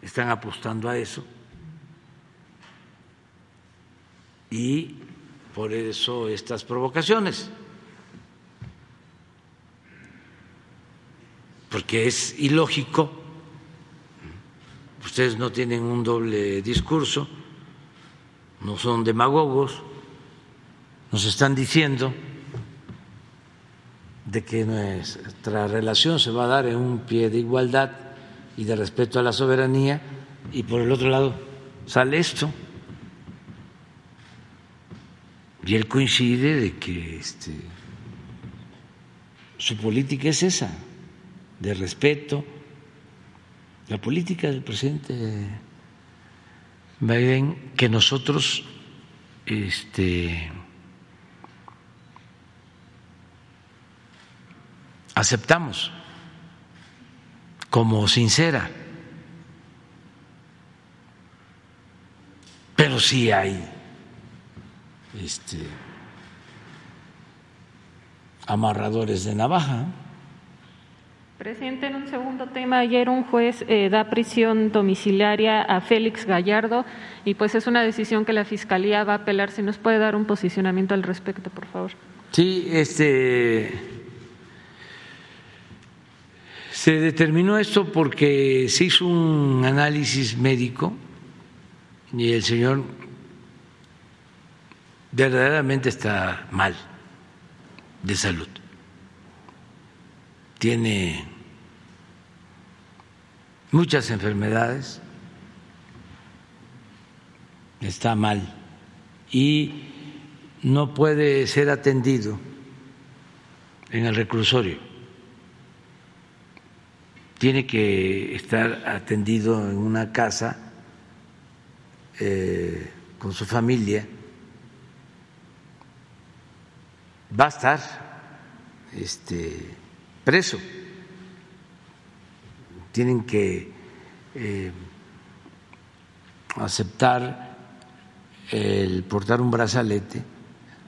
están 0.02 0.28
apostando 0.28 0.88
a 0.88 0.98
eso. 0.98 1.24
Y 4.50 4.96
por 5.54 5.72
eso 5.72 6.28
estas 6.28 6.64
provocaciones, 6.64 7.48
porque 11.70 12.06
es 12.06 12.38
ilógico, 12.38 13.10
ustedes 15.04 15.38
no 15.38 15.50
tienen 15.50 15.82
un 15.82 16.04
doble 16.04 16.60
discurso, 16.60 17.28
no 18.60 18.76
son 18.76 19.04
demagogos, 19.04 19.82
nos 21.10 21.24
están 21.24 21.54
diciendo 21.54 22.12
de 24.26 24.44
que 24.44 24.64
nuestra 24.64 25.66
relación 25.66 26.18
se 26.18 26.30
va 26.30 26.44
a 26.44 26.48
dar 26.48 26.66
en 26.66 26.76
un 26.76 27.00
pie 27.00 27.30
de 27.30 27.38
igualdad 27.38 28.01
y 28.56 28.64
de 28.64 28.76
respeto 28.76 29.18
a 29.18 29.22
la 29.22 29.32
soberanía, 29.32 30.00
y 30.52 30.62
por 30.62 30.80
el 30.80 30.92
otro 30.92 31.08
lado 31.08 31.34
sale 31.86 32.18
esto. 32.18 32.50
Y 35.64 35.74
él 35.74 35.86
coincide 35.86 36.60
de 36.60 36.76
que 36.78 37.16
este, 37.18 37.52
su 39.58 39.76
política 39.76 40.28
es 40.28 40.42
esa, 40.42 40.70
de 41.60 41.74
respeto. 41.74 42.44
La 43.88 43.98
política 43.98 44.48
del 44.48 44.62
presidente 44.62 45.14
Biden, 46.98 47.72
que 47.76 47.88
nosotros 47.88 48.64
este, 49.46 50.50
aceptamos 55.14 55.92
como 57.72 58.06
sincera. 58.06 58.68
Pero 62.76 63.00
sí 63.00 63.32
hay 63.32 63.58
este, 65.18 65.56
amarradores 68.46 69.24
de 69.24 69.34
navaja. 69.34 69.86
Presidente, 71.38 71.86
en 71.86 71.94
un 71.96 72.08
segundo 72.08 72.46
tema, 72.48 72.80
ayer 72.80 73.08
un 73.08 73.24
juez 73.24 73.64
eh, 73.66 73.88
da 73.88 74.10
prisión 74.10 74.70
domiciliaria 74.70 75.62
a 75.62 75.80
Félix 75.80 76.26
Gallardo 76.26 76.84
y 77.24 77.34
pues 77.34 77.54
es 77.54 77.66
una 77.66 77.82
decisión 77.82 78.26
que 78.26 78.34
la 78.34 78.44
Fiscalía 78.44 79.02
va 79.04 79.14
a 79.14 79.16
apelar. 79.24 79.50
Si 79.50 79.62
nos 79.62 79.78
puede 79.78 79.96
dar 79.96 80.14
un 80.14 80.26
posicionamiento 80.26 80.92
al 80.92 81.02
respecto, 81.02 81.48
por 81.48 81.64
favor. 81.64 81.92
Sí, 82.32 82.68
este 82.70 83.91
se 86.82 86.98
determinó 86.98 87.59
esto 87.59 87.92
porque 87.92 88.66
se 88.68 88.86
hizo 88.86 89.06
un 89.06 89.64
análisis 89.64 90.36
médico 90.36 90.92
y 92.12 92.32
el 92.32 92.42
señor 92.42 92.82
verdaderamente 95.12 95.90
está 95.90 96.48
mal 96.50 96.74
de 98.02 98.16
salud. 98.16 98.48
Tiene 100.59 101.24
muchas 103.70 104.10
enfermedades, 104.10 105.00
está 107.80 108.16
mal 108.16 108.52
y 109.30 109.84
no 110.64 110.94
puede 110.94 111.46
ser 111.46 111.70
atendido 111.70 112.40
en 113.92 114.04
el 114.04 114.16
reclusorio 114.16 114.91
tiene 117.43 117.66
que 117.66 118.36
estar 118.36 118.89
atendido 118.89 119.69
en 119.69 119.77
una 119.77 120.12
casa 120.12 120.56
eh, 122.20 122.89
con 123.19 123.32
su 123.32 123.44
familia, 123.44 124.06
va 127.40 127.47
a 127.47 127.48
estar 127.48 127.81
este, 128.93 129.74
preso. 130.23 130.56
Tienen 132.93 133.24
que 133.24 133.73
eh, 134.36 134.70
aceptar 136.59 137.56
el 138.52 139.02
portar 139.02 139.40
un 139.40 139.51
brazalete, 139.51 140.23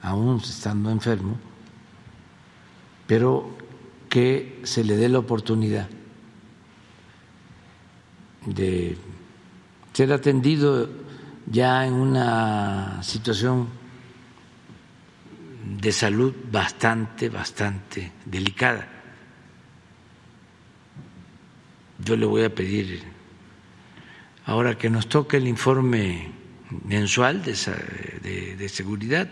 aún 0.03 0.37
estando 0.37 0.89
enfermo, 0.89 1.37
pero 3.05 3.57
que 4.07 4.61
se 4.63 4.85
le 4.85 4.95
dé 4.95 5.09
la 5.09 5.19
oportunidad 5.19 5.89
de 8.45 8.97
ser 9.93 10.11
atendido 10.13 10.89
ya 11.47 11.85
en 11.85 11.93
una 11.93 13.01
situación 13.03 13.67
de 15.65 15.91
salud 15.91 16.33
bastante, 16.51 17.29
bastante 17.29 18.11
delicada. 18.25 18.87
Yo 22.03 22.15
le 22.15 22.25
voy 22.25 22.43
a 22.43 22.53
pedir, 22.53 23.01
ahora 24.45 24.77
que 24.77 24.89
nos 24.89 25.07
toque 25.07 25.37
el 25.37 25.47
informe 25.47 26.31
mensual 26.85 27.41
de, 27.43 27.53
de, 28.21 28.55
de 28.55 28.69
seguridad, 28.69 29.29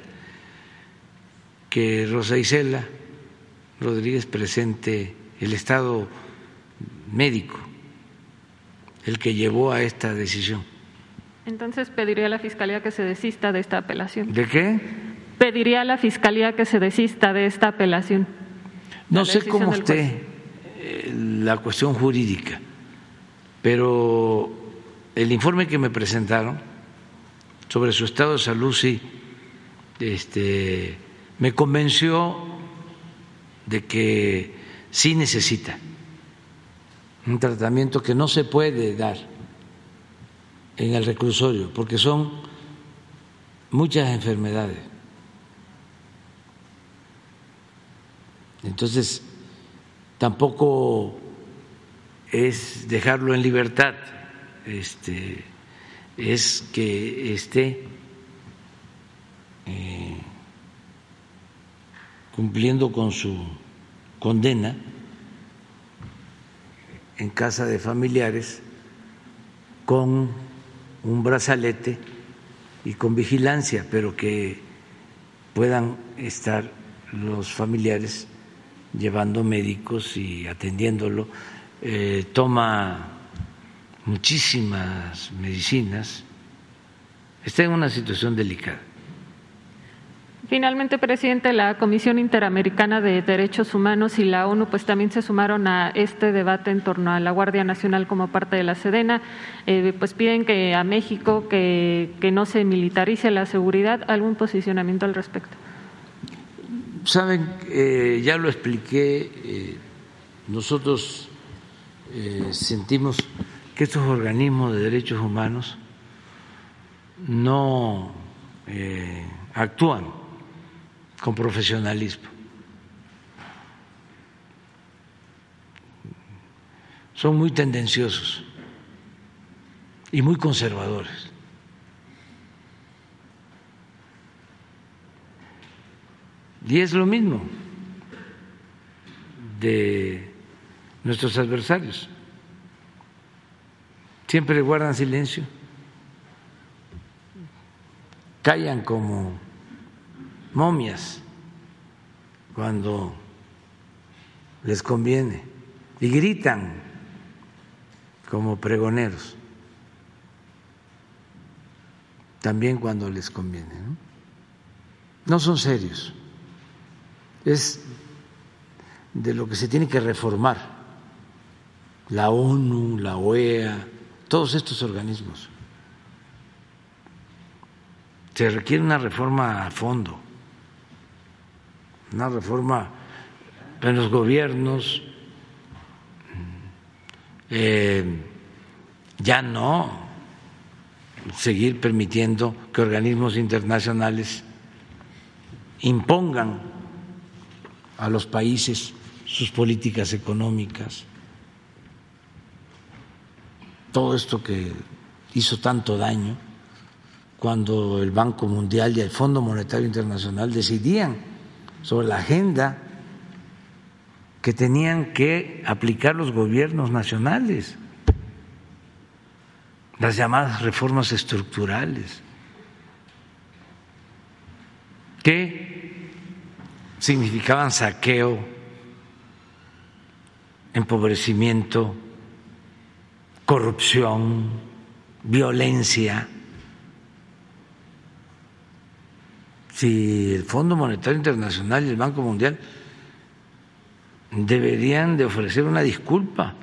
que 1.70 2.08
Rosa 2.10 2.38
Isela 2.38 2.84
Rodríguez 3.80 4.26
presente 4.26 5.14
el 5.40 5.54
estado 5.54 6.08
médico, 7.12 7.60
el 9.06 9.20
que 9.20 9.34
llevó 9.34 9.72
a 9.72 9.82
esta 9.82 10.14
decisión. 10.14 10.64
Entonces 11.46 11.90
pediría 11.90 12.28
a 12.28 12.30
la 12.30 12.40
Fiscalía 12.40 12.82
que 12.82 12.92
se 12.92 13.04
desista 13.04 13.52
de 13.52 13.60
esta 13.60 13.78
apelación. 13.80 14.32
¿De 14.34 14.46
qué? 14.48 14.80
Pediría 15.38 15.82
a 15.82 15.84
la 15.84 15.98
Fiscalía 15.98 16.54
que 16.54 16.66
se 16.66 16.80
desista 16.80 17.34
de 17.34 17.46
esta 17.46 17.70
apelación. 17.70 18.28
No 19.10 19.26
sé 19.26 19.42
cómo 19.48 19.74
esté 19.74 20.24
eh, 20.78 21.14
la 21.14 21.58
cuestión 21.58 21.94
jurídica, 21.94 22.60
pero 23.62 24.52
el 25.16 25.32
informe 25.32 25.68
que 25.68 25.78
me 25.78 25.90
presentaron 25.90 26.60
sobre 27.68 27.92
su 27.92 28.06
estado 28.06 28.34
de 28.34 28.40
salud 28.40 28.74
sí 28.74 29.02
este, 30.00 30.96
me 31.40 31.54
convenció 31.54 32.38
de 33.66 33.86
que 33.86 34.56
sí 34.92 35.16
necesita 35.16 35.78
un 37.26 37.40
tratamiento 37.40 38.02
que 38.02 38.16
no 38.16 38.28
se 38.28 38.44
puede 38.44 38.96
dar 38.96 39.18
en 40.78 40.94
el 40.94 41.06
reclusorio, 41.06 41.72
porque 41.74 41.98
son 41.98 42.32
muchas 43.72 44.10
enfermedades. 44.10 44.80
Entonces, 48.64 49.22
tampoco 50.18 51.16
es 52.32 52.88
dejarlo 52.88 53.34
en 53.34 53.42
libertad, 53.42 53.94
este, 54.66 55.44
es 56.18 56.68
que 56.74 57.34
esté 57.34 57.88
eh, 59.66 60.18
cumpliendo 62.36 62.92
con 62.92 63.12
su 63.12 63.38
condena 64.20 64.76
en 67.18 67.30
casa 67.30 67.66
de 67.66 67.80
familiares 67.80 68.62
con 69.86 70.32
un 71.04 71.24
brazalete 71.24 71.98
y 72.86 72.94
con 72.94 73.16
vigilancia, 73.16 73.86
pero 73.90 74.16
que 74.16 74.60
puedan 75.54 75.98
estar 76.18 76.72
los 77.12 77.52
familiares 77.52 78.28
llevando 78.98 79.44
médicos 79.44 80.18
y 80.18 80.48
atendiéndolo. 80.48 81.28
Eh, 81.82 82.26
toma 82.34 83.10
muchísimas 84.06 85.32
medicinas, 85.34 86.24
está 87.46 87.64
en 87.64 87.72
una 87.72 87.90
situación 87.90 88.36
delicada. 88.36 88.80
Finalmente, 90.54 91.00
presidente, 91.00 91.52
la 91.52 91.80
Comisión 91.80 92.20
Interamericana 92.20 93.02
de 93.02 93.24
Derechos 93.24 93.74
Humanos 93.74 94.20
y 94.20 94.24
la 94.24 94.48
ONU 94.48 94.68
pues 94.68 94.86
también 94.86 95.12
se 95.12 95.24
sumaron 95.24 95.66
a 95.66 95.90
este 95.90 96.32
debate 96.32 96.70
en 96.70 96.82
torno 96.82 97.10
a 97.10 97.20
la 97.20 97.32
Guardia 97.32 97.64
Nacional 97.64 98.06
como 98.06 98.28
parte 98.28 98.58
de 98.58 98.64
la 98.64 98.76
Sedena. 98.76 99.24
Eh, 99.66 99.96
pues 99.98 100.14
piden 100.14 100.46
que 100.46 100.76
a 100.76 100.84
México 100.84 101.48
que, 101.50 102.12
que 102.22 102.32
no 102.32 102.46
se 102.46 102.66
militarice 102.66 103.32
la 103.32 103.48
seguridad. 103.48 104.04
¿Algún 104.08 104.36
posicionamiento 104.36 105.08
al 105.08 105.16
respecto? 105.16 105.58
Saben, 107.04 107.50
eh, 107.72 108.22
ya 108.24 108.38
lo 108.38 108.48
expliqué, 108.48 109.32
eh, 109.44 109.78
nosotros 110.50 111.30
sentimos 112.52 113.18
que 113.74 113.86
estos 113.86 114.04
organismos 114.04 114.76
de 114.76 114.82
derechos 114.84 115.20
humanos 115.20 115.80
no 117.28 118.14
actúan 119.56 120.23
con 121.24 121.34
profesionalismo. 121.34 122.28
Son 127.14 127.38
muy 127.38 127.50
tendenciosos 127.50 128.44
y 130.12 130.22
muy 130.22 130.36
conservadores. 130.36 131.32
Y 136.68 136.82
es 136.82 136.92
lo 136.92 137.06
mismo 137.06 137.42
de 139.62 140.30
nuestros 141.06 141.38
adversarios. 141.38 142.10
Siempre 144.28 144.60
guardan 144.60 144.94
silencio, 144.94 145.46
callan 148.42 148.82
como 148.82 149.40
momias 150.54 151.20
cuando 152.54 153.14
les 154.64 154.84
conviene 154.84 155.44
y 156.00 156.10
gritan 156.10 156.74
como 158.30 158.58
pregoneros 158.58 159.36
también 162.44 162.78
cuando 162.78 163.10
les 163.10 163.32
conviene. 163.32 163.74
¿no? 165.26 165.40
son 165.40 165.58
serios. 165.58 166.14
Es 167.46 167.80
de 169.14 169.34
lo 169.34 169.48
que 169.48 169.56
se 169.56 169.70
tiene 169.70 169.88
que 169.88 170.02
reformar 170.02 170.58
la 172.10 172.30
ONU, 172.32 172.98
la 172.98 173.16
OEA, 173.16 173.88
todos 174.28 174.56
estos 174.56 174.84
organismos. 174.84 175.48
Se 178.34 178.50
requiere 178.50 178.84
una 178.84 178.98
reforma 178.98 179.66
a 179.66 179.72
fondo 179.72 180.20
una 182.14 182.30
reforma 182.30 182.90
en 183.82 183.96
los 183.96 184.10
gobiernos, 184.10 185.02
eh, 187.50 188.04
ya 189.18 189.42
no 189.42 190.04
seguir 191.36 191.80
permitiendo 191.82 192.56
que 192.72 192.82
organismos 192.82 193.36
internacionales 193.36 194.44
impongan 195.82 196.62
a 197.98 198.10
los 198.10 198.26
países 198.26 198.94
sus 199.26 199.52
políticas 199.52 200.14
económicas. 200.14 201.06
Todo 203.92 204.16
esto 204.16 204.44
que 204.44 204.72
hizo 205.34 205.60
tanto 205.60 205.98
daño 205.98 206.36
cuando 207.38 208.02
el 208.02 208.12
Banco 208.12 208.48
Mundial 208.48 208.98
y 208.98 209.02
el 209.02 209.10
Fondo 209.10 209.42
Monetario 209.42 209.86
Internacional 209.86 210.52
decidían 210.52 211.33
sobre 211.84 212.08
la 212.08 212.18
agenda 212.18 212.78
que 214.42 214.54
tenían 214.54 215.14
que 215.14 215.64
aplicar 215.66 216.16
los 216.16 216.32
gobiernos 216.32 216.90
nacionales, 216.90 217.78
las 220.00 220.16
llamadas 220.16 220.62
reformas 220.62 221.12
estructurales, 221.12 222.22
que 225.22 226.12
significaban 227.00 227.72
saqueo, 227.72 228.40
empobrecimiento, 230.74 231.96
corrupción, 233.46 234.50
violencia. 235.24 236.28
Si 239.74 240.34
el 240.36 240.44
Fondo 240.44 240.76
Monetario 240.76 241.18
Internacional 241.18 241.86
y 241.86 241.90
el 241.90 241.96
Banco 241.96 242.22
Mundial 242.22 242.60
deberían 244.32 245.18
de 245.18 245.26
ofrecer 245.26 245.64
una 245.64 245.82
disculpa, 245.82 246.54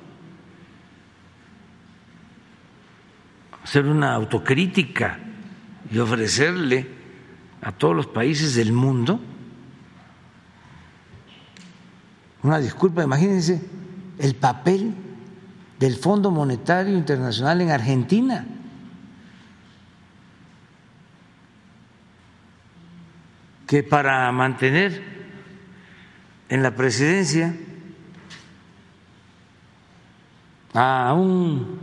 hacer 3.63 3.85
una 3.85 4.13
autocrítica 4.13 5.19
y 5.91 5.99
ofrecerle 5.99 6.87
a 7.61 7.71
todos 7.71 7.95
los 7.95 8.07
países 8.07 8.55
del 8.55 8.71
mundo 8.71 9.19
una 12.43 12.59
disculpa. 12.59 13.03
Imagínense 13.03 13.61
el 14.17 14.35
papel 14.35 14.93
del 15.79 15.95
Fondo 15.95 16.31
Monetario 16.31 16.97
Internacional 16.97 17.61
en 17.61 17.71
Argentina. 17.71 18.45
Que 23.71 23.83
para 23.83 24.29
mantener 24.33 25.01
en 26.49 26.61
la 26.61 26.75
presidencia 26.75 27.55
a 30.73 31.13
un 31.13 31.79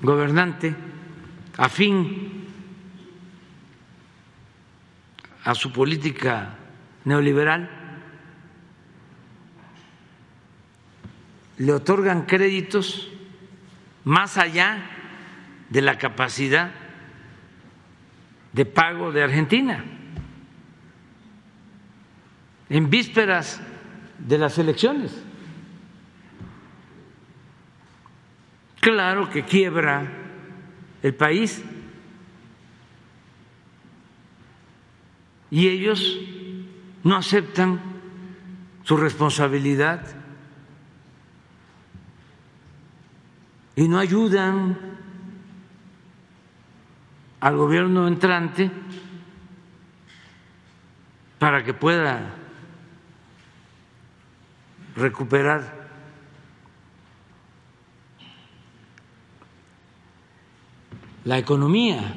gobernante 0.00 0.74
afín 1.58 2.46
a 5.44 5.54
su 5.54 5.74
política 5.74 6.56
neoliberal, 7.04 7.68
le 11.58 11.72
otorgan 11.74 12.22
créditos 12.22 13.10
más 14.04 14.38
allá 14.38 14.78
de 15.68 15.82
la 15.82 15.98
capacidad 15.98 16.70
de 18.54 18.64
pago 18.64 19.12
de 19.12 19.22
Argentina. 19.22 19.93
En 22.68 22.90
vísperas 22.90 23.60
de 24.18 24.38
las 24.38 24.58
elecciones. 24.58 25.12
Claro 28.80 29.30
que 29.30 29.44
quiebra 29.44 30.06
el 31.02 31.14
país 31.14 31.62
y 35.50 35.68
ellos 35.68 36.18
no 37.02 37.16
aceptan 37.16 37.80
su 38.82 38.96
responsabilidad 38.96 40.04
y 43.76 43.88
no 43.88 43.98
ayudan 43.98 44.78
al 47.40 47.56
gobierno 47.56 48.06
entrante 48.06 48.70
para 51.38 51.62
que 51.64 51.74
pueda 51.74 52.43
recuperar 54.96 55.84
la 61.24 61.38
economía 61.38 62.14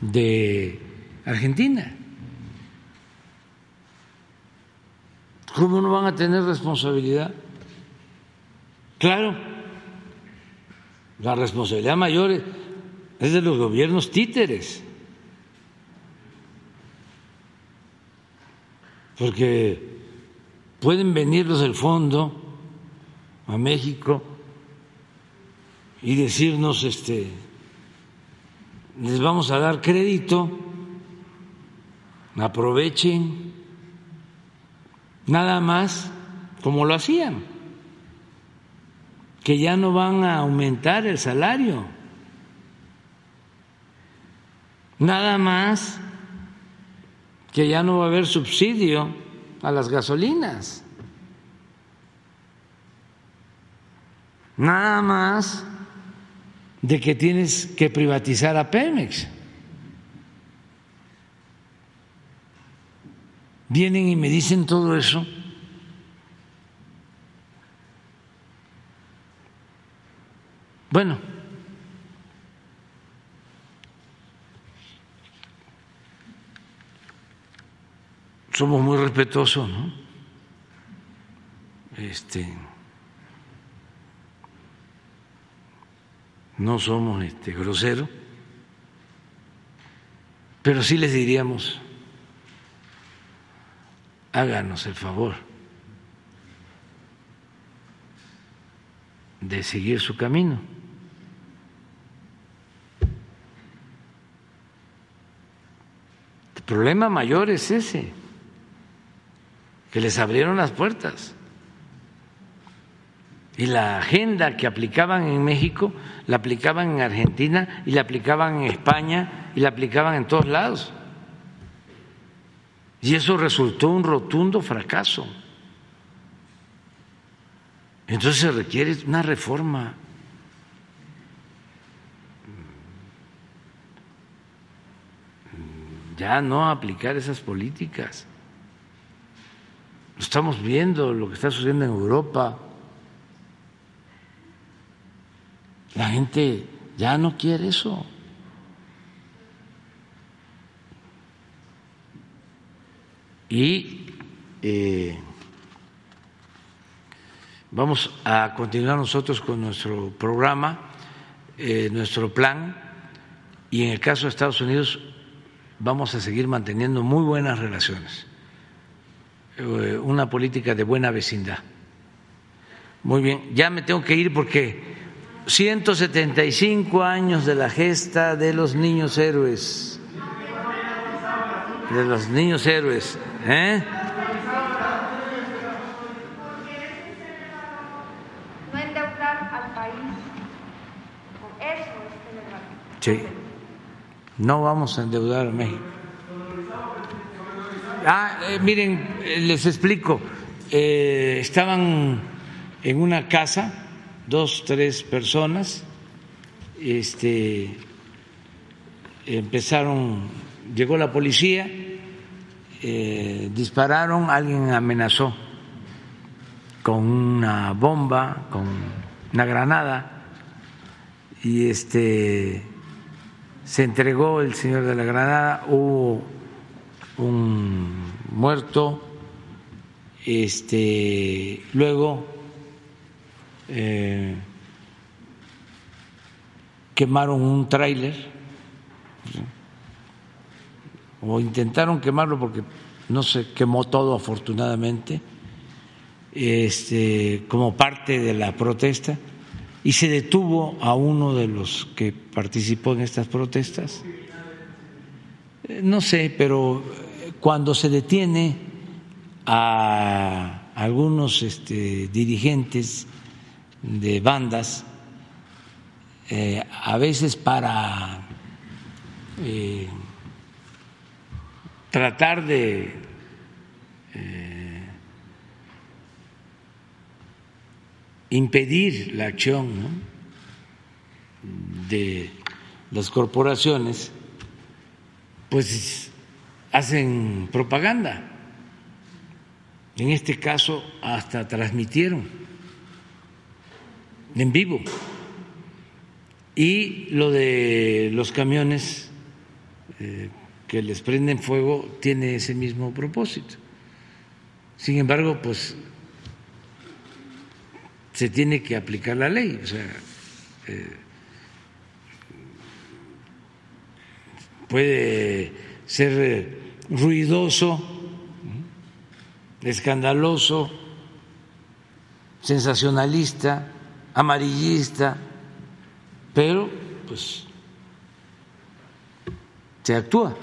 de 0.00 0.80
Argentina. 1.24 1.96
¿Cómo 5.54 5.80
no 5.80 5.90
van 5.90 6.06
a 6.06 6.14
tener 6.16 6.42
responsabilidad? 6.42 7.32
Claro, 8.98 9.36
la 11.20 11.34
responsabilidad 11.36 11.96
mayor 11.96 12.42
es 13.20 13.32
de 13.32 13.40
los 13.40 13.56
gobiernos 13.56 14.10
títeres, 14.10 14.82
porque 19.16 19.93
pueden 20.84 21.14
venir 21.14 21.46
los 21.46 21.62
del 21.62 21.74
fondo 21.74 22.30
a 23.46 23.56
México 23.56 24.22
y 26.02 26.14
decirnos 26.14 26.84
este 26.84 27.32
les 29.00 29.18
vamos 29.18 29.50
a 29.50 29.58
dar 29.58 29.80
crédito, 29.80 30.50
aprovechen, 32.36 33.54
nada 35.26 35.58
más 35.62 36.12
como 36.62 36.84
lo 36.84 36.94
hacían, 36.94 37.42
que 39.42 39.58
ya 39.58 39.78
no 39.78 39.94
van 39.94 40.22
a 40.22 40.36
aumentar 40.36 41.06
el 41.06 41.16
salario, 41.16 41.86
nada 44.98 45.38
más 45.38 45.98
que 47.54 47.68
ya 47.68 47.82
no 47.82 48.00
va 48.00 48.04
a 48.04 48.08
haber 48.08 48.26
subsidio 48.26 49.23
a 49.64 49.72
las 49.72 49.88
gasolinas, 49.88 50.84
nada 54.58 55.00
más 55.00 55.64
de 56.82 57.00
que 57.00 57.14
tienes 57.14 57.66
que 57.66 57.88
privatizar 57.88 58.58
a 58.58 58.70
Pemex. 58.70 59.26
Vienen 63.70 64.06
y 64.06 64.16
me 64.16 64.28
dicen 64.28 64.66
todo 64.66 64.96
eso. 64.96 65.26
Bueno, 70.90 71.18
somos 78.54 78.80
muy 78.80 78.96
respetuosos, 78.96 79.68
¿no? 79.68 79.92
Este 81.98 82.48
no 86.56 86.78
somos 86.78 87.24
este, 87.24 87.52
groseros, 87.52 88.08
pero 90.62 90.82
sí 90.82 90.96
les 90.96 91.12
diríamos, 91.12 91.80
háganos 94.32 94.86
el 94.86 94.94
favor 94.94 95.34
de 99.40 99.62
seguir 99.62 100.00
su 100.00 100.16
camino. 100.16 100.60
El 106.56 106.62
problema 106.62 107.08
mayor 107.10 107.50
es 107.50 107.70
ese, 107.70 108.12
que 109.94 110.00
les 110.00 110.18
abrieron 110.18 110.56
las 110.56 110.72
puertas. 110.72 111.36
Y 113.56 113.66
la 113.66 113.98
agenda 113.98 114.56
que 114.56 114.66
aplicaban 114.66 115.22
en 115.28 115.44
México 115.44 115.92
la 116.26 116.38
aplicaban 116.38 116.90
en 116.90 117.00
Argentina 117.00 117.84
y 117.86 117.92
la 117.92 118.00
aplicaban 118.00 118.56
en 118.56 118.62
España 118.64 119.52
y 119.54 119.60
la 119.60 119.68
aplicaban 119.68 120.16
en 120.16 120.26
todos 120.26 120.46
lados. 120.46 120.92
Y 123.02 123.14
eso 123.14 123.36
resultó 123.36 123.88
un 123.88 124.02
rotundo 124.02 124.62
fracaso. 124.62 125.28
Entonces 128.08 128.40
se 128.40 128.50
requiere 128.50 128.96
una 129.06 129.22
reforma. 129.22 129.94
Ya 136.16 136.42
no 136.42 136.68
aplicar 136.68 137.16
esas 137.16 137.38
políticas. 137.38 138.26
Estamos 140.18 140.62
viendo 140.62 141.12
lo 141.12 141.28
que 141.28 141.34
está 141.34 141.50
sucediendo 141.50 141.84
en 141.84 141.90
Europa. 141.90 142.58
La 145.94 146.08
gente 146.08 146.66
ya 146.96 147.18
no 147.18 147.36
quiere 147.36 147.68
eso. 147.68 148.06
Y 153.48 154.06
eh, 154.62 155.18
vamos 157.70 158.10
a 158.24 158.54
continuar 158.56 158.96
nosotros 158.96 159.40
con 159.40 159.60
nuestro 159.60 160.10
programa, 160.10 160.90
eh, 161.58 161.88
nuestro 161.92 162.32
plan, 162.32 162.76
y 163.70 163.84
en 163.84 163.90
el 163.90 164.00
caso 164.00 164.22
de 164.26 164.30
Estados 164.30 164.60
Unidos 164.60 164.98
vamos 165.78 166.14
a 166.14 166.20
seguir 166.20 166.48
manteniendo 166.48 167.02
muy 167.02 167.22
buenas 167.24 167.58
relaciones, 167.58 168.26
una 169.58 170.28
política 170.28 170.74
de 170.74 170.82
buena 170.82 171.10
vecindad. 171.10 171.58
Muy 173.02 173.22
bien, 173.22 173.54
ya 173.54 173.70
me 173.70 173.82
tengo 173.82 174.02
que 174.02 174.14
ir 174.14 174.32
porque 174.32 174.94
175 175.46 177.02
años 177.02 177.44
de 177.44 177.54
la 177.54 177.68
gesta 177.68 178.34
de 178.34 178.54
los 178.54 178.74
niños 178.74 179.18
héroes. 179.18 180.00
De 181.90 182.04
los 182.04 182.28
niños 182.28 182.66
héroes. 182.66 183.18
¿eh? 183.46 183.84
No 188.72 188.78
endeudar 188.80 189.50
al 189.52 189.74
país. 189.74 189.94
Eso 191.60 191.90
es 193.00 193.04
Sí. 193.04 193.22
No 194.38 194.62
vamos 194.62 194.98
a 194.98 195.02
endeudar 195.02 195.46
a 195.46 195.50
México. 195.50 195.84
Ah, 198.06 198.38
eh, 198.50 198.58
miren, 198.60 199.16
eh, 199.24 199.40
les 199.40 199.64
explico. 199.64 200.20
Eh, 200.70 201.38
estaban 201.40 202.20
en 202.82 203.00
una 203.00 203.28
casa 203.28 203.72
dos, 204.26 204.64
tres 204.66 205.02
personas, 205.02 205.84
este, 206.78 207.74
empezaron, 209.24 210.28
llegó 210.74 210.98
la 210.98 211.12
policía, 211.12 211.70
dispararon, 212.82 214.28
alguien 214.28 214.70
amenazó 214.70 215.34
con 216.82 217.06
una 217.06 217.72
bomba, 217.72 218.48
con 218.50 218.66
una 219.32 219.44
granada, 219.46 220.24
y 221.42 221.70
este 221.70 222.62
se 223.64 223.84
entregó 223.84 224.42
el 224.42 224.52
señor 224.52 224.84
de 224.84 224.94
la 224.94 225.04
granada, 225.04 225.64
hubo 225.68 226.22
un 227.18 228.12
muerto, 228.32 229.00
este, 230.24 231.62
luego 231.72 232.26
eh, 233.68 234.36
quemaron 236.94 237.42
un 237.42 237.68
tráiler 237.68 238.14
o 241.20 241.40
intentaron 241.40 242.00
quemarlo 242.00 242.38
porque 242.38 242.62
no 243.08 243.22
se 243.22 243.52
quemó 243.52 243.84
todo 243.84 244.14
afortunadamente 244.14 245.20
este, 246.32 247.44
como 247.48 247.76
parte 247.76 248.18
de 248.18 248.34
la 248.34 248.56
protesta 248.56 249.16
y 249.82 249.92
se 249.92 250.08
detuvo 250.08 250.76
a 250.80 250.94
uno 250.94 251.34
de 251.34 251.46
los 251.46 251.86
que 251.94 252.12
participó 252.12 252.94
en 252.94 253.02
estas 253.02 253.28
protestas. 253.28 254.02
Eh, 255.68 255.80
no 255.82 256.00
sé, 256.00 256.34
pero 256.36 256.82
cuando 257.44 257.74
se 257.74 257.90
detiene 257.90 258.56
a 259.44 260.70
algunos 260.74 261.42
este, 261.42 262.08
dirigentes 262.08 263.06
de 263.82 264.20
bandas, 264.20 264.82
eh, 266.30 266.62
a 266.84 266.96
veces 266.96 267.36
para 267.36 268.26
eh, 269.42 269.86
tratar 271.90 272.46
de 272.46 272.94
eh, 274.14 274.82
impedir 278.30 279.14
la 279.16 279.26
acción 279.26 280.00
de 281.90 282.30
las 282.90 283.10
corporaciones, 283.10 284.12
pues 285.50 286.10
hacen 286.74 287.48
propaganda. 287.52 288.20
En 289.96 290.10
este 290.10 290.40
caso 290.40 290.82
hasta 291.02 291.46
transmitieron 291.46 292.28
en 294.34 294.52
vivo. 294.52 294.80
Y 296.56 297.06
lo 297.10 297.30
de 297.30 298.10
los 298.12 298.32
camiones 298.32 299.08
eh, 300.00 300.30
que 300.66 300.82
les 300.82 301.00
prenden 301.00 301.38
fuego 301.38 301.96
tiene 302.00 302.34
ese 302.34 302.56
mismo 302.56 302.92
propósito. 302.92 303.54
Sin 304.76 304.98
embargo, 304.98 305.40
pues 305.40 305.76
se 308.14 308.28
tiene 308.28 308.64
que 308.64 308.74
aplicar 308.74 309.16
la 309.16 309.28
ley. 309.28 309.60
O 309.62 309.66
sea, 309.66 309.86
eh, 310.66 310.90
puede 314.66 315.52
ser 315.86 316.63
ruidoso, 316.90 317.82
escandaloso, 319.62 320.70
sensacionalista, 322.40 323.68
amarillista, 324.12 325.16
pero 326.34 326.68
pues 327.06 327.46
se 329.82 329.94
actúa. 329.94 330.36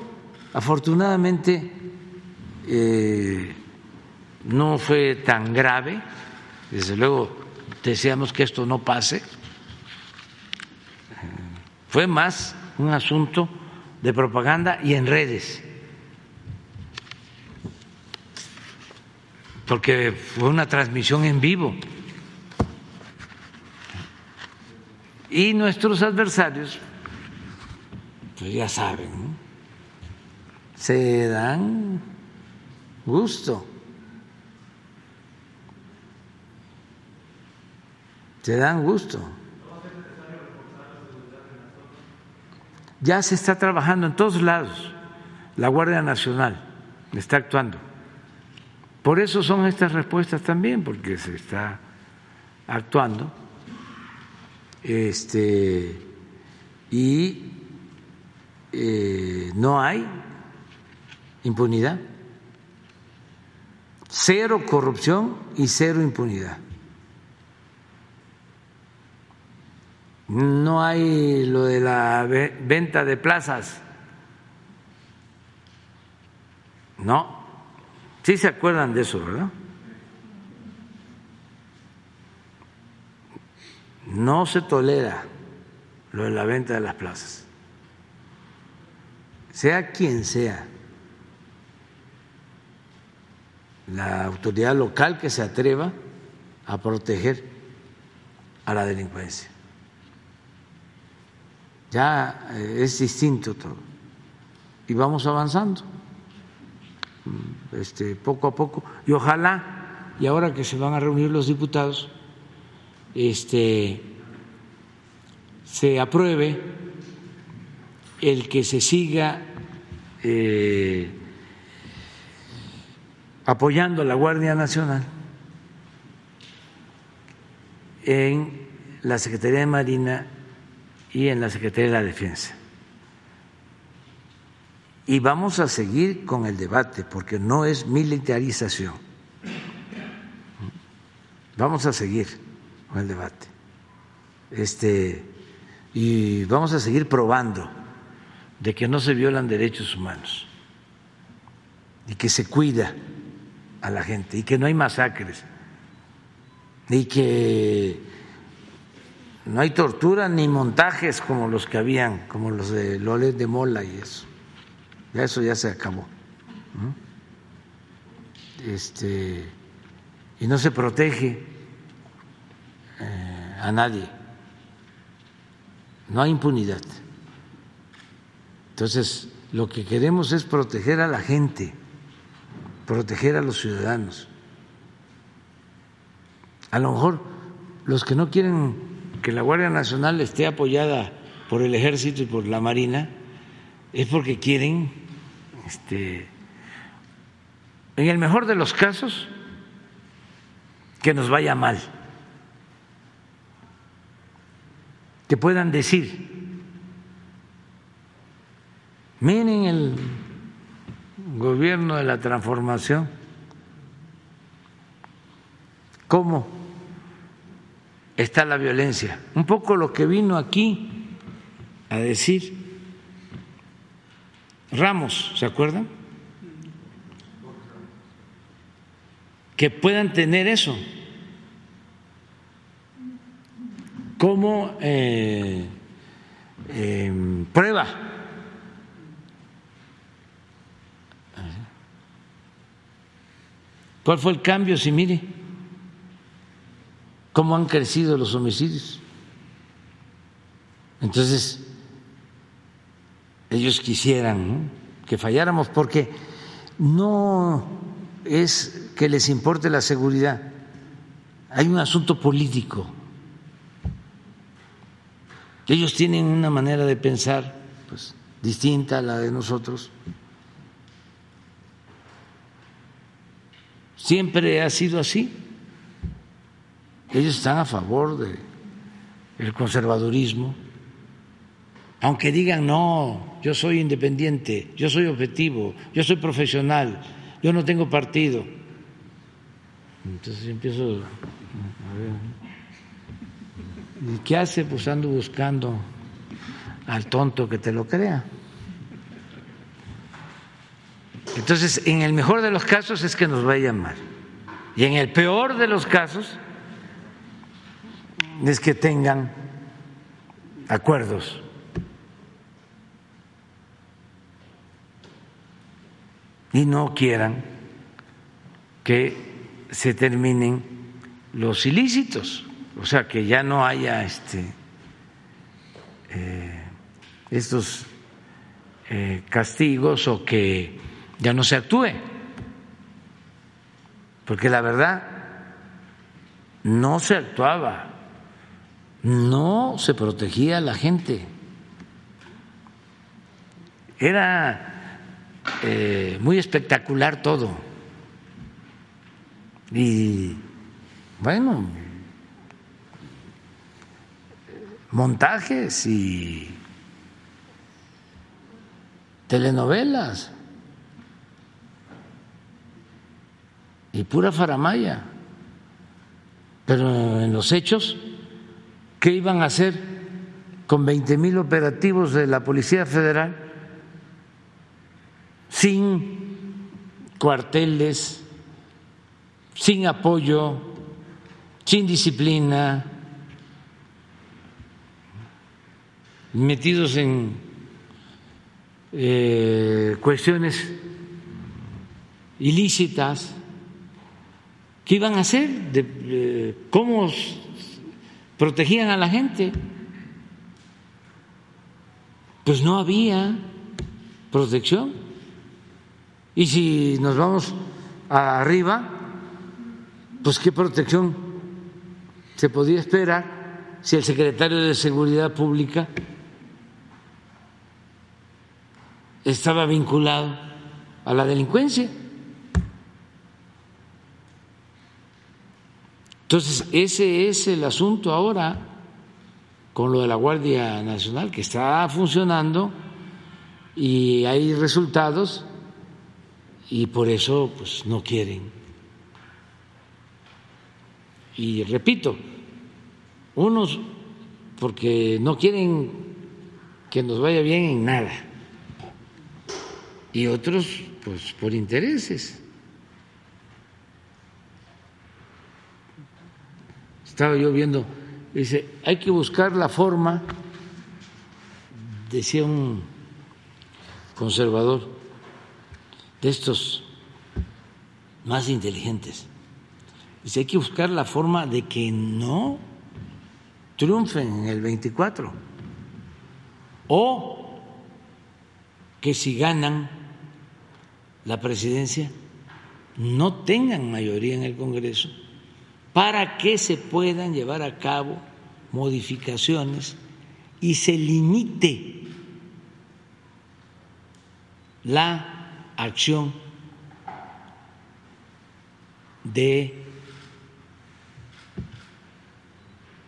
Afortunadamente 0.53 1.71
eh, 2.67 3.55
no 4.45 4.77
fue 4.77 5.15
tan 5.15 5.53
grave, 5.53 6.01
desde 6.71 6.97
luego 6.97 7.37
deseamos 7.83 8.33
que 8.33 8.43
esto 8.43 8.65
no 8.65 8.79
pase, 8.79 9.21
fue 11.89 12.07
más 12.07 12.55
un 12.77 12.89
asunto 12.89 13.49
de 14.01 14.13
propaganda 14.13 14.79
y 14.83 14.95
en 14.95 15.07
redes, 15.07 15.63
porque 19.67 20.11
fue 20.11 20.49
una 20.49 20.67
transmisión 20.67 21.25
en 21.25 21.39
vivo. 21.39 21.75
Y 25.29 25.53
nuestros 25.53 26.01
adversarios, 26.01 26.77
pues 28.37 28.53
ya 28.53 28.67
saben, 28.67 29.37
se 30.75 31.27
dan 31.27 32.01
gusto. 33.05 33.65
Se 38.41 38.57
dan 38.57 38.83
gusto. 38.83 39.19
Ya 42.99 43.21
se 43.21 43.35
está 43.35 43.57
trabajando 43.57 44.07
en 44.07 44.15
todos 44.15 44.41
lados. 44.41 44.93
La 45.55 45.67
Guardia 45.67 46.01
Nacional 46.01 46.59
está 47.13 47.37
actuando. 47.37 47.90
Por 49.01 49.19
eso 49.19 49.41
son 49.41 49.65
estas 49.65 49.93
respuestas 49.93 50.41
también, 50.41 50.83
porque 50.83 51.17
se 51.17 51.35
está 51.35 51.79
actuando 52.67 53.31
este, 54.83 56.01
y 56.89 57.51
eh, 58.71 59.51
no 59.55 59.81
hay 59.81 60.05
impunidad. 61.43 61.99
Cero 64.09 64.61
corrupción 64.69 65.37
y 65.55 65.67
cero 65.67 66.01
impunidad. 66.01 66.57
No 70.27 70.83
hay 70.83 71.45
lo 71.45 71.65
de 71.65 71.81
la 71.81 72.25
venta 72.25 73.03
de 73.03 73.17
plazas. 73.17 73.81
No. 76.97 77.40
Sí 78.23 78.37
se 78.37 78.47
acuerdan 78.47 78.93
de 78.93 79.01
eso, 79.01 79.19
¿verdad? 79.19 79.49
No 84.07 84.45
se 84.45 84.61
tolera 84.61 85.23
lo 86.11 86.25
de 86.25 86.31
la 86.31 86.43
venta 86.43 86.73
de 86.73 86.81
las 86.81 86.95
plazas. 86.95 87.45
Sea 89.51 89.91
quien 89.91 90.23
sea 90.23 90.65
la 93.87 94.25
autoridad 94.25 94.75
local 94.75 95.17
que 95.17 95.29
se 95.29 95.41
atreva 95.41 95.91
a 96.65 96.77
proteger 96.77 97.43
a 98.65 98.73
la 98.73 98.85
delincuencia. 98.85 99.49
Ya 101.91 102.47
eh, 102.53 102.83
es 102.83 102.99
distinto 102.99 103.53
todo. 103.53 103.75
Y 104.87 104.93
vamos 104.93 105.25
avanzando, 105.25 105.81
este, 107.71 108.15
poco 108.15 108.47
a 108.47 108.55
poco. 108.55 108.83
Y 109.05 109.11
ojalá, 109.11 110.13
y 110.19 110.27
ahora 110.27 110.53
que 110.53 110.63
se 110.63 110.77
van 110.77 110.93
a 110.93 110.99
reunir 110.99 111.29
los 111.29 111.47
diputados, 111.47 112.09
este, 113.15 114.01
se 115.65 115.99
apruebe 115.99 116.59
el 118.21 118.47
que 118.49 118.63
se 118.63 118.81
siga 118.81 119.41
eh, 120.23 121.09
apoyando 123.45 124.03
a 124.03 124.05
la 124.05 124.13
Guardia 124.13 124.53
Nacional 124.53 125.03
en 128.03 128.67
la 129.01 129.17
Secretaría 129.17 129.59
de 129.59 129.65
Marina 129.65 130.27
y 131.13 131.27
en 131.27 131.41
la 131.41 131.49
Secretaría 131.49 131.91
de 131.91 131.93
la 131.93 132.03
Defensa. 132.03 132.60
Y 135.07 135.19
vamos 135.19 135.59
a 135.59 135.67
seguir 135.67 136.25
con 136.25 136.45
el 136.45 136.57
debate 136.57 137.03
porque 137.03 137.39
no 137.39 137.65
es 137.65 137.87
militarización. 137.87 138.93
Vamos 141.57 141.85
a 141.85 141.93
seguir 141.93 142.27
el 142.95 143.07
debate. 143.07 143.47
Este, 144.51 145.23
y 145.93 146.45
vamos 146.45 146.73
a 146.73 146.79
seguir 146.79 147.07
probando 147.07 147.69
de 148.59 148.75
que 148.75 148.87
no 148.87 148.99
se 148.99 149.13
violan 149.13 149.47
derechos 149.47 149.95
humanos 149.95 150.47
y 152.07 152.15
que 152.15 152.29
se 152.29 152.45
cuida 152.45 152.93
a 153.81 153.89
la 153.89 154.03
gente 154.03 154.37
y 154.37 154.43
que 154.43 154.57
no 154.57 154.67
hay 154.67 154.73
masacres 154.73 155.43
y 156.89 157.05
que 157.05 157.99
no 159.45 159.61
hay 159.61 159.71
tortura 159.71 160.29
ni 160.29 160.47
montajes 160.47 161.21
como 161.21 161.47
los 161.47 161.65
que 161.65 161.77
habían, 161.77 162.27
como 162.27 162.51
los 162.51 162.69
de 162.69 162.99
Lolet 162.99 163.35
de 163.35 163.47
Mola 163.47 163.83
y 163.83 163.97
eso. 163.97 164.25
Ya 165.13 165.23
eso 165.23 165.41
ya 165.41 165.55
se 165.55 165.69
acabó. 165.69 166.05
Este, 168.65 169.45
y 170.39 170.47
no 170.47 170.57
se 170.57 170.71
protege 170.71 171.43
eh, 172.99 173.55
a 173.59 173.71
nadie. 173.71 174.07
No 176.09 176.21
hay 176.21 176.31
impunidad. 176.31 176.81
Entonces, 178.71 179.29
lo 179.51 179.67
que 179.67 179.85
queremos 179.85 180.31
es 180.31 180.43
proteger 180.43 181.01
a 181.01 181.07
la 181.07 181.19
gente, 181.19 181.73
proteger 182.85 183.35
a 183.35 183.41
los 183.41 183.59
ciudadanos. 183.59 184.27
A 186.71 186.79
lo 186.79 186.93
mejor 186.93 187.21
los 187.85 188.05
que 188.05 188.15
no 188.15 188.29
quieren 188.29 188.75
que 189.21 189.31
la 189.31 189.41
Guardia 189.41 189.69
Nacional 189.69 190.21
esté 190.21 190.47
apoyada 190.47 191.11
por 191.49 191.61
el 191.61 191.75
Ejército 191.75 192.23
y 192.23 192.25
por 192.25 192.47
la 192.47 192.61
Marina 192.61 193.09
es 193.93 194.07
porque 194.07 194.39
quieren, 194.39 194.91
este, 195.65 196.27
en 197.95 198.07
el 198.07 198.17
mejor 198.17 198.45
de 198.45 198.55
los 198.55 198.73
casos, 198.73 199.27
que 201.01 201.13
nos 201.13 201.29
vaya 201.29 201.55
mal. 201.55 201.79
que 205.31 205.37
puedan 205.37 205.71
decir, 205.71 206.27
miren 209.21 209.63
el 209.63 209.95
gobierno 211.37 211.95
de 211.95 212.03
la 212.03 212.19
transformación, 212.19 213.07
cómo 216.09 216.45
está 218.17 218.43
la 218.43 218.57
violencia. 218.57 219.21
Un 219.33 219.45
poco 219.45 219.77
lo 219.77 219.93
que 219.93 220.05
vino 220.05 220.37
aquí 220.37 221.15
a 221.89 221.95
decir 221.99 222.60
Ramos, 224.71 225.33
¿se 225.35 225.45
acuerdan? 225.45 225.87
que 229.61 229.69
puedan 229.69 230.11
tener 230.11 230.47
eso 230.47 230.75
como 234.17 234.75
eh, 234.81 235.67
em, 236.67 237.45
prueba. 237.45 237.85
¿Cuál 244.03 244.17
fue 244.17 244.31
el 244.31 244.41
cambio? 244.41 244.77
Si 244.77 244.91
mire 244.91 245.21
cómo 247.31 247.55
han 247.55 247.65
crecido 247.65 248.17
los 248.17 248.33
homicidios. 248.33 248.99
Entonces, 251.01 251.60
ellos 253.51 253.81
quisieran 253.81 254.71
que 255.05 255.17
falláramos 255.17 255.67
porque 255.67 256.09
no 256.79 257.67
es 258.25 258.89
que 258.95 259.09
les 259.09 259.27
importe 259.29 259.69
la 259.69 259.81
seguridad, 259.81 260.41
hay 261.49 261.67
un 261.67 261.77
asunto 261.77 262.19
político. 262.19 262.87
Ellos 265.67 265.93
tienen 265.93 266.25
una 266.25 266.49
manera 266.49 266.85
de 266.85 266.95
pensar 266.95 267.55
pues, 267.89 268.15
distinta 268.41 268.99
a 268.99 269.01
la 269.01 269.19
de 269.19 269.31
nosotros. 269.31 269.91
Siempre 273.97 274.61
ha 274.61 274.69
sido 274.69 274.99
así. 274.99 275.31
Ellos 277.11 277.37
están 277.37 277.57
a 277.57 277.65
favor 277.65 278.17
del 278.17 279.53
conservadurismo, 279.53 280.55
aunque 282.01 282.31
digan 282.31 282.65
no, 282.65 283.37
yo 283.43 283.53
soy 283.53 283.79
independiente, 283.79 284.71
yo 284.75 284.89
soy 284.89 285.05
objetivo, 285.05 285.75
yo 285.93 286.03
soy 286.03 286.15
profesional, 286.15 286.99
yo 287.43 287.53
no 287.53 287.63
tengo 287.63 287.89
partido. 287.89 288.43
Entonces 290.03 290.47
empiezo 290.47 290.83
a 290.83 291.97
ver. 291.97 292.41
¿Y 294.15 294.17
qué 294.19 294.37
hace? 294.37 294.65
Pues 294.65 294.87
ando 294.87 295.09
buscando 295.09 295.79
al 296.87 297.05
tonto 297.05 297.47
que 297.47 297.59
te 297.59 297.71
lo 297.71 297.85
crea. 297.87 298.23
Entonces, 301.37 301.83
en 301.85 302.01
el 302.01 302.13
mejor 302.13 302.41
de 302.41 302.49
los 302.49 302.65
casos 302.65 303.03
es 303.03 303.15
que 303.15 303.27
nos 303.27 303.43
vayan 303.43 303.79
mal. 303.79 303.95
Y 304.75 304.85
en 304.85 304.93
el 304.93 305.11
peor 305.11 305.55
de 305.57 305.67
los 305.67 305.85
casos 305.85 306.37
es 308.43 308.59
que 308.59 308.73
tengan 308.73 309.31
acuerdos. 310.67 311.41
Y 316.53 316.65
no 316.65 316.93
quieran 316.93 317.43
que 318.83 319.15
se 319.69 319.93
terminen 319.93 320.63
los 321.33 321.65
ilícitos 321.65 322.45
o 322.79 322.85
sea, 322.85 323.07
que 323.07 323.25
ya 323.25 323.43
no 323.43 323.65
haya 323.65 324.03
este, 324.03 324.45
eh, 326.09 326.63
estos 327.29 327.85
eh, 328.89 329.23
castigos 329.29 330.07
o 330.07 330.23
que 330.23 330.79
ya 331.19 331.33
no 331.33 331.43
se 331.43 331.57
actúe. 331.57 331.89
Porque 334.25 334.49
la 334.49 334.61
verdad, 334.61 335.03
no 336.63 336.99
se 336.99 337.15
actuaba, 337.15 337.87
no 339.03 339.75
se 339.77 339.93
protegía 339.93 340.57
a 340.57 340.61
la 340.61 340.73
gente. 340.73 341.25
Era 343.99 344.70
eh, 345.63 346.17
muy 346.21 346.37
espectacular 346.37 347.21
todo. 347.21 347.49
Y 349.71 350.35
bueno, 351.19 351.65
montajes 354.91 355.85
y 355.85 356.49
telenovelas 359.27 360.31
y 363.93 364.03
pura 364.03 364.31
faramaya. 364.31 365.03
Pero 366.65 367.21
en 367.21 367.33
los 367.33 367.51
hechos, 367.51 367.97
¿qué 368.99 369.11
iban 369.11 369.41
a 369.41 369.45
hacer 369.45 369.73
con 370.67 370.85
20 370.85 371.17
mil 371.17 371.37
operativos 371.37 372.13
de 372.13 372.27
la 372.27 372.43
Policía 372.43 372.85
Federal 372.85 373.50
sin 375.61 376.71
cuarteles, 377.19 378.23
sin 379.53 379.85
apoyo, 379.85 380.57
sin 381.63 381.85
disciplina? 381.85 382.83
metidos 386.33 386.97
en 386.97 387.35
eh, 388.91 389.97
cuestiones 390.01 390.73
ilícitas, 392.39 393.35
¿qué 394.83 394.95
iban 394.95 395.13
a 395.13 395.19
hacer? 395.19 395.71
De, 395.71 396.55
¿Cómo 396.71 397.07
protegían 398.35 398.89
a 398.89 398.97
la 398.97 399.09
gente? 399.09 399.51
Pues 402.45 402.63
no 402.63 402.79
había 402.79 403.37
protección. 404.31 405.10
Y 406.35 406.47
si 406.47 406.97
nos 406.99 407.17
vamos 407.17 407.53
arriba, 408.09 408.89
pues 410.23 410.39
qué 410.39 410.51
protección 410.51 411.15
se 412.35 412.49
podía 412.49 412.79
esperar 412.79 413.77
si 413.81 413.95
el 413.95 414.03
secretario 414.03 414.57
de 414.57 414.75
Seguridad 414.75 415.33
Pública 415.33 415.87
estaba 419.23 419.65
vinculado 419.65 420.35
a 421.05 421.13
la 421.13 421.25
delincuencia. 421.25 421.89
Entonces, 426.23 426.67
ese 426.71 427.27
es 427.27 427.47
el 427.47 427.63
asunto 427.63 428.13
ahora 428.13 428.57
con 429.73 429.91
lo 429.91 430.01
de 430.01 430.07
la 430.07 430.15
Guardia 430.15 430.81
Nacional, 430.81 431.31
que 431.31 431.41
está 431.41 431.87
funcionando 431.89 432.71
y 433.75 434.25
hay 434.25 434.53
resultados 434.53 435.45
y 436.71 436.87
por 436.87 437.09
eso 437.09 437.51
pues 437.55 437.85
no 437.85 438.01
quieren. 438.01 438.49
Y 441.35 441.63
repito, 441.63 442.15
unos 443.35 443.77
porque 444.57 445.17
no 445.19 445.37
quieren 445.37 445.91
que 446.89 447.03
nos 447.03 447.19
vaya 447.19 447.41
bien 447.41 447.65
en 447.65 447.85
nada 447.85 448.11
y 450.13 450.27
otros 450.27 450.81
pues 451.03 451.33
por 451.33 451.53
intereses. 451.53 452.41
Estaba 457.05 457.35
yo 457.35 457.51
viendo, 457.51 457.85
dice, 458.33 458.65
hay 458.85 458.95
que 458.95 459.11
buscar 459.11 459.51
la 459.57 459.67
forma, 459.67 460.23
decía 462.09 462.45
un 462.45 462.81
conservador, 464.15 465.00
de 466.21 466.29
estos 466.29 466.83
más 468.25 468.49
inteligentes, 468.49 469.25
dice, 470.23 470.41
hay 470.41 470.45
que 470.45 470.57
buscar 470.57 470.89
la 470.89 471.05
forma 471.05 471.47
de 471.47 471.63
que 471.63 471.91
no 471.91 472.59
triunfen 473.77 474.43
en 474.43 474.47
el 474.47 474.61
24 474.61 475.31
o 476.87 477.59
que 478.99 479.13
si 479.15 479.37
ganan 479.37 479.89
la 481.25 481.41
presidencia 481.41 482.11
no 482.97 483.33
tengan 483.33 483.91
mayoría 483.91 484.35
en 484.35 484.43
el 484.43 484.55
Congreso 484.55 485.09
para 485.93 486.37
que 486.37 486.57
se 486.57 486.77
puedan 486.77 487.33
llevar 487.33 487.63
a 487.63 487.79
cabo 487.79 488.17
modificaciones 488.71 489.95
y 490.59 490.75
se 490.75 490.93
limite 490.93 492.03
la 494.83 495.40
acción 495.77 496.33
de 499.23 499.73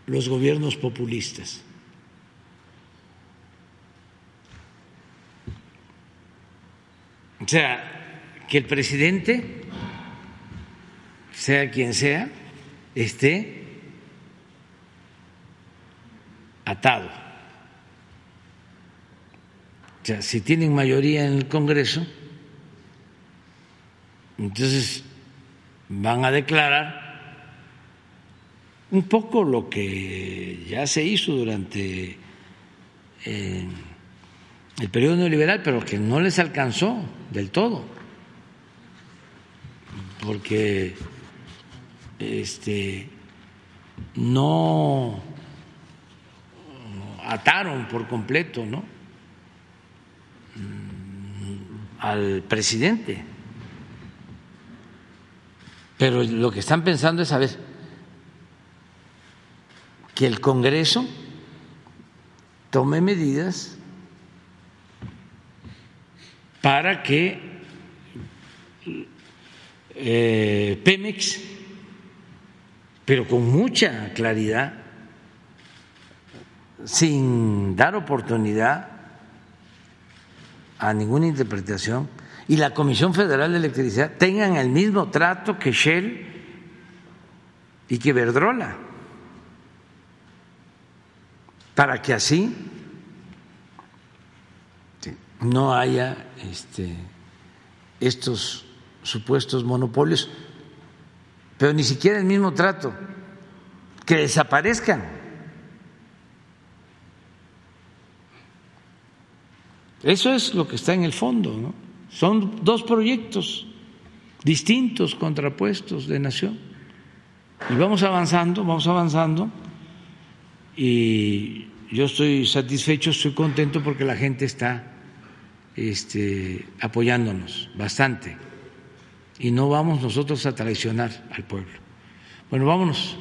los 0.06 0.30
gobiernos 0.30 0.76
populistas. 0.76 1.62
O 7.40 7.48
sea, 7.48 8.42
que 8.48 8.58
el 8.58 8.66
presidente, 8.66 9.62
sea 11.34 11.70
quien 11.72 11.94
sea, 11.94 12.30
esté 12.96 13.64
atado. 16.64 17.10
O 20.02 20.06
sea, 20.06 20.22
si 20.22 20.42
tienen 20.42 20.74
mayoría 20.74 21.26
en 21.26 21.34
el 21.34 21.48
Congreso, 21.48 22.06
entonces 24.48 25.04
van 25.90 26.26
a 26.26 26.32
declarar 26.32 27.04
un 28.92 29.04
poco 29.04 29.44
lo 29.44 29.70
que 29.70 30.66
ya 30.70 30.86
se 30.86 31.04
hizo 31.04 31.34
durante 31.34 32.18
eh, 33.26 33.68
el 34.80 34.90
periodo 34.90 35.16
neoliberal, 35.16 35.62
pero 35.64 35.84
que 35.84 35.98
no 35.98 36.20
les 36.20 36.40
alcanzó 36.40 37.04
del 37.32 37.50
todo, 37.50 37.84
porque 40.22 40.96
este, 42.20 43.10
no 44.16 45.24
ataron 47.26 47.88
por 47.88 48.08
completo 48.08 48.66
¿no? 48.66 48.84
al 52.00 52.44
presidente. 52.48 53.33
Pero 55.98 56.24
lo 56.24 56.52
que 56.52 56.60
están 56.60 56.84
pensando 56.84 57.22
es 57.22 57.30
saber 57.30 57.58
que 60.16 60.28
el 60.28 60.40
Congreso 60.40 61.06
tome 62.70 63.02
medidas 63.02 63.78
para 66.62 67.04
que 67.04 67.40
eh, 69.96 70.82
Pemex, 70.84 71.40
pero 73.06 73.28
con 73.28 73.46
mucha 73.46 74.14
claridad, 74.14 74.74
sin 76.86 77.76
dar 77.76 77.96
oportunidad 77.96 78.90
a 80.80 80.94
ninguna 80.94 81.28
interpretación, 81.28 82.10
y 82.48 82.58
la 82.58 82.74
Comisión 82.74 83.14
Federal 83.14 83.52
de 83.52 83.58
Electricidad 83.58 84.14
tengan 84.18 84.56
el 84.58 84.70
mismo 84.70 85.10
trato 85.10 85.58
que 85.58 85.72
Shell 85.72 86.28
y 87.88 87.98
que 87.98 88.14
Verdrola, 88.14 88.76
para 91.76 92.02
que 92.02 92.14
así 92.14 92.54
no 95.42 95.74
haya 95.74 96.32
este, 96.50 96.96
estos 98.00 98.66
supuestos 99.04 99.64
monopolios, 99.64 100.30
pero 101.58 101.74
ni 101.74 101.84
siquiera 101.84 102.20
el 102.20 102.26
mismo 102.26 102.54
trato, 102.54 102.94
que 104.06 104.16
desaparezcan. 104.16 105.04
Eso 110.02 110.34
es 110.34 110.54
lo 110.54 110.68
que 110.68 110.76
está 110.76 110.94
en 110.94 111.04
el 111.04 111.14
fondo, 111.14 111.58
¿no? 111.58 111.83
Son 112.14 112.64
dos 112.64 112.84
proyectos 112.84 113.68
distintos, 114.44 115.16
contrapuestos 115.16 116.08
de 116.08 116.20
nación. 116.20 116.60
Y 117.70 117.76
vamos 117.76 118.04
avanzando, 118.04 118.64
vamos 118.64 118.88
avanzando, 118.88 119.50
y 120.76 121.68
yo 121.92 122.06
estoy 122.06 122.46
satisfecho, 122.46 123.12
estoy 123.12 123.32
contento 123.32 123.82
porque 123.84 124.04
la 124.04 124.16
gente 124.16 124.46
está 124.46 124.92
este, 125.76 126.66
apoyándonos 126.82 127.70
bastante 127.76 128.38
y 129.40 129.52
no 129.52 129.70
vamos 129.70 130.02
nosotros 130.02 130.46
a 130.46 130.56
traicionar 130.56 131.12
al 131.32 131.44
pueblo. 131.44 131.72
Bueno, 132.50 132.66
vámonos. 132.66 133.18